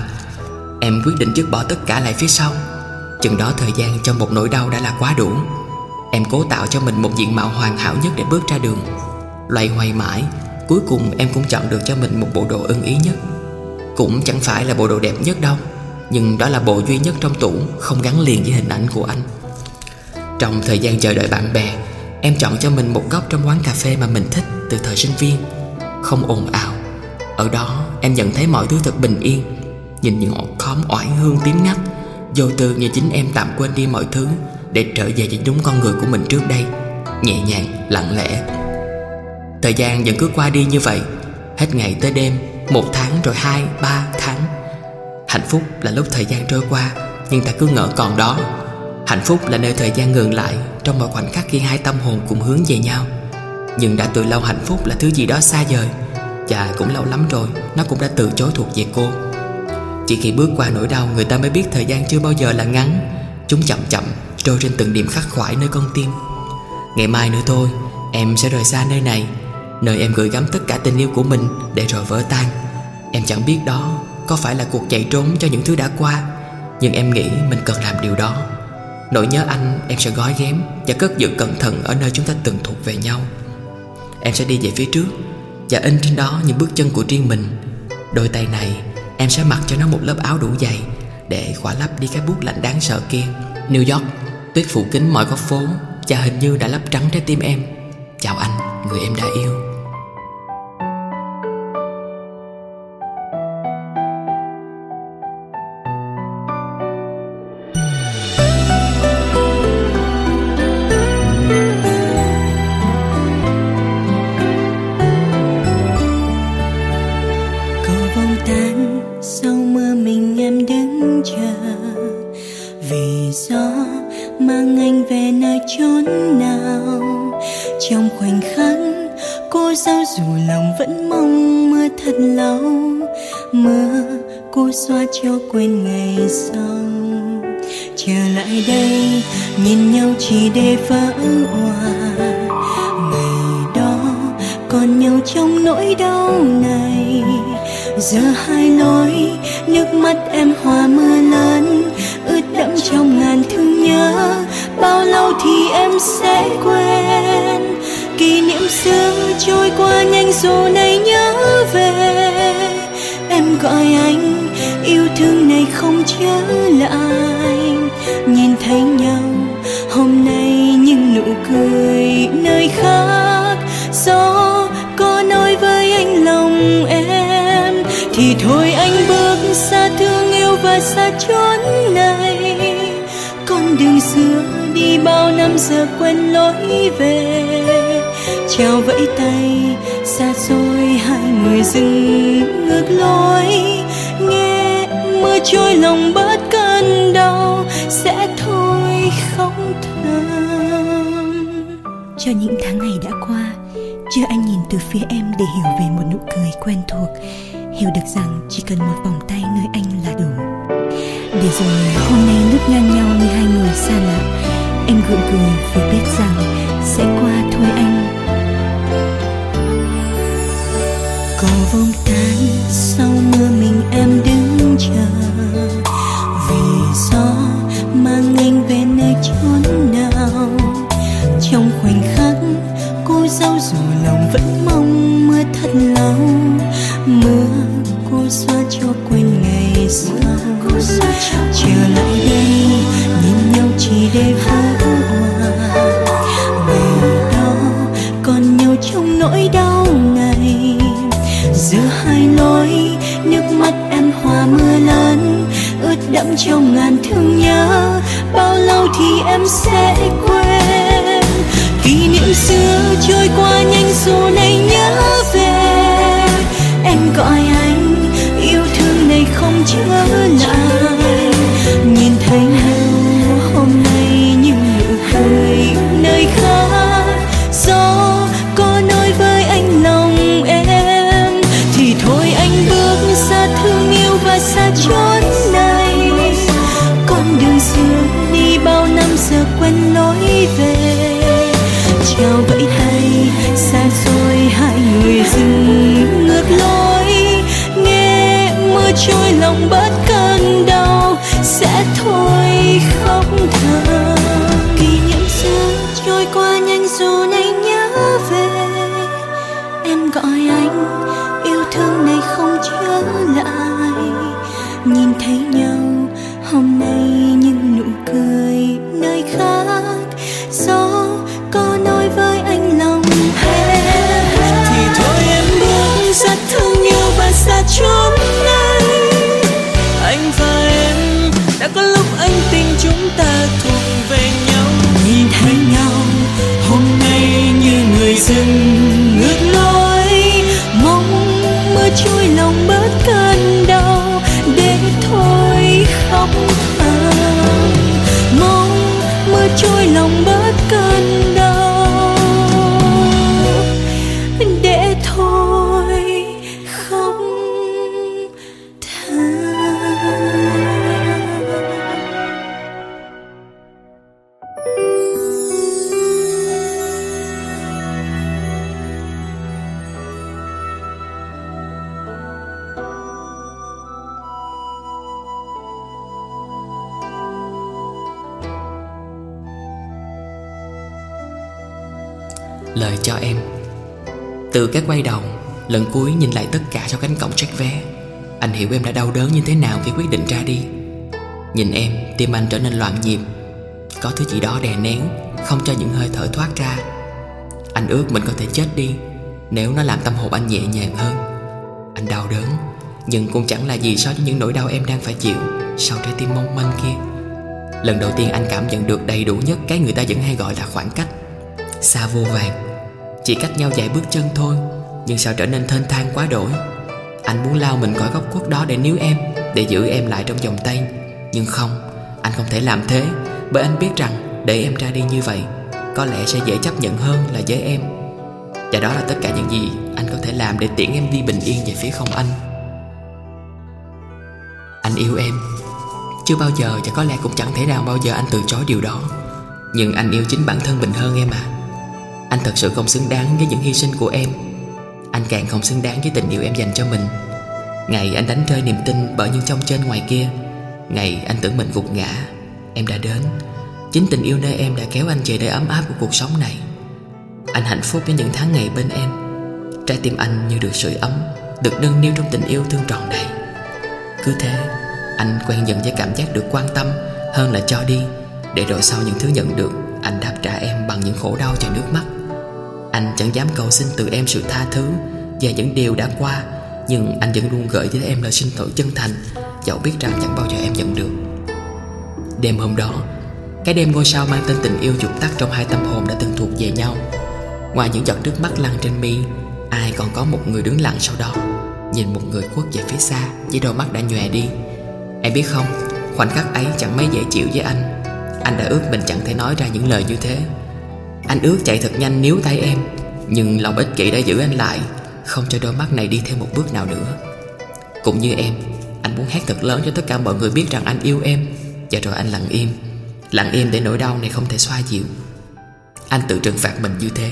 Em 0.82 1.02
quyết 1.06 1.14
định 1.20 1.34
dứt 1.36 1.52
bỏ 1.52 1.64
tất 1.64 1.76
cả 1.86 2.00
lại 2.00 2.14
phía 2.14 2.28
sau. 2.28 2.52
Chừng 3.22 3.38
đó 3.38 3.54
thời 3.58 3.72
gian 3.78 3.98
trong 4.04 4.20
một 4.20 4.32
nỗi 4.32 4.50
đau 4.50 4.70
đã 4.70 4.80
là 4.80 4.96
quá 5.00 5.14
đủ. 5.18 5.32
Em 6.12 6.24
cố 6.32 6.44
tạo 6.44 6.68
cho 6.68 6.80
mình 6.80 7.02
một 7.02 7.12
diện 7.18 7.36
mạo 7.36 7.50
hoàn 7.50 7.78
hảo 7.78 7.96
nhất 8.04 8.14
để 8.16 8.24
bước 8.30 8.44
ra 8.50 8.58
đường. 8.58 8.80
Loay 9.48 9.68
hoay 9.68 9.94
mãi, 9.94 10.24
Cuối 10.68 10.80
cùng 10.88 11.18
em 11.18 11.30
cũng 11.34 11.44
chọn 11.48 11.70
được 11.70 11.80
cho 11.86 11.96
mình 11.96 12.20
một 12.20 12.28
bộ 12.34 12.46
đồ 12.50 12.64
ưng 12.64 12.84
ý 12.84 12.96
nhất. 12.96 13.16
Cũng 13.96 14.22
chẳng 14.22 14.40
phải 14.40 14.66
là 14.66 14.74
bộ 14.74 14.88
đồ 14.88 15.00
đẹp 15.00 15.14
nhất 15.22 15.42
đâu, 15.42 15.56
Nhưng 16.10 16.38
đó 16.38 16.50
là 16.50 16.60
bộ 16.60 16.82
duy 16.88 17.00
nhất 17.00 17.16
trong 17.20 17.36
tủ, 17.36 17.54
Không 17.80 18.02
gắn 18.02 18.20
liền 18.20 18.44
với 18.44 18.52
hình 18.52 18.70
ảnh 18.70 18.88
của 18.94 19.04
anh. 19.04 19.22
Trong 20.40 20.62
thời 20.66 20.80
gian 20.80 21.00
chờ 21.00 21.14
đợi 21.14 21.28
bạn 21.28 21.54
bè, 21.54 21.76
Em 22.22 22.36
chọn 22.38 22.58
cho 22.60 22.70
mình 22.70 22.94
một 22.94 23.04
góc 23.10 23.24
trong 23.30 23.48
quán 23.48 23.60
cà 23.64 23.72
phê 23.72 23.98
mà 24.02 24.08
mình 24.08 24.28
thích 24.32 24.46
Từ 24.70 24.78
thời 24.84 24.96
sinh 24.96 25.12
viên. 25.20 25.36
Không 26.04 26.28
ồn 26.28 26.52
ào 26.52 26.74
ở 27.38 27.50
đó 27.50 27.86
em 28.02 28.14
nhận 28.14 28.32
thấy 28.32 28.48
mọi 28.48 28.68
thứ 28.68 28.78
thật 28.84 29.00
bình 29.00 29.20
yên. 29.20 29.44
Nhìn 30.02 30.20
những 30.20 30.32
ngọn 30.32 30.58
khóm 30.60 30.82
oải 30.90 31.08
hương 31.08 31.38
tím 31.44 31.64
ngắt. 31.64 31.78
Vô 32.36 32.46
tư 32.58 32.76
như 32.76 32.90
chính 32.94 33.10
em 33.10 33.28
tạm 33.34 33.52
quên 33.58 33.72
đi 33.76 33.88
mọi 33.88 34.06
thứ 34.12 34.28
Để 34.72 34.86
trở 34.96 35.06
về 35.06 35.28
với 35.28 35.40
đúng 35.46 35.58
con 35.64 35.80
người 35.80 35.94
của 36.02 36.08
mình 36.08 36.26
trước 36.30 36.42
đây. 36.50 36.66
Nhẹ 37.22 37.42
nhàng, 37.42 37.66
lặng 37.90 38.16
lẽ. 38.16 38.44
Thời 39.62 39.74
gian 39.74 40.04
vẫn 40.04 40.16
cứ 40.20 40.30
qua 40.36 40.50
đi 40.50 40.66
như 40.66 40.80
vậy. 40.80 41.02
Hết 41.58 41.76
ngày 41.76 41.96
tới 42.02 42.12
đêm 42.12 42.38
Một 42.70 42.86
tháng 42.94 43.12
rồi 43.24 43.36
hai, 43.36 43.64
ba 43.82 44.08
tháng. 44.20 44.40
Hạnh 45.28 45.48
phúc 45.48 45.62
là 45.82 45.92
lúc 45.92 46.06
thời 46.12 46.26
gian 46.26 46.46
trôi 46.48 46.62
qua 46.70 46.92
Nhưng 47.30 47.42
ta 47.42 47.52
cứ 47.60 47.68
ngỡ 47.68 47.88
còn 47.96 48.18
đó. 48.18 48.40
Hạnh 49.08 49.22
phúc 49.26 49.50
là 49.50 49.58
nơi 49.58 49.74
thời 49.74 49.92
gian 49.96 50.12
ngừng 50.12 50.34
lại 50.34 50.56
Trong 50.84 51.00
mọi 51.00 51.10
khoảnh 51.12 51.32
khắc 51.32 51.46
khi 51.50 51.60
hai 51.60 51.78
tâm 51.78 51.96
hồn 52.00 52.20
cùng 52.28 52.42
hướng 52.42 52.64
về 52.68 52.78
nhau. 52.78 53.06
Nhưng 53.78 53.98
đã 53.98 54.08
từ 54.14 54.24
lâu 54.24 54.40
hạnh 54.40 54.62
phúc 54.66 54.86
là 54.86 54.96
thứ 55.00 55.12
gì 55.12 55.26
đó 55.26 55.40
xa 55.40 55.64
vời 55.70 55.88
chà, 56.48 56.72
cũng 56.78 56.94
lâu 56.94 57.06
lắm 57.06 57.28
rồi, 57.30 57.48
Nó 57.76 57.84
cũng 57.84 57.99
đã 57.99 58.10
từ 58.15 58.32
chối 58.36 58.52
thuộc 58.56 58.68
về 58.76 58.86
cô. 58.94 59.07
Chỉ 60.07 60.20
khi 60.22 60.32
bước 60.32 60.49
qua 60.57 60.70
nỗi 60.70 60.88
đau, 60.88 61.10
Người 61.15 61.26
ta 61.26 61.38
mới 61.38 61.49
biết 61.49 61.64
thời 61.72 61.86
gian 61.86 62.06
chưa 62.10 62.20
bao 62.20 62.32
giờ 62.32 62.52
là 62.52 62.64
ngắn. 62.64 62.99
Chúng 63.48 63.61
chậm 63.61 63.80
chậm, 63.90 64.03
trôi 64.38 64.57
trên 64.61 64.72
từng 64.78 64.94
điểm 64.94 65.07
khắc 65.07 65.30
khoải 65.30 65.56
nơi 65.56 65.68
con 65.68 65.84
tim. 65.94 66.10
Ngày 66.98 67.07
mai 67.07 67.30
nữa 67.30 67.41
thôi, 67.45 67.70
Em 68.14 68.38
sẽ 68.38 68.49
rời 68.49 68.64
xa 68.64 68.86
nơi 68.90 69.02
này, 69.02 69.28
Nơi 69.82 69.99
em 69.99 70.14
gửi 70.14 70.30
gắm 70.30 70.45
tất 70.52 70.60
cả 70.68 70.78
tình 70.78 70.98
yêu 70.98 71.10
của 71.15 71.24
mình 71.24 71.48
Để 71.76 71.86
rồi 71.86 72.03
vỡ 72.06 72.24
tan. 72.30 72.45
Em 73.11 73.24
chẳng 73.26 73.45
biết 73.45 73.60
đó 73.65 73.99
có 74.28 74.36
phải 74.36 74.56
là 74.56 74.65
cuộc 74.72 74.84
chạy 74.90 75.07
trốn 75.11 75.26
cho 75.40 75.48
những 75.52 75.61
thứ 75.65 75.76
đã 75.76 75.90
qua, 75.98 76.24
Nhưng 76.82 76.94
em 76.94 77.14
nghĩ 77.14 77.30
mình 77.49 77.60
cần 77.65 77.84
làm 77.84 77.95
điều 78.02 78.15
đó. 78.15 78.38
Nỗi 79.11 79.28
nhớ 79.28 79.45
anh 79.48 79.80
em 79.88 79.99
sẽ 79.99 80.11
gói 80.11 80.36
ghém 80.38 80.61
Và 80.88 80.94
cất 80.94 81.18
giữ 81.18 81.30
cẩn 81.38 81.60
thận 81.60 81.84
ở 81.84 81.95
nơi 81.95 82.11
chúng 82.11 82.26
ta 82.26 82.34
từng 82.44 82.57
thuộc 82.64 82.86
về 82.86 82.95
nhau. 82.95 83.20
Em 84.22 84.34
sẽ 84.34 84.45
đi 84.45 84.60
về 84.61 84.72
phía 84.76 84.86
trước 84.86 85.06
và 85.69 85.80
in 85.80 85.99
trên 86.02 86.15
đó 86.15 86.41
những 86.45 86.57
bước 86.57 86.69
chân 86.76 86.90
của 86.90 87.03
riêng 87.10 87.27
mình. 87.27 87.48
Đôi 88.14 88.27
tay 88.27 88.48
này 88.52 88.81
em 89.18 89.30
sẽ 89.30 89.44
mặc 89.44 89.60
cho 89.68 89.76
nó 89.80 89.88
một 89.88 89.99
lớp 90.02 90.15
áo 90.23 90.38
đủ 90.38 90.48
dày 90.60 90.80
Để 91.30 91.56
khỏa 91.61 91.73
lấp 91.73 91.99
đi 91.99 92.07
cái 92.07 92.22
bút 92.27 92.41
lạnh 92.41 92.61
đáng 92.61 92.81
sợ 92.81 93.02
kia. 93.10 93.23
New 93.69 93.94
York 93.94 94.06
Tuyết 94.53 94.65
phủ 94.69 94.85
kín 94.91 95.10
mọi 95.10 95.26
góc 95.26 95.40
phố 95.40 95.61
Và 96.07 96.18
hình 96.18 96.40
như 96.40 96.57
đã 96.57 96.68
lấp 96.68 96.81
trắng 96.91 97.03
trái 97.11 97.22
tim 97.22 97.40
em. 97.40 97.64
Chào 98.19 98.38
anh, 98.38 98.52
người 98.90 98.99
em 98.99 99.15
đã 99.15 99.23
yêu. 99.35 99.73
Quên 185.99 186.18
lối 186.18 186.90
về. 186.98 187.44
Chào 188.57 188.82
vẫy 188.82 189.07
tay, 189.18 189.78
xa 190.06 190.34
xôi 190.34 190.80
hai 190.80 191.32
người 191.44 191.64
dừng 191.64 192.68
ngược 192.68 192.86
lối. 192.90 193.45
Nghe 194.22 194.88
mưa 195.22 195.40
trôi 195.44 195.76
lòng 195.76 196.14
bớt 196.14 196.38
cơn 196.52 197.14
đau, 197.14 197.65
sẽ 197.90 198.28
thôi 198.38 199.11
không 199.38 199.74
thơm. 199.82 201.34
Cho 202.18 202.32
những 202.32 202.56
tháng 202.64 202.78
ngày 202.78 202.98
đã 203.03 203.11
qua, 203.28 203.53
chưa 204.15 204.24
anh 204.30 204.45
nhìn 204.45 204.60
từ 204.70 204.78
phía 204.90 205.06
em 205.10 205.32
để 205.40 205.45
hiểu 205.56 205.74
về 205.80 205.86
một 205.95 206.03
nụ 206.11 206.18
cười 206.36 206.52
quen 206.61 206.78
thuộc. 206.88 207.10
Hiểu 207.80 207.90
được 207.95 208.07
rằng 208.15 208.40
chỉ 208.49 208.64
cần 208.68 208.80
một 208.80 208.95
vòng 209.03 209.20
tay 209.30 209.41
nơi 209.41 209.65
anh 209.74 209.86
là 210.06 210.14
đủ. 210.14 210.44
Để 211.34 211.49
rồi 211.60 211.78
hôm 212.10 212.20
nay 212.28 212.52
lúc 212.52 212.70
ngang 212.70 212.95
nhau 212.95 213.07
như 213.20 213.26
hai 213.26 213.45
người 213.45 213.74
xa 213.74 213.99
lạ 213.99 214.33
em 214.88 215.02
gượng 215.10 215.20
cười 215.32 215.50
vì 215.76 215.92
biết 215.92 216.06
rằng 216.18 216.36
sẽ 216.84 217.04
qua 217.04 217.44
thôi 217.52 217.68
anh. 217.76 217.93
Nhịp 393.04 393.20
Có 394.02 394.12
thứ 394.16 394.26
gì 394.26 394.40
đó 394.40 394.60
đè 394.64 394.76
nén, 394.76 395.02
Không 395.46 395.60
cho 395.66 395.74
những 395.80 395.94
hơi 395.94 396.10
thở 396.14 396.28
thoát 396.34 396.50
ra. 396.56 396.78
Anh 397.74 397.88
ước 397.88 398.12
mình 398.12 398.24
có 398.26 398.34
thể 398.38 398.46
chết 398.54 398.66
đi, 398.76 398.96
Nếu 399.52 399.74
nó 399.74 399.84
làm 399.84 400.00
tâm 400.04 400.14
hồn 400.14 400.34
anh 400.34 400.48
nhẹ 400.48 400.60
nhàng 400.60 400.96
hơn. 400.96 401.16
Anh 401.96 402.06
đau 402.06 402.28
đớn, 402.32 402.46
Nhưng 403.08 403.28
cũng 403.28 403.48
chẳng 403.48 403.68
là 403.68 403.74
gì 403.74 403.98
so 403.98 404.12
với 404.12 404.22
những 404.26 404.40
nỗi 404.40 404.54
đau 404.54 404.68
em 404.68 404.86
đang 404.86 405.02
phải 405.02 405.14
chịu 405.14 405.36
Sau 405.78 405.98
trái 406.04 406.14
tim 406.18 406.30
mong 406.36 406.56
manh 406.56 406.72
kia. 406.84 406.96
Lần 407.84 408.00
đầu 408.00 408.12
tiên 408.18 408.30
anh 408.30 408.46
cảm 408.50 408.68
nhận 408.68 408.88
được 408.88 409.08
đầy 409.08 409.24
đủ 409.24 409.36
nhất 409.36 409.58
Cái 409.68 409.80
người 409.80 409.94
ta 409.94 410.04
vẫn 410.10 410.22
hay 410.22 410.36
gọi 410.36 410.56
là 410.56 410.66
khoảng 410.74 410.90
cách. 410.90 411.08
Xa 411.82 412.08
vô 412.08 412.24
vàng. 412.34 412.64
Chỉ 413.24 413.36
cách 413.36 413.58
nhau 413.58 413.72
vài 413.78 413.90
bước 413.90 414.04
chân 414.10 414.24
thôi, 414.36 414.56
Nhưng 415.08 415.18
sao 415.18 415.34
trở 415.38 415.46
nên 415.46 415.68
thênh 415.68 415.84
thang 415.90 416.12
quá 416.14 416.28
đổi? 416.30 416.50
Anh 417.24 417.44
muốn 417.44 417.60
lao 417.60 417.78
mình 417.78 417.94
khỏi 417.94 418.10
góc 418.14 418.24
khuất 418.32 418.50
đó 418.50 418.66
để 418.68 418.78
níu 418.78 418.98
em, 419.00 419.18
Để 419.56 419.62
giữ 419.62 419.88
em 419.88 420.08
lại 420.08 420.24
trong 420.24 420.38
vòng 420.38 420.58
tay. 420.64 420.84
Nhưng 421.34 421.46
không 421.46 421.83
anh 422.24 422.34
không 422.34 422.45
thể 422.50 422.60
làm 422.60 422.82
thế, 422.88 423.06
Bởi 423.52 423.64
anh 423.64 423.80
biết 423.80 423.90
rằng 423.95 424.44
để 424.45 424.64
em 424.64 424.76
ra 424.76 424.90
đi 424.91 425.02
như 425.02 425.22
vậy, 425.22 425.44
Có 425.95 426.06
lẽ 426.06 426.26
sẽ 426.26 426.40
dễ 426.45 426.58
chấp 426.62 426.80
nhận 426.80 426.98
hơn 426.98 427.20
là 427.34 427.41
với 427.48 427.62
em. 427.62 427.82
Và 428.54 428.80
đó 428.80 428.94
là 428.94 429.02
tất 429.08 429.16
cả 429.22 429.30
những 429.36 429.52
gì 429.52 429.70
Anh 429.95 430.06
có 430.12 430.18
thể 430.24 430.34
làm 430.34 430.60
để 430.60 430.68
tiễn 430.76 430.91
em 430.94 431.12
đi 431.12 431.22
bình 431.22 431.40
yên 431.40 431.66
về 431.66 431.74
phía 431.78 431.90
không 431.90 432.12
anh. 432.12 432.26
Anh 434.82 434.95
yêu 434.95 435.16
em. 435.16 435.40
Chưa 436.26 436.36
bao 436.36 436.50
giờ 436.58 436.80
và 436.86 436.91
có 436.95 437.04
lẽ 437.04 437.18
cũng 437.24 437.36
chẳng 437.36 437.54
thể 437.56 437.66
nào 437.66 437.84
bao 437.84 437.98
giờ 438.04 438.14
anh 438.14 438.26
từ 438.32 438.41
chối 438.48 438.64
điều 438.68 438.82
đó. 438.82 439.02
Nhưng 439.76 439.94
anh 439.94 440.12
yêu 440.12 440.24
chính 440.30 440.45
bản 440.45 440.60
thân 440.60 440.80
mình 440.80 440.91
hơn 440.94 441.16
em 441.16 441.30
à. 441.30 441.44
Anh 442.30 442.40
thật 442.44 442.52
sự 442.56 442.70
không 442.76 442.88
xứng 442.88 443.10
đáng 443.10 443.38
với 443.38 443.48
những 443.48 443.60
hy 443.60 443.74
sinh 443.74 443.91
của 444.00 444.08
em. 444.08 444.30
Anh 445.12 445.24
càng 445.30 445.48
không 445.48 445.64
xứng 445.64 445.82
đáng 445.82 446.02
với 446.02 446.12
tình 446.16 446.30
yêu 446.30 446.41
em 446.41 446.54
dành 446.54 446.72
cho 446.76 446.86
mình. 446.91 447.02
Ngày 447.90 448.16
anh 448.16 448.28
đánh 448.28 448.44
rơi 448.48 448.62
niềm 448.62 448.76
tin 448.86 448.95
bởi 449.18 449.30
những 449.30 449.41
trong 449.45 449.60
trên 449.66 449.86
ngoài 449.86 450.04
kia 450.10 450.30
Ngày 450.94 451.24
anh 451.28 451.38
tưởng 451.41 451.57
mình 451.57 451.72
gục 451.74 451.94
ngã, 451.94 452.07
Em 452.74 452.88
đã 452.88 452.98
đến. 452.98 453.22
Chính 453.91 454.07
tình 454.11 454.24
yêu 454.24 454.38
nơi 454.41 454.53
em 454.53 454.76
đã 454.76 454.84
kéo 454.91 455.07
anh 455.07 455.20
về 455.26 455.38
nơi 455.38 455.48
ấm 455.48 455.68
áp 455.68 455.84
của 455.88 455.94
cuộc 455.99 456.15
sống 456.15 456.32
này. 456.40 456.57
Anh 457.53 457.64
hạnh 457.64 457.82
phúc 457.84 458.02
với 458.06 458.15
những 458.15 458.30
tháng 458.34 458.52
ngày 458.52 458.70
bên 458.76 458.90
em. 458.90 459.10
Trái 459.88 459.99
tim 460.03 460.18
anh 460.18 460.48
như 460.48 460.57
được 460.57 460.76
sưởi 460.76 460.95
ấm, 460.95 461.11
Được 461.64 461.74
nâng 461.82 462.02
niu 462.02 462.11
trong 462.15 462.26
tình 462.32 462.41
yêu 462.41 462.64
thương 462.70 462.82
tròn 462.88 463.10
đầy. 463.10 463.26
Cứ 464.26 464.34
thế, 464.40 464.70
Anh 465.18 465.40
quen 465.48 465.68
dần 465.68 465.82
với 465.82 465.94
cảm 465.98 466.15
giác 466.15 466.34
được 466.34 466.44
quan 466.52 466.65
tâm 466.76 466.88
Hơn 467.34 467.52
là 467.52 467.60
cho 467.68 467.84
đi, 467.88 467.99
Để 468.56 468.65
rồi 468.65 468.82
sau 468.82 468.99
những 469.06 469.20
thứ 469.20 469.30
nhận 469.30 469.56
được, 469.56 469.72
Anh 470.02 470.20
đáp 470.20 470.34
trả 470.41 470.53
em 470.53 470.88
bằng 470.88 470.99
những 470.99 471.18
khổ 471.18 471.36
đau 471.36 471.56
và 471.61 471.70
nước 471.76 471.94
mắt. 471.94 472.03
Anh 472.91 473.14
chẳng 473.18 473.36
dám 473.36 473.48
cầu 473.56 473.72
xin 473.72 473.88
từ 473.98 474.10
em 474.11 474.28
sự 474.28 474.44
tha 474.49 474.65
thứ 474.72 474.86
Về 475.41 475.53
những 475.53 475.76
điều 475.76 475.95
đã 475.95 476.10
qua, 476.20 476.44
Nhưng 476.88 477.20
anh 477.20 477.32
vẫn 477.32 477.52
luôn 477.52 477.68
gửi 477.68 477.88
với 477.88 478.03
em 478.03 478.22
lời 478.22 478.32
xin 478.32 478.49
lỗi 478.57 478.70
chân 478.76 478.91
thành 478.95 479.11
Dẫu 479.65 479.80
biết 479.84 479.94
rằng 479.99 480.11
chẳng 480.22 480.35
bao 480.35 480.45
giờ 480.49 480.57
em 480.64 480.73
nhận 480.73 480.95
được. 480.95 481.10
Đêm 482.41 482.57
hôm 482.57 482.76
đó, 482.76 483.03
Cái 483.65 483.73
đêm 483.73 483.91
ngôi 483.91 484.06
sao 484.06 484.26
mang 484.31 484.44
tên 484.48 484.57
tình 484.64 484.80
yêu 484.81 484.94
dục 484.99 485.11
tắt 485.22 485.31
Trong 485.38 485.52
hai 485.52 485.65
tâm 485.65 485.85
hồn 485.85 486.07
đã 486.07 486.15
từng 486.19 486.34
thuộc 486.38 486.49
về 486.60 486.72
nhau. 486.72 486.95
Ngoài 487.73 487.90
những 487.94 488.07
giọt 488.07 488.18
nước 488.23 488.41
mắt 488.41 488.60
lăn 488.60 488.73
trên 488.81 489.02
mi, 489.02 489.18
Ai 489.69 489.94
còn 489.98 490.07
có 490.14 490.26
một 490.26 490.40
người 490.48 490.61
đứng 490.61 490.81
lặng 490.81 490.95
sau 490.99 491.15
đó, 491.19 491.35
Nhìn 491.94 492.14
một 492.14 492.22
người 492.31 492.44
khuất 492.56 492.65
về 492.73 492.84
phía 492.88 492.98
xa, 492.98 493.30
Với 493.52 493.60
đôi 493.60 493.73
mắt 493.73 493.94
đã 493.94 494.02
nhòe 494.02 494.30
đi. 494.30 494.45
Em 495.22 495.34
biết 495.34 495.44
không, 495.44 495.65
Khoảnh 496.15 496.30
khắc 496.30 496.53
ấy 496.53 496.65
chẳng 496.77 496.98
mấy 496.98 497.07
dễ 497.11 497.22
chịu 497.31 497.48
với 497.53 497.61
anh. 497.61 498.03
Anh 498.44 498.57
đã 498.57 498.65
ước 498.65 498.81
mình 498.91 499.02
chẳng 499.06 499.19
thể 499.26 499.34
nói 499.34 499.56
ra 499.57 499.68
những 499.68 499.90
lời 499.90 500.06
như 500.07 500.15
thế. 500.15 500.38
Anh 501.27 501.40
ước 501.44 501.57
chạy 501.64 501.77
thật 501.77 501.91
nhanh 501.98 502.22
níu 502.22 502.40
tay 502.44 502.60
em, 502.60 502.77
Nhưng 503.27 503.61
lòng 503.61 503.77
ích 503.77 503.88
kỷ 503.95 504.11
đã 504.11 504.18
giữ 504.18 504.40
anh 504.40 504.52
lại, 504.52 504.80
Không 505.26 505.45
cho 505.49 505.57
đôi 505.61 505.73
mắt 505.73 505.94
này 505.94 506.07
đi 506.07 506.22
thêm 506.26 506.40
một 506.40 506.48
bước 506.56 506.73
nào 506.73 506.85
nữa. 506.85 507.18
Cũng 508.03 508.19
như 508.19 508.34
em 508.34 508.53
anh 509.04 509.16
muốn 509.16 509.26
hét 509.30 509.42
thật 509.48 509.64
lớn 509.64 509.82
cho 509.86 509.92
tất 509.96 510.08
cả 510.08 510.18
mọi 510.18 510.36
người 510.36 510.52
biết 510.52 510.66
rằng 510.70 510.86
anh 510.86 511.00
yêu 511.00 511.22
em. 511.24 511.48
Và 511.92 512.00
rồi 512.04 512.14
anh 512.16 512.30
lặng 512.30 512.46
im. 512.50 512.70
Lặng 513.32 513.52
im 513.52 513.72
để 513.72 513.80
nỗi 513.80 513.98
đau 513.98 514.18
này 514.18 514.30
không 514.30 514.46
thể 514.46 514.58
xoa 514.58 514.80
dịu. 514.80 515.04
Anh 516.10 516.22
tự 516.28 516.40
trừng 516.40 516.58
phạt 516.58 516.82
mình 516.82 516.98
như 517.00 517.10
thế. 517.10 517.32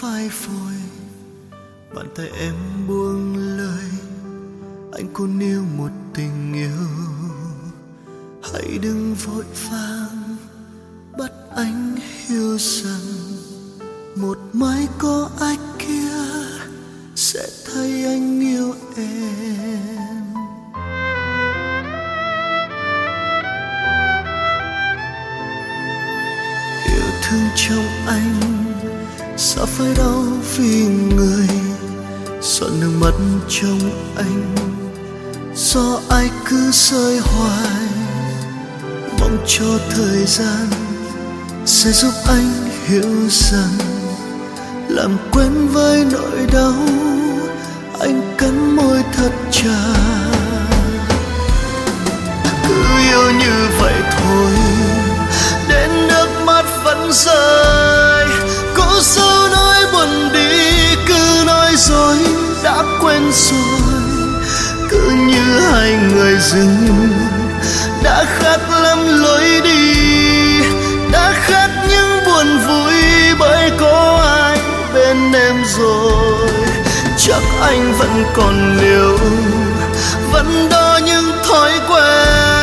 Phai 0.00 0.28
phôi. 0.28 0.74
Bàn 1.94 2.06
tay 2.16 2.28
em 2.40 2.54
buông 2.88 3.36
lời, 3.36 3.90
anh 4.92 5.06
còn 5.12 5.40
yêu 5.40 5.64
một 5.76 5.90
tình 6.14 6.52
yêu. 6.54 6.86
Hãy 8.52 8.78
đừng 8.82 9.14
vội 9.14 9.44
vàng, 9.70 10.36
bắt 11.18 11.32
anh 11.56 11.96
hiểu 12.26 12.58
rằng 12.58 13.00
một 14.16 14.38
mai 14.52 14.88
có 14.98 15.30
ai 15.40 15.56
kia 15.78 16.10
sẽ 17.14 17.48
thấy 17.72 18.04
anh 18.04 18.40
yêu 18.40 18.74
em. 18.96 20.24
Yêu 26.86 27.10
thương 27.22 27.48
trong 27.56 27.86
anh 28.06 28.67
sao 29.40 29.66
phải 29.66 29.94
đau 29.96 30.24
vì 30.56 30.86
người? 30.86 31.48
Giọt 32.40 32.68
nước 32.80 32.90
mắt 33.00 33.14
trong 33.48 33.78
anh. 34.16 34.54
Do 35.54 36.00
ai 36.08 36.30
cứ 36.44 36.70
rơi 36.72 37.18
hoài? 37.18 37.88
Mong 39.20 39.38
cho 39.46 39.78
thời 39.90 40.24
gian 40.26 40.66
sẽ 41.66 41.90
giúp 41.90 42.12
anh 42.26 42.70
hiểu 42.86 43.28
rằng 43.30 43.78
làm 44.88 45.16
quen 45.32 45.68
với 45.72 46.04
nỗi 46.12 46.46
đau, 46.52 46.86
anh 48.00 48.34
cắn 48.38 48.76
môi 48.76 49.02
thật 49.12 49.32
chặt. 49.50 50.32
Cứ 52.68 52.74
yêu 53.10 53.32
như 53.38 53.68
vậy 53.80 53.94
thôi, 54.10 54.52
đến 55.68 55.90
nước 56.08 56.28
mắt 56.46 56.64
vẫn 56.84 57.12
rơi 57.12 58.17
cố 58.98 59.02
sao 59.02 59.48
nói 59.48 59.76
buồn 59.92 60.32
đi 60.32 60.96
cứ 61.06 61.44
nói 61.46 61.76
dối 61.76 62.16
đã 62.62 62.82
quên 63.00 63.32
rồi. 63.32 63.60
Cứ 64.90 65.10
như 65.10 65.60
hai 65.60 65.92
người 65.92 66.38
dừng 66.40 67.08
đã 68.02 68.24
khác 68.38 68.60
lắm 68.82 68.98
lối 69.22 69.60
đi, 69.64 69.94
đã 71.12 71.32
khác 71.32 71.70
những 71.88 72.24
buồn 72.26 72.58
vui 72.66 72.94
bởi 73.38 73.70
có 73.80 74.20
ai 74.26 74.58
bên 74.94 75.32
em 75.32 75.64
rồi. 75.78 76.50
Chắc 77.18 77.42
anh 77.60 77.94
vẫn 77.98 78.24
còn 78.34 78.78
liều, 78.80 79.18
vẫn 80.32 80.68
đo 80.70 81.00
những 81.06 81.32
thói 81.48 81.72
quen. 81.88 82.57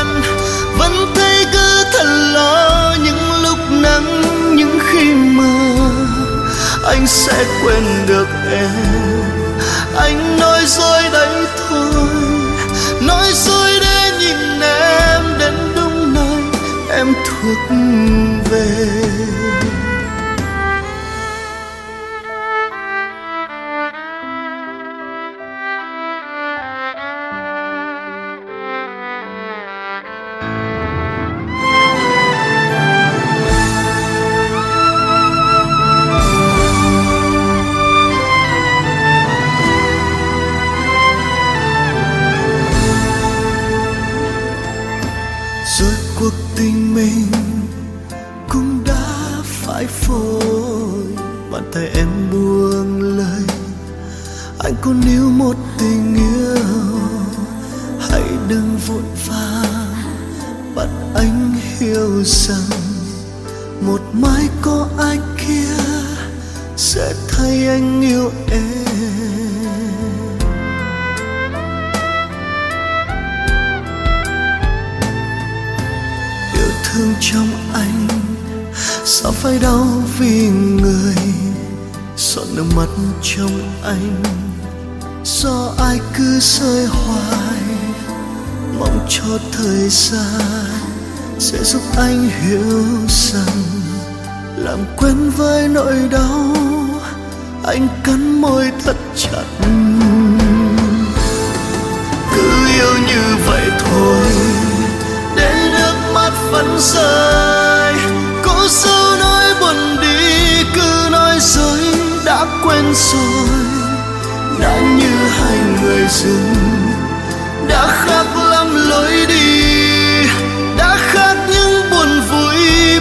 Anh 6.86 7.08
sẽ 7.08 7.46
quên 7.64 7.84
được 8.08 8.28
em. 8.52 8.70
Anh 9.96 10.40
nói 10.40 10.60
dối 10.66 11.02
đấy 11.12 11.46
thôi, 11.70 12.10
nói 13.02 13.28
dối 13.34 13.72
để 13.82 14.12
nhìn 14.20 14.62
em 14.62 15.22
đến 15.40 15.54
đúng 15.76 16.14
nơi 16.14 16.42
em 16.90 17.14
thuộc 17.26 17.78
về. 18.52 18.88
Đã 112.96 113.02
rồi 113.02 113.66
đã 114.60 114.80
như 114.98 115.28
hai 115.28 115.58
người 115.82 116.08
dừng, 116.10 116.54
đã 117.68 117.88
khác 117.88 118.26
lắm 118.50 118.90
lối 118.90 119.26
đi, 119.28 119.64
đã 120.78 120.98
khác 121.00 121.36
những 121.50 121.90
buồn 121.92 122.22
vui 122.30 122.56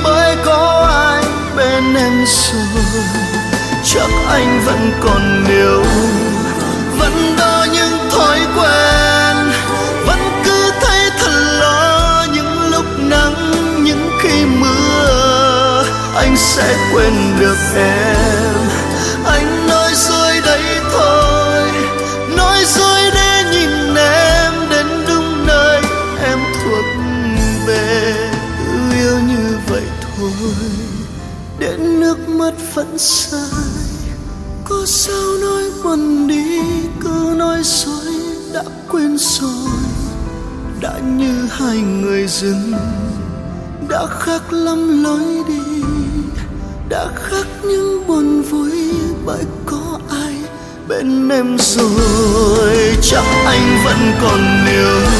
bởi 0.04 0.36
có 0.44 0.88
ai 0.90 1.24
bên 1.56 1.94
em 1.94 2.24
rồi. 2.26 2.84
Chắc 3.84 4.10
anh 4.28 4.62
vẫn 4.66 4.92
còn 5.00 5.44
yêu 5.48 5.84
vẫn 6.98 7.36
đo 7.38 7.66
những 7.72 8.10
thói 8.10 8.38
quen, 8.56 9.36
vẫn 10.06 10.18
cứ 10.44 10.70
thấy 10.80 11.10
thật 11.18 11.58
lo 11.60 12.26
những 12.32 12.70
lúc 12.70 12.84
nắng, 12.98 13.52
những 13.84 14.10
khi 14.20 14.44
mưa, 14.44 15.84
anh 16.16 16.36
sẽ 16.36 16.76
quên 16.92 17.12
được 17.40 17.58
em. 17.76 18.43
Nước 32.04 32.28
mắt 32.28 32.54
vẫn 32.74 32.98
sai. 32.98 33.40
Có 34.64 34.82
sao 34.86 35.32
nói 35.40 35.62
buồn 35.84 36.28
đi, 36.28 36.60
cứ 37.00 37.34
nói 37.36 37.58
dối, 37.62 38.14
đã 38.52 38.62
quên 38.88 39.18
rồi. 39.18 39.70
Đã 40.80 40.98
như 40.98 41.48
hai 41.50 41.76
người 41.76 42.26
dừng, 42.28 42.72
đã 43.88 44.06
khác 44.20 44.52
lắm 44.52 45.02
lối 45.02 45.44
đi. 45.48 45.82
Đã 46.88 47.08
khác 47.14 47.46
những 47.62 48.06
buồn 48.06 48.42
vui, 48.42 48.92
bởi 49.26 49.44
có 49.66 49.98
ai 50.10 50.34
bên 50.88 51.28
em 51.28 51.56
rồi. 51.58 52.96
Chắc 53.02 53.24
anh 53.46 53.84
vẫn 53.84 54.12
còn 54.22 54.66
yêu 54.66 55.13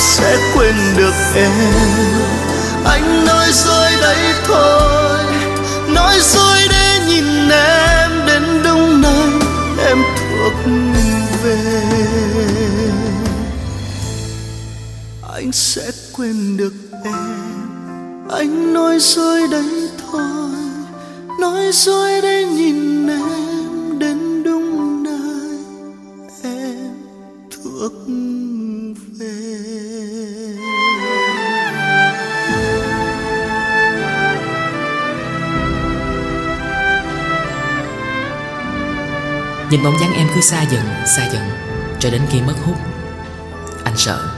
sẽ 0.00 0.38
quên 0.54 0.74
được 0.96 1.14
em. 1.34 1.52
Anh 2.84 3.24
nói 3.24 3.48
dối 3.52 3.90
đấy 4.00 4.34
thôi, 4.46 5.24
nói 5.88 6.20
dối 6.20 6.58
để 6.70 6.98
nhìn 7.08 7.48
em 7.50 8.10
đến 8.26 8.42
đông 8.64 9.00
nay 9.00 9.28
em 9.86 9.98
thuộc 10.16 10.52
về. 11.42 11.82
Anh 15.34 15.52
sẽ 15.52 15.90
quên 16.16 16.56
được 16.56 16.72
em. 17.04 17.14
Anh 18.30 18.72
nói 18.74 18.98
dối 19.00 19.40
đấy 19.50 19.88
thôi, 20.12 20.22
nói 21.40 21.70
dối 21.72 22.20
để 22.20 22.44
nhìn 22.44 22.59
Nhưng 39.82 39.92
bóng 39.92 40.00
dáng 40.00 40.14
em 40.14 40.28
cứ 40.34 40.40
xa 40.40 40.62
dần, 40.62 40.82
xa 41.16 41.26
dần 41.32 41.42
Cho 42.00 42.10
đến 42.10 42.22
khi 42.30 42.40
mất 42.40 42.54
hút 42.64 42.76
Anh 43.84 43.96
sợ 43.96 44.28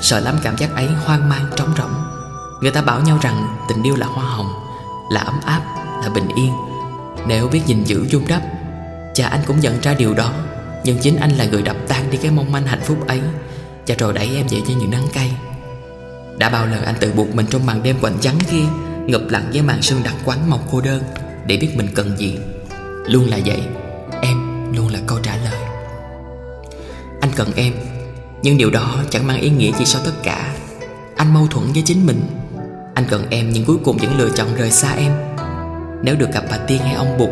Sợ 0.00 0.20
lắm 0.20 0.38
cảm 0.42 0.56
giác 0.56 0.74
ấy 0.74 0.86
hoang 0.86 1.28
mang 1.28 1.44
trống 1.56 1.74
rỗng. 1.78 1.92
Người 2.60 2.70
ta 2.70 2.82
bảo 2.82 3.00
nhau 3.00 3.18
rằng 3.22 3.56
tình 3.68 3.82
yêu 3.82 3.96
là 3.96 4.06
hoa 4.06 4.24
hồng 4.24 4.52
Là 5.10 5.20
ấm 5.20 5.40
áp, 5.44 5.62
là 6.02 6.08
bình 6.14 6.28
yên. 6.36 6.52
Nếu 7.26 7.48
biết 7.48 7.60
gìn 7.66 7.84
giữ 7.84 8.06
dung 8.08 8.28
đắp 8.28 8.42
Cha 9.14 9.28
anh 9.28 9.40
cũng 9.46 9.60
nhận 9.60 9.80
ra 9.80 9.94
điều 9.94 10.14
đó. 10.14 10.32
Nhưng 10.84 10.98
chính 10.98 11.16
anh 11.16 11.30
là 11.30 11.44
người 11.44 11.62
đập 11.62 11.76
tan 11.88 12.10
đi 12.10 12.18
cái 12.18 12.30
mong 12.30 12.52
manh 12.52 12.66
hạnh 12.66 12.82
phúc 12.84 13.06
ấy 13.08 13.20
Và 13.86 13.94
rồi 13.98 14.12
đẩy 14.12 14.30
em 14.36 14.46
về 14.50 14.58
cho 14.68 14.74
những 14.78 14.90
nắng 14.90 15.06
cay. 15.12 15.36
Đã 16.38 16.48
bao 16.48 16.66
lần 16.66 16.84
anh 16.84 16.94
tự 17.00 17.12
buộc 17.12 17.34
mình 17.34 17.46
trong 17.50 17.66
màn 17.66 17.82
đêm 17.82 17.96
quạnh 18.00 18.18
trắng 18.20 18.38
kia 18.50 18.64
Ngập 19.06 19.22
lặng 19.28 19.50
với 19.52 19.62
màn 19.62 19.82
sương 19.82 20.02
đặc 20.04 20.14
quánh 20.24 20.50
mong 20.50 20.62
cô 20.70 20.80
đơn 20.80 21.02
Để 21.46 21.56
biết 21.56 21.70
mình 21.76 21.88
cần 21.94 22.16
gì. 22.18 22.38
Luôn 23.06 23.30
là 23.30 23.38
vậy 23.44 23.60
luôn 24.72 24.88
là 24.88 24.98
câu 25.06 25.18
trả 25.22 25.36
lời. 25.36 25.60
Anh 27.20 27.30
cần 27.36 27.52
em, 27.56 27.72
Nhưng 28.42 28.58
điều 28.58 28.70
đó 28.70 29.02
chẳng 29.10 29.26
mang 29.26 29.40
ý 29.40 29.50
nghĩa 29.50 29.72
gì 29.72 29.84
sau 29.84 30.02
tất 30.04 30.12
cả. 30.22 30.54
Anh 31.16 31.34
mâu 31.34 31.46
thuẫn 31.46 31.72
với 31.72 31.82
chính 31.86 32.06
mình. 32.06 32.20
Anh 32.94 33.04
cần 33.10 33.26
em 33.30 33.50
nhưng 33.52 33.64
cuối 33.64 33.76
cùng 33.84 33.96
vẫn 33.96 34.18
lựa 34.18 34.30
chọn 34.36 34.54
rời 34.56 34.70
xa 34.70 34.92
em. 34.92 35.12
Nếu 36.02 36.16
được 36.16 36.32
gặp 36.32 36.44
bà 36.50 36.56
Tiên 36.56 36.78
hay 36.78 36.94
ông 36.94 37.18
Bụt, 37.18 37.30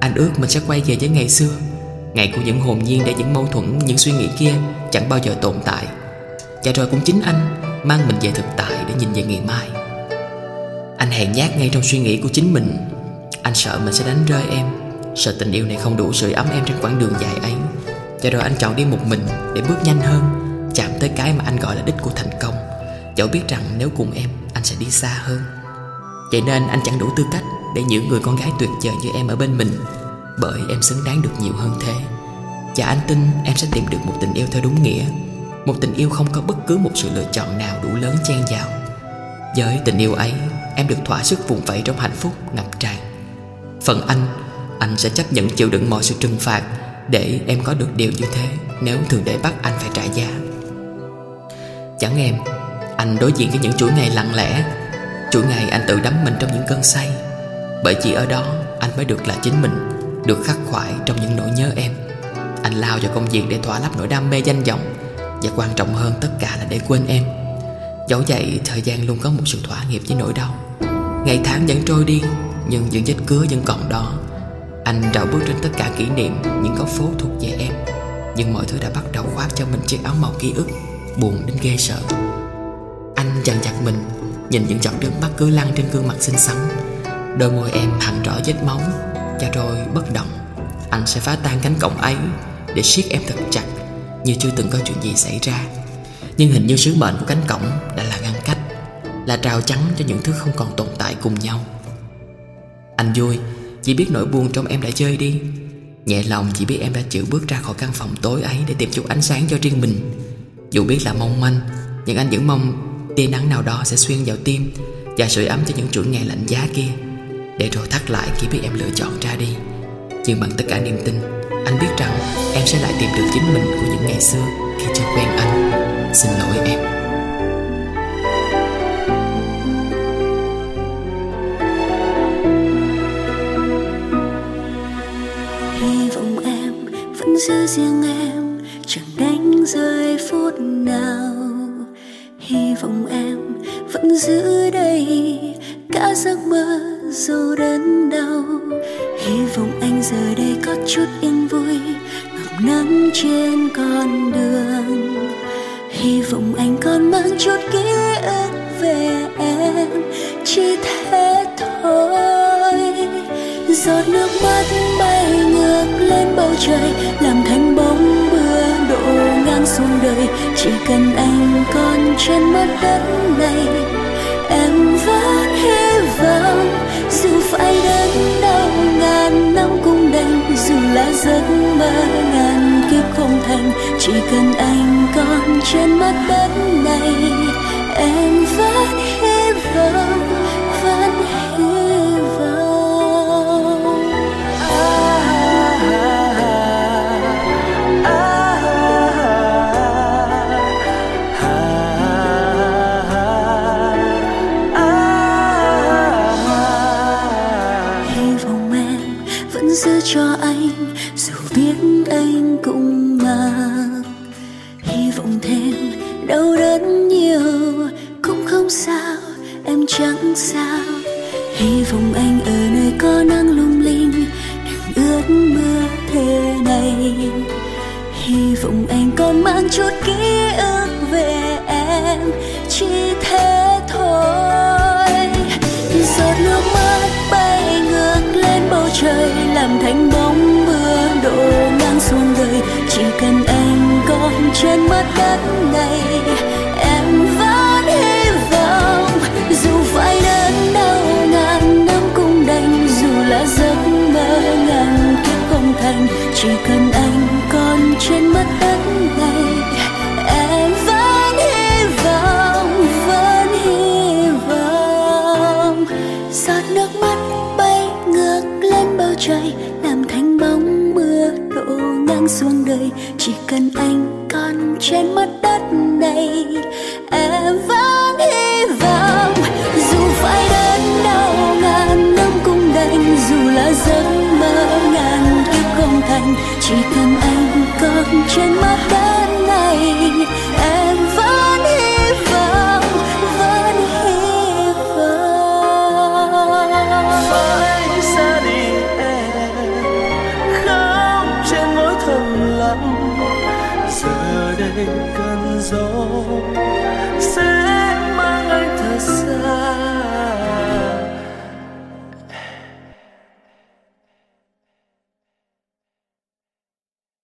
Anh 0.00 0.14
ước 0.14 0.30
mình 0.38 0.50
sẽ 0.50 0.60
quay 0.66 0.82
về 0.86 0.96
với 1.00 1.08
ngày 1.08 1.28
xưa. 1.28 1.50
Ngày 2.14 2.32
của 2.34 2.40
những 2.44 2.60
hồn 2.60 2.78
nhiên 2.84 3.02
để 3.06 3.14
những 3.18 3.32
mâu 3.32 3.46
thuẫn, 3.46 3.78
Những 3.78 3.98
suy 3.98 4.12
nghĩ 4.12 4.28
kia 4.38 4.52
chẳng 4.90 5.08
bao 5.08 5.18
giờ 5.18 5.34
tồn 5.40 5.54
tại. 5.64 5.86
Và 6.64 6.72
rồi 6.72 6.86
cũng 6.86 7.00
chính 7.04 7.22
anh 7.22 7.62
Mang 7.84 8.08
mình 8.08 8.16
về 8.20 8.30
thực 8.30 8.46
tại 8.56 8.72
để 8.88 8.94
nhìn 8.98 9.12
về 9.12 9.22
ngày 9.22 9.40
mai. 9.46 9.68
Anh 10.98 11.10
hèn 11.10 11.32
nhát 11.32 11.56
ngay 11.56 11.68
trong 11.72 11.82
suy 11.82 11.98
nghĩ 11.98 12.16
của 12.16 12.28
chính 12.32 12.52
mình. 12.52 12.76
Anh 13.42 13.54
sợ 13.54 13.80
mình 13.84 13.94
sẽ 13.94 14.06
đánh 14.06 14.24
rơi 14.26 14.42
em. 14.50 14.66
Sợ 15.18 15.34
tình 15.38 15.52
yêu 15.52 15.66
này 15.66 15.76
không 15.76 15.96
đủ 15.96 16.12
sưởi 16.12 16.32
ấm 16.32 16.46
em 16.52 16.64
trên 16.66 16.76
quãng 16.80 16.98
đường 16.98 17.12
dài 17.20 17.36
ấy. 17.42 17.52
Cho 18.22 18.30
rồi 18.30 18.42
anh 18.42 18.56
chọn 18.58 18.76
đi 18.76 18.84
một 18.84 18.98
mình 19.06 19.26
để 19.54 19.62
bước 19.68 19.76
nhanh 19.84 20.00
hơn, 20.00 20.44
Chạm 20.74 20.90
tới 21.00 21.08
cái 21.08 21.32
mà 21.32 21.44
anh 21.44 21.56
gọi 21.56 21.76
là 21.76 21.82
đích 21.82 21.94
của 22.02 22.10
thành 22.16 22.30
công. 22.40 22.54
Dẫu 23.16 23.28
biết 23.28 23.48
rằng 23.48 23.62
nếu 23.78 23.90
cùng 23.96 24.12
em, 24.12 24.30
anh 24.54 24.64
sẽ 24.64 24.76
đi 24.80 24.90
xa 24.90 25.08
hơn. 25.08 25.40
Vậy 26.32 26.40
nên 26.40 26.66
anh 26.66 26.80
chẳng 26.84 26.98
đủ 26.98 27.08
tư 27.16 27.24
cách 27.32 27.42
để 27.74 27.82
những 27.82 28.08
người 28.08 28.20
con 28.22 28.36
gái 28.36 28.50
tuyệt 28.58 28.70
vời 28.84 28.94
như 29.02 29.08
em 29.14 29.28
ở 29.28 29.36
bên 29.36 29.58
mình, 29.58 29.70
Bởi 30.40 30.60
em 30.68 30.82
xứng 30.82 31.04
đáng 31.04 31.22
được 31.22 31.30
nhiều 31.40 31.52
hơn 31.52 31.78
thế. 31.80 31.94
Và 32.76 32.86
anh 32.86 32.98
tin 33.08 33.18
em 33.44 33.56
sẽ 33.56 33.68
tìm 33.72 33.84
được 33.90 33.98
một 34.04 34.14
tình 34.20 34.34
yêu 34.34 34.46
theo 34.50 34.62
đúng 34.62 34.82
nghĩa. 34.82 35.04
Một 35.66 35.74
tình 35.80 35.94
yêu 35.94 36.10
không 36.10 36.26
có 36.32 36.40
bất 36.40 36.56
cứ 36.66 36.78
một 36.78 36.90
sự 36.94 37.08
lựa 37.14 37.26
chọn 37.32 37.58
nào 37.58 37.76
đủ 37.82 37.88
lớn 37.96 38.16
chen 38.24 38.38
vào. 38.50 38.68
Với 39.56 39.80
tình 39.84 39.98
yêu 39.98 40.14
ấy, 40.14 40.32
Em 40.78 40.88
được 40.88 40.98
thỏa 41.04 41.22
sức 41.22 41.48
vùng 41.48 41.60
vẫy 41.60 41.82
trong 41.84 41.96
hạnh 41.96 42.16
phúc 42.16 42.32
ngập 42.52 42.80
tràn. 42.80 42.96
Phần 43.84 44.06
anh 44.06 44.26
anh 44.78 44.96
sẽ 44.96 45.08
chấp 45.08 45.32
nhận 45.32 45.48
chịu 45.50 45.70
đựng 45.70 45.90
mọi 45.90 46.02
sự 46.02 46.14
trừng 46.20 46.36
phạt 46.40 46.62
Để 47.08 47.40
em 47.46 47.60
có 47.64 47.74
được 47.74 47.96
điều 47.96 48.10
như 48.10 48.26
thế 48.32 48.48
Nếu 48.82 48.98
thường 49.08 49.22
để 49.24 49.38
bắt 49.42 49.54
anh 49.62 49.74
phải 49.78 49.90
trả 49.94 50.04
giá. 50.04 50.28
Chẳng 51.98 52.18
em, 52.18 52.34
Anh 52.96 53.16
đối 53.20 53.32
diện 53.32 53.50
với 53.50 53.58
những 53.58 53.72
chuỗi 53.72 53.92
ngày 53.92 54.10
lặng 54.10 54.34
lẽ, 54.34 54.64
Chuỗi 55.30 55.42
ngày 55.42 55.68
anh 55.68 55.84
tự 55.88 56.00
đắm 56.00 56.24
mình 56.24 56.34
trong 56.40 56.50
những 56.52 56.64
cơn 56.68 56.82
say. 56.82 57.10
Bởi 57.84 57.96
chỉ 58.02 58.12
ở 58.12 58.26
đó, 58.26 58.44
Anh 58.80 58.90
mới 58.96 59.04
được 59.04 59.28
là 59.28 59.36
chính 59.42 59.62
mình, 59.62 59.88
Được 60.26 60.38
khắc 60.44 60.56
khoải 60.66 60.92
trong 61.06 61.20
những 61.20 61.36
nỗi 61.36 61.50
nhớ 61.56 61.72
em. 61.76 61.92
Anh 62.62 62.74
lao 62.74 62.98
vào 63.02 63.12
công 63.14 63.28
việc 63.28 63.42
để 63.48 63.58
thỏa 63.62 63.78
lấp 63.78 63.90
nỗi 63.98 64.06
đam 64.06 64.30
mê 64.30 64.38
danh 64.38 64.62
vọng, 64.62 64.94
Và 65.16 65.50
quan 65.56 65.70
trọng 65.76 65.94
hơn 65.94 66.12
tất 66.20 66.28
cả 66.40 66.56
là 66.58 66.66
để 66.68 66.80
quên 66.88 67.06
em. 67.06 67.24
Dẫu 68.08 68.22
vậy, 68.28 68.60
thời 68.64 68.82
gian 68.82 69.06
luôn 69.06 69.18
có 69.18 69.30
một 69.30 69.42
sự 69.46 69.58
thỏa 69.64 69.84
nghiệp 69.90 70.02
với 70.08 70.16
nỗi 70.20 70.32
đau. 70.32 70.54
Ngày 71.26 71.40
tháng 71.44 71.66
vẫn 71.66 71.82
trôi 71.86 72.04
đi, 72.04 72.22
Nhưng 72.68 72.88
những 72.90 73.04
vết 73.06 73.14
cứa 73.26 73.44
vẫn 73.50 73.62
còn 73.64 73.88
đó. 73.88 74.12
Anh 74.88 75.02
rào 75.12 75.26
bước 75.26 75.38
trên 75.46 75.56
tất 75.62 75.68
cả 75.76 75.90
kỷ 75.98 76.06
niệm, 76.06 76.42
Những 76.62 76.74
góc 76.74 76.88
phố 76.88 77.10
thuộc 77.18 77.30
về 77.40 77.56
em. 77.58 77.72
Nhưng 78.36 78.52
mọi 78.52 78.64
thứ 78.68 78.78
đã 78.78 78.90
bắt 78.94 79.04
đầu 79.12 79.24
khoác 79.34 79.48
cho 79.54 79.66
mình 79.66 79.80
chiếc 79.86 80.04
áo 80.04 80.14
màu 80.20 80.32
ký 80.38 80.52
ức, 80.52 80.66
Buồn 81.16 81.42
đến 81.46 81.56
ghê 81.62 81.76
sợ. 81.76 82.00
Anh 83.16 83.42
dằn 83.44 83.56
chặt 83.62 83.72
mình, 83.84 83.94
Nhìn 84.50 84.64
những 84.68 84.82
giọt 84.82 84.92
nước 85.00 85.10
mắt 85.22 85.28
cứ 85.36 85.50
lăn 85.50 85.72
trên 85.76 85.86
gương 85.92 86.08
mặt 86.08 86.14
xinh 86.20 86.38
xắn. 86.38 86.56
Đôi 87.38 87.52
môi 87.52 87.70
em 87.70 87.90
hằn 88.00 88.22
rõ 88.22 88.32
vết 88.46 88.54
máu 88.66 88.80
Cho 89.40 89.46
rồi 89.52 89.76
bất 89.94 90.12
động. 90.12 90.28
Anh 90.90 91.06
sẽ 91.06 91.20
phá 91.20 91.36
tan 91.42 91.58
cánh 91.62 91.74
cổng 91.80 91.96
ấy 91.96 92.16
Để 92.74 92.82
siết 92.82 93.04
em 93.10 93.22
thật 93.26 93.36
chặt, 93.50 93.64
Như 94.24 94.34
chưa 94.38 94.50
từng 94.56 94.70
có 94.70 94.78
chuyện 94.84 95.02
gì 95.02 95.14
xảy 95.14 95.38
ra. 95.42 95.60
Nhưng 96.36 96.52
hình 96.52 96.66
như 96.66 96.76
sứ 96.76 96.94
mệnh 96.94 97.16
của 97.20 97.26
cánh 97.26 97.42
cổng 97.48 97.70
đã 97.96 98.02
là 98.02 98.18
ngăn 98.22 98.34
cách, 98.44 98.58
Là 99.26 99.36
trào 99.36 99.60
chắn 99.60 99.78
cho 99.98 100.04
những 100.08 100.22
thứ 100.22 100.32
không 100.32 100.52
còn 100.56 100.76
tồn 100.76 100.88
tại 100.98 101.16
cùng 101.22 101.34
nhau. 101.34 101.60
Anh 102.96 103.12
vui 103.16 103.38
chỉ 103.82 103.94
biết 103.94 104.06
nỗi 104.10 104.26
buồn 104.26 104.52
trong 104.52 104.66
em 104.66 104.82
đã 104.82 104.90
chơi 104.90 105.16
đi. 105.16 105.40
Nhẹ 106.06 106.22
lòng 106.22 106.50
chỉ 106.54 106.64
biết 106.64 106.78
em 106.80 106.92
đã 106.92 107.00
chịu 107.10 107.24
bước 107.30 107.48
ra 107.48 107.60
khỏi 107.60 107.74
căn 107.78 107.90
phòng 107.92 108.14
tối 108.22 108.42
ấy 108.42 108.56
Để 108.66 108.74
tìm 108.78 108.90
chút 108.92 109.08
ánh 109.08 109.22
sáng 109.22 109.44
cho 109.48 109.58
riêng 109.62 109.80
mình. 109.80 109.94
Dù 110.70 110.84
biết 110.84 110.98
là 111.04 111.12
mong 111.12 111.40
manh, 111.40 111.60
Nhưng 112.06 112.16
anh 112.16 112.30
vẫn 112.30 112.46
mong 112.46 112.84
tia 113.16 113.26
nắng 113.26 113.48
nào 113.48 113.62
đó 113.62 113.82
sẽ 113.84 113.96
xuyên 113.96 114.18
vào 114.24 114.36
tim 114.44 114.72
Và 115.18 115.28
sưởi 115.28 115.46
ấm 115.46 115.60
cho 115.66 115.74
những 115.76 115.88
chuỗi 115.88 116.06
ngày 116.06 116.24
lạnh 116.24 116.46
giá 116.46 116.68
kia. 116.74 116.88
Để 117.58 117.70
rồi 117.72 117.86
thắt 117.90 118.10
lại 118.10 118.28
khi 118.38 118.48
biết 118.48 118.60
em 118.62 118.74
lựa 118.74 118.90
chọn 118.94 119.20
ra 119.20 119.36
đi. 119.36 119.48
Nhưng 120.26 120.40
bằng 120.40 120.50
tất 120.56 120.64
cả 120.68 120.80
niềm 120.80 120.98
tin, 121.04 121.14
Anh 121.64 121.78
biết 121.80 121.88
rằng 121.98 122.18
em 122.54 122.66
sẽ 122.66 122.80
lại 122.80 122.92
tìm 123.00 123.10
được 123.16 123.30
chính 123.34 123.54
mình 123.54 123.64
của 123.64 123.86
những 123.86 124.06
ngày 124.06 124.20
xưa 124.20 124.46
Khi 124.78 124.86
chưa 124.94 125.04
quen 125.16 125.28
anh. 125.28 125.70
Xin 126.14 126.30
lỗi 126.32 126.68
em. 126.68 126.97
Giữ 137.38 137.66
riêng 137.66 138.02
em, 138.02 138.58
chẳng 138.86 139.04
đánh 139.18 139.64
rơi 139.66 140.18
phút 140.30 140.54
nào. 140.60 141.34
Hy 142.38 142.74
vọng 142.82 143.06
em 143.10 143.38
vẫn 143.92 144.16
giữ 144.16 144.70
đây, 144.70 145.06
cả 145.92 146.14
giấc 146.14 146.38
mơ 146.38 146.80
dù 147.10 147.54
đớn 147.54 148.10
đau. 148.10 148.44
Hy 149.18 149.44
vọng 149.56 149.70
anh 149.80 150.02
giờ 150.02 150.34
đây 150.36 150.56
có 150.66 150.74
chút 150.86 151.06
yên 151.20 151.48
vui, 151.48 151.80
ngọc 152.34 152.52
nắng 152.64 153.10
trên 153.14 153.68
con 153.76 154.32
đường. 154.32 155.14
Hy 155.90 156.22
vọng 156.22 156.54
anh 156.58 156.76
còn 156.82 157.10
mang 157.10 157.30
chút 157.38 157.58
ký 157.72 157.84
ức 158.22 158.80
về 158.80 159.26
em, 159.38 159.88
chỉ 160.44 160.76
thế 160.76 161.44
thôi 161.58 162.37
giọt 163.84 164.08
nước 164.08 164.28
mắt 164.42 164.64
bay 164.98 165.26
ngược 165.30 165.86
lên 166.00 166.36
bầu 166.36 166.50
trời, 166.58 166.92
làm 167.20 167.42
thành 167.44 167.76
bóng 167.76 168.30
mưa 168.30 168.62
đổ 168.88 169.12
ngang 169.46 169.66
xuống 169.66 169.98
đời. 170.02 170.28
Chỉ 170.56 170.70
cần 170.88 171.16
anh 171.16 171.64
còn 171.74 172.14
trên 172.18 172.42
mặt 172.52 172.68
đất 172.82 173.00
này, 173.38 173.66
em 174.48 174.96
vẫn 175.06 175.54
hy 175.54 175.98
vọng. 176.18 176.68
Dù 177.10 177.40
phải 177.40 177.80
đớn 177.84 178.40
đau 178.42 178.68
ngàn 178.98 179.54
năm 179.54 179.70
cũng 179.84 180.12
đành, 180.12 180.56
dù 180.68 180.74
là 180.94 181.12
giấc 181.12 181.42
mơ 181.78 181.92
ngàn 182.32 182.82
kiếp 182.90 183.16
không 183.16 183.40
thành. 183.46 183.72
Chỉ 183.98 184.12
cần 184.30 184.52
anh 184.58 185.06
còn 185.16 185.60
trên 185.72 185.98
mặt 185.98 186.24
đất 186.28 186.50
này, 186.84 187.32
em 187.96 188.44
vẫn 188.56 188.88
hy 189.20 189.52
vọng. 189.74 190.27
Đất 245.18 245.40
này 245.72 246.00
em 246.80 247.26
vẫn 247.38 247.84
hy 247.86 248.30
vọng. 248.50 249.10
Dù 249.62 249.70
phải 249.84 250.20
đớn 250.22 250.52
đau, 250.74 251.02
ngàn 251.30 251.86
năm 251.86 252.02
cũng 252.14 252.46
đành. 252.46 252.88
Dù 253.00 253.08
là 253.28 253.44
giấc 253.46 253.76
mơ 254.14 254.40
ngàn 254.68 255.16
kiếp 255.24 255.50
không 255.50 255.72
thành, 255.80 256.06
chỉ 256.34 256.48
cần 256.68 256.90
anh 256.92 257.28
còn 257.52 257.94
trên 258.00 258.26
mắt 258.26 258.46
đất 258.60 258.78
này 259.18 259.44
em 260.26 260.70
vẫn 260.86 261.36
hy 261.36 261.84
vọng, 262.04 262.86
vẫn 263.06 263.48
hy 263.64 264.30
vọng. 264.48 265.84
Giọt 266.32 266.62
nước 266.74 266.88
mắt 267.00 267.16
bay 267.58 267.88
ngược 268.06 268.42
lên 268.62 268.96
bầu 268.98 269.14
trời, 269.18 269.54
làm 269.82 270.04
thành 270.08 270.38
bóng 270.38 270.94
mưa 270.94 271.30
đổ 271.54 271.74
ngang 272.06 272.28
xuống 272.28 272.64
đời. 272.64 272.90
Chỉ 273.18 273.32
cần 273.46 273.70
anh 273.76 274.17
trên 274.80 275.14
mặt 275.14 275.28
đất 275.42 275.62
này. 275.72 276.46
Em 277.10 277.58
vẫn 277.68 278.18
hy 278.18 278.64
vọng, 278.64 279.34
dù 279.90 279.98
phải 280.12 280.48
đớn 280.50 280.80
đau 281.04 281.56
ngàn 281.62 282.16
năm 282.16 282.32
cũng 282.44 282.74
đành 282.74 283.16
dù 283.28 283.50
là 283.50 283.72
giấc 283.72 284.04
mơ 284.40 284.80
ngàn 284.92 285.44
kiếp 285.52 285.66
không 285.76 286.00
thành, 286.08 286.34
chỉ 286.60 286.74
cần 286.94 287.16
anh 287.20 287.64
còn 287.80 288.22
trên 288.34 288.52
mặt 288.52 288.78
đất. 288.90 289.07